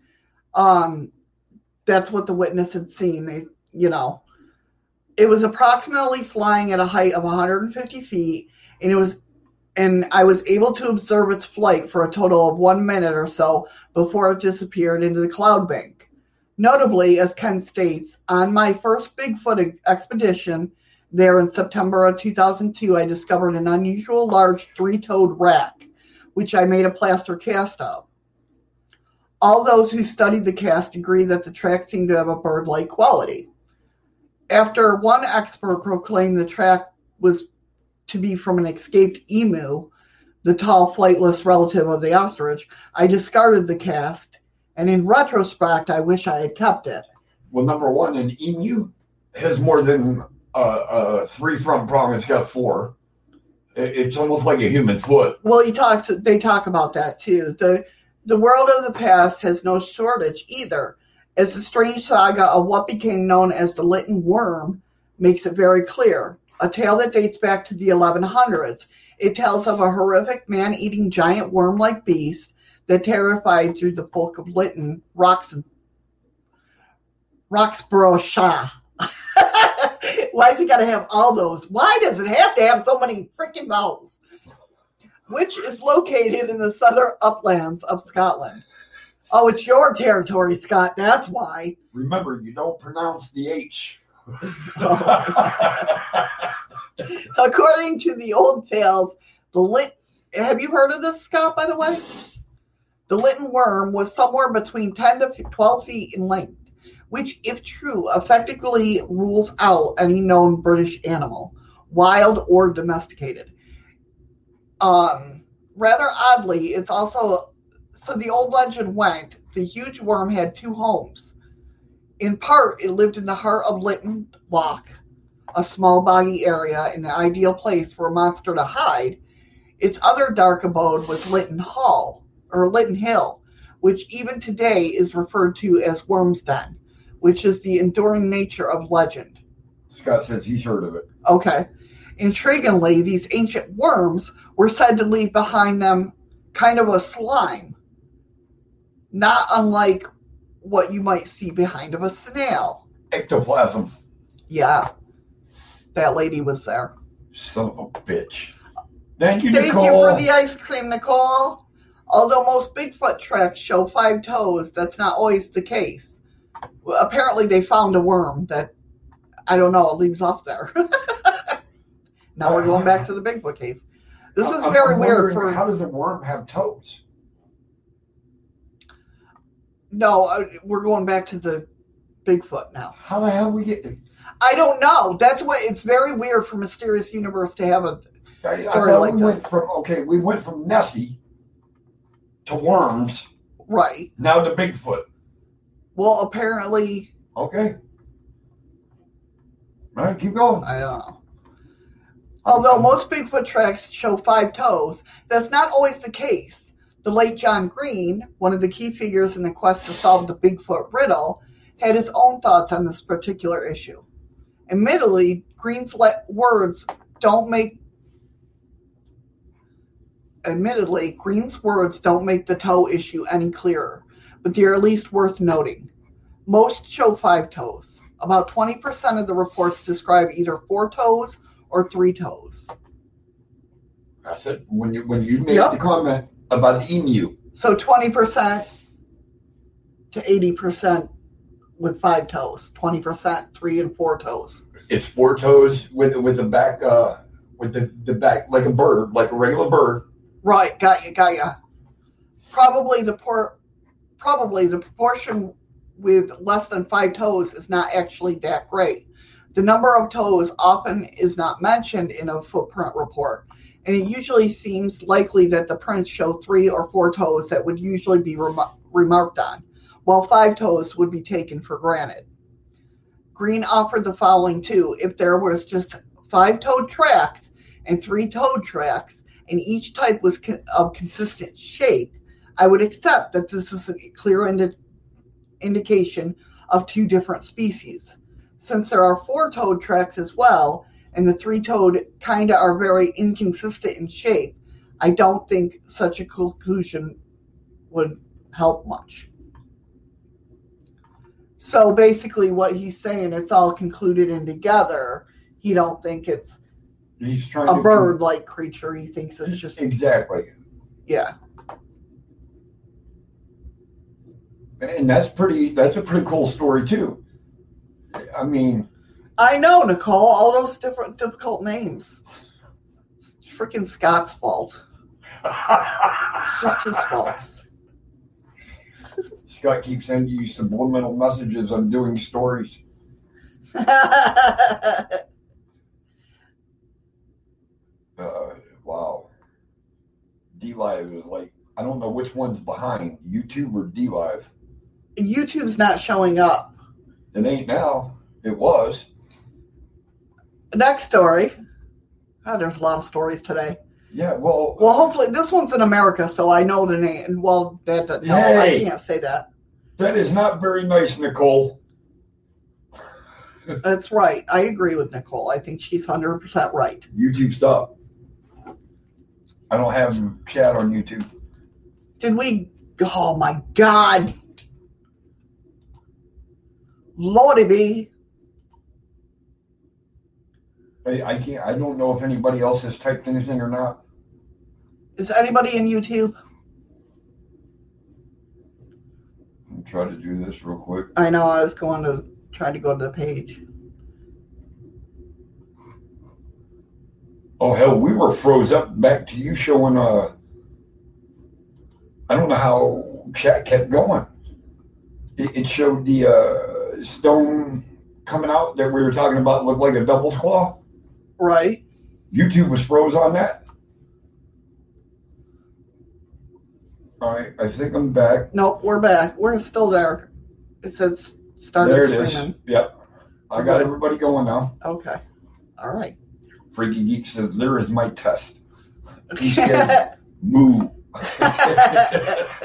Um, 0.53 1.11
that's 1.85 2.11
what 2.11 2.27
the 2.27 2.34
witness 2.34 2.73
had 2.73 2.89
seen. 2.89 3.25
They, 3.25 3.45
you 3.73 3.89
know, 3.89 4.21
it 5.15 5.27
was 5.27 5.43
approximately 5.43 6.23
flying 6.23 6.71
at 6.71 6.79
a 6.79 6.85
height 6.85 7.13
of 7.13 7.23
150 7.23 8.01
feet, 8.01 8.49
and 8.81 8.91
it 8.91 8.95
was, 8.95 9.21
and 9.75 10.05
I 10.11 10.23
was 10.23 10.43
able 10.47 10.73
to 10.73 10.89
observe 10.89 11.31
its 11.31 11.45
flight 11.45 11.89
for 11.89 12.05
a 12.05 12.11
total 12.11 12.49
of 12.49 12.57
one 12.57 12.85
minute 12.85 13.13
or 13.13 13.27
so 13.27 13.67
before 13.93 14.31
it 14.31 14.39
disappeared 14.39 15.03
into 15.03 15.19
the 15.19 15.29
cloud 15.29 15.67
bank. 15.67 15.97
Notably, 16.57 17.19
as 17.19 17.35
Ken 17.35 17.61
states, 17.61 18.17
on 18.27 18.51
my 18.51 18.73
first 18.73 19.15
Bigfoot 19.15 19.77
expedition 19.85 20.71
there 21.11 21.39
in 21.39 21.47
September 21.47 22.07
of 22.07 22.19
2002, 22.19 22.97
I 22.97 23.05
discovered 23.05 23.55
an 23.55 23.67
unusual 23.67 24.27
large 24.27 24.67
three 24.75 24.99
toed 24.99 25.39
rack, 25.39 25.88
which 26.34 26.55
I 26.55 26.65
made 26.65 26.85
a 26.85 26.91
plaster 26.91 27.35
cast 27.35 27.79
of. 27.79 28.05
All 29.39 29.63
those 29.63 29.91
who 29.91 30.03
studied 30.03 30.45
the 30.45 30.53
cast 30.53 30.95
agree 30.95 31.23
that 31.25 31.43
the 31.43 31.51
track 31.51 31.84
seemed 31.88 32.09
to 32.09 32.17
have 32.17 32.27
a 32.27 32.35
bird 32.35 32.67
like 32.67 32.89
quality. 32.89 33.49
After 34.49 34.95
one 34.95 35.23
expert 35.25 35.84
proclaimed 35.84 36.39
the 36.39 36.45
track 36.45 36.91
was 37.19 37.43
to 38.07 38.17
be 38.17 38.35
from 38.35 38.57
an 38.57 38.65
escaped 38.65 39.19
emu, 39.31 39.91
the 40.41 40.53
tall, 40.55 40.93
flightless 40.93 41.45
relative 41.45 41.88
of 41.88 42.01
the 42.01 42.13
ostrich, 42.13 42.67
I 42.95 43.05
discarded 43.05 43.67
the 43.67 43.75
cast, 43.75 44.36
and 44.78 44.90
in 44.90 45.06
retrospect, 45.06 45.90
I 45.90 45.99
wish 45.99 46.28
I 46.28 46.40
had 46.40 46.56
kept 46.56 46.88
it. 46.88 47.04
well, 47.52 47.66
number 47.66 47.91
one, 47.91 48.16
an 48.16 48.41
emu 48.41 48.90
has 49.36 49.60
more 49.60 49.82
than 49.82 50.24
uh, 50.56 50.58
uh, 50.58 51.28
three 51.28 51.58
front 51.58 51.90
prongs. 51.90 52.18
It's 52.18 52.28
got 52.28 52.49
four. 52.49 52.95
It's 53.76 54.18
almost 54.18 54.45
like 54.45 54.60
a 54.60 54.70
human 54.70 54.98
foot. 54.98 55.40
Well, 55.44 55.64
he 55.64 55.72
talks. 55.72 56.08
They 56.08 56.40
talk 56.40 56.68
about 56.68 56.94
that 56.94 57.20
too. 57.20 57.56
the 57.60 57.86
The 58.26 58.38
world 58.38 58.70
of 58.70 58.86
the 58.86 58.98
past 58.98 59.41
has 59.44 59.64
no 59.64 59.80
shortage 59.80 60.45
either, 60.48 60.98
as 61.38 61.54
the 61.54 61.62
strange 61.62 62.08
saga 62.08 62.45
of 62.45 62.66
what 62.66 62.88
became 62.88 63.28
known 63.28 63.52
as 63.52 63.74
the 63.74 63.84
Lytton 63.84 64.24
worm 64.24 64.82
makes 65.20 65.45
it 65.45 65.54
very 65.54 65.84
clear. 65.84 66.38
A 66.60 66.68
tale 66.68 66.98
that 66.98 67.14
dates 67.14 67.38
back 67.38 67.66
to 67.66 67.76
the 67.76 67.90
1100s. 67.90 68.88
It 69.20 69.36
tells 69.36 69.68
of 69.68 69.80
a 69.80 69.91
horrific 69.91 70.49
man-eating 70.49 71.12
giant 71.12 71.54
worm-like 71.54 72.04
beast 72.04 72.52
that 72.88 73.03
terrified 73.03 73.77
through 73.77 73.91
the 73.91 74.07
folk 74.07 74.38
of 74.38 74.47
Lytton, 74.55 75.01
Rox, 75.15 75.64
Roxborough 77.49 78.22
Shah. 78.22 78.69
Why's 80.31 80.57
he 80.57 80.65
got 80.65 80.77
to 80.77 80.85
have 80.85 81.07
all 81.09 81.34
those? 81.34 81.69
Why 81.69 81.97
does 82.01 82.19
it 82.19 82.27
have 82.27 82.55
to 82.55 82.61
have 82.61 82.85
so 82.85 82.97
many 82.99 83.30
freaking 83.38 83.68
vowels? 83.68 84.18
Which 85.27 85.57
is 85.57 85.81
located 85.81 86.49
in 86.49 86.57
the 86.57 86.73
southern 86.73 87.11
uplands 87.22 87.84
of 87.84 88.01
Scotland. 88.01 88.64
Oh, 89.31 89.49
it's 89.49 89.68
your 89.68 89.93
territory, 89.93 90.55
Scott. 90.55 90.95
That's 90.95 91.27
why. 91.27 91.76
Remember, 91.91 92.39
you 92.41 92.53
don't 92.53 92.80
pronounce 92.80 93.30
the 93.31 93.49
H. 93.49 93.99
According 97.38 97.99
to 97.99 98.15
the 98.15 98.34
old 98.34 98.69
tales, 98.69 99.11
the 99.53 99.59
lit. 99.59 99.97
Have 100.34 100.61
you 100.61 100.72
heard 100.72 100.91
of 100.91 101.01
this, 101.01 101.22
Scott? 101.22 101.55
By 101.55 101.65
the 101.65 101.76
way, 101.76 101.97
the 103.07 103.17
Lytton 103.17 103.51
worm 103.51 103.93
was 103.93 104.13
somewhere 104.13 104.51
between 104.51 104.93
ten 104.93 105.19
to 105.19 105.31
twelve 105.51 105.85
feet 105.85 106.13
in 106.15 106.27
length, 106.27 106.59
which, 107.09 107.39
if 107.43 107.63
true, 107.63 108.11
effectively 108.13 109.01
rules 109.07 109.53
out 109.59 109.95
any 109.97 110.21
known 110.21 110.61
British 110.61 110.99
animal, 111.05 111.53
wild 111.91 112.45
or 112.49 112.71
domesticated. 112.71 113.51
Um, 114.81 115.43
rather 115.75 116.09
oddly, 116.11 116.73
it's 116.73 116.89
also 116.89 117.53
so 117.95 118.15
the 118.15 118.29
old 118.29 118.51
legend 118.51 118.95
went 118.95 119.38
the 119.53 119.65
huge 119.65 119.99
worm 119.99 120.29
had 120.29 120.55
two 120.55 120.73
homes. 120.73 121.34
In 122.19 122.38
part, 122.38 122.84
it 122.84 122.91
lived 122.91 123.17
in 123.17 123.25
the 123.25 123.34
heart 123.34 123.65
of 123.67 123.81
Lytton 123.81 124.27
Loch, 124.51 124.88
a 125.55 125.63
small 125.63 126.03
boggy 126.03 126.45
area 126.45 126.91
and 126.93 127.05
an 127.05 127.11
ideal 127.11 127.53
place 127.53 127.91
for 127.91 128.07
a 128.07 128.11
monster 128.11 128.53
to 128.53 128.63
hide. 128.63 129.17
Its 129.79 129.97
other 130.03 130.29
dark 130.29 130.63
abode 130.63 131.07
was 131.07 131.27
Lytton 131.29 131.57
Hall, 131.57 132.23
or 132.52 132.69
Lytton 132.69 132.95
Hill, 132.95 133.41
which 133.82 134.06
even 134.10 134.40
today 134.40 134.86
is 134.88 135.15
referred 135.15 135.56
to 135.57 135.82
as 135.84 136.07
Worm's 136.07 136.41
Den, 136.41 136.78
which 137.19 137.45
is 137.45 137.61
the 137.61 137.80
enduring 137.80 138.30
nature 138.30 138.69
of 138.69 138.91
legend. 138.91 139.40
Scott 139.90 140.24
says 140.24 140.45
he's 140.45 140.64
heard 140.64 140.84
of 140.84 140.95
it. 140.95 141.10
Okay. 141.28 141.68
Intriguingly, 142.19 143.03
these 143.03 143.28
ancient 143.32 143.76
worms 143.76 144.32
were 144.56 144.69
said 144.69 144.98
to 144.98 145.06
leave 145.06 145.32
behind 145.34 145.82
them 145.82 146.14
kind 146.53 146.80
of 146.80 146.90
a 146.90 146.99
slime, 146.99 147.76
not 149.11 149.48
unlike 149.56 150.06
what 150.61 150.91
you 150.91 151.02
might 151.03 151.30
see 151.30 151.52
behind 151.52 151.94
of 151.94 152.03
a 152.03 152.10
snail. 152.10 152.88
ectoplasm. 153.11 153.91
Yeah. 154.48 154.90
That 155.94 156.15
lady 156.15 156.41
was 156.41 156.65
there. 156.65 156.95
Son 157.34 157.72
of 157.72 157.78
a 157.80 157.99
bitch. 158.02 158.49
Thank 159.19 159.44
you, 159.44 159.52
Thank 159.52 159.68
Nicole. 159.68 159.84
you 159.86 159.91
for 159.91 160.19
the 160.19 160.30
ice 160.30 160.56
cream, 160.56 160.90
Nicole. 160.90 161.66
Although 162.09 162.43
most 162.45 162.73
Bigfoot 162.73 163.19
tracks 163.19 163.59
show 163.59 163.85
five 163.85 164.21
toes, 164.21 164.71
that's 164.71 164.97
not 164.97 165.15
always 165.15 165.49
the 165.49 165.61
case. 165.61 166.19
Apparently, 166.99 167.47
they 167.47 167.61
found 167.61 167.95
a 167.95 168.01
worm 168.01 168.45
that, 168.47 168.73
I 169.47 169.57
don't 169.57 169.73
know, 169.73 169.93
leaves 169.93 170.21
off 170.21 170.45
there. 170.45 170.71
now 172.38 172.53
we're 172.53 172.65
going 172.65 172.85
back 172.85 173.05
to 173.07 173.13
the 173.13 173.21
Bigfoot 173.21 173.57
cave. 173.57 173.81
This 174.35 174.47
is 174.49 174.63
I'm- 174.63 174.73
very 174.73 174.97
weird 174.97 175.34
for. 175.34 175.51
How 175.51 175.65
does 175.65 175.81
a 175.81 175.88
worm 175.88 176.23
have 176.23 176.47
toes? 176.47 177.01
No, 179.91 180.25
uh, 180.25 180.45
we're 180.63 180.84
going 180.84 181.05
back 181.05 181.25
to 181.27 181.39
the 181.39 181.67
Bigfoot 182.25 182.73
now. 182.73 182.93
How 182.97 183.19
the 183.19 183.29
hell 183.29 183.51
we 183.51 183.63
get? 183.63 183.85
I 184.41 184.53
don't 184.53 184.79
know. 184.79 185.17
That's 185.19 185.41
what 185.41 185.59
it's 185.63 185.81
very 185.81 186.13
weird 186.15 186.45
for 186.45 186.57
Mysterious 186.57 187.13
Universe 187.13 187.53
to 187.55 187.65
have 187.65 187.85
a. 187.85 188.01
I, 188.43 188.49
I 188.49 188.61
Story 188.61 188.91
thought 188.91 189.01
like 189.01 189.13
we 189.15 189.23
went 189.23 189.41
this. 189.41 189.47
from 189.47 189.69
okay, 189.77 190.03
we 190.03 190.19
went 190.19 190.43
from 190.43 190.67
Nessie 190.67 191.19
to 192.48 192.56
worms, 192.56 193.26
Right. 193.68 194.11
now 194.18 194.41
to 194.41 194.56
Bigfoot. 194.56 195.03
Well, 195.95 196.22
apparently, 196.22 197.14
Okay. 197.36 197.76
All 199.95 200.03
right, 200.06 200.18
keep 200.18 200.34
going. 200.34 200.64
I 200.64 200.80
don't 200.80 200.99
know. 200.99 201.18
Although 202.45 202.80
most 202.80 203.10
Bigfoot 203.10 203.45
tracks 203.45 203.90
show 203.91 204.15
five 204.18 204.53
toes, 204.53 205.03
that's 205.28 205.49
not 205.52 205.72
always 205.72 205.99
the 205.99 206.11
case. 206.11 206.72
The 207.03 207.11
late 207.11 207.36
John 207.38 207.68
Green, 207.68 208.28
one 208.40 208.53
of 208.53 208.61
the 208.61 208.68
key 208.68 208.91
figures 208.91 209.36
in 209.38 209.44
the 209.44 209.52
quest 209.52 209.86
to 209.86 209.94
solve 209.94 210.28
the 210.28 210.36
Bigfoot 210.36 210.91
riddle, 210.94 211.41
had 211.80 211.95
his 211.95 212.11
own 212.15 212.41
thoughts 212.41 212.72
on 212.72 212.86
this 212.86 213.02
particular 213.02 213.68
issue. 213.68 214.03
Admittedly, 214.72 215.44
Green's 215.57 215.95
words 216.30 216.86
don't 217.19 217.49
make 217.49 217.80
admittedly, 220.45 221.11
Green's 221.14 221.64
words 221.64 221.99
don't 221.99 222.26
make 222.26 222.45
the 222.45 222.55
toe 222.55 222.88
issue 222.88 223.23
any 223.26 223.51
clearer, 223.51 224.03
but 224.43 224.53
they 224.53 224.64
are 224.64 224.76
at 224.76 224.81
least 224.84 225.11
worth 225.11 225.39
noting. 225.39 225.89
Most 226.45 226.89
show 226.89 227.15
five 227.15 227.49
toes. 227.49 227.99
About 228.19 228.49
20% 228.49 229.19
of 229.19 229.27
the 229.27 229.34
reports 229.34 229.84
describe 229.84 230.30
either 230.34 230.59
four 230.68 230.89
toes 230.89 231.38
or 231.69 231.89
three 231.89 232.14
toes. 232.14 232.68
That's 234.23 234.45
it. 234.45 234.65
When 234.69 234.93
you 234.93 235.07
when 235.07 235.23
you 235.23 235.39
made 235.39 235.55
Yep. 235.55 235.72
the 235.72 235.77
comment 235.77 236.27
about 236.51 236.81
the 236.81 236.93
emu, 236.93 237.38
So 237.53 237.76
20% 237.76 238.65
to 240.11 240.19
80% 240.22 241.09
with 241.80 241.99
five 242.01 242.27
toes, 242.27 242.72
20% 242.76 243.53
three 243.53 243.80
and 243.80 243.95
four 243.95 244.18
toes. 244.18 244.65
it's 244.89 245.05
four 245.05 245.38
toes 245.38 245.89
with 245.91 246.15
with 246.15 246.38
the 246.38 246.43
back 246.43 246.81
uh 246.81 247.18
with 247.57 247.73
the 247.73 247.91
the 248.05 248.14
back 248.14 248.47
like 248.49 248.65
a 248.65 248.69
bird, 248.72 249.11
like 249.14 249.31
a 249.31 249.35
regular 249.35 249.69
bird. 249.69 250.06
Right, 250.48 250.80
got 250.80 251.03
you, 251.03 251.11
got 251.11 251.34
you. 251.34 251.44
Probably 252.53 253.02
the 253.02 253.18
por- 253.18 253.60
probably 254.18 254.65
the 254.65 254.80
proportion 254.80 255.53
with 255.98 256.32
less 256.40 256.69
than 256.69 256.86
five 256.86 257.11
toes 257.11 257.53
is 257.53 257.69
not 257.69 257.94
actually 257.94 258.36
that 258.36 258.69
great. 258.69 259.07
The 259.56 259.61
number 259.61 259.98
of 259.98 260.10
toes 260.10 260.52
often 260.57 261.03
is 261.18 261.36
not 261.36 261.61
mentioned 261.61 262.11
in 262.11 262.30
a 262.30 262.41
footprint 262.41 262.95
report, 262.95 263.45
and 263.86 263.94
it 263.94 264.07
usually 264.07 264.49
seems 264.49 265.03
likely 265.03 265.48
that 265.48 265.68
the 265.68 265.76
prints 265.76 266.10
show 266.10 266.38
three 266.38 266.69
or 266.69 266.90
four 266.94 267.11
toes 267.11 267.49
that 267.49 267.65
would 267.65 267.78
usually 267.78 268.22
be 268.22 268.38
remar- 268.38 268.78
remarked 268.94 269.40
on, 269.40 269.61
while 270.06 270.28
five 270.28 270.56
toes 270.56 270.95
would 270.95 271.11
be 271.11 271.22
taken 271.22 271.60
for 271.60 271.78
granted. 271.78 272.26
Green 273.34 273.65
offered 273.65 274.06
the 274.06 274.14
following 274.14 274.61
too: 274.61 274.95
if 274.99 275.18
there 275.18 275.40
was 275.40 275.65
just 275.65 275.99
five-toed 276.32 276.88
tracks 276.88 277.52
and 277.86 278.02
three-toed 278.02 278.64
tracks, 278.64 279.22
and 279.49 279.60
each 279.60 279.94
type 279.94 280.22
was 280.24 280.38
co- 280.38 280.64
of 280.78 280.94
consistent 280.94 281.57
shape, 281.57 282.14
I 282.57 282.68
would 282.68 282.82
accept 282.82 283.34
that 283.34 283.49
this 283.49 283.72
is 283.72 283.90
a 283.90 284.10
clear 284.15 284.48
indi- 284.48 284.76
indication 285.61 286.36
of 286.69 286.86
two 286.88 287.07
different 287.07 287.45
species. 287.45 288.15
Since 288.60 288.90
there 288.90 289.03
are 289.03 289.24
four 289.26 289.52
toed 289.52 289.82
tracks 289.82 290.18
as 290.18 290.36
well, 290.36 290.86
and 291.14 291.28
the 291.28 291.34
three 291.34 291.61
toed 291.61 292.06
kinda 292.19 292.56
are 292.56 292.78
very 292.78 293.14
inconsistent 293.18 293.98
in 293.98 294.07
shape, 294.07 294.56
I 294.99 295.11
don't 295.11 295.48
think 295.48 295.82
such 295.88 296.19
a 296.19 296.26
conclusion 296.26 297.18
would 297.90 298.19
help 298.52 298.86
much. 298.86 299.30
So 301.60 301.91
basically, 301.94 302.52
what 302.52 302.76
he's 302.76 302.99
saying, 302.99 303.34
it's 303.34 303.52
all 303.52 303.74
concluded 303.74 304.30
in 304.30 304.45
together. 304.45 305.28
He 305.60 305.74
don't 305.74 306.02
think 306.02 306.28
it's 306.28 306.60
He's 307.19 307.48
trying 307.48 307.69
a 307.69 307.76
to 307.76 307.81
bird-like 307.81 308.45
creature. 308.45 308.94
He 308.94 309.07
thinks 309.07 309.39
it's 309.39 309.57
just 309.57 309.81
exactly, 309.81 310.52
yeah. 311.07 311.34
and 314.81 315.10
that's 315.10 315.30
pretty. 315.30 315.73
That's 315.73 315.98
a 315.98 316.02
pretty 316.02 316.27
cool 316.27 316.48
story 316.48 316.88
too. 316.88 317.23
I 318.38 318.44
mean, 318.44 318.88
I 319.38 319.57
know, 319.57 319.84
Nicole. 319.84 320.27
All 320.27 320.52
those 320.52 320.77
different 320.77 321.18
difficult 321.18 321.64
names. 321.64 322.22
It's 323.15 323.38
freaking 323.57 323.88
Scott's 323.88 324.34
fault. 324.34 324.84
Just 326.61 326.84
his 326.84 326.98
fault. 327.10 327.35
Scott 329.48 329.81
keeps 329.81 330.06
sending 330.06 330.35
you 330.35 330.48
subliminal 330.48 331.15
messages. 331.15 331.72
I'm 331.72 331.89
doing 331.89 332.19
stories. 332.19 332.77
Uh, 338.18 338.56
wow. 338.84 339.30
D 340.59 340.73
Live 340.73 341.13
is 341.13 341.25
like 341.25 341.51
I 341.77 341.84
don't 341.84 341.99
know 341.99 342.09
which 342.09 342.34
one's 342.35 342.59
behind 342.59 343.17
YouTube 343.29 343.73
or 343.73 343.85
D 343.85 344.07
Live. 344.09 344.47
YouTube's 345.17 345.77
not 345.77 345.99
showing 346.01 346.39
up. 346.39 346.73
It 347.34 347.45
ain't 347.45 347.67
now. 347.67 348.17
It 348.43 348.55
was. 348.57 349.05
Next 350.75 351.05
story. 351.05 351.51
Oh, 352.45 352.57
there's 352.57 352.77
a 352.77 352.79
lot 352.79 352.97
of 352.97 353.03
stories 353.03 353.41
today. 353.41 353.77
Yeah. 354.11 354.34
Well. 354.34 354.77
Well, 354.79 354.93
hopefully 354.93 355.27
this 355.27 355.51
one's 355.51 355.73
in 355.73 355.81
America, 355.81 356.27
so 356.27 356.49
I 356.49 356.63
know 356.63 356.85
the 356.85 356.97
name. 356.97 357.41
Well, 357.41 357.79
that, 357.85 358.07
that 358.07 358.23
no, 358.23 358.35
I 358.35 358.79
can't 358.79 359.01
say 359.01 359.19
that. 359.19 359.49
that 359.97 360.17
is 360.17 360.31
not 360.31 360.61
very 360.61 360.84
nice, 360.84 361.17
Nicole. 361.17 361.79
That's 363.84 364.11
right. 364.11 364.45
I 364.49 364.61
agree 364.61 364.95
with 364.95 365.11
Nicole. 365.11 365.51
I 365.51 365.59
think 365.59 365.81
she's 365.81 366.05
hundred 366.05 366.39
percent 366.39 366.73
right. 366.73 367.05
YouTube 367.17 367.53
stop. 367.53 367.97
I 369.69 369.77
don't 369.77 369.94
have 369.94 370.15
chat 370.48 370.76
on 370.76 370.91
YouTube. 370.91 371.30
Did 372.19 372.35
we? 372.35 372.69
Oh 373.02 373.35
my 373.35 373.61
God, 373.73 374.34
Lordy 377.18 377.64
be. 377.65 378.11
I, 381.06 381.22
I 381.23 381.39
can't. 381.39 381.64
I 381.64 381.73
don't 381.77 381.98
know 381.98 382.15
if 382.15 382.23
anybody 382.23 382.61
else 382.61 382.81
has 382.84 382.98
typed 382.98 383.27
anything 383.27 383.61
or 383.61 383.69
not. 383.69 384.03
Is 385.18 385.31
anybody 385.31 385.77
in 385.77 385.88
YouTube? 385.88 386.35
I'll 389.72 389.84
try 389.89 390.06
to 390.06 390.15
do 390.15 390.44
this 390.44 390.64
real 390.64 390.77
quick. 390.77 391.07
I 391.15 391.30
know 391.30 391.48
I 391.48 391.64
was 391.64 391.73
going 391.73 392.03
to 392.03 392.23
try 392.52 392.72
to 392.72 392.80
go 392.80 392.98
to 392.98 393.06
the 393.06 393.11
page. 393.11 393.60
Oh 397.59 397.73
hell, 397.73 397.97
we 397.99 398.13
were 398.13 398.34
froze 398.34 398.71
up 398.71 398.99
back 398.99 399.27
to 399.27 399.35
you 399.35 399.55
showing. 399.55 399.97
Uh, 399.97 400.34
I 402.29 402.35
don't 402.35 402.49
know 402.49 402.55
how 402.55 403.25
chat 403.35 403.65
kept 403.65 403.89
going. 403.89 404.25
It, 405.38 405.55
it 405.55 405.69
showed 405.69 406.05
the 406.05 406.27
uh, 406.27 407.03
stone 407.03 407.84
coming 408.25 408.49
out 408.49 408.77
that 408.77 408.85
we 408.85 409.01
were 409.01 409.11
talking 409.11 409.39
about 409.39 409.65
looked 409.65 409.79
like 409.79 409.95
a 409.95 410.05
double 410.05 410.31
claw. 410.31 410.79
Right. 411.39 411.84
YouTube 412.34 412.69
was 412.69 412.85
froze 412.85 413.15
on 413.15 413.34
that. 413.34 413.63
All 417.21 417.34
right, 417.34 417.53
I 417.59 417.71
think 417.71 417.95
I'm 417.95 418.13
back. 418.13 418.53
Nope, 418.53 418.84
we're 418.84 418.99
back. 418.99 419.35
We're 419.38 419.59
still 419.59 419.89
there. 419.89 420.29
It 420.84 420.93
says 420.93 421.34
started 421.57 421.93
there 421.93 422.03
it 422.03 422.11
is. 422.11 422.53
Yep, 422.67 422.99
I 423.49 423.63
got 423.63 423.79
Good. 423.79 423.88
everybody 423.88 424.17
going 424.17 424.45
now. 424.45 424.77
Okay. 424.85 425.15
All 425.79 425.95
right. 425.95 426.15
Freaky 426.78 427.04
Geek 427.04 427.28
says 427.28 427.56
there 427.56 427.80
is 427.80 427.90
my 427.90 428.12
test. 428.12 428.60
He 429.40 429.56
said, 429.56 430.16
Moo. 430.44 430.90
that 431.40 432.60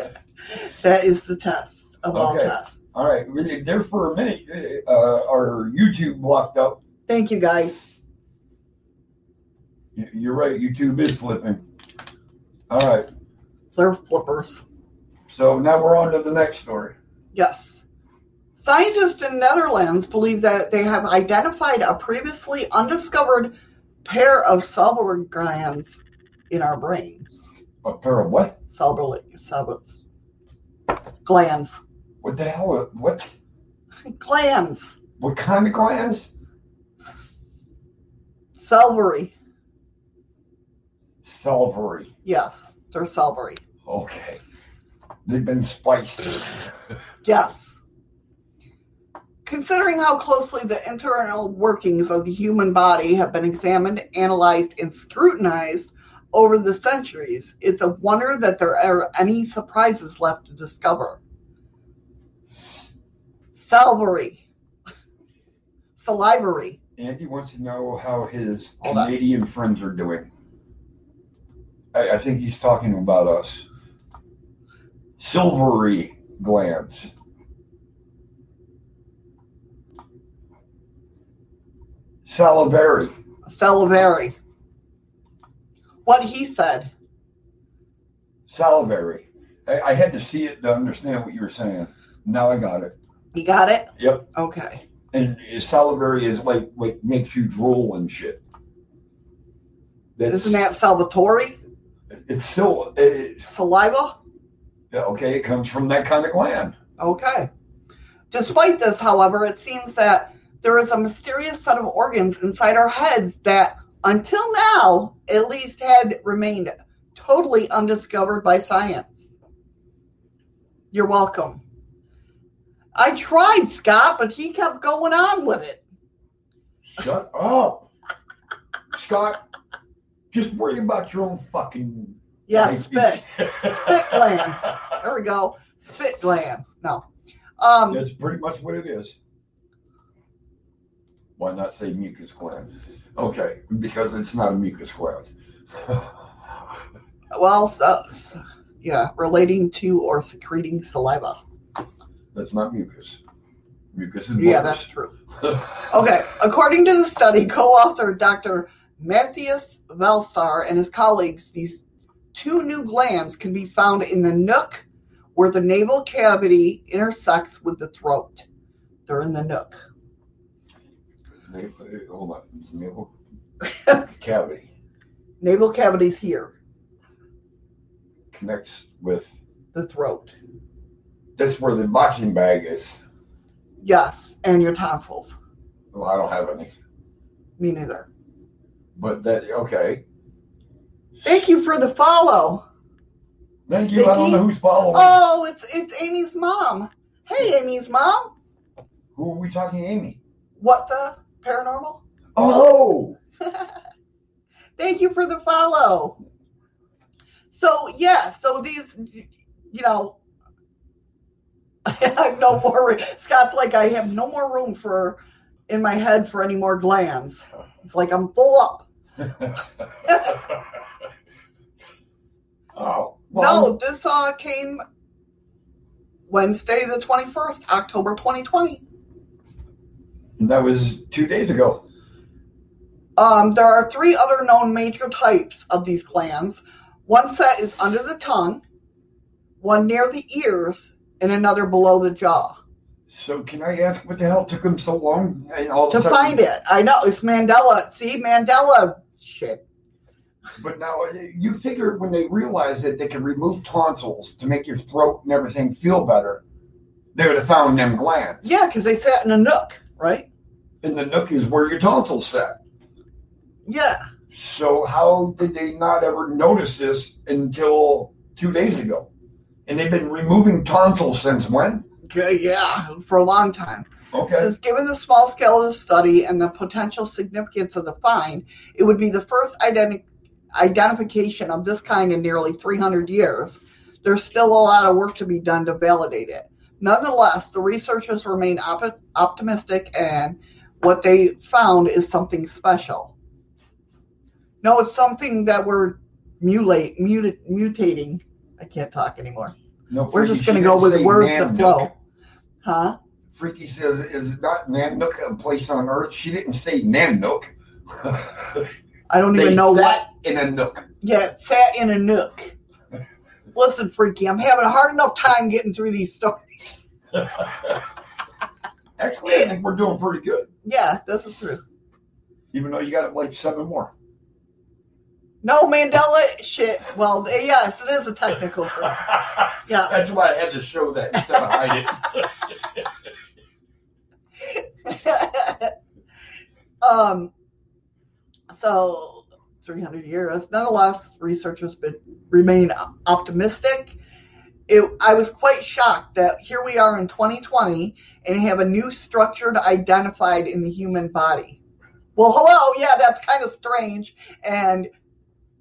is 1.02 1.24
the 1.24 1.34
test 1.34 1.96
of 2.04 2.14
all 2.14 2.36
tests. 2.36 2.84
All 2.94 3.10
right, 3.10 3.26
really, 3.26 3.62
there 3.62 3.82
for 3.84 4.12
a 4.12 4.14
minute, 4.14 4.42
uh, 4.86 5.24
our 5.30 5.72
YouTube 5.74 6.20
blocked 6.20 6.58
up. 6.58 6.82
Thank 7.08 7.30
you, 7.30 7.40
guys. 7.40 7.86
You're 10.12 10.34
right, 10.34 10.60
YouTube 10.60 11.00
is 11.00 11.16
flipping. 11.16 11.64
All 12.70 12.86
right, 12.86 13.08
They're 13.78 13.94
flippers. 13.94 14.60
so 15.34 15.58
now 15.58 15.82
we're 15.82 15.96
on 15.96 16.12
to 16.12 16.22
the 16.22 16.30
next 16.32 16.58
story. 16.58 16.96
Yes. 17.32 17.82
Scientists 18.56 19.22
in 19.22 19.40
Netherlands 19.40 20.06
believe 20.06 20.42
that 20.42 20.70
they 20.70 20.84
have 20.84 21.04
identified 21.06 21.80
a 21.80 21.94
previously 21.94 22.70
undiscovered 22.70 23.56
pair 24.04 24.44
of 24.44 24.64
salivary 24.64 25.24
glands 25.26 26.00
in 26.50 26.62
our 26.62 26.76
brains. 26.76 27.48
A 27.84 27.94
pair 27.94 28.20
of 28.20 28.30
what? 28.30 28.58
Salivary, 28.66 29.20
salivary 29.40 29.82
glands. 31.24 31.72
What 32.20 32.36
the 32.36 32.44
hell? 32.44 32.72
Uh, 32.72 32.84
what? 32.92 33.28
Glands. 34.18 34.96
What 35.18 35.36
kind 35.36 35.66
of 35.66 35.72
glands? 35.72 36.20
Salivary. 38.66 39.34
Salivary. 41.24 42.14
Yes, 42.24 42.72
they're 42.92 43.06
salivary. 43.06 43.56
Okay. 43.86 44.38
They've 45.26 45.44
been 45.44 45.62
spiced. 45.62 46.20
Yes. 47.24 47.52
Considering 49.44 49.98
how 49.98 50.18
closely 50.18 50.62
the 50.64 50.80
internal 50.88 51.52
workings 51.52 52.10
of 52.10 52.24
the 52.24 52.32
human 52.32 52.72
body 52.72 53.14
have 53.14 53.32
been 53.32 53.44
examined, 53.44 54.04
analyzed, 54.14 54.74
and 54.80 54.94
scrutinized 54.94 55.92
over 56.32 56.58
the 56.58 56.72
centuries, 56.72 57.54
it's 57.60 57.82
a 57.82 57.90
wonder 58.00 58.38
that 58.40 58.58
there 58.58 58.78
are 58.78 59.10
any 59.18 59.44
surprises 59.44 60.20
left 60.20 60.46
to 60.46 60.52
discover. 60.52 61.20
Salivary. 63.56 64.46
Salivary. 65.98 66.80
Andy 66.98 67.26
wants 67.26 67.52
to 67.52 67.62
know 67.62 67.96
how 67.96 68.26
his 68.26 68.70
Hold 68.80 68.98
on. 68.98 69.06
Canadian 69.06 69.46
friends 69.46 69.82
are 69.82 69.92
doing. 69.92 70.30
I, 71.94 72.10
I 72.10 72.18
think 72.18 72.40
he's 72.40 72.58
talking 72.58 72.94
about 72.94 73.26
us. 73.26 73.66
Silvery 75.18 76.18
glands. 76.42 77.12
Salivary. 82.32 83.10
Salivary. 83.46 84.34
What 86.04 86.22
he 86.22 86.46
said. 86.46 86.90
Salivary. 88.46 89.26
I, 89.68 89.80
I 89.82 89.94
had 89.94 90.14
to 90.14 90.22
see 90.22 90.44
it 90.44 90.62
to 90.62 90.72
understand 90.72 91.26
what 91.26 91.34
you 91.34 91.42
were 91.42 91.50
saying. 91.50 91.86
Now 92.24 92.50
I 92.50 92.56
got 92.56 92.82
it. 92.84 92.96
You 93.34 93.44
got 93.44 93.68
it? 93.68 93.88
Yep. 93.98 94.30
Okay. 94.38 94.88
And 95.12 95.36
salivary 95.60 96.24
is 96.24 96.42
like 96.42 96.70
what 96.74 97.04
makes 97.04 97.36
you 97.36 97.44
drool 97.44 97.96
and 97.96 98.10
shit. 98.10 98.42
That's, 100.16 100.34
Isn't 100.36 100.52
that 100.52 100.74
Salvatore? 100.74 101.58
It's 102.28 102.46
still 102.46 102.94
it, 102.96 103.42
Saliva? 103.46 104.16
okay. 104.94 105.36
It 105.36 105.42
comes 105.42 105.68
from 105.68 105.86
that 105.88 106.06
kind 106.06 106.24
of 106.24 106.32
gland. 106.32 106.76
Okay. 106.98 107.50
Despite 108.30 108.78
this, 108.78 108.98
however, 108.98 109.44
it 109.44 109.58
seems 109.58 109.94
that 109.96 110.31
there 110.62 110.78
is 110.78 110.90
a 110.90 110.98
mysterious 110.98 111.60
set 111.60 111.78
of 111.78 111.86
organs 111.86 112.42
inside 112.42 112.76
our 112.76 112.88
heads 112.88 113.34
that, 113.42 113.78
until 114.04 114.52
now, 114.52 115.16
at 115.28 115.48
least 115.48 115.80
had 115.80 116.20
remained 116.24 116.72
totally 117.14 117.68
undiscovered 117.70 118.42
by 118.42 118.58
science. 118.58 119.36
You're 120.90 121.06
welcome. 121.06 121.60
I 122.94 123.16
tried, 123.16 123.66
Scott, 123.68 124.18
but 124.18 124.30
he 124.30 124.52
kept 124.52 124.82
going 124.82 125.12
on 125.12 125.46
with 125.46 125.64
it. 125.64 125.84
Shut 127.00 127.30
up, 127.34 127.90
Scott. 128.98 129.48
Just 130.32 130.52
worry 130.54 130.78
about 130.78 131.12
your 131.12 131.24
own 131.24 131.40
fucking. 131.50 132.14
Yeah, 132.46 132.66
life. 132.66 132.84
spit. 132.84 133.22
Spit 133.36 134.10
glands. 134.10 134.60
There 135.02 135.14
we 135.14 135.22
go. 135.22 135.56
Spit 135.86 136.20
glands. 136.20 136.76
No. 136.82 137.06
Um, 137.58 137.94
That's 137.94 138.12
pretty 138.12 138.38
much 138.40 138.60
what 138.60 138.74
it 138.74 138.86
is. 138.86 139.16
Why 141.42 141.52
not 141.52 141.74
say 141.74 141.92
mucus 141.92 142.30
gland? 142.30 142.80
Okay, 143.18 143.62
because 143.80 144.14
it's 144.14 144.32
not 144.32 144.52
a 144.52 144.54
mucus 144.54 144.92
gland. 144.92 145.26
well, 147.40 147.66
so, 147.66 148.04
so- 148.12 148.40
yeah, 148.80 149.08
relating 149.16 149.68
to 149.72 150.00
or 150.02 150.22
secreting 150.22 150.84
saliva. 150.84 151.42
That's 152.32 152.54
not 152.54 152.72
mucus. 152.72 153.18
Mucus 153.92 154.28
is 154.28 154.36
Yeah, 154.36 154.62
that's 154.62 154.84
true. 154.84 155.18
Okay, 155.94 156.20
according 156.42 156.84
to 156.84 156.94
the 156.94 157.04
study, 157.04 157.44
co-author 157.44 158.14
Dr. 158.14 158.68
Matthias 159.00 159.80
Valstar 159.88 160.66
and 160.68 160.78
his 160.78 160.88
colleagues, 160.88 161.50
these 161.50 161.80
two 162.34 162.62
new 162.62 162.84
glands 162.84 163.34
can 163.34 163.52
be 163.52 163.66
found 163.66 164.04
in 164.04 164.22
the 164.22 164.32
nook 164.32 164.86
where 165.34 165.50
the 165.50 165.60
navel 165.60 166.02
cavity 166.02 166.84
intersects 166.92 167.62
with 167.62 167.80
the 167.80 167.88
throat. 167.88 168.44
They're 169.06 169.22
in 169.22 169.32
the 169.32 169.42
nook. 169.42 169.91
Hold 172.10 172.30
on. 172.32 172.42
Navel 172.72 173.10
cavity 174.20 174.70
Navel 175.40 175.70
cavity's 175.72 176.16
here, 176.16 176.60
connects 178.32 178.86
with. 179.00 179.26
the 179.74 179.86
throat. 179.86 180.30
That's 181.36 181.60
where 181.60 181.74
the 181.74 181.86
boxing 181.88 182.32
bag 182.34 182.64
is. 182.66 182.86
Yes, 183.82 184.36
and 184.44 184.62
your 184.62 184.72
tonsils. 184.74 185.34
Well, 185.92 186.08
I 186.08 186.16
don't 186.16 186.30
have 186.32 186.48
any, 186.48 186.70
Me 187.58 187.72
neither. 187.72 188.10
but 188.98 189.22
that 189.24 189.50
okay. 189.50 190.04
Thank 191.24 191.48
you 191.48 191.62
for 191.62 191.78
the 191.78 191.94
follow. 191.94 192.66
Thank 193.68 193.90
you. 193.90 194.04
I 194.06 194.14
don't 194.16 194.30
know 194.32 194.42
who's 194.44 194.58
following. 194.58 194.94
Oh, 194.96 195.44
it's 195.44 195.64
it's 195.74 196.00
Amy's 196.00 196.34
mom. 196.34 196.90
Hey, 197.24 197.58
Amy's 197.58 197.88
mom. 197.88 198.36
Who 199.14 199.32
are 199.32 199.36
we 199.36 199.50
talking, 199.50 199.84
Amy? 199.84 200.20
What 200.60 200.88
the 200.88 201.16
paranormal? 201.42 202.02
Oh, 202.36 203.18
Thank 204.78 205.00
you 205.00 205.12
for 205.12 205.26
the 205.26 205.40
follow. 205.40 206.24
So 207.50 207.88
yeah, 207.96 208.30
so 208.30 208.62
these, 208.62 208.94
you 209.72 209.82
know, 209.82 210.16
I 211.86 211.92
have 212.16 212.38
no 212.38 212.60
more. 212.60 212.98
Scott's 213.18 213.54
like 213.54 213.74
I 213.74 213.88
have 213.90 214.12
no 214.12 214.28
more 214.28 214.52
room 214.52 214.74
for 214.74 215.18
in 215.68 215.82
my 215.82 215.94
head 215.94 216.30
for 216.30 216.42
any 216.42 216.56
more 216.56 216.78
glands. 216.78 217.44
It's 217.84 217.94
like 217.94 218.12
I'm 218.12 218.32
full 218.32 218.60
up. 218.60 218.88
oh, 222.76 223.18
no, 223.30 223.78
this 223.80 224.04
uh 224.06 224.32
came 224.32 224.80
Wednesday 226.28 226.84
the 226.86 226.98
twenty 226.98 227.30
first, 227.30 227.70
October 227.70 228.14
twenty 228.16 228.42
twenty. 228.42 228.82
That 230.48 230.62
was 230.62 230.98
two 231.10 231.26
days 231.26 231.50
ago. 231.50 231.86
Um, 233.18 233.54
there 233.54 233.66
are 233.66 233.90
three 233.90 234.16
other 234.16 234.42
known 234.44 234.72
major 234.72 235.08
types 235.08 235.64
of 235.70 235.84
these 235.84 236.02
glands. 236.02 236.62
One 237.06 237.28
set 237.28 237.60
is 237.60 237.74
under 237.78 238.02
the 238.02 238.16
tongue, 238.18 238.62
one 239.60 239.86
near 239.86 240.10
the 240.10 240.24
ears, 240.44 240.94
and 241.20 241.30
another 241.30 241.66
below 241.66 242.02
the 242.02 242.10
jaw. 242.10 242.56
So 243.08 243.42
can 243.42 243.62
I 243.62 243.80
ask 243.80 244.00
what 244.08 244.18
the 244.18 244.24
hell 244.24 244.44
took 244.46 244.64
him 244.64 244.78
so 244.78 244.96
long? 244.96 245.50
And 245.54 245.68
all 245.68 245.90
To 245.90 246.00
sudden- 246.00 246.16
find 246.16 246.40
it, 246.40 246.60
I 246.70 246.80
know 246.82 247.02
it's 247.04 247.20
Mandela. 247.20 247.92
See, 247.92 248.22
Mandela 248.22 249.00
shit. 249.20 249.66
But 250.62 250.78
now 250.80 251.02
uh, 251.02 251.12
you 251.36 251.54
figure 251.58 251.98
when 251.98 252.10
they 252.10 252.26
realized 252.26 252.82
that 252.82 252.98
they 252.98 253.06
could 253.08 253.22
remove 253.22 253.62
tonsils 253.64 254.34
to 254.40 254.46
make 254.46 254.66
your 254.66 254.78
throat 254.78 255.20
and 255.24 255.32
everything 255.32 255.74
feel 255.74 256.04
better, 256.04 256.44
they 257.14 257.28
would 257.28 257.36
have 257.36 257.46
found 257.46 257.78
them 257.78 257.96
glands. 257.96 258.40
Yeah, 258.42 258.66
because 258.66 258.82
they 258.82 258.96
sat 258.96 259.24
in 259.24 259.30
a 259.30 259.36
nook, 259.36 259.78
right? 259.98 260.30
And 260.82 260.98
the 260.98 261.06
nook 261.06 261.30
is 261.32 261.44
where 261.44 261.68
your 261.68 261.78
tonsils 261.78 262.26
sat. 262.26 262.62
Yeah. 263.66 264.04
So 264.34 264.84
how 264.84 265.34
did 265.38 265.54
they 265.54 265.74
not 265.74 266.02
ever 266.02 266.34
notice 266.34 266.78
this 266.78 267.12
until 267.26 268.12
two 268.34 268.52
days 268.52 268.78
ago? 268.78 269.10
And 269.68 269.78
they've 269.78 269.90
been 269.90 270.10
removing 270.10 270.64
tonsils 270.64 271.22
since 271.22 271.48
when? 271.48 271.84
Yeah, 272.14 272.98
for 273.06 273.18
a 273.18 273.24
long 273.24 273.52
time. 273.52 273.84
Okay. 274.14 274.34
says, 274.34 274.58
given 274.58 274.86
the 274.86 274.94
small 274.94 275.28
scale 275.28 275.62
of 275.62 275.66
the 275.66 275.72
study 275.72 276.26
and 276.26 276.40
the 276.40 276.48
potential 276.48 277.06
significance 277.06 277.76
of 277.76 277.84
the 277.86 277.94
find, 277.94 278.44
it 278.74 278.82
would 278.82 278.98
be 278.98 279.08
the 279.08 279.24
first 279.24 279.58
identi- 279.60 280.02
identification 280.60 281.50
of 281.50 281.64
this 281.64 281.80
kind 281.80 282.12
in 282.12 282.20
nearly 282.20 282.52
300 282.52 283.08
years. 283.08 283.58
There's 284.04 284.24
still 284.24 284.48
a 284.48 284.62
lot 284.62 284.84
of 284.84 284.96
work 284.96 285.14
to 285.16 285.24
be 285.24 285.38
done 285.38 285.64
to 285.66 285.74
validate 285.74 286.28
it. 286.28 286.50
Nonetheless, 286.80 287.50
the 287.50 287.60
researchers 287.60 288.26
remain 288.26 288.58
op- 288.58 289.00
optimistic, 289.16 289.94
and 289.98 290.38
what 290.82 291.02
they 291.02 291.28
found 291.50 291.88
is 291.88 292.08
something 292.08 292.48
special. 292.48 293.16
No, 294.62 294.78
it's 294.80 294.92
something 294.92 295.44
that 295.46 295.64
we're 295.64 295.96
mulate, 296.42 296.98
muti- 296.98 297.38
mutating. 297.50 298.20
I 298.60 298.64
can't 298.64 298.92
talk 298.92 299.18
anymore. 299.18 299.56
No, 299.90 300.04
We're 300.04 300.26
just 300.26 300.44
going 300.44 300.56
to 300.56 300.62
go 300.62 300.80
with 300.80 301.02
words 301.02 301.30
that 301.30 301.56
flow. 301.56 301.92
Huh? 302.64 302.98
Freaky 303.34 303.66
says, 303.66 304.00
is 304.00 304.40
not 304.40 304.68
Nanook 304.68 305.14
a 305.28 305.34
place 305.34 305.68
on 305.68 305.88
Earth? 305.88 306.14
She 306.14 306.30
didn't 306.30 306.52
say 306.54 306.82
Nanook. 306.82 307.44
I 309.10 309.20
don't 309.20 309.32
they 309.36 309.42
even 309.42 309.56
know 309.56 309.72
what 309.72 310.08
in 310.24 310.38
a 310.38 310.50
nook. 310.50 310.84
Yeah, 311.00 311.26
it 311.26 311.40
sat 311.40 311.76
in 311.76 311.90
a 311.90 311.98
nook. 311.98 312.56
Listen, 313.54 313.90
Freaky, 313.90 314.28
I'm 314.28 314.38
having 314.38 314.64
a 314.64 314.70
hard 314.70 314.92
enough 314.92 315.16
time 315.16 315.48
getting 315.48 315.74
through 315.74 315.90
these 315.92 316.14
stories. 316.14 316.40
Actually, 318.98 319.34
I 319.36 319.48
think 319.48 319.64
we're 319.64 319.76
doing 319.76 319.98
pretty 319.98 320.24
good, 320.24 320.48
Yeah, 320.64 321.00
this 321.06 321.24
is 321.26 321.36
true. 321.38 321.64
even 322.52 322.70
though 322.70 322.78
you 322.80 322.90
got 322.90 323.14
like 323.14 323.34
seven 323.34 323.66
more. 323.66 323.94
No 325.42 325.62
Mandela 325.62 326.22
shit. 326.42 326.80
Well, 326.96 327.26
yes, 327.28 327.80
it 327.80 327.90
is 327.90 328.06
a 328.06 328.14
technical 328.14 328.68
term. 328.68 328.94
Yeah. 329.68 329.86
That's 329.90 330.10
why 330.10 330.30
I 330.30 330.34
had 330.34 330.52
to 330.52 330.62
show 330.62 330.92
that 330.92 331.14
instead 331.16 331.36
of 331.36 331.52
hide 331.52 331.86
it. 334.84 335.72
um, 336.88 337.32
so 338.52 339.24
300 339.64 340.04
years. 340.04 340.50
Nonetheless, 340.50 341.10
researchers 341.20 341.74
been, 341.76 341.94
remain 342.28 342.72
optimistic. 343.06 343.96
It, 344.68 344.90
I 345.00 345.14
was 345.14 345.30
quite 345.30 345.64
shocked 345.64 346.14
that 346.14 346.38
here 346.40 346.62
we 346.64 346.78
are 346.78 346.98
in 346.98 347.08
2020 347.08 347.94
and 348.26 348.40
have 348.40 348.60
a 348.60 348.64
new 348.64 348.90
structure 348.90 349.56
identified 349.58 350.46
in 350.46 350.62
the 350.62 350.70
human 350.70 351.08
body. 351.08 351.60
Well, 352.14 352.32
hello, 352.32 352.72
yeah, 352.78 352.94
that's 352.98 353.24
kind 353.24 353.42
of 353.42 353.52
strange, 353.52 354.14
and 354.44 354.88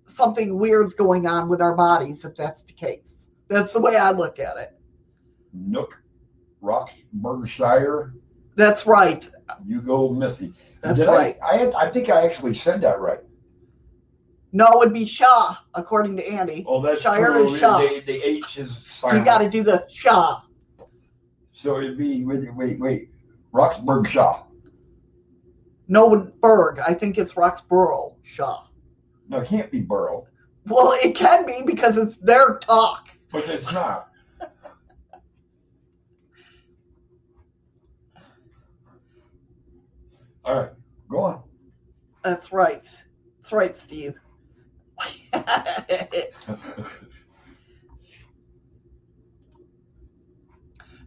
something 0.08 0.58
weird's 0.60 0.94
going 0.94 1.26
on 1.26 1.48
with 1.50 1.62
our 1.62 1.76
bodies 1.76 2.26
if 2.26 2.36
that's 2.36 2.64
the 2.64 2.74
case. 2.74 3.28
That's 3.48 3.74
the 3.74 3.80
way 3.80 3.96
I 3.96 4.12
look 4.12 4.38
at 4.40 4.58
it. 4.58 4.78
Nook, 5.54 5.98
Roxburghshire, 6.62 8.14
That's 8.56 8.86
right. 8.86 9.30
you 9.66 9.82
go, 9.82 10.10
Missy. 10.10 10.54
That's 10.82 11.00
Did 11.00 11.08
right. 11.08 11.38
I, 11.44 11.66
I, 11.66 11.88
I 11.88 11.92
think 11.92 12.10
I 12.10 12.26
actually 12.26 12.56
said 12.56 12.82
that 12.82 13.00
right. 13.00 13.20
No, 14.54 14.68
it 14.74 14.80
would 14.80 14.94
be 14.94 15.06
Shah, 15.06 15.56
according 15.74 16.18
to 16.18 16.28
Andy. 16.28 16.66
Oh, 16.68 16.82
that's 16.82 17.02
Shire 17.02 17.32
true. 17.34 17.54
is 17.54 17.60
Shah. 17.60 17.78
The, 17.80 18.02
the 18.02 18.22
H 18.28 18.58
is 18.58 18.72
silent. 18.94 19.20
You 19.20 19.26
got 19.26 19.38
to 19.40 19.50
do 19.50 19.64
the 19.64 19.86
Shah. 19.90 20.42
So 21.54 21.78
it'd 21.78 21.98
be 21.98 22.26
wait, 22.26 22.54
wait, 22.56 22.80
wait. 22.80 23.10
Roxburghshire. 23.54 24.44
No 25.88 26.32
Berg. 26.42 26.80
I 26.80 26.94
think 26.94 27.18
it's 27.18 27.34
Roxborough 27.34 28.16
Shah. 28.24 28.64
No, 29.30 29.40
it 29.40 29.48
can't 29.48 29.72
be 29.72 29.80
Borough, 29.80 30.28
Well, 30.66 30.94
it 31.02 31.16
can 31.16 31.46
be 31.46 31.62
because 31.66 31.98
it's 31.98 32.18
their 32.18 32.58
talk. 32.60 33.08
but 33.32 33.48
it's 33.48 33.72
not. 33.72 34.10
All 40.44 40.60
right, 40.60 40.72
go 41.10 41.20
on. 41.20 41.44
That's 42.24 42.52
right. 42.52 42.84
That's 43.40 43.52
right, 43.54 43.78
Steve. 43.78 44.16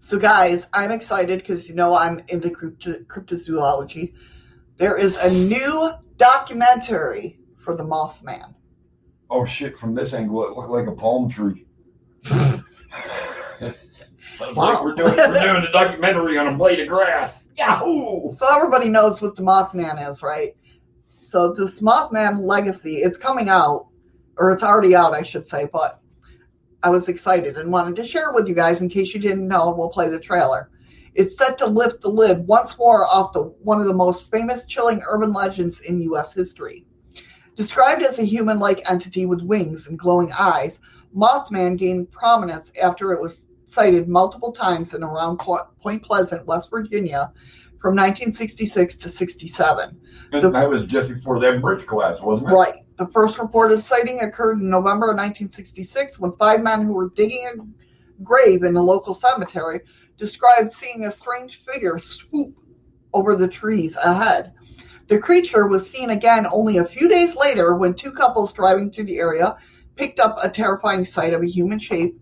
so, 0.01 0.19
guys, 0.19 0.67
I'm 0.73 0.91
excited 0.91 1.41
because 1.41 1.69
you 1.69 1.75
know 1.75 1.95
I'm 1.95 2.21
into 2.29 2.51
crypto- 2.51 3.01
cryptozoology. 3.05 4.13
There 4.77 4.99
is 4.99 5.17
a 5.17 5.31
new 5.31 5.91
documentary 6.17 7.39
for 7.59 7.75
the 7.75 7.85
Mothman. 7.85 8.55
Oh 9.31 9.45
shit! 9.47 9.79
From 9.79 9.95
this 9.95 10.13
angle, 10.13 10.45
it 10.47 10.57
looked 10.57 10.71
like 10.71 10.87
a 10.87 10.93
palm 10.93 11.31
tree. 11.31 11.67
Sounds 14.39 14.57
Wow. 14.57 14.75
like 14.75 14.85
we're 14.85 14.95
doing 14.95 15.15
we're 15.17 15.43
doing 15.43 15.65
a 15.69 15.73
documentary 15.73 16.39
on 16.39 16.49
a 16.49 16.57
blade 16.57 16.81
of 16.81 16.89
grass. 16.89 17.35
Yahoo! 17.57 18.37
So 18.39 18.47
everybody 18.55 18.89
knows 18.89 19.23
what 19.23 19.37
the 19.37 19.43
Mothman 19.43 20.11
is, 20.11 20.23
right? 20.23 20.57
So 21.35 21.53
this 21.53 21.81
Mothman 21.81 22.47
legacy 22.47 22.99
is 22.99 23.19
coming 23.19 23.49
out, 23.49 23.89
or 24.37 24.53
it's 24.53 24.63
already 24.63 24.95
out, 24.95 25.15
I 25.15 25.25
should 25.25 25.49
say, 25.49 25.69
but 25.73 26.01
I 26.85 26.91
was 26.91 27.09
excited 27.09 27.57
and 27.57 27.73
wanted 27.73 27.97
to 27.97 28.05
share 28.05 28.33
with 28.33 28.47
you 28.47 28.55
guys 28.55 28.81
in 28.81 28.89
case 28.89 29.13
you 29.13 29.19
didn't 29.19 29.49
know. 29.49 29.75
We'll 29.77 29.89
play 29.89 30.09
the 30.09 30.21
trailer. 30.21 30.71
It's 31.17 31.37
set 31.37 31.59
to 31.59 31.67
lift 31.67 32.03
the 32.03 32.09
lid 32.09 32.47
once 32.47 32.79
more 32.79 33.05
off 33.07 33.33
the 33.33 33.53
one 33.65 33.81
of 33.81 33.89
the 33.89 33.93
most 33.93 34.31
famous 34.31 34.65
chilling 34.67 35.03
urban 35.11 35.33
legends 35.33 35.81
in 35.81 36.01
U.S. 36.03 36.33
history. 36.33 36.87
Described 37.57 38.05
as 38.05 38.21
a 38.21 38.25
human-like 38.25 38.89
entity 38.89 39.27
with 39.27 39.43
wings 39.43 39.89
and 39.89 39.99
glowing 39.99 40.31
eyes, 40.39 40.79
Mothman 41.17 41.77
gained 41.77 42.13
prominence 42.13 42.71
after 42.81 43.13
it 43.13 43.21
was 43.21 43.49
sighted 43.67 44.09
multiple 44.09 44.53
times 44.53 44.95
in 44.95 45.03
around 45.03 45.39
Point 45.39 46.05
Pleasant, 46.05 46.47
West 46.47 46.71
Virginia, 46.71 47.33
from 47.85 47.97
1966 47.97 48.97
to 48.97 49.11
67. 49.11 50.01
The- 50.33 50.51
that 50.51 50.71
was 50.71 50.87
just 50.87 51.11
before 51.11 51.39
that 51.41 51.61
bridge 51.61 51.87
collapse, 51.87 52.19
wasn't 52.23 52.51
it? 52.51 52.55
Right. 52.55 52.77
The 52.97 53.09
first 53.09 53.39
reported 53.39 53.85
sighting 53.85 54.21
occurred 54.23 54.59
in 54.63 54.71
November 54.71 55.11
of 55.11 55.19
1966 55.19 56.19
when 56.19 56.33
five 56.39 56.63
men 56.63 56.87
who 56.87 56.95
were 56.95 57.11
digging 57.11 57.47
a 57.47 58.23
grave 58.23 58.63
in 58.63 58.75
a 58.75 58.83
local 58.83 59.13
cemetery 59.13 59.81
described 60.17 60.73
seeing 60.73 61.05
a 61.05 61.13
strange 61.13 61.63
figure 61.67 61.99
swoop 61.99 62.55
over 63.13 63.37
the 63.37 63.49
trees 63.49 63.99
ahead. 64.03 64.55
The 65.09 65.19
creature 65.19 65.67
was 65.67 65.87
seen 65.87 66.09
again 66.09 66.47
only 66.51 66.79
a 66.79 66.87
few 66.87 67.07
days 67.07 67.37
later 67.37 67.77
when 67.77 67.93
two 67.93 68.13
couples 68.13 68.55
driving 68.55 68.91
through 68.91 69.05
the 69.05 69.19
area 69.19 69.59
picked 69.97 70.21
up 70.21 70.39
a 70.43 70.49
terrifying 70.49 71.05
sight 71.05 71.35
of 71.35 71.43
a 71.43 71.51
human 71.51 71.79
shape, 71.79 72.19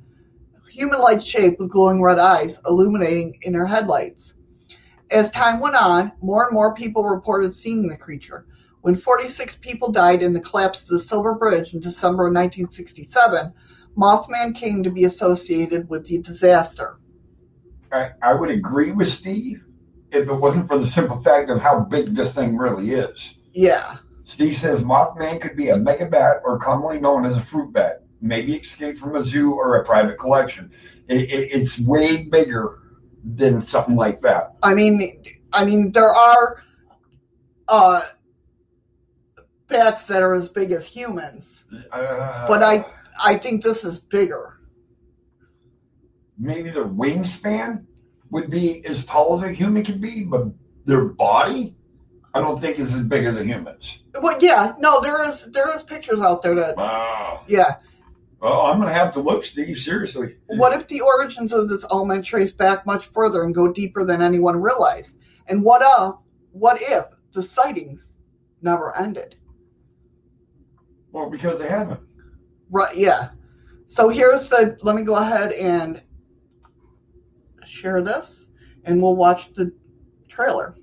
human-like 0.69 1.25
shape 1.25 1.61
with 1.61 1.71
glowing 1.71 2.03
red 2.03 2.19
eyes 2.19 2.59
illuminating 2.67 3.39
in 3.43 3.53
their 3.53 3.67
headlights. 3.67 4.35
As 5.13 5.31
time 5.31 5.61
went 5.61 5.77
on, 5.77 6.13
more 6.23 6.47
and 6.47 6.55
more 6.55 6.75
people 6.75 7.05
reported 7.05 7.55
seeing 7.55 7.87
the 7.87 7.97
creature. 7.97 8.47
When 8.81 8.97
46 8.97 9.57
people 9.57 9.93
died 9.93 10.23
in 10.23 10.33
the 10.33 10.41
collapse 10.41 10.81
of 10.81 10.89
the 10.89 11.01
Silver 11.01 11.35
Bridge 11.35 11.75
in 11.75 11.81
December 11.81 12.27
of 12.27 12.35
1967, 12.35 13.53
Mothman 13.97 14.55
came 14.55 14.83
to 14.83 14.91
be 14.91 15.05
associated 15.05 15.89
with 15.89 16.07
the 16.07 16.23
disaster. 16.23 16.99
I, 17.93 18.13
I 18.23 18.33
would 18.33 18.51
agree 18.51 18.91
with 18.93 19.09
Steve 19.09 19.63
if 20.11 20.27
it 20.27 20.35
wasn't 20.35 20.67
for 20.67 20.79
the 20.79 20.87
simple 20.87 21.23
fact 21.23 21.51
of 21.51 21.61
how 21.61 21.81
big 21.81 22.15
this 22.15 22.33
thing 22.33 22.57
really 22.57 22.93
is. 22.93 23.35
Yeah, 23.53 23.99
Steve 24.25 24.57
says 24.57 24.83
Mothman 24.83 25.41
could 25.41 25.57
be 25.57 25.69
a 25.69 25.77
mega 25.77 26.07
bat 26.07 26.41
or 26.45 26.59
commonly 26.59 26.99
known 26.99 27.27
as 27.27 27.37
a 27.37 27.43
fruit 27.43 27.73
bat, 27.73 28.03
maybe 28.21 28.57
escaped 28.57 28.99
from 28.99 29.17
a 29.17 29.25
zoo 29.25 29.53
or 29.53 29.77
a 29.77 29.85
private 29.85 30.19
collection. 30.19 30.71
It, 31.09 31.31
it, 31.31 31.53
it's 31.53 31.79
way 31.79 32.25
bigger 32.25 32.82
than 33.25 33.63
something 33.63 33.97
like 33.97 34.21
that. 34.21 34.55
I 34.63 34.75
mean, 34.75 35.23
I 35.53 35.65
mean 35.65 35.93
there 35.93 36.11
are 36.11 36.63
uh, 37.69 38.03
bats 39.69 40.07
that 40.07 40.23
are 40.23 40.35
as 40.35 40.49
big 40.49 40.73
as 40.73 40.85
humans. 40.87 41.65
Uh, 41.91 42.47
But 42.49 42.63
I- 42.63 42.87
I 43.25 43.37
think 43.37 43.63
this 43.63 43.85
is 43.85 43.99
bigger. 43.99 44.59
maybe 46.39 46.71
their 46.71 46.87
wingspan 46.87 47.85
would 48.31 48.51
be 48.51 48.85
as 48.87 49.05
tall 49.05 49.37
as 49.37 49.43
a 49.45 49.53
human 49.53 49.85
could 49.85 50.01
be, 50.01 50.25
but 50.25 50.47
their 50.87 51.05
body, 51.05 51.77
I 52.35 52.41
don't 52.41 52.61
think 52.61 52.79
is 52.81 52.93
as 52.95 53.03
big 53.03 53.27
as 53.27 53.37
a 53.37 53.45
human's. 53.45 53.99
Well, 54.21 54.39
yeah, 54.41 54.73
no, 54.79 55.01
there 55.01 55.23
is 55.29 55.51
there 55.53 55.73
is 55.77 55.83
pictures 55.85 56.21
out 56.21 56.43
there 56.43 56.55
that 56.57 56.77
Wow. 56.77 57.43
yeah. 57.47 57.77
Well, 58.43 58.63
I'm 58.63 58.81
gonna 58.81 58.93
have 58.93 59.13
to 59.15 59.21
look, 59.21 59.45
Steve. 59.45 59.79
Seriously. 59.79 60.35
What 60.47 60.73
if 60.73 60.89
the 60.89 61.01
origins 61.01 61.53
of 61.53 61.69
this 61.69 61.85
element 61.93 62.25
trace 62.25 62.51
back 62.51 62.85
much 62.85 63.07
further 63.15 63.45
and 63.45 63.55
go 63.55 63.73
deeper 63.73 64.05
than 64.05 64.21
anyone 64.21 64.61
realized? 64.61 65.17
And 65.47 65.63
what 65.63 65.81
uh, 65.81 66.15
what 66.51 66.83
if 66.83 67.05
the 67.35 67.43
sightings 67.43 68.15
never 68.61 68.97
ended? 68.97 69.37
Well, 71.13 71.31
because 71.31 71.61
they 71.61 71.69
haven't. 71.69 72.01
Right, 72.69 72.97
yeah. 72.97 73.31
So 73.87 74.09
here's 74.09 74.49
the 74.49 74.77
let 74.83 74.97
me 74.97 75.03
go 75.03 75.15
ahead 75.15 75.53
and 75.53 76.03
share 77.65 78.03
this 78.03 78.49
and 78.87 79.01
we'll 79.01 79.15
watch 79.15 79.53
the 79.55 79.73
trailer. 80.29 80.75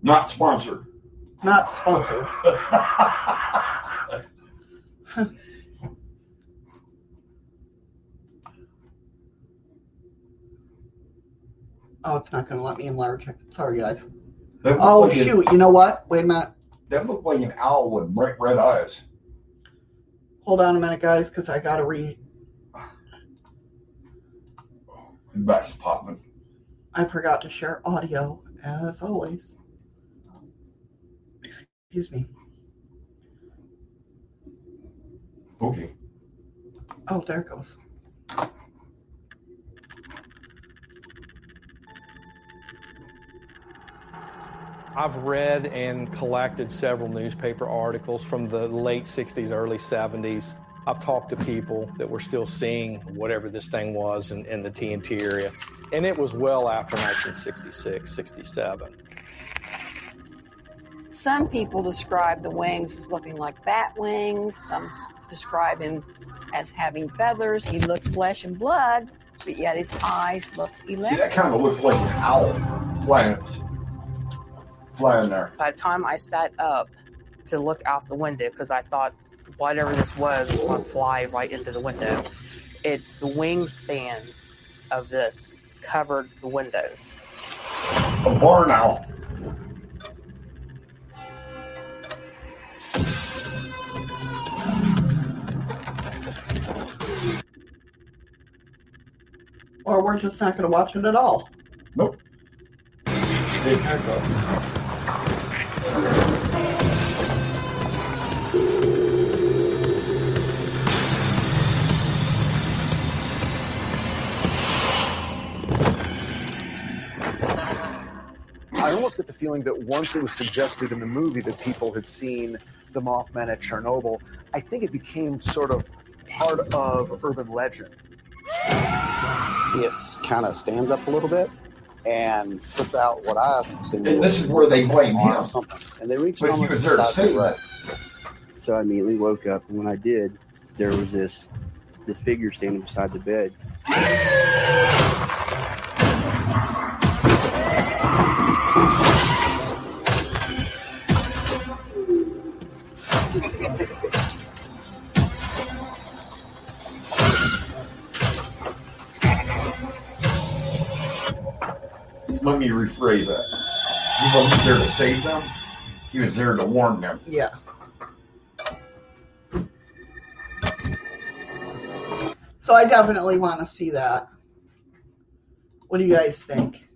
Not 0.00 0.30
sponsored. 0.30 0.86
Not 1.42 1.68
sponsored. 1.72 2.28
Oh, 12.04 12.16
it's 12.16 12.32
not 12.32 12.48
gonna 12.48 12.62
let 12.62 12.78
me 12.78 12.86
enlarge 12.86 13.28
it. 13.28 13.36
Sorry 13.50 13.78
guys. 13.78 14.02
That 14.64 14.78
Oh 14.80 15.08
shoot, 15.08 15.50
you 15.52 15.56
know 15.58 15.68
what? 15.68 16.08
Wait 16.10 16.24
a 16.24 16.26
minute. 16.26 16.50
that 16.88 17.06
looked 17.06 17.24
like 17.24 17.40
an 17.40 17.54
owl 17.56 17.90
with 17.90 18.12
bright 18.12 18.34
red 18.40 18.58
eyes. 18.58 19.00
Hold 20.44 20.60
on 20.60 20.74
a 20.74 20.80
minute, 20.80 21.00
guys, 21.00 21.28
because 21.28 21.48
I 21.48 21.60
gotta 21.60 21.84
read 21.84 22.18
That's 25.34 25.72
popping. 25.76 26.20
I 26.94 27.04
forgot 27.04 27.40
to 27.42 27.48
share 27.48 27.80
audio 27.84 28.42
as 28.64 29.00
always. 29.00 29.54
Excuse 31.44 32.10
me. 32.10 32.26
Okay. 35.62 35.92
Oh, 37.08 37.22
there 37.26 37.40
it 37.40 37.48
goes. 37.48 37.76
I've 44.94 45.16
read 45.18 45.66
and 45.66 46.12
collected 46.12 46.70
several 46.70 47.08
newspaper 47.08 47.66
articles 47.66 48.22
from 48.22 48.48
the 48.48 48.68
late 48.68 49.04
60s, 49.04 49.50
early 49.50 49.78
70s 49.78 50.54
I've 50.86 51.00
talked 51.00 51.30
to 51.30 51.36
people 51.36 51.88
that 51.96 52.10
were 52.10 52.18
still 52.18 52.46
seeing 52.46 52.96
whatever 53.14 53.48
this 53.48 53.68
thing 53.68 53.94
was 53.94 54.32
in, 54.32 54.44
in 54.46 54.62
the 54.62 54.70
TNT 54.70 55.22
area, 55.22 55.52
and 55.92 56.04
it 56.04 56.18
was 56.18 56.32
well 56.32 56.68
after 56.68 56.96
1966, 56.96 58.12
67. 58.12 58.96
Some 61.10 61.46
people 61.46 61.82
describe 61.82 62.42
the 62.42 62.50
wings 62.50 62.96
as 62.96 63.06
looking 63.08 63.36
like 63.36 63.64
bat 63.64 63.94
wings. 63.96 64.56
Some 64.56 64.90
describe 65.32 65.80
him 65.80 66.04
as 66.52 66.70
having 66.70 67.08
feathers. 67.08 67.66
He 67.66 67.78
looked 67.78 68.08
flesh 68.08 68.44
and 68.44 68.58
blood, 68.58 69.10
but 69.44 69.56
yet 69.56 69.76
his 69.76 69.90
eyes 70.04 70.50
looked 70.56 70.74
See, 70.86 70.94
electric. 70.94 71.20
that 71.20 71.32
kind 71.32 71.54
of 71.54 71.60
looked 71.60 71.82
like 71.82 71.96
an 71.96 72.12
owl 72.18 72.52
flying, 73.04 73.36
flying 74.96 75.30
there. 75.30 75.52
By 75.56 75.70
the 75.70 75.78
time 75.78 76.04
I 76.04 76.18
sat 76.18 76.52
up 76.58 76.88
to 77.46 77.58
look 77.58 77.80
out 77.86 78.06
the 78.08 78.14
window, 78.14 78.50
because 78.50 78.70
I 78.70 78.82
thought 78.82 79.14
whatever 79.56 79.92
this 79.92 80.14
was 80.16 80.50
was 80.50 80.60
going 80.60 80.84
to 80.84 80.88
fly 80.90 81.24
right 81.26 81.50
into 81.50 81.72
the 81.72 81.80
window, 81.80 82.24
it 82.84 83.00
the 83.18 83.26
wingspan 83.26 84.20
of 84.90 85.08
this 85.08 85.58
covered 85.80 86.28
the 86.40 86.48
windows. 86.48 87.08
A 88.26 88.38
barn 88.38 88.70
owl. 88.70 89.06
Or 99.84 100.02
we're 100.04 100.18
just 100.18 100.40
not 100.40 100.56
going 100.56 100.62
to 100.62 100.68
watch 100.68 100.94
it 100.96 101.04
at 101.04 101.16
all. 101.16 101.48
Nope. 101.96 102.16
Big 103.04 103.78
echo. 103.84 104.22
I 118.74 118.90
almost 118.90 119.16
get 119.16 119.26
the 119.26 119.32
feeling 119.32 119.62
that 119.64 119.82
once 119.82 120.16
it 120.16 120.22
was 120.22 120.32
suggested 120.32 120.92
in 120.92 121.00
the 121.00 121.06
movie 121.06 121.40
that 121.42 121.60
people 121.60 121.92
had 121.92 122.06
seen 122.06 122.58
the 122.92 123.00
Mothman 123.00 123.48
at 123.50 123.60
Chernobyl, 123.60 124.20
I 124.52 124.60
think 124.60 124.82
it 124.82 124.92
became 124.92 125.40
sort 125.40 125.70
of 125.70 125.86
part 126.28 126.60
of 126.74 127.24
urban 127.24 127.48
legend. 127.48 127.94
It's 129.74 130.16
kind 130.18 130.44
of 130.46 130.56
stands 130.56 130.90
up 130.90 131.06
a 131.06 131.10
little 131.10 131.28
bit 131.28 131.50
and 132.04 132.60
puts 132.74 132.94
out 132.94 133.24
what 133.24 133.36
I've 133.36 133.86
seen. 133.86 134.06
And 134.06 134.22
this 134.22 134.40
is 134.40 134.46
where 134.46 134.66
they 134.68 134.84
blame 134.84 135.16
or 135.16 135.38
him. 135.38 135.46
Something. 135.46 135.78
And 136.00 136.10
they 136.10 136.16
reach 136.18 136.40
But 136.40 136.46
he 136.46 136.52
almost 136.52 136.70
was 136.72 136.82
there 136.82 136.96
beside 136.96 137.08
the 137.08 137.12
save 137.12 137.36
road. 137.36 137.56
that. 137.86 137.98
So 138.60 138.74
I 138.74 138.80
immediately 138.82 139.16
woke 139.16 139.46
up, 139.46 139.68
and 139.68 139.78
when 139.78 139.86
I 139.86 139.96
did, 139.96 140.36
there 140.76 140.90
was 140.90 141.10
this 141.12 141.46
this 142.06 142.22
figure 142.22 142.50
standing 142.52 142.80
beside 142.82 143.12
the 143.12 143.18
bed. 143.20 143.52
Let 162.42 162.58
me 162.58 162.70
rephrase 162.70 163.28
that. 163.28 163.44
He 164.20 164.36
wasn't 164.36 164.64
there 164.64 164.78
to 164.78 164.90
save 164.90 165.22
them. 165.22 165.48
He 166.10 166.18
was 166.18 166.34
there 166.34 166.56
to 166.56 166.66
warn 166.66 167.00
them. 167.00 167.20
Yeah. 167.28 167.50
So 172.60 172.74
I 172.74 172.84
definitely 172.84 173.38
want 173.38 173.60
to 173.60 173.66
see 173.66 173.90
that. 173.90 174.26
What 175.86 175.98
do 175.98 176.04
you 176.04 176.14
guys 176.14 176.42
think? 176.42 176.88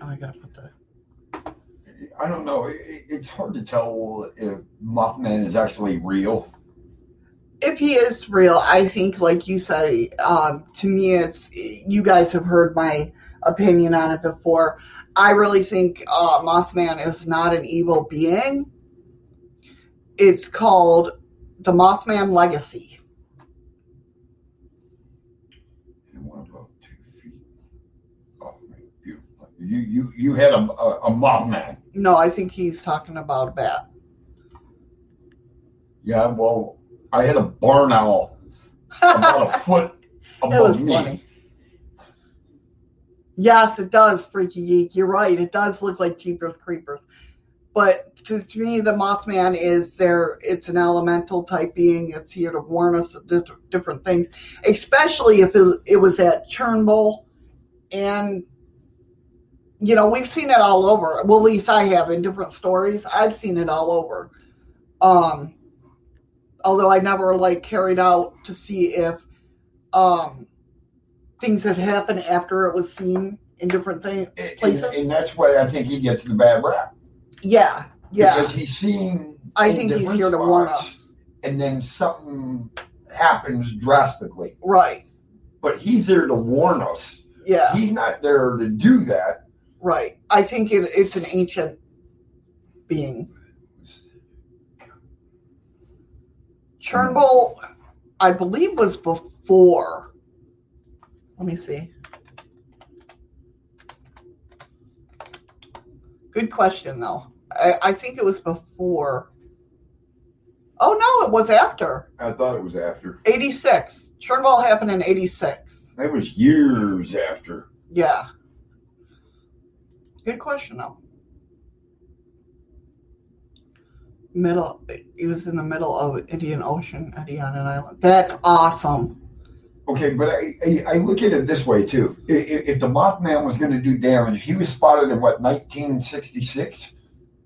Oh, 0.00 0.06
I 0.06 0.14
gotta 0.16 0.38
put 0.38 0.54
the. 0.54 0.70
I 2.20 2.28
don't 2.28 2.44
know. 2.44 2.66
It, 2.66 3.06
it's 3.08 3.28
hard 3.28 3.54
to 3.54 3.62
tell 3.62 4.30
if 4.36 4.60
Mothman 4.84 5.44
is 5.44 5.56
actually 5.56 5.96
real. 5.96 6.52
If 7.62 7.78
he 7.78 7.94
is 7.94 8.28
real, 8.28 8.60
I 8.62 8.86
think, 8.86 9.18
like 9.20 9.48
you 9.48 9.58
said, 9.58 10.08
um, 10.18 10.64
to 10.74 10.86
me, 10.86 11.14
it's 11.14 11.48
you 11.52 12.02
guys 12.02 12.30
have 12.32 12.44
heard 12.44 12.74
my 12.74 13.12
opinion 13.44 13.94
on 13.94 14.10
it 14.10 14.22
before. 14.22 14.78
I 15.16 15.30
really 15.30 15.64
think 15.64 16.04
uh, 16.06 16.40
Mothman 16.40 17.04
is 17.04 17.26
not 17.26 17.54
an 17.54 17.64
evil 17.64 18.06
being. 18.10 18.70
It's 20.18 20.48
called 20.48 21.12
the 21.60 21.72
Mothman 21.72 22.32
Legacy. 22.32 23.00
And 26.14 26.26
one 26.26 26.40
about 26.40 26.68
two 26.82 27.20
feet. 27.22 27.40
Oh. 28.42 28.56
You 29.58 29.78
you 29.78 30.12
you 30.16 30.34
had 30.34 30.52
a, 30.52 30.58
a, 30.58 31.00
a 31.00 31.10
Mothman. 31.10 31.78
No, 31.94 32.16
I 32.16 32.28
think 32.28 32.52
he's 32.52 32.82
talking 32.82 33.16
about 33.16 33.48
a 33.48 33.52
bat. 33.52 33.88
Yeah. 36.04 36.26
Well, 36.26 36.75
I 37.12 37.24
had 37.24 37.36
a 37.36 37.42
barn 37.42 37.92
owl 37.92 38.36
about 39.02 39.54
a 39.54 39.58
foot 39.64 39.94
above 40.42 40.82
me. 40.82 40.92
funny. 40.92 41.24
Yes, 43.36 43.78
it 43.78 43.90
does, 43.90 44.24
Freaky 44.26 44.66
Geek. 44.66 44.96
You're 44.96 45.06
right. 45.06 45.38
It 45.38 45.52
does 45.52 45.82
look 45.82 46.00
like 46.00 46.18
Jeepers 46.18 46.54
Creepers. 46.56 47.00
But 47.74 48.16
to, 48.24 48.42
to 48.42 48.58
me, 48.58 48.80
the 48.80 48.92
Mothman 48.92 49.54
is 49.54 49.96
there. 49.96 50.38
It's 50.40 50.70
an 50.70 50.78
elemental 50.78 51.44
type 51.44 51.74
being. 51.74 52.12
It's 52.12 52.30
here 52.30 52.50
to 52.50 52.60
warn 52.60 52.96
us 52.96 53.14
of 53.14 53.26
di- 53.26 53.42
different 53.68 54.02
things, 54.02 54.28
especially 54.64 55.42
if 55.42 55.54
it, 55.54 55.76
it 55.84 55.98
was 55.98 56.18
at 56.18 56.48
Chernbol. 56.48 57.26
And, 57.92 58.42
you 59.80 59.94
know, 59.94 60.08
we've 60.08 60.28
seen 60.28 60.48
it 60.48 60.56
all 60.56 60.86
over. 60.86 61.22
Well, 61.26 61.40
at 61.40 61.44
least 61.44 61.68
I 61.68 61.84
have 61.84 62.10
in 62.10 62.22
different 62.22 62.54
stories. 62.54 63.04
I've 63.04 63.34
seen 63.34 63.58
it 63.58 63.68
all 63.68 63.90
over. 63.90 64.30
Um, 65.02 65.55
although 66.66 66.92
I 66.92 66.98
never, 66.98 67.34
like, 67.36 67.62
carried 67.62 67.98
out 67.98 68.34
to 68.44 68.52
see 68.52 68.96
if 68.96 69.20
um, 69.92 70.46
things 71.40 71.62
that 71.62 71.78
happened 71.78 72.20
after 72.20 72.66
it 72.66 72.74
was 72.74 72.92
seen 72.92 73.38
in 73.58 73.68
different 73.68 74.02
things. 74.02 74.28
And, 74.36 74.56
Places? 74.58 74.96
and 74.96 75.10
that's 75.10 75.36
why 75.36 75.56
I 75.56 75.66
think 75.68 75.86
he 75.86 76.00
gets 76.00 76.24
the 76.24 76.34
bad 76.34 76.62
rap. 76.62 76.94
Yeah, 77.40 77.84
yeah. 78.10 78.40
Because 78.40 78.54
he's 78.54 78.76
seen. 78.76 79.38
I 79.54 79.72
think 79.72 79.92
he's 79.92 80.10
here 80.10 80.30
to 80.30 80.38
warn 80.38 80.68
us. 80.68 81.12
And 81.44 81.60
then 81.60 81.80
something 81.80 82.68
happens 83.14 83.72
drastically. 83.74 84.56
Right. 84.60 85.06
But 85.62 85.78
he's 85.78 86.06
there 86.06 86.26
to 86.26 86.34
warn 86.34 86.82
us. 86.82 87.22
Yeah. 87.46 87.72
He's 87.74 87.92
not 87.92 88.20
there 88.20 88.56
to 88.56 88.68
do 88.68 89.04
that. 89.06 89.44
Right. 89.80 90.18
I 90.28 90.42
think 90.42 90.72
it, 90.72 90.90
it's 90.94 91.16
an 91.16 91.26
ancient 91.26 91.78
being. 92.88 93.32
Chernbol, 96.86 97.58
I 98.20 98.30
believe, 98.30 98.78
was 98.78 98.96
before. 98.96 100.12
Let 101.36 101.46
me 101.46 101.56
see. 101.56 101.92
Good 106.30 106.50
question, 106.50 107.00
though. 107.00 107.32
I, 107.52 107.74
I 107.82 107.92
think 107.92 108.18
it 108.18 108.24
was 108.24 108.40
before. 108.40 109.32
Oh, 110.78 110.92
no, 110.92 111.26
it 111.26 111.32
was 111.32 111.50
after. 111.50 112.12
I 112.20 112.32
thought 112.32 112.54
it 112.54 112.62
was 112.62 112.76
after. 112.76 113.20
86. 113.24 114.14
Turnbull 114.20 114.60
happened 114.60 114.90
in 114.90 115.02
86. 115.02 115.94
That 115.96 116.12
was 116.12 116.34
years 116.34 117.14
after. 117.14 117.68
Yeah. 117.90 118.26
Good 120.24 120.38
question, 120.38 120.76
though. 120.76 120.98
Middle, 124.36 124.82
he 125.16 125.26
was 125.26 125.46
in 125.46 125.56
the 125.56 125.62
middle 125.62 125.98
of 125.98 126.28
Indian 126.28 126.62
Ocean 126.62 127.12
at 127.16 127.28
Indian 127.28 127.44
Island. 127.56 127.98
That's 128.00 128.34
awesome. 128.44 129.22
Okay, 129.88 130.10
but 130.10 130.28
I, 130.28 130.54
I, 130.64 130.84
I 130.88 130.92
look 130.98 131.22
at 131.22 131.32
it 131.32 131.46
this 131.46 131.64
way 131.66 131.86
too. 131.86 132.16
I- 132.28 132.32
i- 132.32 132.64
If 132.72 132.80
the 132.80 132.88
Mothman 132.88 133.44
was 133.44 133.56
going 133.56 133.70
to 133.70 133.80
do 133.80 133.96
damage, 133.98 134.42
he 134.42 134.54
was 134.54 134.68
spotted 134.68 135.10
in 135.10 135.20
what 135.20 135.40
1966 135.40 136.90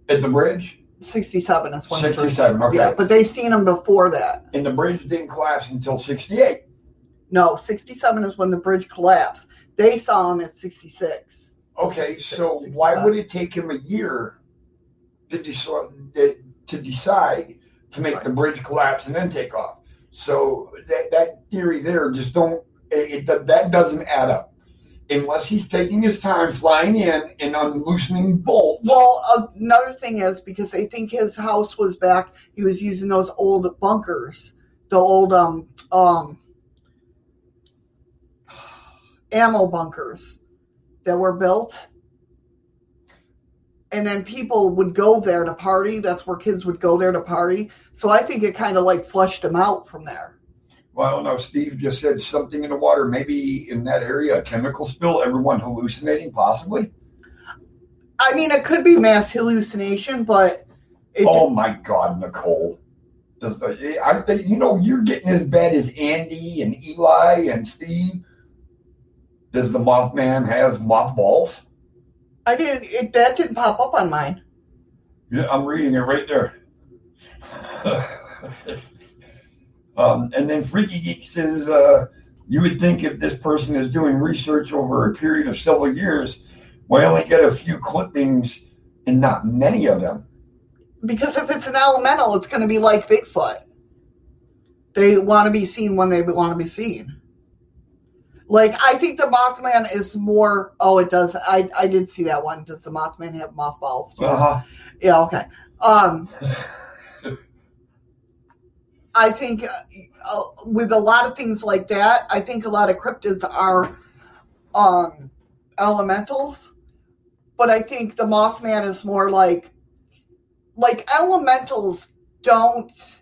at 0.09 0.23
the 0.23 0.29
bridge. 0.29 0.79
67 1.01 1.73
is 1.75 1.89
when 1.89 2.01
67. 2.01 2.63
Okay. 2.63 2.77
Yeah, 2.77 2.93
but 2.95 3.09
they 3.09 3.25
seen 3.25 3.53
him 3.53 3.65
before 3.65 4.11
that. 4.11 4.47
And 4.53 4.67
the 4.67 4.73
bridge 4.73 5.07
didn't 5.09 5.29
collapse 5.29 5.71
until 5.71 5.99
68. 5.99 6.63
No, 7.31 7.57
67 7.57 8.25
is 8.25 8.37
when 8.37 8.51
the 8.51 8.57
bridge 8.57 8.89
collapsed. 8.89 9.47
They 9.77 9.97
saw 9.97 10.33
him 10.33 10.41
at 10.41 10.57
66. 10.57 11.55
Okay, 11.79 12.15
66, 12.17 12.37
so 12.37 12.55
65. 12.59 12.77
why 12.77 13.05
would 13.05 13.15
it 13.17 13.31
take 13.31 13.55
him 13.55 13.71
a 13.71 13.77
year 13.77 14.41
to 15.31 15.41
decide 15.43 15.89
to 16.15 16.37
decide 16.79 17.57
to 17.93 18.01
make 18.01 18.15
Right. 18.17 18.25
the 18.25 18.31
bridge 18.31 18.63
collapse 18.63 19.07
and 19.07 19.15
then 19.15 19.31
take 19.31 19.55
off? 19.55 19.79
So 20.13 20.73
that 20.89 21.11
that 21.13 21.41
theory 21.51 21.81
there 21.83 22.11
just 22.11 22.33
don't 22.33 22.63
it, 22.91 23.29
it 23.29 23.47
that 23.47 23.71
doesn't 23.71 24.03
add 24.03 24.31
up. 24.31 24.53
unless 25.11 25.47
he's 25.47 25.67
taking 25.69 26.03
his 26.03 26.21
time 26.21 26.53
flying 26.53 26.97
in 26.97 27.35
and 27.41 27.57
unloosening 27.57 28.37
bolts. 28.39 28.89
Well, 28.89 29.51
another 29.57 29.93
thing 29.95 30.19
is 30.19 30.41
because 30.41 30.71
they 30.71 30.87
think 30.87 31.11
his 31.11 31.35
house 31.37 31.77
was 31.79 31.97
back, 31.97 32.33
he 32.55 32.63
was 32.63 32.81
using 32.81 33.09
those 33.09 33.31
old 33.37 33.79
bunkers, 33.81 34.55
the 34.89 34.97
old 34.99 35.33
um 35.33 35.69
um 35.93 36.39
ammo 39.33 39.67
bunkers 39.67 40.39
that 41.05 41.17
were 41.19 41.33
built. 41.35 41.89
And 43.93 44.07
then 44.07 44.25
people 44.25 44.71
would 44.77 44.95
go 44.95 45.21
there 45.21 45.45
to 45.45 45.55
party. 45.55 45.99
That's 45.99 46.27
where 46.27 46.37
kids 46.37 46.65
would 46.65 46.81
go 46.81 46.97
there 46.97 47.13
to 47.13 47.21
party. 47.21 47.71
So 47.93 48.09
I 48.09 48.23
think 48.23 48.43
it 48.45 48.55
kind 48.55 48.77
of 48.77 48.85
like 48.85 49.09
flushed 49.09 49.43
them 49.43 49.57
out 49.57 49.89
from 49.89 50.05
there. 50.05 50.39
Well, 50.93 51.09
I 51.09 51.11
don't 51.11 51.25
know. 51.25 51.39
Steve 51.39 51.79
just 51.79 52.01
said 52.01 52.21
something 52.21 52.65
in 52.65 52.71
the 52.71 52.77
water, 52.77 53.05
maybe 53.05 53.71
in 53.71 53.85
that 53.85 54.03
area, 54.03 54.39
a 54.39 54.43
chemical 54.43 54.87
spill, 54.87 55.23
everyone 55.23 55.61
hallucinating, 55.61 56.33
possibly. 56.33 56.91
I 58.19 58.35
mean, 58.35 58.51
it 58.51 58.65
could 58.65 58.85
be 58.85 58.97
mass 58.97 59.31
hallucination, 59.31 60.25
but 60.25 60.67
it, 61.15 61.27
Oh 61.29 61.49
my 61.49 61.71
God, 61.73 62.21
Nicole. 62.21 62.79
Does 63.41 63.59
the, 63.59 63.69
eh, 63.69 63.99
I 64.05 64.21
think 64.21 64.47
you 64.47 64.57
know 64.57 64.77
you're 64.77 65.03
getting 65.03 65.31
as 65.31 65.45
bad 65.45 65.75
as 65.75 65.91
Andy 65.97 66.61
and 66.61 66.85
Eli 66.85 67.49
and 67.51 67.67
Steve. 67.67 68.23
Does 69.53 69.73
the 69.73 69.79
Mothman 69.79 70.47
has 70.47 70.79
mothballs? 70.79 71.55
I 72.47 72.57
didn't. 72.57 72.85
It, 72.85 73.13
that 73.13 73.37
didn't 73.37 73.55
pop 73.55 73.81
up 73.81 73.95
on 73.95 74.11
mine. 74.11 74.43
Yeah, 75.31 75.47
I'm 75.51 75.65
reading 75.65 75.95
it 75.95 76.01
right 76.01 76.27
there. 76.27 76.57
um, 79.97 80.31
and 80.35 80.51
then 80.51 80.65
Freaky 80.65 81.01
Geek 81.01 81.25
says, 81.25 81.69
uh, 81.69 82.07
you 82.49 82.61
would 82.61 82.81
think 82.81 83.05
if 83.05 83.21
this 83.21 83.37
person 83.37 83.77
is 83.77 83.91
doing 83.91 84.17
research 84.17 84.73
over 84.73 85.11
a 85.11 85.15
period 85.15 85.47
of 85.47 85.59
several 85.59 85.95
years, 85.95 86.41
we 86.89 87.01
only 87.03 87.25
get 87.25 87.45
a 87.45 87.53
few 87.53 87.79
clippings 87.79 88.61
and 89.07 89.21
not 89.21 89.47
many 89.47 89.87
of 89.87 90.01
them. 90.01 90.27
Because 91.05 91.37
if 91.37 91.51
it's 91.51 91.67
an 91.67 91.77
elemental, 91.77 92.35
it's 92.35 92.47
going 92.47 92.63
to 92.63 92.69
be 92.69 92.79
like 92.79 93.09
Bigfoot. 93.09 93.63
They 94.95 95.17
want 95.19 95.47
to 95.47 95.53
be 95.53 95.67
seen 95.67 95.95
when 95.97 96.09
they 96.09 96.23
want 96.23 96.53
to 96.53 96.57
be 96.57 96.69
seen. 96.69 97.20
Like 98.51 98.75
I 98.85 98.99
think 98.99 99.17
the 99.17 99.29
Mothman 99.29 99.95
is 99.95 100.17
more. 100.17 100.75
Oh, 100.81 100.99
it 100.99 101.09
does. 101.09 101.37
I 101.37 101.71
I 101.79 101.87
did 101.87 102.09
see 102.09 102.25
that 102.25 102.43
one. 102.43 102.65
Does 102.65 102.83
the 102.83 102.91
Mothman 102.91 103.33
have 103.39 103.55
mothballs? 103.55 104.13
Uh-huh. 104.19 104.61
Yeah. 105.01 105.21
Okay. 105.21 105.45
Um. 105.81 106.29
I 109.15 109.31
think 109.31 109.63
uh, 109.63 109.69
uh, 110.25 110.43
with 110.67 110.91
a 110.91 110.99
lot 110.99 111.27
of 111.27 111.37
things 111.37 111.63
like 111.63 111.87
that, 111.89 112.27
I 112.29 112.41
think 112.41 112.65
a 112.65 112.69
lot 112.69 112.91
of 112.91 112.97
cryptids 112.97 113.45
are 113.49 113.97
um, 114.75 115.31
elementals, 115.79 116.73
but 117.57 117.71
I 117.71 117.81
think 117.81 118.17
the 118.17 118.25
Mothman 118.25 118.85
is 118.85 119.05
more 119.05 119.31
like 119.31 119.71
like 120.77 121.09
elementals 121.17 122.09
don't 122.43 123.21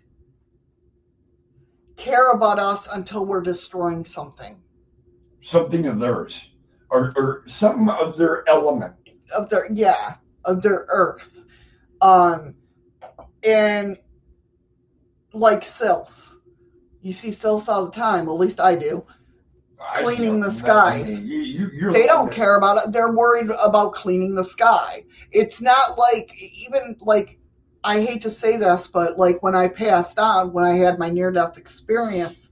care 1.97 2.31
about 2.31 2.57
us 2.57 2.87
until 2.93 3.27
we're 3.27 3.41
destroying 3.41 4.03
something 4.03 4.59
Something 5.49 5.87
of 5.87 5.99
theirs, 5.99 6.35
or, 6.89 7.11
or 7.15 7.43
something 7.47 7.89
of 7.89 8.17
their 8.17 8.47
element. 8.47 8.93
of 9.35 9.49
their 9.49 9.71
yeah 9.73 10.15
of 10.45 10.61
their 10.61 10.85
earth 10.89 11.43
um 12.01 12.55
and 13.43 13.99
like 15.33 15.63
sills 15.65 16.35
you 17.01 17.13
see 17.13 17.31
sills 17.31 17.67
all 17.67 17.85
the 17.85 17.91
time 17.91 18.27
at 18.27 18.31
least 18.31 18.59
i 18.59 18.75
do 18.75 19.05
I 19.81 20.03
Cleaning 20.03 20.41
the 20.41 20.51
skies. 20.51 21.23
You, 21.23 21.69
you, 21.69 21.91
they 21.93 22.05
don't 22.05 22.31
care 22.31 22.57
about 22.57 22.85
it 22.85 22.91
they're 22.91 23.11
worried 23.13 23.49
about 23.63 23.93
cleaning 23.93 24.35
the 24.35 24.43
sky 24.43 25.03
it's 25.31 25.61
not 25.61 25.97
like 25.97 26.31
even 26.67 26.97
like 27.01 27.39
i 27.83 28.01
hate 28.01 28.21
to 28.23 28.29
say 28.29 28.57
this 28.57 28.87
but 28.87 29.17
like 29.17 29.41
when 29.41 29.55
i 29.55 29.67
passed 29.67 30.19
on 30.19 30.51
when 30.53 30.65
i 30.65 30.75
had 30.75 30.99
my 30.99 31.09
near 31.09 31.31
death 31.31 31.57
experience 31.57 32.49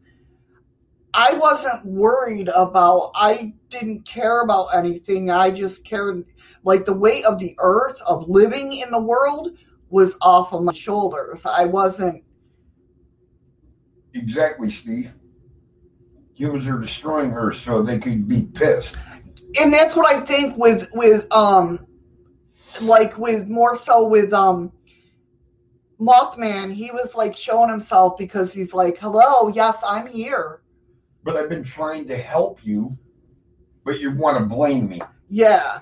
i 1.14 1.34
wasn't 1.34 1.86
worried 1.86 2.50
about 2.50 3.12
i 3.16 3.54
didn't 3.70 4.06
care 4.06 4.42
about 4.42 4.68
anything 4.76 5.30
i 5.30 5.50
just 5.50 5.84
cared 5.84 6.24
like 6.64 6.86
the 6.86 6.94
weight 6.94 7.26
of 7.26 7.40
the 7.40 7.56
earth 7.60 8.00
of 8.08 8.28
living 8.30 8.74
in 8.74 8.90
the 8.92 9.00
world 9.00 9.52
was 9.90 10.16
off 10.22 10.54
of 10.54 10.64
my 10.64 10.74
shoulders 10.74 11.46
i 11.46 11.66
wasn't 11.66 12.24
Exactly, 14.14 14.72
Steve. 14.72 15.12
Humans 16.36 16.68
are 16.68 16.80
destroying 16.80 17.30
her 17.32 17.54
so 17.54 17.82
they 17.84 18.00
could 18.00 18.28
be 18.28 18.44
pissed. 18.44 18.96
and 19.60 19.72
that's 19.74 19.96
what 19.96 20.08
I 20.08 20.22
think 20.22 20.58
with 20.58 20.88
with 20.94 21.32
um 21.32 21.86
like 22.82 23.18
with 23.18 23.48
more 23.48 23.78
so 23.78 24.08
with 24.08 24.34
um 24.34 24.72
Mothman, 26.00 26.74
he 26.74 26.92
was 26.92 27.16
like 27.16 27.36
showing 27.36 27.70
himself 27.70 28.18
because 28.18 28.54
he's 28.54 28.74
like, 28.74 28.98
Hello, 28.98 29.48
yes, 29.48 29.78
I'm 29.86 30.06
here. 30.08 30.62
But 31.28 31.36
I've 31.36 31.50
been 31.50 31.66
trying 31.66 32.08
to 32.08 32.18
help 32.18 32.66
you, 32.66 32.98
but 33.84 34.00
you 34.00 34.12
want 34.16 34.38
to 34.38 34.46
blame 34.46 34.88
me. 34.88 35.02
Yeah. 35.28 35.80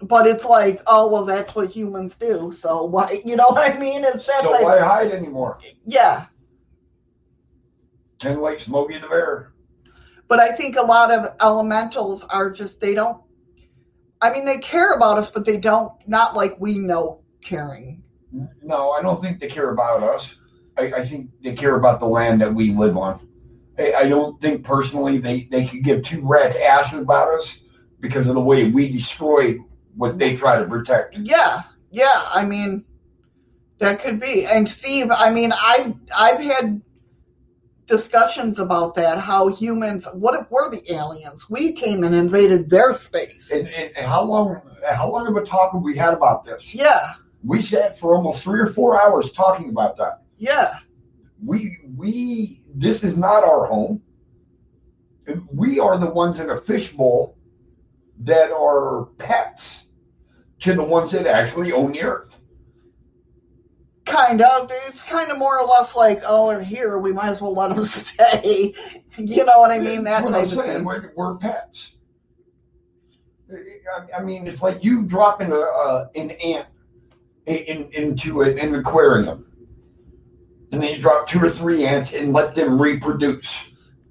But 0.00 0.28
it's 0.28 0.44
like, 0.44 0.80
oh 0.86 1.08
well 1.08 1.24
that's 1.24 1.56
what 1.56 1.70
humans 1.70 2.14
do, 2.14 2.52
so 2.52 2.84
why 2.84 3.20
you 3.26 3.34
know 3.34 3.48
what 3.48 3.68
I 3.68 3.76
mean? 3.76 4.04
It's 4.04 4.24
that 4.28 4.42
So 4.42 4.52
type 4.52 4.62
why 4.62 4.78
hide 4.78 5.10
anymore? 5.10 5.58
yeah. 5.84 6.26
Kind 8.22 8.36
of 8.36 8.42
like 8.42 8.60
Smokey 8.60 9.00
the 9.00 9.08
Bear. 9.08 9.52
But 10.28 10.38
I 10.38 10.54
think 10.54 10.76
a 10.76 10.82
lot 10.82 11.10
of 11.10 11.34
elementals 11.42 12.22
are 12.22 12.52
just 12.52 12.80
they 12.80 12.94
don't 12.94 13.20
I 14.22 14.30
mean 14.32 14.44
they 14.44 14.58
care 14.58 14.92
about 14.92 15.18
us, 15.18 15.30
but 15.30 15.44
they 15.44 15.56
don't 15.58 15.90
not 16.06 16.36
like 16.36 16.60
we 16.60 16.78
know 16.78 17.22
caring. 17.42 18.04
No, 18.62 18.92
I 18.92 19.02
don't 19.02 19.20
think 19.20 19.40
they 19.40 19.48
care 19.48 19.70
about 19.70 20.04
us. 20.04 20.36
I, 20.78 20.92
I 20.92 21.08
think 21.08 21.30
they 21.42 21.56
care 21.56 21.74
about 21.74 21.98
the 21.98 22.06
land 22.06 22.40
that 22.40 22.54
we 22.54 22.70
live 22.70 22.96
on. 22.96 23.25
I, 23.78 23.92
I 23.92 24.08
don't 24.08 24.40
think 24.40 24.64
personally 24.64 25.18
they, 25.18 25.48
they 25.50 25.66
could 25.66 25.84
give 25.84 26.02
two 26.02 26.20
rats 26.22 26.56
asses 26.56 27.00
about 27.00 27.28
us 27.38 27.58
because 28.00 28.28
of 28.28 28.34
the 28.34 28.40
way 28.40 28.68
we 28.70 28.90
destroy 28.90 29.56
what 29.96 30.18
they 30.18 30.36
try 30.36 30.58
to 30.58 30.66
protect. 30.66 31.16
Yeah, 31.18 31.62
yeah. 31.90 32.22
I 32.32 32.44
mean, 32.44 32.84
that 33.78 34.00
could 34.00 34.20
be. 34.20 34.46
And 34.46 34.68
Steve, 34.68 35.10
I 35.10 35.30
mean, 35.30 35.52
I 35.54 35.94
I've 36.16 36.40
had 36.40 36.80
discussions 37.86 38.58
about 38.58 38.94
that. 38.96 39.18
How 39.18 39.48
humans? 39.48 40.06
What 40.12 40.38
if 40.40 40.50
we're 40.50 40.70
the 40.70 40.82
aliens? 40.92 41.48
We 41.48 41.72
came 41.72 42.04
and 42.04 42.14
invaded 42.14 42.68
their 42.68 42.96
space. 42.96 43.50
And, 43.52 43.68
and, 43.68 43.96
and 43.96 44.06
how 44.06 44.24
long 44.24 44.60
how 44.90 45.10
long 45.10 45.26
of 45.26 45.36
a 45.36 45.44
talk 45.46 45.72
have 45.72 45.82
we 45.82 45.96
had 45.96 46.14
about 46.14 46.44
this? 46.44 46.74
Yeah, 46.74 47.14
We 47.44 47.62
sat 47.62 47.98
for 47.98 48.14
almost 48.16 48.42
three 48.42 48.60
or 48.60 48.66
four 48.66 49.00
hours 49.00 49.32
talking 49.32 49.68
about 49.68 49.96
that. 49.96 50.22
yeah, 50.36 50.78
We 51.44 51.78
we 51.96 52.64
this 52.76 53.02
is 53.04 53.16
not 53.16 53.42
our 53.44 53.66
home. 53.66 54.02
We 55.52 55.80
are 55.80 55.98
the 55.98 56.10
ones 56.10 56.40
in 56.40 56.50
a 56.50 56.60
fishbowl 56.60 57.36
that 58.20 58.52
are 58.52 59.06
pets 59.18 59.76
to 60.60 60.74
the 60.74 60.84
ones 60.84 61.12
that 61.12 61.26
actually 61.26 61.72
own 61.72 61.92
the 61.92 62.02
earth. 62.02 62.38
kind 64.04 64.40
of. 64.40 64.70
It's 64.88 65.02
kind 65.02 65.30
of 65.30 65.38
more 65.38 65.58
or 65.60 65.66
less 65.66 65.96
like, 65.96 66.22
oh, 66.26 66.46
we're 66.46 66.62
here. 66.62 66.98
We 66.98 67.12
might 67.12 67.28
as 67.30 67.40
well 67.40 67.54
let 67.54 67.74
them 67.74 67.84
stay. 67.86 68.74
You 69.18 69.44
know 69.44 69.58
what 69.60 69.70
I 69.72 69.78
mean? 69.78 70.04
That 70.04 70.24
What 70.24 70.32
type 70.32 70.38
I'm 70.42 70.44
of 70.44 70.50
saying, 70.52 70.70
thing. 70.70 70.84
We're, 70.84 71.12
we're 71.16 71.36
pets. 71.36 71.92
I, 73.50 74.18
I 74.18 74.22
mean, 74.22 74.46
it's 74.46 74.62
like 74.62 74.82
you 74.84 75.02
dropping 75.02 75.52
a, 75.52 75.60
uh, 75.60 76.08
an 76.14 76.32
ant 76.32 76.66
in, 77.46 77.56
in, 77.56 77.92
into 77.92 78.42
an 78.42 78.74
aquarium, 78.74 79.46
and 80.72 80.82
then 80.82 80.94
you 80.94 81.00
drop 81.00 81.28
two 81.28 81.42
or 81.42 81.50
three 81.50 81.84
ants 81.86 82.12
and 82.12 82.32
let 82.32 82.54
them 82.54 82.80
reproduce, 82.80 83.46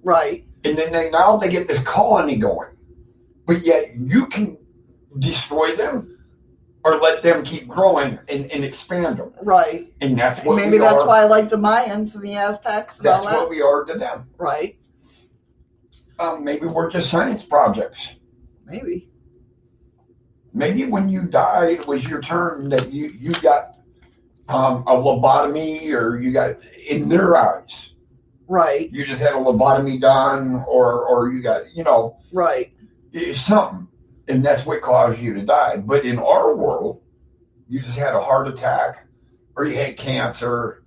Right. 0.04 0.46
and 0.64 0.78
then 0.78 0.92
they 0.92 1.10
now 1.10 1.38
they 1.38 1.50
get 1.50 1.68
this 1.68 1.82
colony 1.84 2.38
going, 2.38 2.70
but 3.46 3.62
yet 3.66 3.96
you 3.98 4.28
can 4.28 4.58
destroy 5.20 5.76
them 5.76 6.12
or 6.84 6.98
let 6.98 7.24
them 7.24 7.44
keep 7.44 7.68
growing 7.68 8.20
and, 8.30 8.50
and 8.52 8.64
expand 8.64 9.18
them, 9.18 9.34
Right. 9.42 9.92
and 10.02 10.18
that's 10.18 10.46
And 10.46 10.56
maybe 10.56 10.78
that's 10.78 11.02
are. 11.02 11.08
why 11.08 11.22
I 11.22 11.26
like 11.26 11.50
the 11.50 11.58
Mayans 11.58 12.14
and 12.16 12.24
the 12.24 12.36
Aztecs 12.36 12.98
and 12.98 13.06
that's 13.06 13.26
all 13.26 13.32
that. 13.32 13.38
what 13.40 13.50
we 13.50 13.62
are 13.62 13.84
to 13.86 13.96
them. 13.96 14.28
right. 14.38 14.78
Um, 16.18 16.44
maybe 16.46 16.66
we're 16.66 16.90
just 16.90 17.10
science 17.10 17.44
projects. 17.44 18.08
Maybe. 18.66 19.10
maybe 20.54 20.86
when 20.86 21.10
you 21.10 21.24
die, 21.24 21.72
it 21.72 21.86
was 21.88 22.06
your 22.08 22.22
turn 22.22 22.70
that 22.70 22.92
you 22.94 23.08
you 23.20 23.34
got 23.42 23.75
um, 24.48 24.84
a 24.88 24.92
lobotomy 24.96 25.92
or 25.94 26.20
you 26.20 26.32
got 26.32 26.58
in 26.88 27.10
their 27.10 27.36
eyes 27.36 27.92
Right. 28.48 28.92
you 28.92 29.06
just 29.06 29.22
had 29.22 29.34
a 29.34 29.38
lobotomy 29.38 30.00
done 30.00 30.64
or 30.68 31.06
or 31.08 31.32
you 31.32 31.42
got 31.42 31.74
you 31.74 31.84
know 31.84 32.18
Right. 32.32 32.72
it's 33.12 33.42
something 33.42 33.88
and 34.28 34.46
that's 34.46 34.66
what 34.66 34.82
caused 34.82 35.20
you 35.20 35.34
to 35.34 35.42
die 35.42 35.78
but 35.78 36.06
in 36.06 36.20
our 36.20 36.56
world 36.56 37.02
you 37.68 37.82
just 37.82 37.98
had 37.98 38.14
a 38.14 38.22
heart 38.22 38.48
attack 38.48 39.08
or 39.56 39.66
you 39.66 39.76
had 39.76 39.98
cancer 39.98 40.84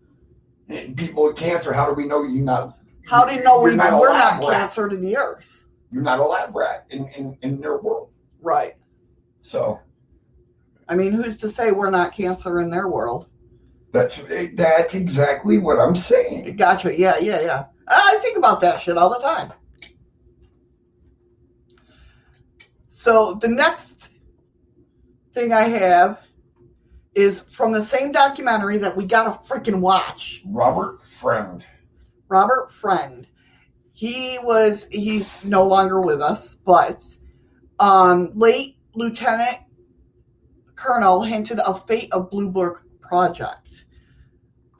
and 0.68 0.96
people 0.96 1.24
with 1.24 1.36
cancer 1.36 1.72
how 1.72 1.86
do 1.86 1.94
we 1.94 2.06
know 2.06 2.22
you 2.22 2.42
not 2.42 2.78
How 3.06 3.24
do 3.24 3.34
you 3.34 3.42
know 3.42 3.60
you're 3.62 3.70
we, 3.70 3.76
not 3.76 3.98
we're 4.00 4.12
not 4.12 4.40
rat? 4.44 4.52
cancer 4.52 4.88
to 4.88 4.96
the 4.96 5.16
earth? 5.16 5.64
You're 5.90 6.02
not 6.02 6.20
a 6.20 6.24
lab 6.24 6.54
rat 6.54 6.84
in, 6.90 7.08
in, 7.08 7.36
in 7.40 7.60
their 7.62 7.78
world. 7.78 8.10
Right. 8.42 8.74
So 9.42 9.80
I 10.88 10.94
mean, 10.94 11.12
who's 11.12 11.38
to 11.38 11.48
say 11.50 11.70
we're 11.72 11.90
not 11.90 12.12
cancer 12.12 12.60
in 12.60 12.70
their 12.70 12.86
world? 12.88 13.26
That's 13.92 14.20
that's 14.54 14.94
exactly 14.94 15.58
what 15.58 15.78
I'm 15.78 15.96
saying. 15.96 16.56
Gotcha. 16.56 16.96
Yeah, 16.98 17.18
yeah, 17.18 17.40
yeah. 17.40 17.64
I 17.88 18.18
think 18.22 18.36
about 18.36 18.60
that 18.60 18.80
shit 18.80 18.98
all 18.98 19.10
the 19.10 19.20
time. 19.20 19.52
So 22.88 23.38
the 23.40 23.48
next 23.48 24.08
thing 25.32 25.52
I 25.52 25.62
have 25.62 26.20
is 27.14 27.40
from 27.40 27.72
the 27.72 27.82
same 27.82 28.12
documentary 28.12 28.76
that 28.78 28.96
we 28.96 29.06
gotta 29.06 29.38
freaking 29.48 29.80
watch. 29.80 30.42
Robert 30.46 31.06
Friend. 31.06 31.64
Robert 32.28 32.70
Friend. 32.72 33.26
He 33.92 34.38
was 34.42 34.86
he's 34.90 35.42
no 35.44 35.66
longer 35.66 36.00
with 36.00 36.20
us, 36.20 36.56
but 36.64 37.02
um, 37.80 38.32
late 38.34 38.76
Lieutenant 38.94 39.58
Colonel 40.76 41.22
hinted 41.22 41.58
a 41.64 41.80
fate 41.86 42.12
of 42.12 42.30
Blue 42.30 42.48
Book 42.48 42.82
project. 43.00 43.67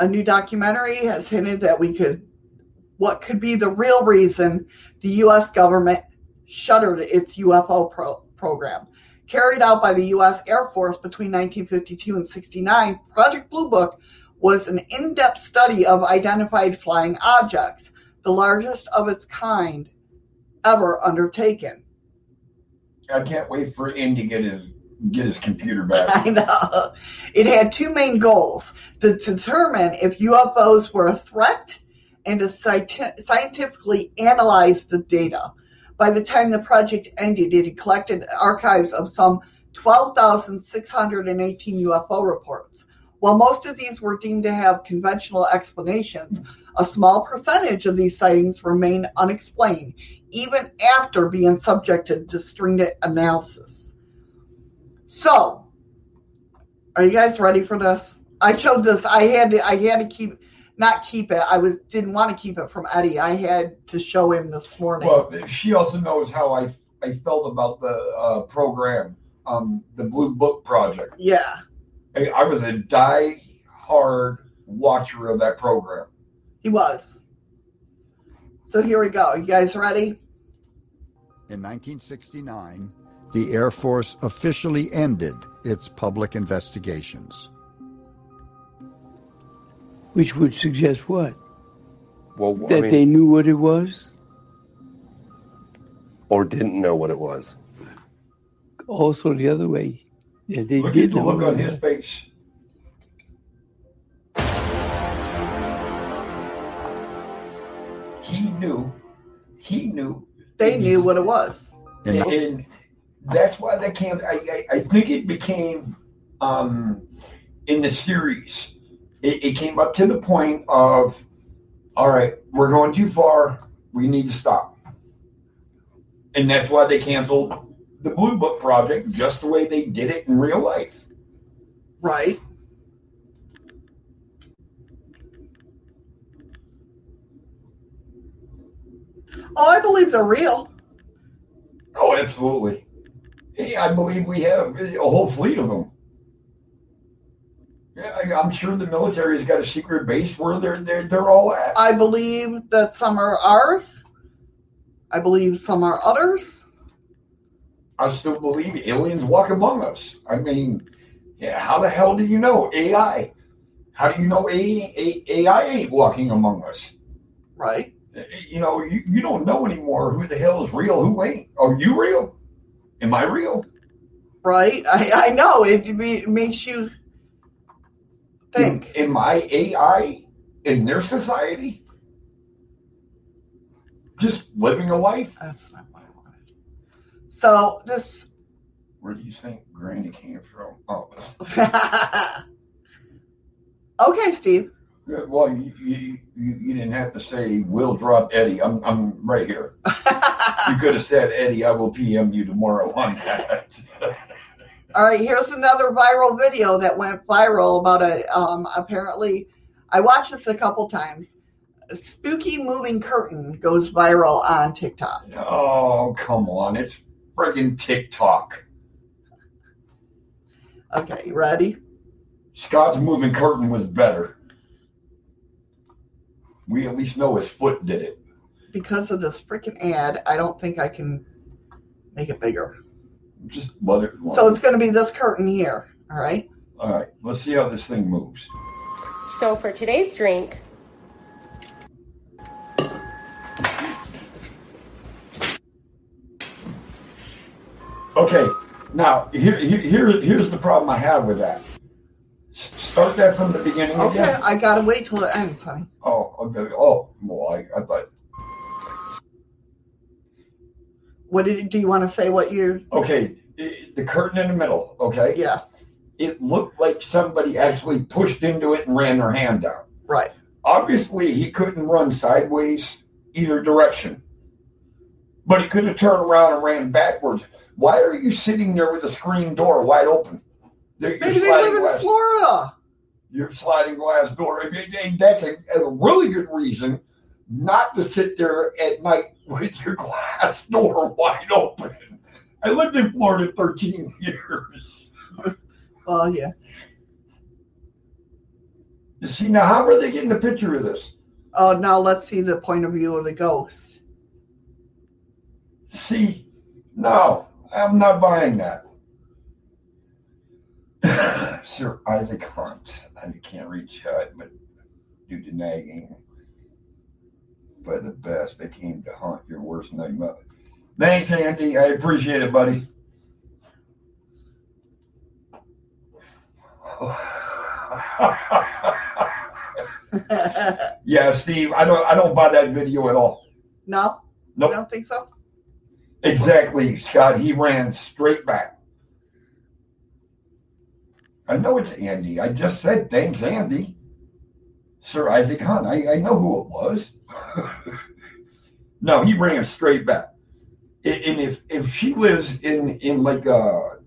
A 0.01 0.07
new 0.07 0.23
documentary 0.23 0.97
has 1.07 1.29
hinted 1.29 1.61
that 1.61 1.79
we 1.79 1.93
could 1.93 2.27
what 2.99 3.20
could 3.20 3.41
be 3.41 3.55
the 3.55 3.69
real 3.69 4.05
reason 4.05 4.66
the 5.01 5.09
US 5.25 5.51
government 5.51 6.01
shuttered 6.47 7.01
its 7.01 7.37
UFO 7.37 7.91
pro- 7.91 8.23
program. 8.37 8.87
Carried 9.29 9.62
out 9.62 9.83
by 9.83 9.93
the 9.93 10.07
US 10.07 10.43
Air 10.49 10.70
Force 10.75 10.97
between 10.97 11.31
1952 11.31 12.16
and 12.16 12.27
69, 12.27 13.01
Project 13.12 13.51
Blue 13.51 13.69
Book 13.69 14.01
was 14.41 14.69
an 14.69 14.81
in-depth 14.91 15.43
study 15.43 15.85
of 15.85 16.03
identified 16.05 16.81
flying 16.81 17.16
objects, 17.25 17.91
the 18.25 18.33
largest 18.33 18.89
of 18.89 19.09
its 19.09 19.25
kind 19.27 19.89
ever 20.65 21.05
undertaken. 21.05 21.83
I 23.12 23.23
can't 23.23 23.49
wait 23.49 23.75
for 23.75 23.93
Indy 23.93 24.23
to 24.23 24.29
get 24.29 24.45
his 24.45 24.62
get 25.11 25.27
his 25.27 25.39
computer 25.39 25.85
back. 25.85 26.09
I 26.27 26.31
know. 26.31 26.93
It 27.35 27.47
had 27.47 27.73
two 27.73 27.93
main 27.93 28.19
goals 28.19 28.73
to 29.01 29.16
determine 29.16 29.95
if 29.95 30.19
UFOs 30.19 30.93
were 30.93 31.09
a 31.09 31.16
threat 31.16 31.79
and 32.27 32.41
to 32.41 32.47
scient- 32.47 33.20
scientifically 33.20 34.12
analyze 34.19 34.85
the 34.85 34.99
data. 34.99 35.53
By 35.97 36.11
the 36.11 36.23
time 36.23 36.51
the 36.51 36.59
project 36.61 37.09
ended, 37.19 37.55
it 37.55 37.65
had 37.65 37.79
collected 37.79 38.27
archives 38.41 38.93
of 38.93 39.09
some 39.09 39.41
12,618 39.73 41.87
UFO 41.87 42.29
reports. 42.29 42.85
While 43.20 43.37
most 43.37 43.66
of 43.66 43.77
these 43.77 44.01
were 44.01 44.19
deemed 44.19 44.45
to 44.45 44.55
have 44.55 44.85
conventional 44.85 45.47
explanations, 45.47 46.41
a 46.77 46.85
small 46.85 47.27
percentage 47.27 47.87
of 47.87 47.97
these 47.97 48.16
sightings 48.16 48.62
remain 48.62 49.09
unexplained, 49.16 49.95
even 50.31 50.70
after 50.99 51.29
being 51.29 51.59
subjected 51.59 52.31
to 52.31 52.39
stringent 52.39 52.93
analysis. 53.03 53.88
So, 55.09 55.67
are 56.97 57.05
you 57.05 57.11
guys 57.11 57.41
ready 57.41 57.63
for 57.63 57.79
this? 57.79 58.19
I 58.41 58.53
chose 58.53 58.85
this. 58.85 59.05
I 59.05 59.25
had 59.25 59.51
to. 59.51 59.65
I 59.65 59.77
had 59.77 59.99
to 59.99 60.07
keep, 60.17 60.39
not 60.77 61.05
keep 61.05 61.33
it. 61.33 61.43
I 61.51 61.57
was 61.59 61.79
didn't 61.91 62.13
want 62.13 62.31
to 62.31 62.37
keep 62.37 62.59
it 62.59 62.71
from 62.71 62.87
Eddie. 62.93 63.19
I 63.19 63.35
had 63.35 63.85
to 63.89 63.99
show 63.99 64.33
him 64.33 64.51
this 64.51 64.79
morning. 64.79 65.09
Well, 65.09 65.31
she 65.49 65.75
also 65.75 65.99
knows 65.99 66.31
how 66.31 66.53
I 66.53 66.75
I 67.03 67.15
felt 67.25 67.51
about 67.51 67.81
the 67.81 67.89
uh, 67.89 68.41
program, 68.43 69.17
um, 69.47 69.83
the 69.97 70.05
Blue 70.05 70.35
Book 70.35 70.65
Project. 70.65 71.15
yeah. 71.19 71.61
I, 72.17 72.27
I 72.29 72.45
was 72.45 72.63
a 72.63 72.73
die-hard 72.73 74.51
watcher 74.67 75.29
of 75.29 75.39
that 75.41 75.59
program. 75.59 76.07
He 76.63 76.69
was. 76.69 77.23
So 78.65 78.83
here 78.83 79.01
we 79.01 79.09
go. 79.09 79.35
You 79.35 79.47
guys 79.47 79.77
ready? 79.77 80.19
In 81.51 81.63
1969, 81.63 82.93
the 83.33 83.53
Air 83.53 83.71
Force 83.71 84.17
officially 84.23 84.93
ended 84.93 85.35
its 85.65 85.89
public 85.89 86.35
investigations. 86.35 87.49
Which 90.15 90.35
would 90.37 90.55
suggest 90.55 91.09
what? 91.09 91.35
Well, 92.37 92.59
I 92.67 92.69
That 92.69 92.83
mean, 92.83 92.91
they 92.91 93.05
knew 93.05 93.27
what 93.27 93.47
it 93.47 93.55
was? 93.55 94.15
or 96.31 96.45
didn't 96.45 96.79
know 96.79 96.95
what 96.95 97.11
it 97.11 97.19
was. 97.19 97.57
Also 98.87 99.33
the 99.35 99.49
other 99.49 99.67
way. 99.69 100.03
Yeah, 100.47 100.63
they 100.63 100.81
Look 100.81 100.93
did 100.93 101.13
the 101.13 101.17
know 101.17 101.25
look 101.27 101.43
on 101.43 101.59
his 101.59 101.79
face. 101.79 102.23
He 108.23 108.51
knew. 108.51 108.93
He 109.59 109.87
knew. 109.87 110.27
They 110.59 110.79
knew 110.79 111.03
what 111.03 111.17
it 111.17 111.25
was. 111.25 111.73
In 112.05 112.17
and 112.23 112.65
that's 113.31 113.59
why 113.59 113.77
they 113.77 113.91
can't. 113.91 114.23
I, 114.23 114.35
I, 114.35 114.65
I 114.77 114.81
think 114.81 115.11
it 115.11 115.27
became 115.27 115.97
um, 116.41 117.07
in 117.67 117.83
the 117.83 117.91
series. 117.91 118.75
It, 119.23 119.45
it 119.45 119.57
came 119.57 119.79
up 119.79 119.95
to 119.95 120.07
the 120.07 120.19
point 120.19 120.65
of, 120.69 121.23
all 121.97 122.09
right, 122.09 122.35
we're 122.53 122.69
going 122.69 122.95
too 122.95 123.11
far. 123.11 123.69
We 123.93 124.07
need 124.07 124.27
to 124.29 124.33
stop. 124.33 124.79
And 126.35 126.49
that's 126.49 126.71
why 126.71 126.87
they 126.87 126.99
canceled 126.99 127.75
the 128.03 128.11
Blue 128.11 128.37
Book 128.37 128.61
project, 128.61 129.11
just 129.11 129.41
the 129.41 129.49
way 129.49 129.67
they 129.67 129.87
did 129.87 130.11
it 130.11 130.29
in 130.29 130.39
real 130.39 130.61
life. 130.61 130.95
Right. 132.01 132.39
Oh, 139.57 139.67
I 139.67 139.81
believe 139.81 140.13
they're 140.13 140.23
real. 140.23 140.71
Oh, 141.97 142.17
absolutely. 142.17 142.85
Hey, 143.59 143.75
I 143.75 143.93
believe 143.93 144.25
we 144.25 144.43
have 144.43 144.77
a 144.77 144.99
whole 145.01 145.29
fleet 145.29 145.59
of 145.59 145.69
them. 145.69 145.91
Yeah, 147.97 148.17
I, 148.17 148.41
I'm 148.41 148.53
sure 148.53 148.77
the 148.77 148.87
military's 148.87 149.45
got 149.45 149.61
a 149.61 149.67
secret 149.67 150.07
base 150.07 150.39
where 150.39 150.61
they're 150.61 150.81
they're 150.81 151.09
they're 151.09 151.29
all 151.29 151.53
at. 151.53 151.77
I 151.77 151.91
believe 151.91 152.71
that 152.71 152.95
some 152.95 153.19
are 153.19 153.37
ours. 153.39 154.05
I 155.11 155.19
believe 155.19 155.59
some 155.59 155.83
are 155.83 156.01
others. 156.05 156.63
I 157.99 158.15
still 158.15 158.39
believe 158.39 158.77
aliens 158.87 159.25
walk 159.25 159.51
among 159.51 159.83
us. 159.83 160.15
I 160.29 160.37
mean, 160.37 160.89
yeah, 161.41 161.59
how 161.59 161.81
the 161.81 161.91
hell 161.91 162.17
do 162.17 162.25
you 162.25 162.39
know 162.39 162.71
AI? 162.73 163.33
How 163.93 164.13
do 164.13 164.23
you 164.23 164.29
know 164.29 164.49
A, 164.49 164.55
A, 164.55 165.25
AI 165.29 165.63
ain't 165.65 165.91
walking 165.91 166.31
among 166.31 166.63
us? 166.63 166.93
Right. 167.57 167.93
Eh, 168.15 168.23
you 168.49 168.61
know, 168.61 168.85
you, 168.85 169.03
you 169.05 169.21
don't 169.21 169.45
know 169.45 169.67
anymore 169.67 170.13
who 170.13 170.29
the 170.29 170.39
hell 170.39 170.65
is 170.65 170.73
real, 170.73 171.05
who 171.05 171.25
ain't. 171.25 171.49
Are 171.57 171.75
you 171.77 172.01
real? 172.01 172.38
Am 173.01 173.15
I 173.15 173.25
real? 173.25 173.65
Right. 174.45 174.85
I, 174.87 175.29
I 175.29 175.29
know. 175.31 175.65
It, 175.65 175.87
it 175.87 176.29
makes 176.29 176.66
you 176.66 176.91
think. 178.55 178.93
Am 178.97 179.16
I 179.16 179.47
AI 179.51 180.25
in 180.65 180.85
their 180.85 181.03
society? 181.03 181.85
Just 184.20 184.45
living 184.57 184.91
a 184.91 184.99
life? 184.99 185.33
That's 185.41 185.73
not 185.73 185.87
what 185.93 186.03
I 186.03 186.07
wanted. 186.16 186.41
So 187.31 187.83
this. 187.87 188.27
Where 189.01 189.15
do 189.15 189.23
you 189.23 189.33
think 189.33 189.61
Granny 189.73 190.11
came 190.11 190.41
from? 190.53 190.75
Oh, 190.89 191.09
okay, 194.09 194.35
Steve. 194.35 194.73
Yeah, 195.09 195.25
Well, 195.27 195.49
you, 195.49 195.73
you, 195.81 196.19
you, 196.37 196.55
you 196.61 196.75
didn't 196.75 196.93
have 196.93 197.15
to 197.15 197.21
say, 197.21 197.61
we'll 197.61 197.95
drop 197.95 198.31
Eddie. 198.33 198.61
I'm, 198.61 198.85
I'm 198.85 199.27
right 199.27 199.47
here. 199.47 199.75
you 199.87 200.77
could 200.79 200.95
have 200.95 201.05
said, 201.05 201.33
Eddie, 201.33 201.65
I 201.65 201.71
will 201.71 201.91
PM 201.91 202.33
you 202.33 202.45
tomorrow 202.45 202.93
on 202.97 203.15
that. 203.17 203.69
All 204.95 205.05
right, 205.05 205.21
here's 205.21 205.49
another 205.49 205.93
viral 205.93 206.39
video 206.39 206.79
that 206.79 206.97
went 206.97 207.27
viral 207.27 207.81
about 207.81 208.03
a 208.03 208.27
um 208.37 208.67
apparently 208.75 209.47
I 209.91 210.01
watched 210.01 210.33
this 210.33 210.47
a 210.47 210.55
couple 210.55 210.89
times. 210.89 211.35
A 211.91 211.97
spooky 211.97 212.63
moving 212.63 213.01
curtain 213.01 213.53
goes 213.53 213.91
viral 213.91 214.43
on 214.49 214.73
TikTok. 214.75 215.27
oh, 215.37 216.15
come 216.19 216.49
on. 216.49 216.77
It's 216.77 216.97
friggin' 217.37 217.79
TikTok. 217.79 218.65
Okay, 220.97 221.23
you 221.27 221.35
ready? 221.35 221.77
Scott's 222.55 222.99
moving 222.99 223.33
curtain 223.33 223.69
was 223.71 223.85
better. 223.85 224.38
We 226.69 226.86
at 226.86 226.97
least 226.97 227.16
know 227.16 227.36
his 227.36 227.49
foot 227.49 227.85
did 227.86 228.03
it. 228.03 228.19
Because 228.73 229.11
of 229.11 229.20
this 229.20 229.40
freaking 229.40 229.81
ad, 229.93 230.23
I 230.27 230.36
don't 230.36 230.61
think 230.61 230.78
I 230.78 230.89
can 230.89 231.24
make 232.15 232.28
it 232.28 232.40
bigger. 232.40 232.77
Just 233.47 233.70
let 233.82 234.05
it. 234.05 234.12
So 234.35 234.49
it's 234.49 234.59
going 234.59 234.74
to 234.74 234.78
be 234.78 234.90
this 234.90 235.11
curtain 235.11 235.47
here. 235.47 235.89
All 236.11 236.20
right. 236.20 236.49
All 236.78 236.93
right, 236.93 237.09
let's 237.23 237.43
see 237.43 237.55
how 237.55 237.69
this 237.69 237.86
thing 237.86 238.09
moves. 238.09 238.47
So 239.39 239.57
for 239.57 239.73
today's 239.73 240.16
drink, 240.16 240.61
Okay, 248.16 248.47
now 248.95 249.28
here, 249.32 249.57
here, 249.57 249.78
here- 249.78 250.20
here's 250.20 250.51
the 250.51 250.57
problem 250.59 250.90
I 250.90 250.97
have 250.99 251.24
with 251.24 251.39
that. 251.39 251.62
Start 252.99 253.16
that 253.16 253.37
from 253.37 253.53
the 253.53 253.61
beginning 253.61 254.01
Okay, 254.01 254.19
again. 254.19 254.41
I 254.43 254.57
gotta 254.57 254.81
wait 254.81 255.07
till 255.07 255.23
it 255.23 255.31
ends, 255.37 255.62
honey. 255.62 255.87
Oh, 256.03 256.35
okay. 256.41 256.75
Oh, 256.75 257.09
well, 257.23 257.55
I, 257.55 257.79
I 257.79 257.85
thought. 257.85 258.11
What 261.29 261.45
did 261.45 261.70
do 261.70 261.79
you 261.79 261.87
want 261.87 262.03
to 262.03 262.11
say? 262.11 262.29
What 262.29 262.51
you? 262.51 262.85
Okay, 262.91 263.37
the 263.57 264.05
curtain 264.05 264.39
in 264.41 264.49
the 264.49 264.57
middle. 264.57 264.97
Okay. 264.99 265.35
Yeah. 265.37 265.61
It 266.19 266.43
looked 266.43 266.81
like 266.81 267.01
somebody 267.01 267.57
actually 267.57 268.01
pushed 268.01 268.43
into 268.43 268.75
it 268.75 268.89
and 268.89 268.97
ran 268.97 269.19
their 269.19 269.31
hand 269.31 269.62
down. 269.62 269.85
Right. 270.05 270.33
Obviously, 270.65 271.33
he 271.33 271.53
couldn't 271.53 271.87
run 271.87 272.12
sideways 272.12 272.97
either 273.33 273.62
direction, 273.62 274.20
but 275.47 275.62
he 275.62 275.69
could 275.69 275.85
have 275.85 275.99
turned 275.99 276.23
around 276.29 276.55
and 276.55 276.62
ran 276.65 276.91
backwards. 276.91 277.45
Why 277.77 278.01
are 278.01 278.16
you 278.16 278.33
sitting 278.33 278.75
there 278.75 278.91
with 278.93 279.03
the 279.03 279.12
screen 279.12 279.55
door 279.55 279.85
wide 279.85 280.09
open? 280.09 280.41
Your 280.99 281.16
Maybe 281.20 281.39
they 281.39 281.49
live 281.49 281.95
in 281.95 282.01
Florida. 282.01 282.75
Your 283.31 283.53
sliding 283.53 283.97
glass 283.97 284.35
door. 284.35 284.61
And 284.61 285.19
That's 285.19 285.43
a, 285.43 285.57
a 285.75 285.91
really 285.91 286.33
good 286.33 286.49
reason 286.51 287.01
not 287.51 287.95
to 287.97 288.03
sit 288.03 288.37
there 288.37 288.79
at 288.81 289.03
night 289.03 289.35
with 289.47 289.81
your 289.85 289.95
glass 289.95 290.65
door 290.67 291.15
wide 291.15 291.51
open. 291.53 291.97
I 292.63 292.71
lived 292.71 292.97
in 292.97 293.13
Florida 293.13 293.53
13 293.53 294.15
years. 294.21 295.13
Oh 296.07 296.27
yeah. 296.27 296.51
You 299.21 299.29
see, 299.29 299.49
now 299.49 299.67
how 299.67 299.87
are 299.87 300.01
they 300.01 300.11
getting 300.11 300.33
a 300.33 300.39
picture 300.39 300.75
of 300.75 300.83
this? 300.83 301.13
Oh, 301.55 301.77
now 301.77 301.99
let's 301.99 302.27
see 302.27 302.41
the 302.41 302.57
point 302.57 302.85
of 302.85 302.93
view 302.93 303.17
of 303.17 303.25
the 303.25 303.33
ghost. 303.33 303.87
See, 305.91 306.47
no, 306.95 307.49
I'm 307.75 307.99
not 307.99 308.21
buying 308.21 308.59
that. 308.59 308.85
Sir 311.67 312.01
Isaac 312.07 312.43
Hunt. 312.45 313.08
I 313.23 313.32
can't 313.43 313.69
reach 313.69 314.03
Hud, 314.03 314.32
but 314.36 314.51
due 315.28 315.43
to 315.43 315.55
nagging 315.55 316.15
But 317.85 318.05
the 318.05 318.11
best, 318.11 318.59
they 318.59 318.69
came 318.69 319.03
to 319.05 319.12
hunt 319.15 319.43
your 319.49 319.61
worst 319.61 319.93
nightmare. 319.93 320.36
Thanks, 320.99 321.31
Andy. 321.32 321.78
I 321.78 321.86
appreciate 321.89 322.43
it, 322.43 322.53
buddy. 322.53 322.89
yeah, 331.05 331.32
Steve, 331.32 331.73
I 331.73 331.85
don't 331.85 332.05
I 332.07 332.15
don't 332.15 332.35
buy 332.35 332.49
that 332.51 332.70
video 332.70 333.09
at 333.09 333.16
all. 333.16 333.47
no, 333.86 334.20
Nope. 334.57 334.73
I 334.73 334.77
don't 334.77 334.90
think 334.90 335.07
so. 335.07 335.28
Exactly, 336.24 336.99
Scott. 336.99 337.39
He 337.40 337.53
ran 337.53 337.93
straight 337.93 338.45
back. 338.45 338.78
I 341.49 341.57
know 341.57 341.79
it's 341.79 341.93
Andy. 341.93 342.39
I 342.39 342.51
just 342.51 342.83
said 342.83 343.11
thanks, 343.11 343.43
Andy. 343.43 343.97
Sir 345.01 345.31
Isaac 345.31 345.61
Hunt. 345.61 345.87
I, 345.87 346.12
I 346.12 346.16
know 346.16 346.39
who 346.39 346.61
it 346.61 346.66
was. 346.69 347.12
no, 349.01 349.23
he 349.25 349.35
ran 349.35 349.65
straight 349.65 350.05
back. 350.05 350.35
And 351.05 351.41
if 351.41 351.61
if 351.70 351.89
she 351.93 352.15
lives 352.15 352.61
in 352.61 352.99
in 353.01 353.23
like 353.23 353.47
a 353.47 353.99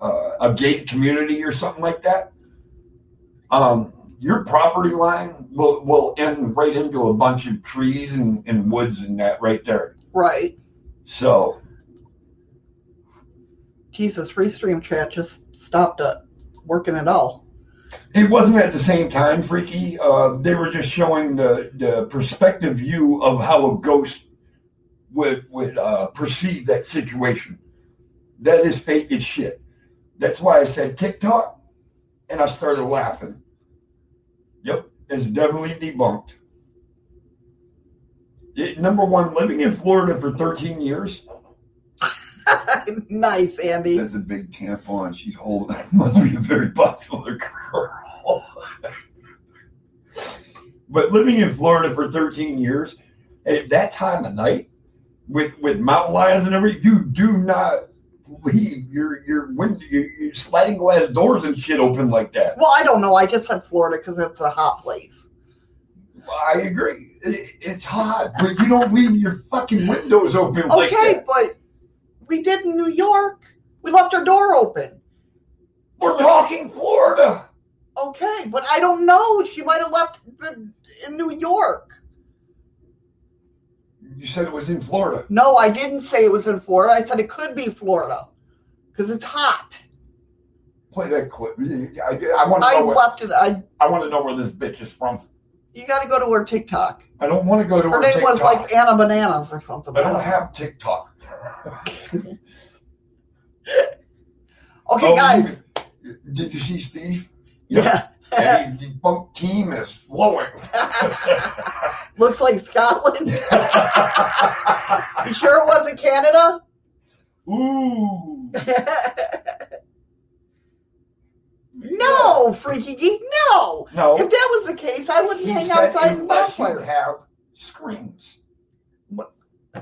a, 0.00 0.08
a 0.40 0.54
gated 0.54 0.88
community 0.88 1.42
or 1.42 1.52
something 1.52 1.82
like 1.82 2.02
that, 2.02 2.32
um, 3.50 3.94
your 4.18 4.44
property 4.44 4.94
line 4.94 5.48
will 5.50 5.82
will 5.82 6.14
end 6.18 6.54
right 6.56 6.76
into 6.76 7.08
a 7.08 7.14
bunch 7.14 7.46
of 7.46 7.62
trees 7.62 8.12
and, 8.12 8.42
and 8.46 8.70
woods 8.70 9.00
and 9.00 9.18
that 9.18 9.40
right 9.40 9.64
there. 9.64 9.96
Right. 10.12 10.58
So 11.06 11.62
Jesus, 13.92 14.32
Restream 14.32 14.82
chat 14.82 15.10
just 15.10 15.42
stopped 15.56 16.02
it 16.02 16.18
working 16.66 16.96
at 16.96 17.08
all. 17.08 17.46
It 18.14 18.28
wasn't 18.30 18.56
at 18.56 18.72
the 18.72 18.78
same 18.78 19.10
time, 19.10 19.42
Freaky. 19.42 19.98
Uh, 19.98 20.36
they 20.40 20.54
were 20.54 20.70
just 20.70 20.90
showing 20.90 21.36
the, 21.36 21.70
the 21.74 22.06
perspective 22.06 22.76
view 22.78 23.22
of 23.22 23.40
how 23.40 23.70
a 23.70 23.78
ghost 23.80 24.18
would 25.12 25.46
would 25.50 25.78
uh, 25.78 26.08
perceive 26.08 26.66
that 26.66 26.84
situation. 26.84 27.58
That 28.40 28.60
is 28.60 28.78
fake 28.78 29.12
as 29.12 29.24
shit. 29.24 29.62
That's 30.18 30.40
why 30.40 30.60
I 30.60 30.64
said 30.64 30.98
TikTok, 30.98 31.60
and 32.28 32.40
I 32.40 32.46
started 32.46 32.84
laughing. 32.84 33.40
Yep, 34.64 34.86
it's 35.08 35.26
definitely 35.26 35.74
debunked. 35.74 36.30
It- 38.56 38.80
number 38.80 39.04
one, 39.04 39.34
living 39.34 39.60
in 39.60 39.72
Florida 39.72 40.20
for 40.20 40.32
13 40.32 40.80
years. 40.80 41.22
nice, 43.08 43.58
Andy. 43.58 43.98
That's 43.98 44.14
a 44.14 44.18
big 44.18 44.52
tampon. 44.52 45.16
She's 45.16 45.34
holding. 45.34 45.76
Must 45.92 46.22
be 46.22 46.36
a 46.36 46.40
very 46.40 46.70
popular 46.70 47.36
girl. 47.36 48.46
but 50.88 51.12
living 51.12 51.40
in 51.40 51.52
Florida 51.54 51.94
for 51.94 52.10
13 52.10 52.58
years, 52.58 52.96
at 53.46 53.68
that 53.70 53.92
time 53.92 54.24
of 54.24 54.34
night, 54.34 54.70
with 55.28 55.52
with 55.60 55.78
mountain 55.80 56.14
lions 56.14 56.46
and 56.46 56.54
everything, 56.54 56.82
you 56.84 57.04
do 57.04 57.32
not 57.38 57.88
leave 58.44 58.88
your 58.92 59.24
your 59.26 59.52
window, 59.54 59.80
your, 59.90 60.06
your 60.12 60.34
sliding 60.34 60.78
glass 60.78 61.08
doors 61.10 61.44
and 61.44 61.58
shit 61.58 61.80
open 61.80 62.10
like 62.10 62.32
that. 62.32 62.56
Well, 62.58 62.72
I 62.76 62.82
don't 62.82 63.00
know. 63.00 63.14
I 63.14 63.26
just 63.26 63.46
said 63.46 63.64
Florida 63.64 63.98
because 63.98 64.18
it's 64.18 64.40
a 64.40 64.50
hot 64.50 64.82
place. 64.82 65.28
I 66.28 66.60
agree. 66.62 67.18
It, 67.22 67.54
it's 67.60 67.84
hot, 67.84 68.32
but 68.38 68.58
you 68.60 68.68
don't 68.68 68.92
leave 68.92 69.16
your 69.16 69.42
fucking 69.50 69.86
windows 69.86 70.34
open 70.34 70.68
like 70.68 70.92
Okay, 70.92 71.14
that. 71.14 71.26
but 71.26 71.56
we 72.28 72.42
did 72.42 72.64
in 72.64 72.76
New 72.76 72.88
York. 72.88 73.44
We 73.82 73.90
left 73.90 74.14
our 74.14 74.24
door 74.24 74.54
open. 74.56 75.00
We're 76.00 76.18
talking 76.18 76.70
Florida. 76.70 77.48
Okay, 77.96 78.44
but 78.48 78.66
I 78.70 78.78
don't 78.78 79.06
know. 79.06 79.44
She 79.44 79.62
might 79.62 79.80
have 79.80 79.90
left 79.92 80.20
in 81.06 81.16
New 81.16 81.32
York. 81.38 81.90
You 84.16 84.26
said 84.26 84.46
it 84.46 84.52
was 84.52 84.70
in 84.70 84.80
Florida. 84.80 85.24
No, 85.28 85.56
I 85.56 85.70
didn't 85.70 86.02
say 86.02 86.24
it 86.24 86.32
was 86.32 86.46
in 86.46 86.60
Florida. 86.60 86.92
I 86.92 87.02
said 87.02 87.20
it 87.20 87.28
could 87.28 87.54
be 87.54 87.66
Florida 87.66 88.28
because 88.90 89.10
it's 89.10 89.24
hot. 89.24 89.78
Play 90.92 91.08
that 91.10 91.30
clip. 91.30 91.56
I, 91.58 92.16
I 92.42 92.48
want 92.48 92.62
to 92.62 92.68
I 92.68 92.78
know. 92.80 92.86
What, 92.86 92.96
left 92.96 93.22
it. 93.22 93.30
I 93.30 93.62
I 93.80 93.88
want 93.88 94.04
to 94.04 94.10
know 94.10 94.22
where 94.22 94.34
this 94.34 94.50
bitch 94.50 94.80
is 94.80 94.90
from. 94.90 95.20
you 95.74 95.86
got 95.86 96.02
to 96.02 96.08
go 96.08 96.18
to 96.18 96.32
her 96.32 96.44
TikTok. 96.44 97.02
I 97.20 97.26
don't 97.26 97.44
want 97.44 97.60
to 97.62 97.68
go 97.68 97.82
to 97.82 97.88
Her 97.88 97.96
her 97.96 98.00
name 98.00 98.14
TikTok. 98.14 98.30
was 98.30 98.40
like 98.40 98.72
Anna 98.74 98.96
Bananas 98.96 99.52
or 99.52 99.60
something. 99.60 99.94
I 99.96 100.02
don't 100.02 100.22
have 100.22 100.54
TikTok. 100.54 101.10
Okay, 104.88 105.06
Oh, 105.12 105.16
guys. 105.16 105.60
you- 106.02 106.16
Did 106.32 106.54
you 106.54 106.60
see 106.60 106.78
Steve? 106.80 107.28
Yeah. 107.68 108.08
And 108.36 108.80
his 108.80 108.92
team 109.34 109.72
is 109.72 109.90
flowing. 110.08 110.46
Looks 112.18 112.40
like 112.40 112.60
Scotland. 112.64 113.26
you 115.26 115.34
sure 115.34 115.62
it 115.62 115.66
wasn't 115.66 115.98
Canada? 116.00 116.60
Ooh. 117.48 118.50
no, 121.74 122.52
freaky 122.52 122.94
geek, 122.96 123.20
no. 123.50 123.88
No. 123.94 124.14
If 124.18 124.30
that 124.30 124.48
was 124.52 124.66
the 124.66 124.74
case, 124.74 125.08
I 125.08 125.22
wouldn't 125.22 125.44
He 125.46 125.52
hang 125.52 125.70
outside 125.70 126.18
you 126.18 126.26
bonfires. 126.26 126.86
have 126.86 127.16
screens. 127.54 128.35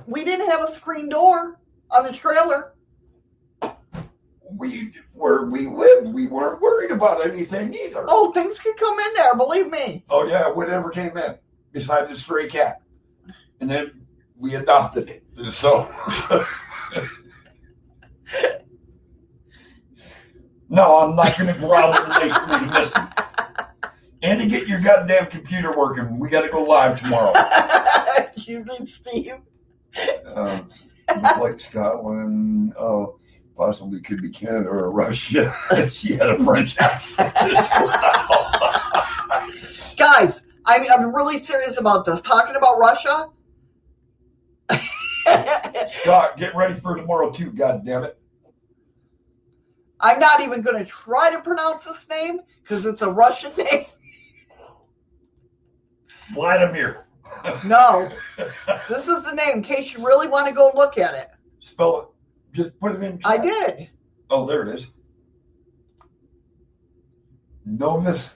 We 0.06 0.24
didn't 0.24 0.50
have 0.50 0.62
a 0.62 0.70
screen 0.72 1.08
door 1.08 1.58
on 1.90 2.04
the 2.04 2.12
trailer. 2.12 2.74
We 4.50 4.92
where 5.12 5.46
we 5.46 5.66
lived, 5.66 6.12
we 6.12 6.26
weren't 6.26 6.60
worried 6.60 6.90
about 6.90 7.26
anything 7.26 7.74
either. 7.74 8.04
Oh, 8.06 8.30
things 8.32 8.58
could 8.58 8.76
come 8.76 8.98
in 9.00 9.14
there, 9.14 9.34
believe 9.34 9.70
me. 9.70 10.04
Oh 10.10 10.26
yeah, 10.26 10.48
whatever 10.48 10.90
came 10.90 11.16
in, 11.16 11.36
besides 11.72 12.10
the 12.10 12.16
stray 12.16 12.48
cat, 12.48 12.80
and 13.60 13.70
then 13.70 14.04
we 14.38 14.56
adopted 14.56 15.08
it. 15.08 15.24
So, 15.54 15.88
no, 20.68 20.98
I'm 20.98 21.16
not 21.16 21.36
going 21.38 21.52
to 21.52 21.58
growl 21.58 21.96
in 21.96 22.02
relation 22.08 22.48
to 22.48 22.80
listen. 22.80 23.08
Andy, 24.22 24.46
get 24.48 24.68
your 24.68 24.80
goddamn 24.80 25.26
computer 25.26 25.76
working. 25.76 26.18
We 26.18 26.28
got 26.28 26.42
to 26.42 26.48
go 26.48 26.62
live 26.62 27.00
tomorrow. 27.00 27.32
you 28.36 28.64
mean 28.64 28.86
Steve? 28.86 29.34
Um, 30.34 30.70
like 31.40 31.60
Scotland. 31.60 32.74
Oh, 32.78 33.18
possibly 33.56 34.00
could 34.00 34.22
be 34.22 34.30
Canada 34.30 34.68
or 34.68 34.90
Russia. 34.90 35.56
she 35.92 36.14
had 36.14 36.30
a 36.30 36.44
French 36.44 36.76
accent. 36.78 37.34
Guys, 39.96 40.40
I'm, 40.66 40.84
I'm 40.90 41.14
really 41.14 41.38
serious 41.38 41.78
about 41.78 42.04
this. 42.04 42.20
Talking 42.20 42.56
about 42.56 42.78
Russia. 42.78 43.30
Scott, 46.02 46.36
get 46.36 46.54
ready 46.54 46.74
for 46.80 46.96
tomorrow 46.96 47.30
too. 47.30 47.50
God 47.50 47.84
damn 47.84 48.04
it. 48.04 48.18
I'm 50.00 50.18
not 50.18 50.40
even 50.40 50.60
going 50.60 50.76
to 50.76 50.84
try 50.84 51.30
to 51.30 51.40
pronounce 51.40 51.84
this 51.84 52.06
name 52.08 52.40
because 52.62 52.84
it's 52.84 53.02
a 53.02 53.10
Russian 53.10 53.52
name. 53.56 53.86
Vladimir. 56.34 57.03
No, 57.64 58.10
this 58.88 59.06
is 59.06 59.24
the 59.24 59.32
name 59.32 59.56
in 59.56 59.62
case 59.62 59.92
you 59.92 60.04
really 60.04 60.28
want 60.28 60.48
to 60.48 60.54
go 60.54 60.70
look 60.74 60.96
at 60.98 61.14
it. 61.14 61.28
Spell 61.60 62.00
it. 62.00 62.06
Just 62.56 62.78
put 62.80 62.94
it 62.94 63.02
in. 63.02 63.20
I 63.24 63.36
did. 63.36 63.90
Oh, 64.30 64.46
there 64.46 64.66
it 64.68 64.78
is. 64.78 64.86
Novus 67.66 68.30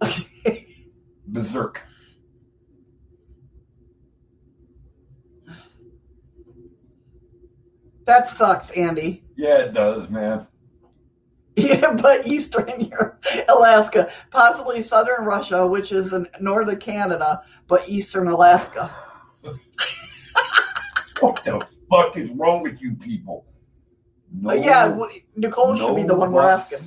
Berserk. 1.26 1.82
That 8.06 8.28
sucks, 8.28 8.70
Andy. 8.70 9.22
Yeah, 9.36 9.58
it 9.58 9.72
does, 9.72 10.08
man. 10.10 10.46
Yeah, 11.68 11.92
but 11.92 12.26
eastern 12.26 12.90
Alaska, 13.48 14.10
possibly 14.30 14.82
southern 14.82 15.24
Russia, 15.24 15.66
which 15.66 15.92
is 15.92 16.12
in 16.12 16.26
northern 16.40 16.78
Canada, 16.78 17.42
but 17.68 17.86
eastern 17.88 18.28
Alaska. 18.28 18.94
What 21.20 21.44
the 21.44 21.60
fuck 21.90 22.16
is 22.16 22.30
wrong 22.30 22.62
with 22.62 22.80
you 22.80 22.94
people? 22.94 23.44
No, 24.32 24.54
yeah, 24.54 24.98
Nicole 25.36 25.76
should 25.76 25.96
be 25.96 26.02
the 26.02 26.14
one 26.14 26.32
we're 26.32 26.48
asking. 26.48 26.78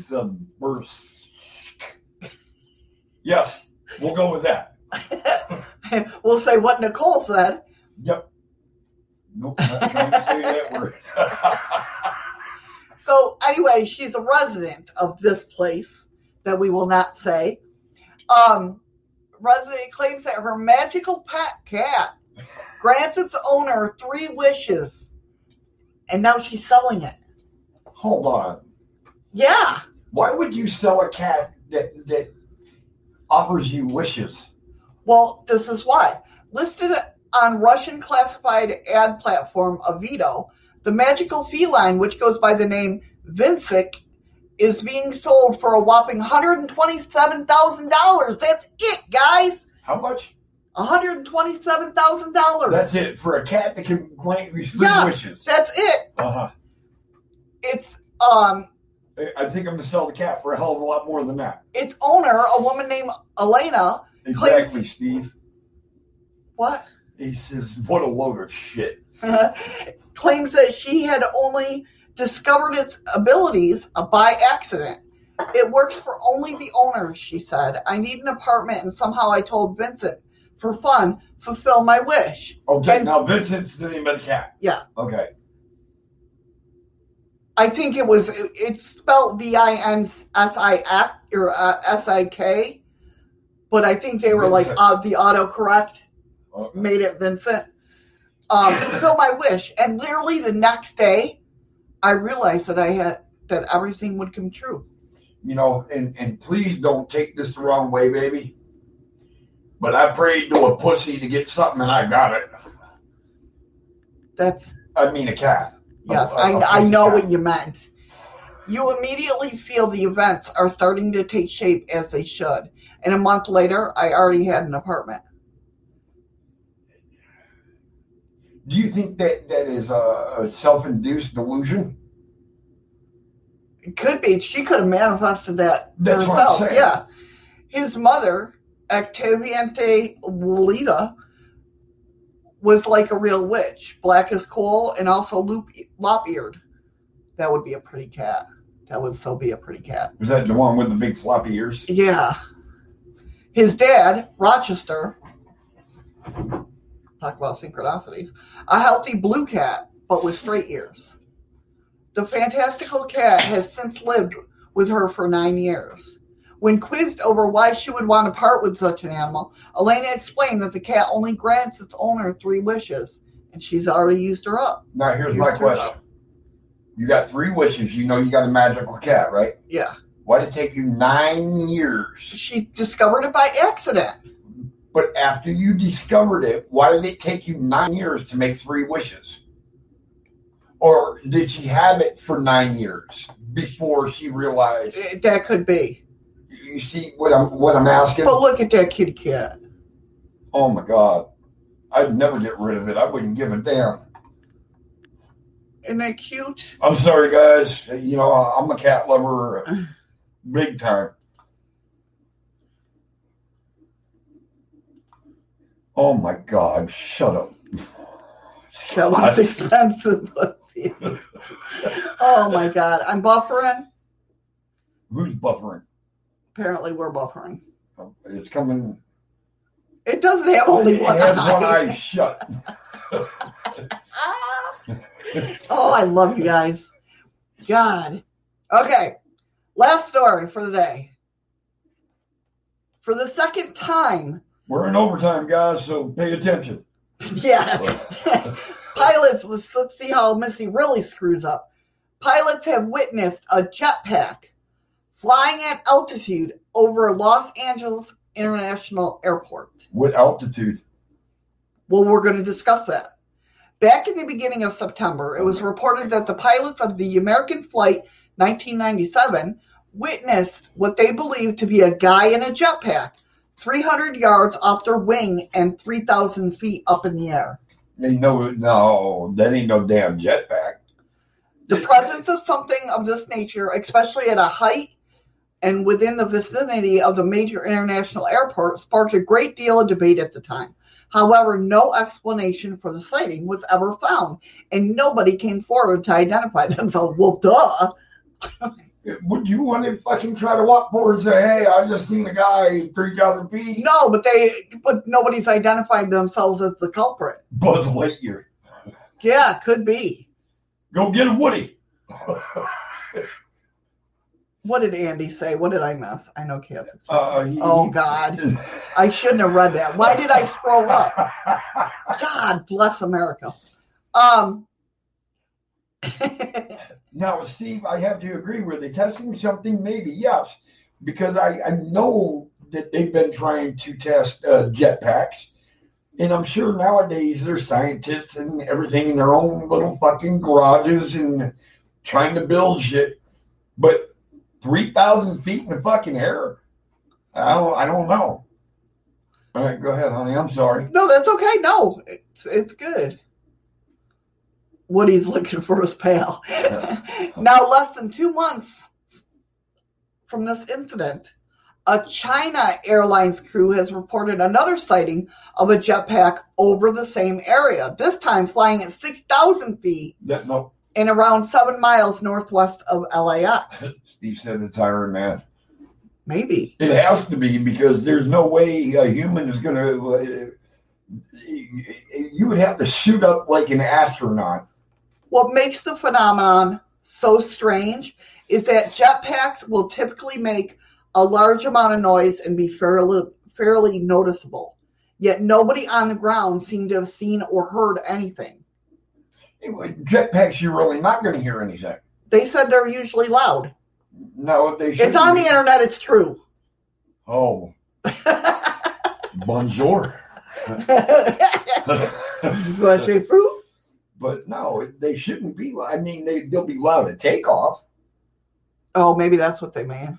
Yes, 3.22 3.68
we'll 4.02 4.16
go 4.16 4.32
with 4.32 4.41
that. 4.41 4.76
we'll 6.24 6.40
say 6.40 6.58
what 6.58 6.82
Nicole 6.82 7.24
said. 7.26 7.62
Yep. 8.02 8.28
Nope, 9.36 9.60
not 9.60 9.91
trying 9.91 10.12
to 10.12 10.26
say 10.26 10.41
that 10.41 10.72
word. 10.74 10.95
So 13.03 13.38
anyway, 13.45 13.84
she's 13.85 14.15
a 14.15 14.21
resident 14.21 14.89
of 14.95 15.19
this 15.19 15.43
place 15.43 16.05
that 16.45 16.57
we 16.57 16.69
will 16.69 16.85
not 16.88 17.17
say. 17.17 17.59
Um, 18.30 18.80
resident 19.41 19.91
claims 19.91 20.23
that 20.23 20.35
her 20.35 20.57
magical 20.57 21.25
pet 21.27 21.55
cat 21.65 22.11
grants 22.81 23.17
its 23.17 23.35
owner 23.49 23.95
three 23.99 24.30
wishes, 24.30 25.09
and 26.09 26.21
now 26.21 26.39
she's 26.39 26.65
selling 26.65 27.01
it. 27.01 27.15
Hold 27.85 28.25
on. 28.25 28.61
Yeah, 29.34 29.81
Why 30.11 30.31
would 30.31 30.55
you 30.55 30.67
sell 30.69 31.01
a 31.01 31.09
cat 31.09 31.53
that 31.71 32.07
that 32.07 32.34
offers 33.30 33.73
you 33.73 33.85
wishes? 33.88 34.49
well, 35.05 35.43
this 35.47 35.67
is 35.67 35.85
why. 35.85 36.19
Listed 36.53 36.91
on 37.41 37.59
Russian 37.59 37.99
classified 37.99 38.80
ad 38.93 39.19
platform 39.19 39.80
Avito, 39.89 40.47
the 40.84 40.91
magical 40.91 41.45
feline, 41.45 41.97
which 41.97 42.19
goes 42.19 42.38
by 42.39 42.53
the 42.53 42.68
name 42.68 43.01
Vinsik, 43.30 43.95
is 44.57 44.81
being 44.81 45.14
sold 45.14 45.60
for 45.60 45.73
a 45.76 45.81
whopping 45.81 46.22
$127,000. 46.22 48.39
That's 48.39 48.68
it, 48.80 49.01
guys. 49.10 49.65
How 49.81 49.99
much? 49.99 50.35
$127,000. 50.76 52.72
That's 52.72 52.95
it 52.95 53.19
for 53.19 53.38
a 53.38 53.45
cat 53.45 53.76
that 53.76 53.85
can 53.85 54.10
grant 54.18 54.53
you 54.53 54.65
yes, 54.80 55.05
wishes. 55.05 55.43
that's 55.43 55.72
it. 55.77 56.14
Uh 56.18 56.31
huh. 56.31 56.49
It's 57.61 57.95
um 58.19 58.68
I 59.38 59.45
think 59.49 59.68
I'm 59.68 59.76
gonna 59.76 59.84
sell 59.84 60.07
the 60.07 60.14
cat 60.14 60.41
for 60.41 60.53
a 60.53 60.57
hell 60.57 60.76
of 60.76 60.81
a 60.81 60.85
lot 60.85 61.05
more 61.05 61.23
than 61.23 61.38
that. 61.38 61.61
its 61.76 61.93
owner, 62.01 62.43
a 62.57 62.61
woman 62.61 62.88
named 62.88 63.11
Elena, 63.39 64.01
Exactly, 64.26 64.85
Steve. 64.85 65.31
what? 66.55 66.85
He 67.24 67.34
says, 67.34 67.78
"What 67.88 68.02
a 68.02 68.06
load 68.08 68.41
of 68.41 68.52
shit." 68.52 69.00
claims 70.16 70.52
that 70.52 70.74
she 70.74 71.04
had 71.04 71.24
only 71.36 71.86
discovered 72.16 72.76
its 72.76 73.00
abilities 73.16 73.86
by 74.12 74.38
accident. 74.52 75.00
It 75.56 75.72
works 75.72 76.00
for 76.00 76.20
only 76.24 76.56
the 76.56 76.70
owners, 76.76 77.18
she 77.18 77.40
said. 77.40 77.82
I 77.88 77.98
need 77.98 78.20
an 78.20 78.28
apartment, 78.28 78.84
and 78.84 78.94
somehow 78.94 79.32
I 79.32 79.41
told 79.41 79.78
Vincent, 79.78 80.20
for 80.60 80.76
fun, 80.78 81.20
fulfill 81.40 81.84
my 81.84 82.00
wish. 82.00 82.60
Okay, 82.68 82.98
And- 82.98 83.06
now 83.06 83.24
Vincent's 83.24 83.76
the 83.78 83.90
name 83.90 84.06
of 84.06 84.20
the 84.20 84.26
cat. 84.26 84.56
Yeah, 84.60 84.84
Okay. 84.98 85.30
I 87.56 87.70
think 87.70 87.95
it 87.98 88.06
was, 88.08 88.30
it's 88.56 88.84
spelled 88.84 89.40
V 89.40 89.56
I 89.56 89.74
N 89.76 90.06
S 90.06 90.58
I 90.58 90.78
K 90.78 91.12
or 91.38 91.52
uh, 91.52 91.82
S 91.86 92.08
I 92.08 92.26
K, 92.26 92.82
but 93.70 93.84
I 93.86 93.95
think 93.95 94.22
they 94.22 94.34
were 94.34 94.48
like 94.48 94.68
Vincent. 94.68 94.80
uh, 94.91 94.95
the 95.02 95.12
autocorrect 95.14 96.00
Okay. 96.53 96.80
made 96.80 97.01
it 97.01 97.19
Vincent. 97.19 97.65
Um, 98.49 98.73
fulfill 98.75 99.15
my 99.17 99.31
wish, 99.38 99.71
and 99.77 99.97
literally 99.99 100.39
the 100.39 100.51
next 100.51 100.95
day, 100.97 101.41
I 102.01 102.11
realized 102.11 102.67
that 102.67 102.80
I 102.80 102.88
had 102.88 103.19
that 103.47 103.65
everything 103.73 104.17
would 104.17 104.34
come 104.34 104.51
true. 104.51 104.85
You 105.43 105.55
know, 105.55 105.85
and 105.91 106.15
and 106.17 106.39
please 106.39 106.80
don't 106.80 107.09
take 107.09 107.35
this 107.35 107.55
the 107.55 107.61
wrong 107.61 107.91
way, 107.91 108.09
baby. 108.09 108.55
But 109.80 109.95
I 109.95 110.11
prayed 110.13 110.49
to 110.53 110.65
a 110.67 110.77
pussy 110.77 111.19
to 111.19 111.27
get 111.27 111.49
something, 111.49 111.81
and 111.81 111.91
I 111.91 112.05
got 112.07 112.34
it. 112.34 112.49
That's 114.38 114.73
I 114.95 115.11
mean, 115.11 115.27
a 115.27 115.35
cat. 115.35 115.75
yes, 116.03 116.31
A- 116.31 116.35
a- 116.35 116.38
I 116.38 116.51
a 116.51 116.61
I 116.63 116.80
pussy 116.80 116.89
know 116.89 117.07
cat. 117.07 117.13
what 117.13 117.30
you 117.30 117.38
meant. 117.38 117.89
You 118.67 118.97
immediately 118.97 119.49
feel 119.57 119.88
the 119.89 120.03
events 120.03 120.49
are 120.49 120.69
starting 120.69 121.11
to 121.13 121.23
take 121.23 121.49
shape 121.49 121.89
as 121.93 122.09
they 122.11 122.25
should, 122.25 122.69
and 123.03 123.13
a 123.13 123.17
month 123.17 123.47
later, 123.49 123.91
I 123.97 124.13
already 124.13 124.45
had 124.45 124.63
an 124.63 124.73
apartment. 124.73 125.21
Do 128.68 128.76
you 128.77 128.91
think 128.91 129.18
that 129.18 129.49
that 129.49 129.68
is 129.68 129.90
a, 129.90 130.48
self-induced 130.49 131.34
delusion? 131.34 131.98
It 133.81 133.98
could 133.98 134.22
be 134.22 134.40
she 134.40 134.64
could 134.64 134.80
have 134.80 134.88
manifested 134.88 135.57
that 135.57 135.94
That's 135.98 136.23
herself. 136.23 136.61
Yeah, 136.72 137.06
his 137.68 137.98
mother, 137.98 138.56
Octaviante 138.90 140.18
Lolita, 140.23 141.15
was 142.61 142.88
like 142.88 143.11
a 143.11 143.18
real 143.18 143.45
witch, 143.45 143.99
black 144.02 144.31
as 144.31 144.45
coal, 144.45 144.94
and 144.94 145.10
also 145.10 145.41
loop, 145.41 145.69
lop-eared. 145.98 146.61
That 147.35 147.52
would 147.52 147.65
be 147.65 147.73
a 147.73 147.80
pretty 147.80 148.07
cat. 148.07 148.48
That 148.88 149.02
would 149.02 149.15
still 149.15 149.35
be 149.35 149.52
a 149.52 149.57
pretty 149.57 149.81
cat. 149.81 150.14
Was 150.19 150.30
that 150.30 150.48
the 150.48 150.53
one 150.53 150.77
with 150.77 150.88
the 150.88 150.95
big 150.95 151.18
floppy 151.18 151.56
ears? 151.56 151.84
Yeah. 151.90 152.38
His 153.52 153.76
dad, 153.76 154.30
Rochester, 154.38 155.18
talk 157.24 157.38
about 157.38 157.58
synchronicities, 157.58 158.32
a 158.68 158.80
healthy 158.80 159.16
blue 159.16 159.45
cat, 159.45 159.90
but 160.10 160.24
with 160.24 160.36
straight 160.38 160.70
ears. 160.70 161.14
The 162.14 162.26
fantastical 162.26 163.06
cat 163.06 163.41
has 163.41 163.72
since 163.74 164.02
lived 164.04 164.36
with 164.74 164.90
her 164.90 165.10
for 165.10 165.28
nine 165.28 165.58
years. 165.58 166.20
When 166.60 166.80
quizzed 166.80 167.22
over 167.22 167.48
why 167.48 167.74
she 167.74 167.91
would 167.91 168.08
want 168.08 168.34
to 168.34 168.40
part 168.40 168.64
with 168.64 168.78
such 168.78 169.04
an 169.04 169.10
animal, 169.10 169.54
Elena 169.78 170.12
explained 170.14 170.62
that 170.62 170.72
the 170.72 170.80
cat 170.80 171.08
only 171.12 171.34
grants 171.34 171.82
its 171.82 171.94
owner 171.98 172.34
three 172.34 172.60
wishes, 172.60 173.20
and 173.52 173.62
she's 173.62 173.88
already 173.88 174.22
used 174.22 174.45
her 174.45 174.60
up. 174.60 174.86
Now 174.94 175.14
here's 175.14 175.36
Used 175.36 175.40
my 175.40 175.58
question. 175.58 175.86
up. 175.86 176.04
You 176.95 177.08
got 177.08 177.30
three 177.30 177.52
wishes. 177.52 177.95
You 177.95 178.06
know 178.06 178.18
you 178.20 178.32
got 178.32 178.44
a 178.44 178.52
magical 178.52 178.98
cat, 178.98 179.32
right? 179.32 179.54
Yeah. 179.68 179.95
Why 180.26 180.40
did 180.40 180.50
it 180.50 180.54
take 180.54 180.74
you 180.76 180.84
nine 180.84 181.68
years? 181.68 182.08
She 182.20 182.62
discovered 182.74 183.26
it 183.26 183.34
by 183.34 183.52
accident. 183.62 184.16
But 184.94 185.15
after 185.18 185.52
you 185.52 185.74
discovered 185.74 186.44
it, 186.44 186.68
why 186.70 186.91
did 186.91 187.03
it 187.06 187.20
take 187.20 187.48
you 187.48 187.56
nine 187.57 187.94
years 187.94 188.30
to 188.30 188.38
make 188.38 188.61
three 188.61 188.84
wishes? 188.86 189.40
Or 190.80 191.20
did 191.30 191.49
she 191.49 191.64
have 191.64 191.99
it 192.02 192.20
for 192.20 192.40
nine 192.40 192.78
years 192.78 193.28
before 193.53 194.11
she 194.11 194.30
realized? 194.30 194.98
Eh, 194.98 195.20
That 195.24 195.45
could 195.45 195.65
be. 195.65 196.03
You 196.49 196.80
see 196.80 197.14
what 197.18 197.34
I'm 197.34 197.49
what 197.52 197.76
I'm 197.76 197.88
asking? 197.88 198.26
But 198.26 198.41
look 198.41 198.60
at 198.60 198.70
that 198.72 198.90
kitty 198.91 199.14
cat. 199.14 199.60
Oh 200.53 200.70
my 200.70 200.86
God, 200.86 201.30
I'd 201.91 202.15
never 202.15 202.40
get 202.40 202.60
rid 202.60 202.78
of 202.78 202.88
it. 202.90 202.98
I 202.98 203.06
wouldn't 203.06 203.36
give 203.36 203.52
a 203.52 203.57
damn. 203.57 204.02
Isn't 205.84 205.98
that 205.98 206.18
cute? 206.18 206.61
I'm 206.82 206.95
sorry, 206.95 207.32
guys. 207.32 207.88
You 207.88 208.18
know 208.18 208.32
I'm 208.32 208.70
a 208.70 208.78
cat 208.78 209.07
lover, 209.10 209.88
big 210.52 210.80
time. 210.80 211.10
Oh 215.95 216.14
my 216.14 216.34
God, 216.34 216.91
shut 216.91 217.36
up. 217.36 217.53
That 218.95 219.11
was 219.11 219.38
expensive. 219.40 220.32
oh 222.20 222.49
my 222.52 222.68
god, 222.68 223.02
I'm 223.07 223.22
buffering. 223.22 223.88
Who's 225.11 225.36
buffering? 225.36 225.84
Apparently, 226.56 226.91
we're 226.91 227.11
buffering. 227.11 227.61
Oh, 227.98 228.15
it's 228.26 228.49
coming. 228.49 228.98
It 230.06 230.22
doesn't 230.22 230.52
have 230.53 230.68
only 230.68 230.98
one 230.98 231.22
eye. 231.22 231.52
one 231.52 231.64
eye 231.64 231.94
shut. 231.94 232.49
Oh, 235.70 235.91
I 235.91 236.03
love 236.03 236.38
you 236.38 236.44
guys. 236.44 236.86
God. 237.68 238.24
Okay, 238.72 239.15
last 239.76 240.10
story 240.10 240.49
for 240.49 240.70
the 240.70 240.78
day. 240.78 241.11
For 243.02 243.15
the 243.15 243.28
second 243.28 243.74
time, 243.74 244.41
We're 244.74 244.88
in 244.88 244.95
overtime, 244.95 245.48
guys, 245.48 245.86
so 245.86 246.06
pay 246.06 246.32
attention. 246.32 246.84
yeah. 247.36 247.78
Pilots, 248.95 249.44
let's, 249.44 249.76
let's 249.76 249.95
see 250.00 250.10
how 250.10 250.34
Missy 250.34 250.68
really 250.68 251.04
screws 251.04 251.44
up. 251.44 251.72
Pilots 252.20 252.66
have 252.66 252.88
witnessed 252.88 253.44
a 253.52 253.62
jetpack 253.62 254.45
flying 255.16 255.62
at 255.62 255.84
altitude 255.88 256.54
over 256.74 257.16
Los 257.16 257.52
Angeles 257.56 258.16
International 258.34 259.22
Airport. 259.24 259.70
What 259.91 260.16
altitude? 260.16 260.82
Well, 261.88 262.06
we're 262.06 262.24
going 262.24 262.38
to 262.38 262.44
discuss 262.44 262.88
that. 262.88 263.18
Back 263.80 264.08
in 264.08 264.18
the 264.18 264.26
beginning 264.26 264.64
of 264.64 264.74
September, 264.74 265.38
it 265.38 265.45
was 265.45 265.62
reported 265.62 266.10
that 266.10 266.26
the 266.26 266.34
pilots 266.34 266.82
of 266.82 266.98
the 266.98 267.18
American 267.18 267.64
Flight 267.64 268.06
1997 268.38 269.60
witnessed 269.94 270.70
what 270.74 270.98
they 270.98 271.12
believed 271.12 271.60
to 271.60 271.68
be 271.68 271.82
a 271.82 271.95
guy 271.95 272.30
in 272.30 272.41
a 272.41 272.48
jetpack 272.48 273.12
300 273.57 274.15
yards 274.15 274.57
off 274.61 274.85
their 274.85 274.97
wing 274.97 275.49
and 275.53 275.80
3,000 275.80 276.57
feet 276.57 276.84
up 276.88 277.05
in 277.05 277.15
the 277.15 277.30
air. 277.30 277.59
Ain't 278.03 278.19
no, 278.19 278.51
no, 278.51 279.34
that 279.38 279.53
ain't 279.53 279.67
no 279.67 279.85
damn 279.85 280.19
jetpack. 280.19 280.75
The 281.67 281.80
presence 281.80 282.27
of 282.27 282.39
something 282.41 282.89
of 282.89 283.05
this 283.05 283.30
nature, 283.30 283.69
especially 283.69 284.30
at 284.30 284.38
a 284.38 284.43
height 284.43 284.95
and 285.61 285.85
within 285.85 286.17
the 286.17 286.25
vicinity 286.25 287.01
of 287.01 287.15
the 287.15 287.23
major 287.23 287.65
international 287.65 288.27
airport, 288.27 288.81
sparked 288.81 289.13
a 289.13 289.19
great 289.19 289.55
deal 289.55 289.80
of 289.80 289.88
debate 289.88 290.19
at 290.19 290.34
the 290.34 290.41
time. 290.41 290.75
However, 291.09 291.57
no 291.57 291.93
explanation 291.93 292.75
for 292.75 292.91
the 292.91 292.99
sighting 292.99 293.45
was 293.45 293.63
ever 293.71 293.95
found, 293.97 294.39
and 294.71 294.95
nobody 294.95 295.38
came 295.38 295.61
forward 295.61 296.03
to 296.05 296.13
identify 296.13 296.67
themselves. 296.75 297.17
Well, 297.17 297.38
duh. 297.38 297.91
Would 299.23 299.47
you 299.49 299.61
want 299.61 299.84
to 299.85 299.97
fucking 300.01 300.35
try 300.38 300.55
to 300.55 300.63
walk 300.63 300.91
forward 300.91 301.15
and 301.15 301.23
say, 301.23 301.41
"Hey, 301.41 301.65
I 301.65 301.85
just 301.88 302.07
seen 302.07 302.25
a 302.27 302.34
guy 302.34 302.88
three 302.95 303.15
thousand 303.15 303.49
feet"? 303.49 303.84
No, 303.84 304.09
but 304.09 304.23
they, 304.23 304.53
but 304.84 305.05
nobody's 305.05 305.47
identified 305.47 306.09
themselves 306.09 306.61
as 306.61 306.75
the 306.80 306.89
culprit. 306.89 307.38
Buzz 307.51 307.85
Lightyear. 307.88 308.45
Yeah, 309.21 309.59
could 309.63 309.84
be. 309.85 310.30
Go 310.93 311.11
get 311.11 311.27
a 311.27 311.34
Woody. 311.34 311.77
What 314.65 314.80
did 314.80 314.95
Andy 314.95 315.30
say? 315.30 315.55
What 315.55 315.71
did 315.71 315.81
I 315.81 315.93
miss? 315.93 316.30
I 316.38 316.45
know 316.45 316.59
Kath. 316.59 316.88
Uh, 317.09 317.43
he- 317.43 317.59
Oh 317.61 317.89
God, 317.89 318.57
I 318.95 319.09
shouldn't 319.09 319.41
have 319.41 319.53
read 319.53 319.73
that. 319.73 319.97
Why 319.97 320.15
did 320.15 320.31
I 320.31 320.45
scroll 320.45 320.89
up? 320.89 321.13
God 322.21 322.65
bless 322.67 323.01
America. 323.01 323.53
Um, 324.13 324.65
Now, 327.14 327.44
Steve, 327.44 327.85
I 327.85 327.99
have 327.99 328.19
to 328.22 328.34
agree. 328.34 328.61
Were 328.61 328.80
they 328.80 328.90
testing 328.90 329.35
something? 329.35 329.84
Maybe 329.84 330.11
yes, 330.11 330.57
because 331.03 331.38
I, 331.38 331.60
I 331.65 331.72
know 331.72 332.49
that 332.72 332.91
they've 332.91 333.14
been 333.14 333.31
trying 333.31 333.77
to 333.77 333.95
test 333.95 334.44
uh, 334.45 334.69
jetpacks, 334.69 335.48
and 336.18 336.31
I'm 336.34 336.44
sure 336.44 336.73
nowadays 336.76 337.44
there's 337.44 337.68
scientists 337.68 338.35
and 338.38 338.61
everything 338.64 339.10
in 339.10 339.18
their 339.18 339.35
own 339.35 339.69
little 339.69 339.98
fucking 339.98 340.41
garages 340.41 341.15
and 341.15 341.53
trying 342.03 342.34
to 342.35 342.48
build 342.48 342.81
shit. 342.81 343.22
But 343.77 344.15
three 344.61 344.91
thousand 344.91 345.44
feet 345.44 345.64
in 345.64 345.69
the 345.69 345.81
fucking 345.81 346.18
air, 346.18 346.57
I 347.35 347.53
don't 347.53 347.76
I 347.77 347.85
don't 347.85 348.07
know. 348.07 348.45
All 349.56 349.64
right, 349.64 349.80
go 349.80 349.90
ahead, 349.91 350.11
honey. 350.11 350.35
I'm 350.35 350.52
sorry. 350.52 350.88
no, 350.91 351.07
that's 351.07 351.27
okay. 351.27 351.56
No, 351.60 352.02
it's 352.07 352.45
it's 352.48 352.73
good. 352.73 353.19
Woody's 354.88 355.27
looking 355.27 355.61
for 355.61 355.81
his 355.81 355.93
pal. 355.93 356.41
now, 357.38 357.69
less 357.69 357.95
than 357.95 358.10
two 358.10 358.31
months 358.31 358.81
from 360.26 360.45
this 360.45 360.69
incident, 360.69 361.31
a 361.85 362.05
China 362.07 362.76
Airlines 362.85 363.39
crew 363.39 363.72
has 363.72 363.91
reported 363.91 364.39
another 364.39 364.77
sighting 364.77 365.27
of 365.55 365.69
a 365.69 365.77
jetpack 365.77 366.39
over 366.57 366.91
the 366.91 367.05
same 367.05 367.41
area. 367.45 367.95
This 367.97 368.18
time, 368.18 368.47
flying 368.47 368.84
at 368.84 368.93
six 368.93 369.19
thousand 369.30 369.77
feet 369.77 370.15
That 370.26 370.47
no, 370.47 370.72
and 370.95 371.10
around 371.10 371.43
seven 371.43 371.80
miles 371.80 372.22
northwest 372.22 372.84
of 372.88 373.05
LAX. 373.14 373.99
Steve 374.05 374.39
said 374.39 374.61
it's 374.61 374.77
Iron 374.77 375.11
Man. 375.11 375.41
Maybe. 376.26 376.76
It 376.80 376.91
has 376.91 377.27
to 377.27 377.35
be 377.35 377.57
because 377.57 378.05
there's 378.05 378.27
no 378.27 378.47
way 378.47 378.93
a 378.93 379.05
human 379.07 379.49
is 379.49 379.60
going 379.60 379.76
to. 379.76 380.15
Uh, 380.15 380.45
you 381.45 382.47
would 382.47 382.57
have 382.57 382.77
to 382.77 382.85
shoot 382.85 383.23
up 383.23 383.49
like 383.49 383.69
an 383.69 383.81
astronaut. 383.81 384.68
What 385.34 385.51
makes 385.51 385.81
the 385.81 385.95
phenomenon 385.95 386.80
so 387.01 387.39
strange 387.39 388.15
is 388.49 388.65
that 388.65 388.93
jetpacks 388.93 389.68
will 389.68 389.89
typically 389.89 390.38
make 390.38 390.77
a 391.15 391.23
large 391.23 391.65
amount 391.65 391.95
of 391.95 392.01
noise 392.01 392.41
and 392.41 392.55
be 392.55 392.68
fairly, 392.68 393.23
fairly 393.57 393.97
noticeable. 393.97 394.77
Yet 395.18 395.41
nobody 395.41 395.88
on 395.88 396.07
the 396.07 396.14
ground 396.14 396.61
seemed 396.61 396.89
to 396.89 396.95
have 396.97 397.10
seen 397.10 397.41
or 397.49 397.65
heard 397.65 397.97
anything. 398.07 398.64
Jetpacks, 399.64 400.61
you're 400.61 400.77
really 400.77 401.01
not 401.01 401.23
going 401.23 401.34
to 401.34 401.41
hear 401.41 401.64
anything. 401.64 401.95
They 402.30 402.47
said 402.47 402.69
they're 402.69 402.88
usually 402.88 403.27
loud. 403.27 403.73
No, 404.38 404.76
they. 404.76 404.93
It's 404.93 405.15
on 405.15 405.34
the 405.34 405.47
internet, 405.47 405.81
it's 405.81 405.97
true. 405.97 406.39
Oh. 407.27 407.73
Bonjour. 409.47 410.14
Fruit? 413.27 413.62
But 414.24 414.48
no, 414.48 414.90
they 415.00 415.18
shouldn't 415.18 415.58
be. 415.58 415.76
I 415.86 415.98
mean, 415.98 416.24
they 416.24 416.44
they'll 416.45 416.66
be 416.66 416.78
loud 416.80 417.10
at 417.12 417.20
takeoff, 417.20 417.84
Oh, 418.95 419.16
maybe 419.16 419.36
that's 419.38 419.62
what 419.62 419.74
they 419.74 419.84
mean. 419.84 420.18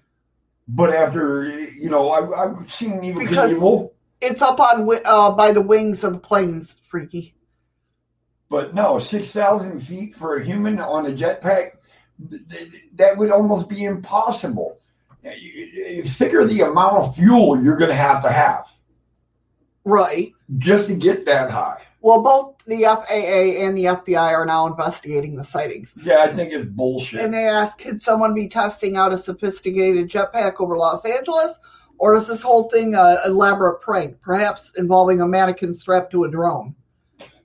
but 0.68 0.92
after 0.92 1.48
you 1.48 1.88
know, 1.90 2.10
I, 2.10 2.44
I've 2.44 2.70
seen 2.72 3.02
Evil 3.02 3.22
Because- 3.22 3.52
Evil. 3.52 3.94
It's 4.20 4.40
up 4.42 4.58
on 4.60 4.88
uh, 5.04 5.32
by 5.32 5.52
the 5.52 5.60
wings 5.60 6.02
of 6.04 6.22
planes, 6.22 6.76
freaky. 6.88 7.34
But 8.48 8.74
no, 8.74 8.98
six 8.98 9.32
thousand 9.32 9.80
feet 9.80 10.16
for 10.16 10.36
a 10.36 10.44
human 10.44 10.78
on 10.80 11.06
a 11.06 11.10
jetpack, 11.10 11.72
th- 12.30 12.42
th- 12.48 12.72
that 12.94 13.16
would 13.18 13.30
almost 13.30 13.68
be 13.68 13.84
impossible. 13.84 14.78
Figure 15.22 16.44
the 16.46 16.60
amount 16.62 16.96
of 16.98 17.14
fuel 17.16 17.62
you're 17.62 17.76
going 17.78 17.90
to 17.90 17.96
have 17.96 18.22
to 18.22 18.30
have 18.30 18.66
Right. 19.84 20.32
just 20.58 20.86
to 20.88 20.94
get 20.94 21.24
that 21.26 21.50
high. 21.50 21.82
Well, 22.04 22.20
both 22.20 22.58
the 22.66 22.82
FAA 22.82 23.64
and 23.64 23.78
the 23.78 23.84
FBI 23.84 24.32
are 24.34 24.44
now 24.44 24.66
investigating 24.66 25.36
the 25.36 25.42
sightings. 25.42 25.94
Yeah, 26.02 26.18
I 26.18 26.34
think 26.34 26.52
it's 26.52 26.66
bullshit. 26.66 27.20
And 27.20 27.32
they 27.32 27.48
asked, 27.48 27.78
could 27.78 28.02
someone 28.02 28.34
be 28.34 28.46
testing 28.46 28.98
out 28.98 29.14
a 29.14 29.16
sophisticated 29.16 30.10
jetpack 30.10 30.60
over 30.60 30.76
Los 30.76 31.06
Angeles? 31.06 31.58
Or 31.96 32.14
is 32.14 32.26
this 32.26 32.42
whole 32.42 32.68
thing 32.68 32.94
a 32.94 33.16
elaborate 33.24 33.80
prank, 33.80 34.20
perhaps 34.20 34.70
involving 34.76 35.22
a 35.22 35.26
mannequin 35.26 35.72
strapped 35.72 36.10
to 36.10 36.24
a 36.24 36.30
drone? 36.30 36.74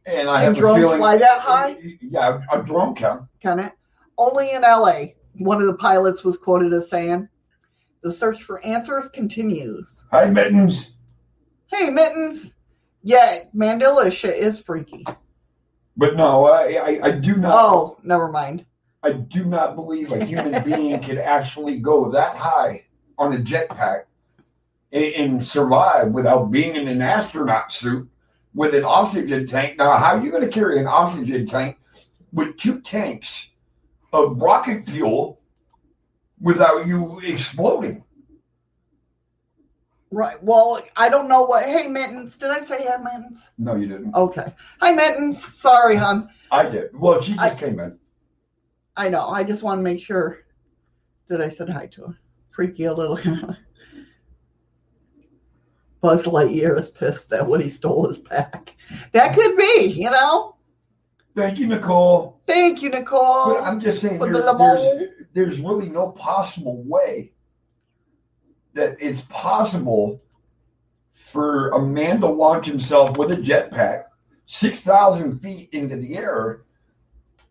And 0.06 0.28
I 0.28 0.44
Can 0.44 0.48
have 0.50 0.58
a 0.58 0.60
drones 0.60 0.80
feeling, 0.80 0.98
fly 0.98 1.16
that 1.16 1.40
high? 1.40 1.78
Yeah, 2.02 2.42
a 2.52 2.62
drone 2.62 2.96
can. 2.96 3.30
Can 3.40 3.60
it? 3.60 3.72
Only 4.18 4.52
in 4.52 4.64
LA. 4.64 5.04
One 5.38 5.62
of 5.62 5.68
the 5.68 5.78
pilots 5.78 6.26
was 6.26 6.36
quoted 6.36 6.74
as 6.74 6.90
saying, 6.90 7.30
the 8.04 8.12
search 8.12 8.44
for 8.44 8.62
answers 8.66 9.08
continues. 9.08 10.02
Hi, 10.12 10.26
Mittens. 10.26 10.90
Hey, 11.68 11.90
Mittens. 11.90 12.56
Yeah, 13.02 13.40
Mandela 13.56 14.12
shit 14.12 14.38
is 14.38 14.60
freaky. 14.60 15.06
But 15.96 16.16
no, 16.16 16.46
I, 16.46 16.74
I, 16.74 17.00
I 17.04 17.12
do 17.12 17.36
not. 17.36 17.54
Oh, 17.54 17.98
never 18.04 18.30
mind. 18.30 18.66
I 19.02 19.14
do 19.14 19.46
not 19.46 19.76
believe 19.76 20.12
a 20.12 20.24
human 20.24 20.64
being 20.66 21.02
could 21.02 21.18
actually 21.18 21.78
go 21.80 22.12
that 22.12 22.36
high 22.36 22.86
on 23.18 23.34
a 23.34 23.38
jetpack 23.38 24.04
and, 24.92 25.14
and 25.14 25.46
survive 25.46 26.12
without 26.12 26.52
being 26.52 26.76
in 26.76 26.88
an 26.88 27.02
astronaut 27.02 27.74
suit 27.74 28.10
with 28.54 28.74
an 28.74 28.84
oxygen 28.84 29.46
tank. 29.46 29.78
Now, 29.78 29.98
how 29.98 30.18
are 30.18 30.24
you 30.24 30.32
going 30.32 30.44
to 30.44 30.50
carry 30.50 30.80
an 30.80 30.88
oxygen 30.88 31.46
tank 31.46 31.78
with 32.32 32.58
two 32.58 32.82
tanks 32.82 33.48
of 34.12 34.38
rocket 34.38 34.88
fuel 34.88 35.40
without 36.42 36.88
you 36.88 37.20
exploding? 37.20 38.04
Right. 40.12 40.42
Well, 40.42 40.82
I 40.96 41.10
don't 41.10 41.28
know 41.28 41.44
what. 41.44 41.66
Hey, 41.66 41.88
Mittens. 41.88 42.36
Did 42.36 42.50
I 42.50 42.64
say 42.64 42.86
hi, 42.86 42.98
Mittens? 42.98 43.44
No, 43.58 43.76
you 43.76 43.88
didn't. 43.88 44.16
Okay. 44.16 44.54
Hi, 44.82 44.92
Mittens. 44.92 45.44
Sorry, 45.44 45.96
hon. 45.96 46.30
I 46.52 46.68
did. 46.68 46.90
Well, 46.98 47.22
she 47.22 47.36
just 47.36 47.60
came 47.60 47.80
in. 47.80 47.98
I 48.98 49.10
know. 49.10 49.28
I 49.28 49.44
just 49.44 49.62
want 49.62 49.78
to 49.80 49.84
make 49.84 50.02
sure 50.02 50.40
that 51.28 51.42
I 51.42 51.50
said 51.50 51.70
hi 51.70 51.86
to 51.88 52.08
her. 52.08 52.20
Freaky 52.52 52.86
a 52.86 52.94
little. 52.94 53.20
Buzz 56.02 56.24
Lightyear 56.24 56.80
is 56.80 56.90
pissed 56.90 57.30
that 57.30 57.46
Woody 57.46 57.70
stole 57.70 58.08
his 58.08 58.20
pack. 58.20 58.74
That 59.12 59.36
could 59.36 59.58
be, 59.58 59.94
you 59.96 60.10
know. 60.10 60.56
Thank 61.36 61.60
you, 61.60 61.68
Nicole. 61.68 62.42
Thank 62.48 62.82
you, 62.82 62.90
Nicole. 62.90 63.54
But 63.54 63.64
I'm 63.64 63.80
just 63.80 64.02
saying, 64.02 64.20
there- 64.20 64.32
the 64.34 64.54
there's, 64.54 65.10
there's 65.34 65.60
really 65.60 65.90
no 65.90 66.10
possible 66.12 66.82
way 66.84 67.34
that 68.80 68.98
it's 69.00 69.22
possible 69.30 70.22
for 71.14 71.70
a 71.70 71.80
man 71.82 72.22
to 72.22 72.28
launch 72.28 72.66
himself 72.66 73.18
with 73.18 73.32
a 73.32 73.36
jetpack 73.36 74.06
6,000 74.48 75.40
feet 75.40 75.70
into 75.74 75.98
the 75.98 76.16
air 76.18 76.62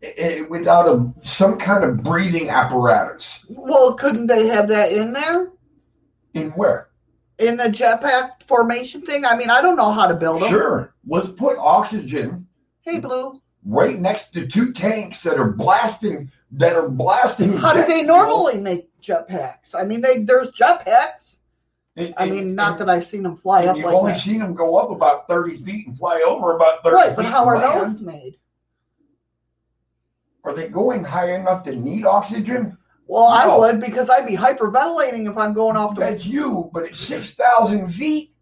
eh, 0.03 0.13
eh, 0.17 0.41
without 0.49 0.89
a, 0.89 1.13
some 1.23 1.59
kind 1.59 1.85
of 1.85 2.03
breathing 2.03 2.49
apparatus. 2.51 3.41
Well, 3.49 3.95
couldn't 3.95 4.27
they 4.27 4.49
have 4.49 4.69
that 4.69 4.91
in 4.93 5.13
there 5.13 5.53
In 6.35 6.51
where? 6.53 6.89
in 7.39 7.57
the 7.57 7.65
jetpack 7.65 8.43
formation 8.49 9.03
thing? 9.03 9.25
I 9.25 9.37
mean, 9.37 9.51
I 9.51 9.61
don't 9.61 9.77
know 9.77 9.93
how 9.93 10.09
to 10.09 10.15
build 10.15 10.43
them. 10.43 10.49
Sure. 10.51 10.95
Let's 11.07 11.29
put 11.29 11.57
oxygen 11.59 12.47
Hey, 12.81 13.01
Blue. 13.01 13.41
Right 13.69 14.01
next 14.01 14.33
to 14.33 14.47
two 14.47 14.73
tanks 14.73 15.23
that 15.23 15.39
are 15.39 15.51
blasting 15.53 16.31
that 16.53 16.75
are 16.75 16.89
blasting. 16.89 17.57
How 17.57 17.75
do 17.75 17.81
they 17.83 18.03
fuel. 18.03 18.07
normally 18.07 18.59
make 18.59 18.91
jetpacks? 19.03 19.75
I 19.75 19.85
mean, 19.85 20.01
they 20.01 20.21
there's 20.25 20.51
jetpacks. 20.53 21.37
And- 21.97 22.15
I 22.17 22.23
and- 22.23 22.31
mean, 22.31 22.55
not 22.55 22.73
and- 22.73 22.81
that 22.81 22.91
I've 22.91 23.05
seen 23.07 23.23
them 23.23 23.37
fly 23.37 23.67
up 23.67 23.77
you've 23.77 23.85
like 23.87 23.95
only 23.95 24.13
that. 24.13 24.23
seen 24.23 24.39
them 24.39 24.55
go 24.55 24.77
up 24.77 24.91
about 24.91 25.29
30 25.29 25.63
feet 25.63 25.87
and 25.87 25.99
fly 25.99 26.23
over 26.27 26.57
about 26.57 26.83
30 26.83 26.95
Right, 26.97 27.15
but 27.17 27.27
how 27.27 27.45
are 27.45 27.59
land. 27.59 27.93
those 27.95 28.01
made? 28.01 28.39
Are 30.45 30.55
they 30.55 30.69
going 30.69 31.05
high 31.05 31.35
enough 31.35 31.65
to 31.65 31.77
need 31.77 32.07
oxygen? 32.07 32.79
Well, 33.07 33.25
I 33.27 33.47
would 33.47 33.81
because 33.81 34.09
I'd 34.11 34.27
be 34.27 34.37
hyperventilating 34.37 35.29
if 35.31 35.37
I'm 35.37 35.53
going 35.53 35.77
off 35.77 35.95
the. 35.95 36.01
That's 36.03 36.25
you, 36.27 36.71
but 36.73 36.85
at 36.85 36.95
6,000 36.95 37.91
feet, 37.93 38.35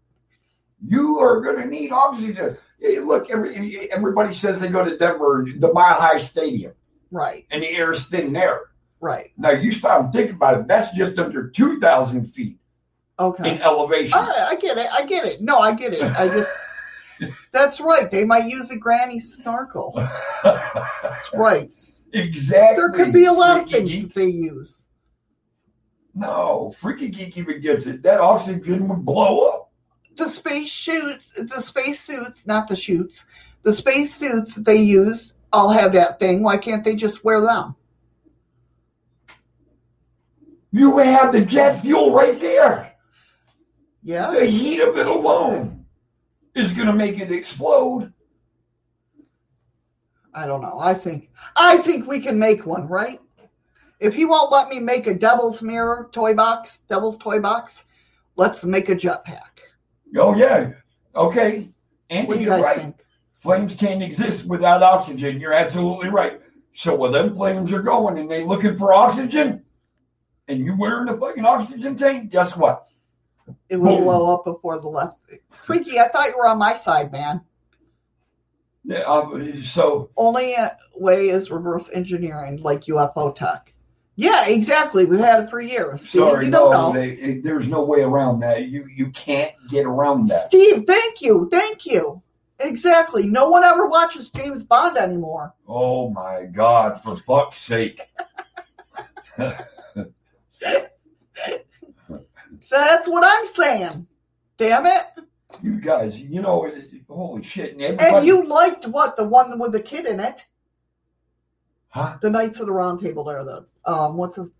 you 0.85 1.19
are 1.19 1.41
going 1.41 1.57
to 1.57 1.65
need 1.65 1.91
oxygen. 1.91 2.57
Look, 3.03 3.29
every, 3.29 3.91
everybody 3.91 4.35
says 4.35 4.59
they 4.59 4.69
go 4.69 4.83
to 4.85 4.97
Denver, 4.97 5.47
the 5.57 5.71
Mile 5.73 5.95
High 5.95 6.19
Stadium. 6.19 6.73
Right, 7.11 7.45
and 7.51 7.63
the 7.63 7.69
air 7.69 7.93
is 7.93 8.05
thin 8.05 8.33
there. 8.33 8.61
right. 8.99 9.29
Now 9.37 9.51
you 9.51 9.71
stop 9.71 10.01
and 10.03 10.13
think 10.13 10.31
about 10.31 10.59
it. 10.59 10.67
That's 10.67 10.93
just 10.95 11.17
under 11.17 11.49
two 11.49 11.79
thousand 11.79 12.33
feet 12.33 12.59
Okay. 13.17 13.51
in 13.55 13.61
elevation. 13.61 14.17
Right, 14.17 14.47
I 14.51 14.55
get 14.55 14.77
it. 14.77 14.87
I 14.91 15.05
get 15.05 15.25
it. 15.25 15.41
No, 15.41 15.57
I 15.59 15.73
get 15.73 15.93
it. 15.93 16.01
I 16.03 16.27
just. 16.27 16.49
That's 17.51 17.79
right. 17.79 18.11
They 18.11 18.25
might 18.25 18.45
use 18.45 18.69
a 18.71 18.77
granny 18.77 19.19
snorkel. 19.19 19.93
That's 20.43 21.33
right. 21.33 21.73
exactly. 22.13 22.75
There 22.75 22.91
could 22.91 23.11
be 23.13 23.25
a 23.25 23.31
lot 23.33 23.63
of 23.63 23.69
things 23.69 23.89
geek. 23.89 24.01
that 24.03 24.13
they 24.13 24.27
use. 24.27 24.85
No, 26.13 26.73
freaky 26.77 27.09
geek 27.09 27.37
even 27.37 27.61
gets 27.61 27.85
it. 27.85 28.03
That 28.03 28.19
oxygen 28.19 28.87
would 28.87 29.05
blow 29.05 29.39
up. 29.47 29.66
The 30.17 30.29
space 30.29 30.73
suits, 30.73 31.31
the 31.35 31.61
space 31.61 32.03
suits, 32.03 32.45
not 32.45 32.67
the 32.67 32.75
shoots, 32.75 33.23
the 33.63 33.75
space 33.75 34.15
suits 34.15 34.55
they 34.55 34.77
use 34.77 35.33
all 35.53 35.69
have 35.69 35.93
that 35.93 36.19
thing. 36.19 36.43
Why 36.43 36.57
can't 36.57 36.83
they 36.83 36.95
just 36.95 37.23
wear 37.23 37.41
them? 37.41 37.75
You 40.71 40.97
have 40.97 41.31
the 41.31 41.41
jet 41.41 41.81
fuel 41.81 42.13
right 42.13 42.39
there. 42.39 42.93
Yeah. 44.03 44.31
The 44.31 44.45
heat 44.45 44.81
of 44.81 44.97
it 44.97 45.07
alone 45.07 45.85
is 46.55 46.71
going 46.71 46.87
to 46.87 46.93
make 46.93 47.19
it 47.19 47.31
explode. 47.31 48.11
I 50.33 50.45
don't 50.45 50.61
know. 50.61 50.77
I 50.79 50.93
think 50.93 51.29
I 51.55 51.77
think 51.77 52.07
we 52.07 52.19
can 52.19 52.37
make 52.37 52.65
one, 52.65 52.87
right? 52.87 53.19
If 53.99 54.13
he 54.13 54.25
won't 54.25 54.51
let 54.51 54.69
me 54.69 54.79
make 54.79 55.07
a 55.07 55.13
devil's 55.13 55.61
mirror 55.61 56.09
toy 56.11 56.35
box, 56.35 56.81
devil's 56.89 57.17
toy 57.17 57.39
box, 57.39 57.83
let's 58.35 58.63
make 58.63 58.89
a 58.89 58.95
jetpack. 58.95 59.46
Oh 60.15 60.35
yeah. 60.35 60.71
Okay. 61.15 61.69
Andy, 62.09 62.27
What 62.27 62.35
do 62.35 62.43
you 62.43 62.49
you're 62.51 62.61
right. 62.61 62.79
think? 62.79 63.03
Flames 63.39 63.75
can't 63.75 64.01
exist 64.01 64.45
without 64.45 64.81
oxygen. 64.81 65.39
You're 65.39 65.53
absolutely 65.53 66.09
right. 66.09 66.41
So 66.75 66.95
when 66.95 67.11
them 67.11 67.35
flames 67.35 67.71
are 67.73 67.81
going 67.81 68.17
and 68.17 68.29
they 68.29 68.43
looking 68.43 68.77
for 68.77 68.93
oxygen, 68.93 69.63
and 70.47 70.59
you 70.59 70.75
wearing 70.77 71.09
a 71.09 71.17
fucking 71.17 71.43
oxygen 71.45 71.95
tank, 71.97 72.31
guess 72.31 72.55
what? 72.55 72.87
It 73.69 73.77
will 73.77 73.97
Boom. 73.97 74.03
blow 74.03 74.35
up 74.35 74.45
before 74.45 74.79
the 74.79 74.87
left. 74.87 75.17
Freaky, 75.65 75.99
I 75.99 76.07
thought 76.09 76.27
you 76.29 76.37
were 76.37 76.47
on 76.47 76.57
my 76.57 76.75
side, 76.77 77.11
man. 77.11 77.41
Yeah, 78.83 78.99
um, 78.99 79.63
so 79.63 80.09
Only 80.15 80.55
way 80.95 81.29
is 81.29 81.51
reverse 81.51 81.89
engineering, 81.93 82.61
like 82.61 82.83
UFO 82.85 83.35
tech. 83.35 83.73
Yeah, 84.19 84.47
exactly. 84.47 85.05
We've 85.05 85.19
had 85.19 85.43
it 85.43 85.49
for 85.51 85.61
years. 85.61 86.09
See, 86.09 86.17
sorry, 86.17 86.45
you 86.45 86.51
don't 86.51 86.71
no, 86.71 86.91
know. 86.91 86.99
they, 86.99 87.11
it- 87.11 87.43
there's 87.43 87.67
no 87.67 87.83
way 87.85 88.01
around 88.01 88.39
that. 88.39 88.67
You 88.67 88.87
you 88.87 89.11
can't 89.11 89.53
get 89.69 89.85
around 89.85 90.27
that. 90.29 90.47
Steve, 90.47 90.85
thank 90.87 91.21
you, 91.21 91.47
thank 91.51 91.85
you. 91.85 92.21
Exactly. 92.59 93.27
No 93.27 93.49
one 93.49 93.63
ever 93.63 93.85
watches 93.87 94.31
James 94.31 94.63
Bond 94.63 94.97
anymore. 94.97 95.53
Oh 95.67 96.09
my 96.09 96.45
God! 96.45 96.99
For 97.03 97.15
fuck's 97.17 97.59
sake! 97.59 98.07
That's 99.37 99.67
what 103.07 103.23
I'm 103.23 103.45
saying. 103.45 104.07
Damn 104.57 104.87
it. 104.87 105.03
You 105.61 105.79
guys, 105.79 106.17
you 106.17 106.41
know, 106.41 106.67
holy 107.07 107.43
shit! 107.43 107.77
And, 107.77 108.01
And 108.01 108.25
you 108.25 108.47
liked 108.47 108.87
what? 108.87 109.15
The 109.15 109.25
one 109.25 109.59
with 109.59 109.73
the 109.73 109.79
kid 109.79 110.07
in 110.07 110.19
it? 110.19 110.43
Huh? 111.97 112.17
The 112.21 112.29
Knights 112.29 112.59
of 112.59 112.67
the 112.67 112.71
Round 112.71 113.01
Table 113.01 113.23
there, 113.23 113.43
the 113.43 113.65
um 113.85 114.17
what's 114.17 114.35
his 114.35 114.51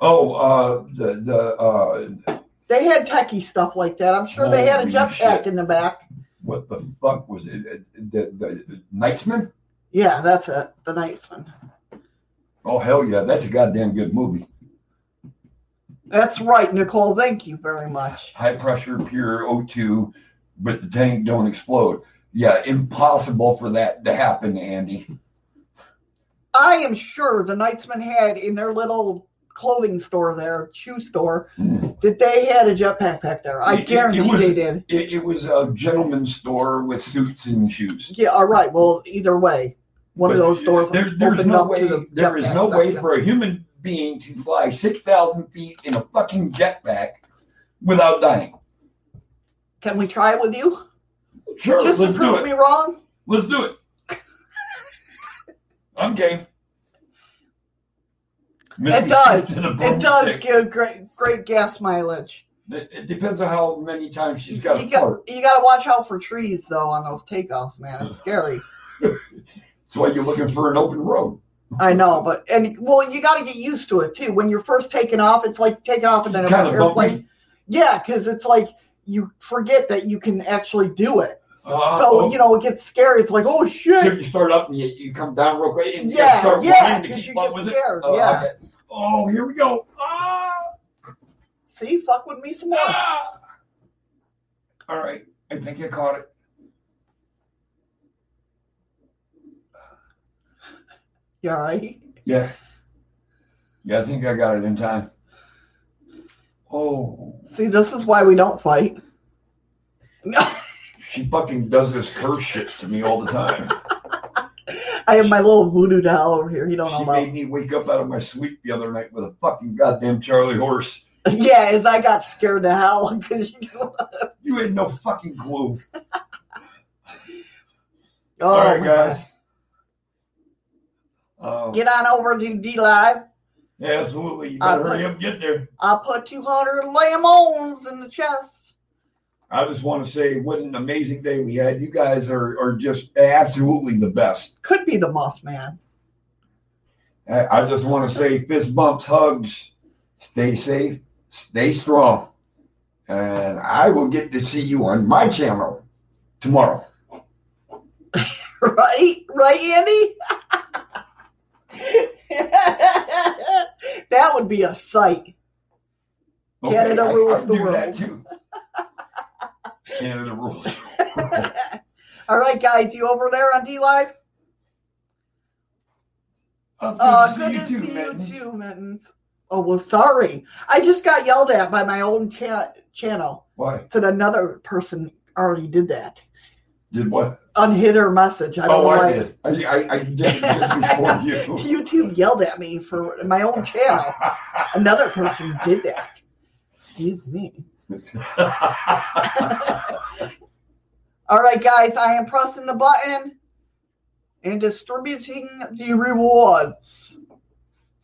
oh, 0.00 0.34
uh, 0.34 0.84
the 0.94 1.14
the 1.14 1.38
uh, 1.56 2.38
they 2.68 2.84
had 2.84 3.06
techie 3.08 3.42
stuff 3.42 3.76
like 3.76 3.96
that. 3.96 4.14
I'm 4.14 4.26
sure 4.26 4.50
they 4.50 4.66
had 4.66 4.86
a 4.86 4.90
jetpack 4.90 5.46
in 5.46 5.54
the 5.54 5.64
back. 5.64 6.02
what 6.42 6.68
the 6.68 6.86
fuck 7.00 7.30
was 7.30 7.46
it? 7.46 7.62
The 8.12 8.30
the, 8.38 8.64
the 8.68 8.82
Knightsman? 8.94 9.50
Yeah, 9.90 10.20
that's 10.20 10.48
it. 10.48 10.74
The 10.84 10.92
Knightsman. 10.92 11.50
Oh 12.66 12.78
hell 12.78 13.06
yeah, 13.06 13.22
that's 13.22 13.46
a 13.46 13.50
goddamn 13.50 13.94
good 13.94 14.12
movie. 14.12 14.46
That's 16.04 16.42
right, 16.42 16.74
Nicole. 16.74 17.16
Thank 17.16 17.46
you 17.46 17.56
very 17.56 17.88
much. 17.88 18.34
High 18.34 18.56
pressure, 18.56 18.98
pure 18.98 19.44
O2, 19.44 20.12
but 20.58 20.82
the 20.82 20.88
tank 20.88 21.24
don't 21.24 21.46
explode. 21.46 22.02
Yeah, 22.34 22.62
impossible 22.66 23.56
for 23.56 23.70
that 23.70 24.04
to 24.04 24.14
happen, 24.14 24.58
Andy. 24.58 25.06
I 26.58 26.74
am 26.76 26.94
sure 26.94 27.44
the 27.44 27.54
Knightsman 27.54 28.02
had 28.02 28.36
in 28.36 28.54
their 28.54 28.72
little 28.72 29.28
clothing 29.48 30.00
store 30.00 30.34
there, 30.34 30.70
shoe 30.72 30.98
store, 31.00 31.48
hmm. 31.56 31.88
that 32.00 32.18
they 32.18 32.46
had 32.46 32.68
a 32.68 32.74
jetpack 32.74 33.20
back 33.22 33.42
there. 33.42 33.62
I 33.62 33.74
It- 33.74 33.78
it- 33.78 33.82
it 33.82 33.86
guarantee 33.88 34.20
was- 34.22 34.40
they 34.40 34.54
did. 34.54 34.84
It, 34.88 35.12
it 35.12 35.24
was 35.24 35.44
a 35.44 35.70
gentleman's 35.74 36.36
store 36.36 36.82
with 36.84 37.02
suits 37.02 37.46
and 37.46 37.70
shoes. 37.72 38.10
Yeah, 38.14 38.28
all 38.28 38.46
right. 38.46 38.72
Well, 38.72 39.02
either 39.06 39.38
way, 39.38 39.76
one 40.14 40.30
of 40.30 40.38
those 40.38 40.62
doors 40.62 40.90
There, 40.90 41.10
there's 41.18 41.34
opened 41.40 41.48
no 41.50 41.60
up 41.62 41.68
way. 41.68 41.80
to 41.80 41.86
the 41.88 42.06
There 42.12 42.36
is 42.36 42.50
no 42.52 42.66
way 42.68 42.94
for 42.96 43.14
a 43.14 43.22
human 43.22 43.64
being 43.82 44.20
to 44.20 44.34
fly 44.42 44.70
six 44.70 45.00
thousand 45.00 45.46
feet 45.48 45.76
in 45.84 45.94
a 45.94 46.02
fucking 46.12 46.52
jetpack 46.52 47.12
without 47.82 48.20
dying. 48.20 48.54
Can 49.80 49.98
we 49.98 50.06
try 50.06 50.32
it 50.34 50.40
with 50.40 50.54
you? 50.54 50.84
Sure, 51.58 51.82
Just 51.82 51.96
to 51.96 52.02
let's 52.02 52.12
do 52.14 52.18
prove 52.18 52.38
it. 52.40 52.44
me 52.44 52.52
wrong? 52.52 53.00
Let's 53.26 53.48
do 53.48 53.64
it. 53.64 53.76
I'm 55.96 56.14
game. 56.14 56.46
It 58.78 59.08
does. 59.08 59.50
It 59.50 60.00
does 60.00 60.36
give 60.36 60.70
great 60.70 61.14
great 61.16 61.44
gas 61.44 61.80
mileage. 61.80 62.46
It, 62.70 63.06
depends 63.06 63.40
on 63.40 63.48
how 63.48 63.76
many 63.76 64.08
times 64.08 64.42
she's 64.42 64.62
got 64.62 64.78
You 64.78 64.86
to 64.86 64.90
got 64.90 65.28
you 65.28 65.42
got 65.42 65.58
to 65.58 65.62
watch 65.62 65.86
out 65.86 66.08
for 66.08 66.18
trees 66.18 66.64
though 66.70 66.88
on 66.88 67.04
those 67.04 67.22
takeoffs, 67.24 67.78
man. 67.78 68.06
It's 68.06 68.16
scary. 68.16 68.60
That's 69.00 69.16
why 69.94 70.08
you're 70.08 70.24
looking 70.24 70.48
for 70.48 70.70
an 70.70 70.78
open 70.78 71.00
road. 71.00 71.40
I 71.80 71.92
know, 71.92 72.22
but 72.22 72.48
and 72.50 72.76
well, 72.80 73.10
you 73.10 73.20
got 73.20 73.38
to 73.38 73.44
get 73.44 73.56
used 73.56 73.88
to 73.90 74.00
it 74.00 74.14
too. 74.14 74.32
When 74.32 74.48
you're 74.48 74.60
first 74.60 74.90
taking 74.90 75.20
off, 75.20 75.44
it's 75.44 75.58
like 75.58 75.84
taking 75.84 76.04
off 76.04 76.26
in 76.26 76.34
an 76.34 76.48
Kind 76.48 76.72
airplane. 76.72 77.28
Yeah, 77.68 77.98
because 77.98 78.26
it's 78.26 78.44
like 78.44 78.70
you 79.06 79.30
forget 79.38 79.88
that 79.88 80.08
you 80.08 80.20
can 80.20 80.40
actually 80.42 80.90
do 80.90 81.20
it. 81.20 81.41
Uh, 81.64 81.98
so 82.00 82.30
you 82.30 82.38
know 82.38 82.54
it 82.56 82.62
gets 82.62 82.82
scary. 82.82 83.20
It's 83.20 83.30
like 83.30 83.44
oh 83.46 83.66
shit. 83.66 84.20
You 84.20 84.28
start 84.28 84.50
up 84.50 84.68
and 84.68 84.76
you, 84.78 84.86
you 84.86 85.14
come 85.14 85.34
down 85.34 85.60
real 85.60 85.72
quick 85.72 85.94
and 85.94 86.10
Yeah, 86.10 86.40
start 86.40 86.64
yeah, 86.64 86.80
running 86.82 87.02
to 87.02 87.08
'cause 87.08 87.24
keep 87.24 87.34
you 87.34 87.34
get 87.34 87.70
scared. 87.70 88.02
Oh, 88.04 88.16
yeah. 88.16 88.36
okay. 88.38 88.52
Oh, 88.90 89.26
here 89.28 89.46
we 89.46 89.54
go. 89.54 89.86
Ah, 90.00 90.52
See, 91.68 92.00
fuck 92.00 92.26
with 92.26 92.38
me 92.40 92.54
some 92.54 92.70
more. 92.70 92.78
ah. 92.82 93.38
All 94.88 94.98
right, 94.98 95.24
I 95.50 95.58
think 95.58 95.80
I 95.80 95.88
caught 95.88 96.18
it. 96.18 96.28
Right? 101.44 102.00
Yeah. 102.24 102.50
Yeah, 103.84 104.00
I 104.00 104.04
think 104.04 104.24
I 104.24 104.34
got 104.34 104.56
it 104.56 104.64
in 104.64 104.76
time. 104.76 105.10
Oh, 106.70 107.34
See, 107.46 107.66
this 107.66 107.92
is 107.92 108.04
why 108.06 108.22
we 108.24 108.34
don't 108.34 108.60
fight. 108.60 108.96
she 111.12 111.26
fucking 111.28 111.68
does 111.68 111.92
this 111.92 112.08
curse 112.10 112.42
shit 112.42 112.70
to 112.70 112.88
me 112.88 113.02
all 113.02 113.20
the 113.20 113.30
time. 113.30 113.68
I 115.06 115.16
have 115.16 115.28
my 115.28 115.38
little 115.40 115.68
voodoo 115.70 116.00
doll 116.00 116.34
over 116.34 116.48
here. 116.48 116.68
You 116.68 116.76
don't 116.76 116.90
know 116.90 116.98
She 117.00 117.04
made 117.04 117.32
me 117.34 117.44
wake 117.44 117.72
up 117.72 117.88
out 117.88 118.00
of 118.00 118.08
my 118.08 118.18
sleep 118.20 118.60
the 118.64 118.72
other 118.72 118.92
night 118.92 119.12
with 119.12 119.24
a 119.24 119.34
fucking 119.40 119.74
goddamn 119.76 120.20
Charlie 120.20 120.56
horse. 120.56 121.04
Yeah, 121.30 121.68
as 121.70 121.86
I 121.86 122.00
got 122.02 122.24
scared 122.24 122.64
to 122.64 122.74
hell 122.74 123.14
because 123.16 123.52
you. 123.60 123.94
You 124.42 124.56
had 124.58 124.74
no 124.74 124.88
fucking 124.88 125.36
clue. 125.36 125.78
Oh, 128.40 128.48
All 128.48 128.64
right, 128.64 128.82
guys. 128.82 129.18
Uh, 131.40 131.70
Get 131.70 131.86
on 131.86 132.06
over 132.08 132.36
to 132.36 132.44
DLive. 132.44 133.24
absolutely. 133.80 134.48
You 134.50 134.58
I 134.62 134.76
better 134.78 134.88
hurry 134.88 135.02
put- 135.04 135.10
up, 135.12 135.20
get 135.20 135.40
there. 135.40 135.68
I'll 135.78 136.00
put 136.00 136.26
200 136.26 136.86
lemons 136.86 137.86
in 137.86 138.00
the 138.00 138.08
chest. 138.08 138.58
I 139.52 139.66
just 139.66 139.82
want 139.82 140.06
to 140.06 140.10
say 140.10 140.40
what 140.40 140.60
an 140.60 140.74
amazing 140.74 141.20
day 141.20 141.40
we 141.40 141.56
had. 141.56 141.82
You 141.82 141.90
guys 141.90 142.30
are, 142.30 142.58
are 142.58 142.72
just 142.72 143.14
absolutely 143.18 143.98
the 143.98 144.08
best. 144.08 144.54
Could 144.62 144.86
be 144.86 144.96
the 144.96 145.12
Moss 145.12 145.44
Man. 145.44 145.78
I, 147.28 147.46
I 147.46 147.68
just 147.68 147.84
want 147.84 148.10
to 148.10 148.16
say 148.16 148.46
fist 148.46 148.74
bumps, 148.74 149.04
hugs, 149.04 149.72
stay 150.16 150.56
safe, 150.56 151.00
stay 151.28 151.74
strong. 151.74 152.28
And 153.08 153.58
I 153.58 153.90
will 153.90 154.08
get 154.08 154.32
to 154.32 154.40
see 154.40 154.62
you 154.62 154.86
on 154.86 155.06
my 155.06 155.28
channel 155.28 155.84
tomorrow. 156.40 156.86
Right? 158.64 159.24
Right, 159.28 159.60
Andy? 159.60 160.14
that 164.10 164.30
would 164.34 164.48
be 164.48 164.62
a 164.62 164.72
sight. 164.72 165.34
Canada 166.64 167.10
rules 167.12 167.40
I'll 167.40 167.46
the 167.46 167.56
do 167.56 167.72
that 167.72 167.98
world. 167.98 168.24
Canada 169.98 170.34
rules. 170.34 170.66
All 172.28 172.38
right, 172.38 172.60
guys, 172.60 172.94
you 172.94 173.08
over 173.08 173.28
there 173.30 173.54
on 173.54 173.66
DLive? 173.66 174.12
Oh, 176.80 176.96
Uh, 176.98 177.36
good 177.36 177.52
good 177.52 177.52
to 177.52 177.60
to 177.60 177.66
see 177.66 177.72
you 177.74 177.80
see 177.84 177.92
too, 177.92 178.34
you 178.34 178.40
too, 178.40 178.52
Mittens. 178.52 179.12
Oh, 179.50 179.60
well, 179.60 179.78
sorry. 179.78 180.44
I 180.68 180.80
just 180.80 181.04
got 181.04 181.26
yelled 181.26 181.50
at 181.50 181.70
by 181.70 181.84
my 181.84 182.00
own 182.00 182.30
cha- 182.30 182.72
channel. 182.92 183.46
Why? 183.56 183.84
Said 183.90 184.04
another 184.04 184.60
person 184.64 185.10
already 185.36 185.66
did 185.66 185.88
that. 185.88 186.22
Did 186.92 187.10
what? 187.10 187.42
unhid 187.56 187.94
her 187.94 188.10
message. 188.10 188.58
I 188.58 188.66
don't 188.66 188.80
oh, 188.80 188.82
know 188.82 188.88
I 188.88 188.96
why. 188.96 189.12
did. 189.12 189.38
I, 189.44 189.64
I, 189.64 189.94
I 189.94 189.98
did 190.02 190.20
it 190.20 190.40
before 190.80 191.20
you. 191.22 191.34
YouTube 191.82 192.16
yelled 192.16 192.42
at 192.42 192.58
me 192.58 192.78
for 192.78 193.16
my 193.24 193.42
own 193.42 193.64
channel. 193.64 194.12
Another 194.74 195.10
person 195.10 195.58
did 195.64 195.82
that. 195.84 196.20
Excuse 196.74 197.30
me. 197.30 197.64
All 201.28 201.40
right, 201.40 201.62
guys, 201.62 201.96
I 201.96 202.14
am 202.14 202.26
pressing 202.26 202.66
the 202.66 202.74
button 202.74 203.38
and 204.44 204.60
distributing 204.60 205.48
the 205.72 205.94
rewards. 205.94 207.16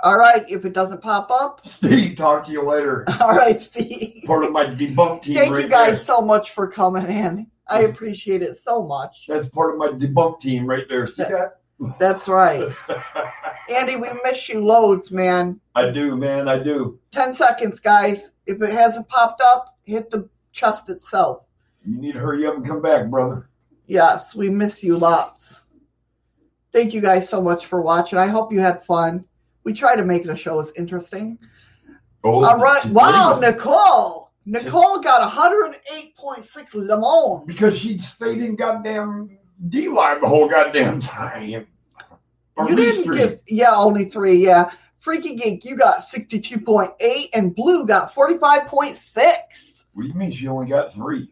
All 0.00 0.16
right, 0.16 0.48
if 0.48 0.64
it 0.64 0.72
doesn't 0.72 1.02
pop 1.02 1.30
up, 1.30 1.66
Steve, 1.66 2.16
talk 2.16 2.46
to 2.46 2.52
you 2.52 2.62
later. 2.62 3.04
all 3.20 3.34
right, 3.34 3.60
Steve. 3.60 4.22
Part 4.26 4.44
of 4.44 4.52
my 4.52 4.64
debunk 4.64 5.22
team 5.22 5.36
Thank 5.36 5.52
right 5.52 5.64
you 5.64 5.68
guys 5.68 5.96
there. 5.96 6.04
so 6.04 6.20
much 6.20 6.52
for 6.52 6.68
coming 6.68 7.06
in. 7.06 7.48
I 7.66 7.82
appreciate 7.82 8.42
it 8.42 8.58
so 8.58 8.86
much. 8.86 9.24
That's 9.28 9.48
part 9.48 9.72
of 9.72 9.78
my 9.78 9.88
debunk 9.88 10.40
team 10.40 10.66
right 10.66 10.84
there. 10.88 11.08
See 11.08 11.24
that? 11.24 11.57
That's 11.98 12.28
right. 12.28 12.68
Andy, 13.74 13.96
we 13.96 14.08
miss 14.24 14.48
you 14.48 14.64
loads, 14.64 15.10
man. 15.10 15.60
I 15.74 15.90
do, 15.90 16.16
man. 16.16 16.48
I 16.48 16.58
do. 16.58 16.98
10 17.12 17.34
seconds, 17.34 17.78
guys. 17.80 18.32
If 18.46 18.62
it 18.62 18.70
hasn't 18.70 19.08
popped 19.08 19.40
up, 19.40 19.76
hit 19.84 20.10
the 20.10 20.28
chest 20.52 20.88
itself. 20.88 21.44
You 21.86 21.96
need 21.96 22.12
to 22.12 22.18
hurry 22.18 22.46
up 22.46 22.56
and 22.56 22.66
come 22.66 22.82
back, 22.82 23.08
brother. 23.08 23.48
Yes, 23.86 24.34
we 24.34 24.50
miss 24.50 24.82
you 24.82 24.96
lots. 24.96 25.62
Thank 26.72 26.92
you 26.92 27.00
guys 27.00 27.28
so 27.28 27.40
much 27.40 27.66
for 27.66 27.80
watching. 27.80 28.18
I 28.18 28.26
hope 28.26 28.52
you 28.52 28.60
had 28.60 28.84
fun. 28.84 29.24
We 29.64 29.72
try 29.72 29.96
to 29.96 30.04
make 30.04 30.24
the 30.24 30.36
show 30.36 30.60
as 30.60 30.72
interesting. 30.76 31.38
Oh, 32.24 32.44
All 32.44 32.58
right. 32.58 32.84
Wow. 32.86 33.38
Nicole. 33.40 34.32
Nicole 34.44 35.00
got 35.00 35.30
108.6 35.30 36.74
Lemon. 36.74 37.46
Because 37.46 37.78
she's 37.78 38.08
stayed 38.08 38.38
in 38.38 38.56
goddamn 38.56 39.37
D 39.68 39.88
line 39.88 40.20
the 40.20 40.28
whole 40.28 40.48
goddamn 40.48 41.00
time. 41.00 41.66
Or 42.56 42.68
You 42.70 42.76
didn't 42.76 43.04
three. 43.04 43.16
get, 43.18 43.42
yeah, 43.48 43.74
only 43.74 44.04
three, 44.04 44.36
yeah. 44.36 44.70
Freaky 45.00 45.36
Geek, 45.36 45.64
you 45.64 45.76
got 45.76 46.00
62.8, 46.00 47.28
and 47.34 47.54
Blue 47.54 47.86
got 47.86 48.14
45.6. 48.14 49.84
What 49.94 50.02
do 50.02 50.08
you 50.08 50.14
mean 50.14 50.32
she 50.32 50.48
only 50.48 50.66
got 50.66 50.92
three? 50.92 51.30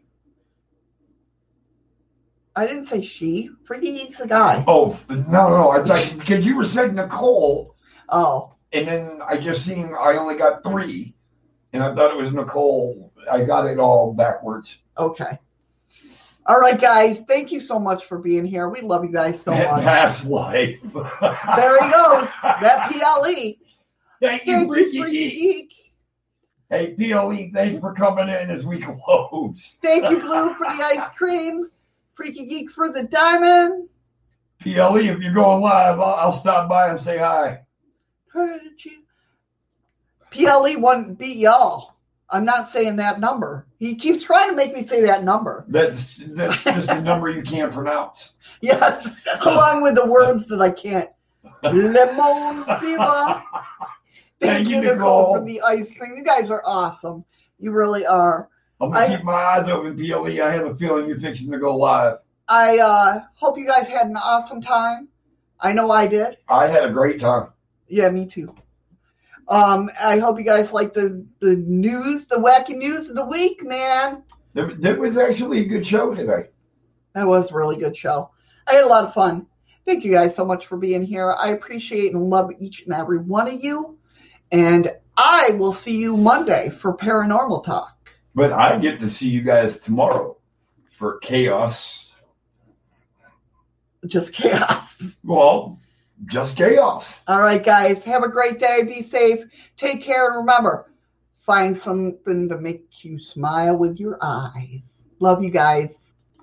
I 2.55 2.65
didn't 2.65 2.85
say 2.85 3.01
she. 3.03 3.49
Freaky 3.65 3.91
Geek's 3.97 4.19
a 4.19 4.27
guy. 4.27 4.63
Oh 4.67 4.99
no, 5.09 5.49
no, 5.49 5.69
I 5.71 5.83
thought 5.85 6.15
because 6.17 6.43
you 6.45 6.55
were 6.57 6.65
saying 6.65 6.95
Nicole, 6.95 7.75
Oh, 8.09 8.55
and 8.73 8.87
then 8.87 9.21
I 9.21 9.37
just 9.37 9.63
seen 9.63 9.93
I 9.99 10.17
only 10.17 10.35
got 10.35 10.63
three, 10.63 11.13
and 11.73 11.83
I 11.83 11.93
thought 11.93 12.11
it 12.11 12.17
was 12.17 12.33
Nicole. 12.33 13.13
I 13.31 13.43
got 13.43 13.67
it 13.67 13.77
all 13.79 14.13
backwards. 14.13 14.77
okay. 14.97 15.37
All 16.47 16.59
right, 16.59 16.79
guys. 16.79 17.21
Thank 17.27 17.51
you 17.51 17.59
so 17.59 17.77
much 17.77 18.05
for 18.05 18.19
being 18.19 18.45
here. 18.45 18.69
We 18.69 18.79
love 18.79 19.03
you 19.03 19.11
guys 19.11 19.41
so 19.41 19.51
much. 19.51 19.83
Past 19.83 20.25
life. 20.25 20.79
There 20.93 21.83
he 21.83 21.91
goes. 21.91 22.27
That 22.41 22.89
PLE. 22.89 23.55
Thank 24.21 24.45
you, 24.45 24.53
Thank 24.53 24.69
Freaky 24.69 24.97
you, 24.97 25.03
Freaky 25.03 25.29
Geek. 25.29 25.69
Geek. 25.69 25.73
Hey, 26.69 26.95
PLE, 26.95 27.49
thanks 27.53 27.79
for 27.81 27.93
coming 27.93 28.29
in 28.29 28.49
as 28.49 28.65
we 28.65 28.79
close. 28.79 29.77
Thank 29.81 30.09
you, 30.09 30.19
Blue, 30.19 30.53
for 30.55 30.65
the 30.65 30.83
ice 30.83 31.09
cream. 31.17 31.69
Freaky 32.15 32.45
Geek 32.47 32.71
for 32.71 32.91
the 32.91 33.03
diamond. 33.03 33.89
PLE, 34.61 34.97
if 34.97 35.19
you're 35.19 35.33
going 35.33 35.61
live, 35.61 35.99
I'll, 35.99 36.15
I'll 36.15 36.33
stop 36.33 36.67
by 36.67 36.89
and 36.89 36.99
say 36.99 37.17
hi. 37.17 37.61
Heard 38.31 38.61
you. 38.83 39.03
PLE 40.31 40.79
won 40.79 41.13
beat 41.13 41.37
y'all. 41.37 41.96
I'm 42.29 42.43
not 42.43 42.67
saying 42.67 42.97
that 42.97 43.19
number. 43.19 43.65
He 43.79 43.95
keeps 43.95 44.23
trying 44.23 44.49
to 44.49 44.55
make 44.55 44.73
me 44.75 44.85
say 44.85 45.01
that 45.05 45.23
number. 45.23 45.65
That's 45.69 46.19
that's 46.29 46.63
just 46.63 46.89
a 46.89 47.01
number 47.01 47.29
you 47.29 47.41
can't 47.43 47.71
pronounce. 47.71 48.31
Yes, 48.61 49.07
along 49.45 49.83
with 49.83 49.93
the 49.95 50.05
words 50.07 50.47
that 50.47 50.59
I 50.61 50.71
can't. 50.71 51.09
Lemon 51.63 52.63
fever. 52.79 53.43
Thank 54.39 54.53
Thank 54.53 54.69
you, 54.69 54.75
you, 54.77 54.81
Nicole, 54.81 54.95
Nicole. 54.95 55.33
for 55.35 55.45
the 55.45 55.61
ice 55.61 55.89
cream. 55.97 56.15
You 56.17 56.23
guys 56.23 56.49
are 56.49 56.61
awesome. 56.65 57.23
You 57.59 57.71
really 57.71 58.05
are. 58.05 58.49
I'm 58.81 58.91
gonna 58.91 59.05
I- 59.05 59.15
keep 59.15 59.23
my 59.25 59.33
eyes 59.33 59.67
open, 59.67 59.95
PLE. 59.97 60.41
I 60.43 60.51
have 60.51 60.65
a 60.65 60.75
feeling 60.75 61.07
you're 61.07 61.19
fixing 61.19 61.51
to 61.51 61.59
go 61.59 61.75
live. 61.75 62.17
I 62.47 62.79
uh, 62.79 63.21
hope 63.35 63.57
you 63.59 63.65
guys 63.67 63.87
had 63.87 64.07
an 64.07 64.17
awesome 64.17 64.61
time. 64.61 65.07
I 65.59 65.73
know 65.73 65.91
I 65.91 66.07
did. 66.07 66.37
I 66.49 66.67
had 66.67 66.83
a 66.83 66.89
great 66.91 67.19
time. 67.19 67.49
Yeah, 67.87 68.09
me 68.09 68.25
too. 68.25 68.55
Um, 69.47 69.89
I 70.03 70.19
hope 70.19 70.37
you 70.37 70.45
guys 70.45 70.73
like 70.73 70.93
the 70.93 71.25
the 71.39 71.55
news, 71.55 72.27
the 72.27 72.35
wacky 72.35 72.75
news 72.75 73.09
of 73.09 73.15
the 73.15 73.25
week, 73.25 73.63
man. 73.63 74.23
That 74.53 74.99
was 74.99 75.17
actually 75.17 75.61
a 75.61 75.65
good 75.65 75.85
show 75.85 76.13
today. 76.13 76.49
That 77.13 77.27
was 77.27 77.51
a 77.51 77.55
really 77.55 77.77
good 77.77 77.95
show. 77.95 78.31
I 78.67 78.73
had 78.73 78.83
a 78.83 78.87
lot 78.87 79.05
of 79.05 79.13
fun. 79.13 79.45
Thank 79.85 80.03
you 80.03 80.11
guys 80.11 80.35
so 80.35 80.43
much 80.43 80.65
for 80.67 80.77
being 80.77 81.03
here. 81.03 81.33
I 81.33 81.51
appreciate 81.51 82.13
and 82.13 82.29
love 82.29 82.51
each 82.59 82.83
and 82.83 82.93
every 82.93 83.19
one 83.19 83.47
of 83.47 83.63
you. 83.63 83.97
And 84.51 84.91
I 85.15 85.51
will 85.51 85.73
see 85.73 85.97
you 85.97 86.17
Monday 86.17 86.69
for 86.69 86.97
Paranormal 86.97 87.63
Talk. 87.63 88.11
But 88.35 88.51
I 88.51 88.77
get 88.77 88.99
to 88.99 89.09
see 89.09 89.29
you 89.29 89.41
guys 89.41 89.79
tomorrow 89.79 90.37
for 90.97 91.19
chaos. 91.19 92.05
Just 94.05 94.33
chaos. 94.33 95.01
Well, 95.23 95.79
just 96.25 96.57
chaos. 96.57 97.05
All 97.27 97.39
right, 97.39 97.63
guys. 97.63 98.03
Have 98.03 98.23
a 98.23 98.29
great 98.29 98.59
day. 98.59 98.83
Be 98.83 99.03
safe. 99.03 99.45
Take 99.77 100.01
care. 100.01 100.27
And 100.27 100.37
remember, 100.37 100.91
find 101.45 101.77
something 101.79 102.49
to 102.49 102.57
make 102.57 102.85
you 103.01 103.19
smile 103.19 103.77
with 103.77 103.99
your 103.99 104.17
eyes. 104.21 104.81
Love 105.19 105.43
you 105.43 105.51
guys. 105.51 105.89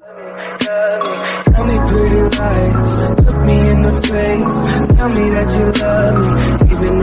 Tell 0.04 1.64
me 1.64 1.78
pretty 1.86 2.20
lies, 2.36 3.00
look 3.00 3.40
me 3.46 3.70
in 3.70 3.80
the 3.80 3.92
face. 4.02 4.56
Tell 4.96 5.08
me 5.08 5.24
that 5.30 5.48
you 5.56 5.66
love 5.80 6.16
me, 6.20 6.76
even 6.76 6.92
if 6.92 7.02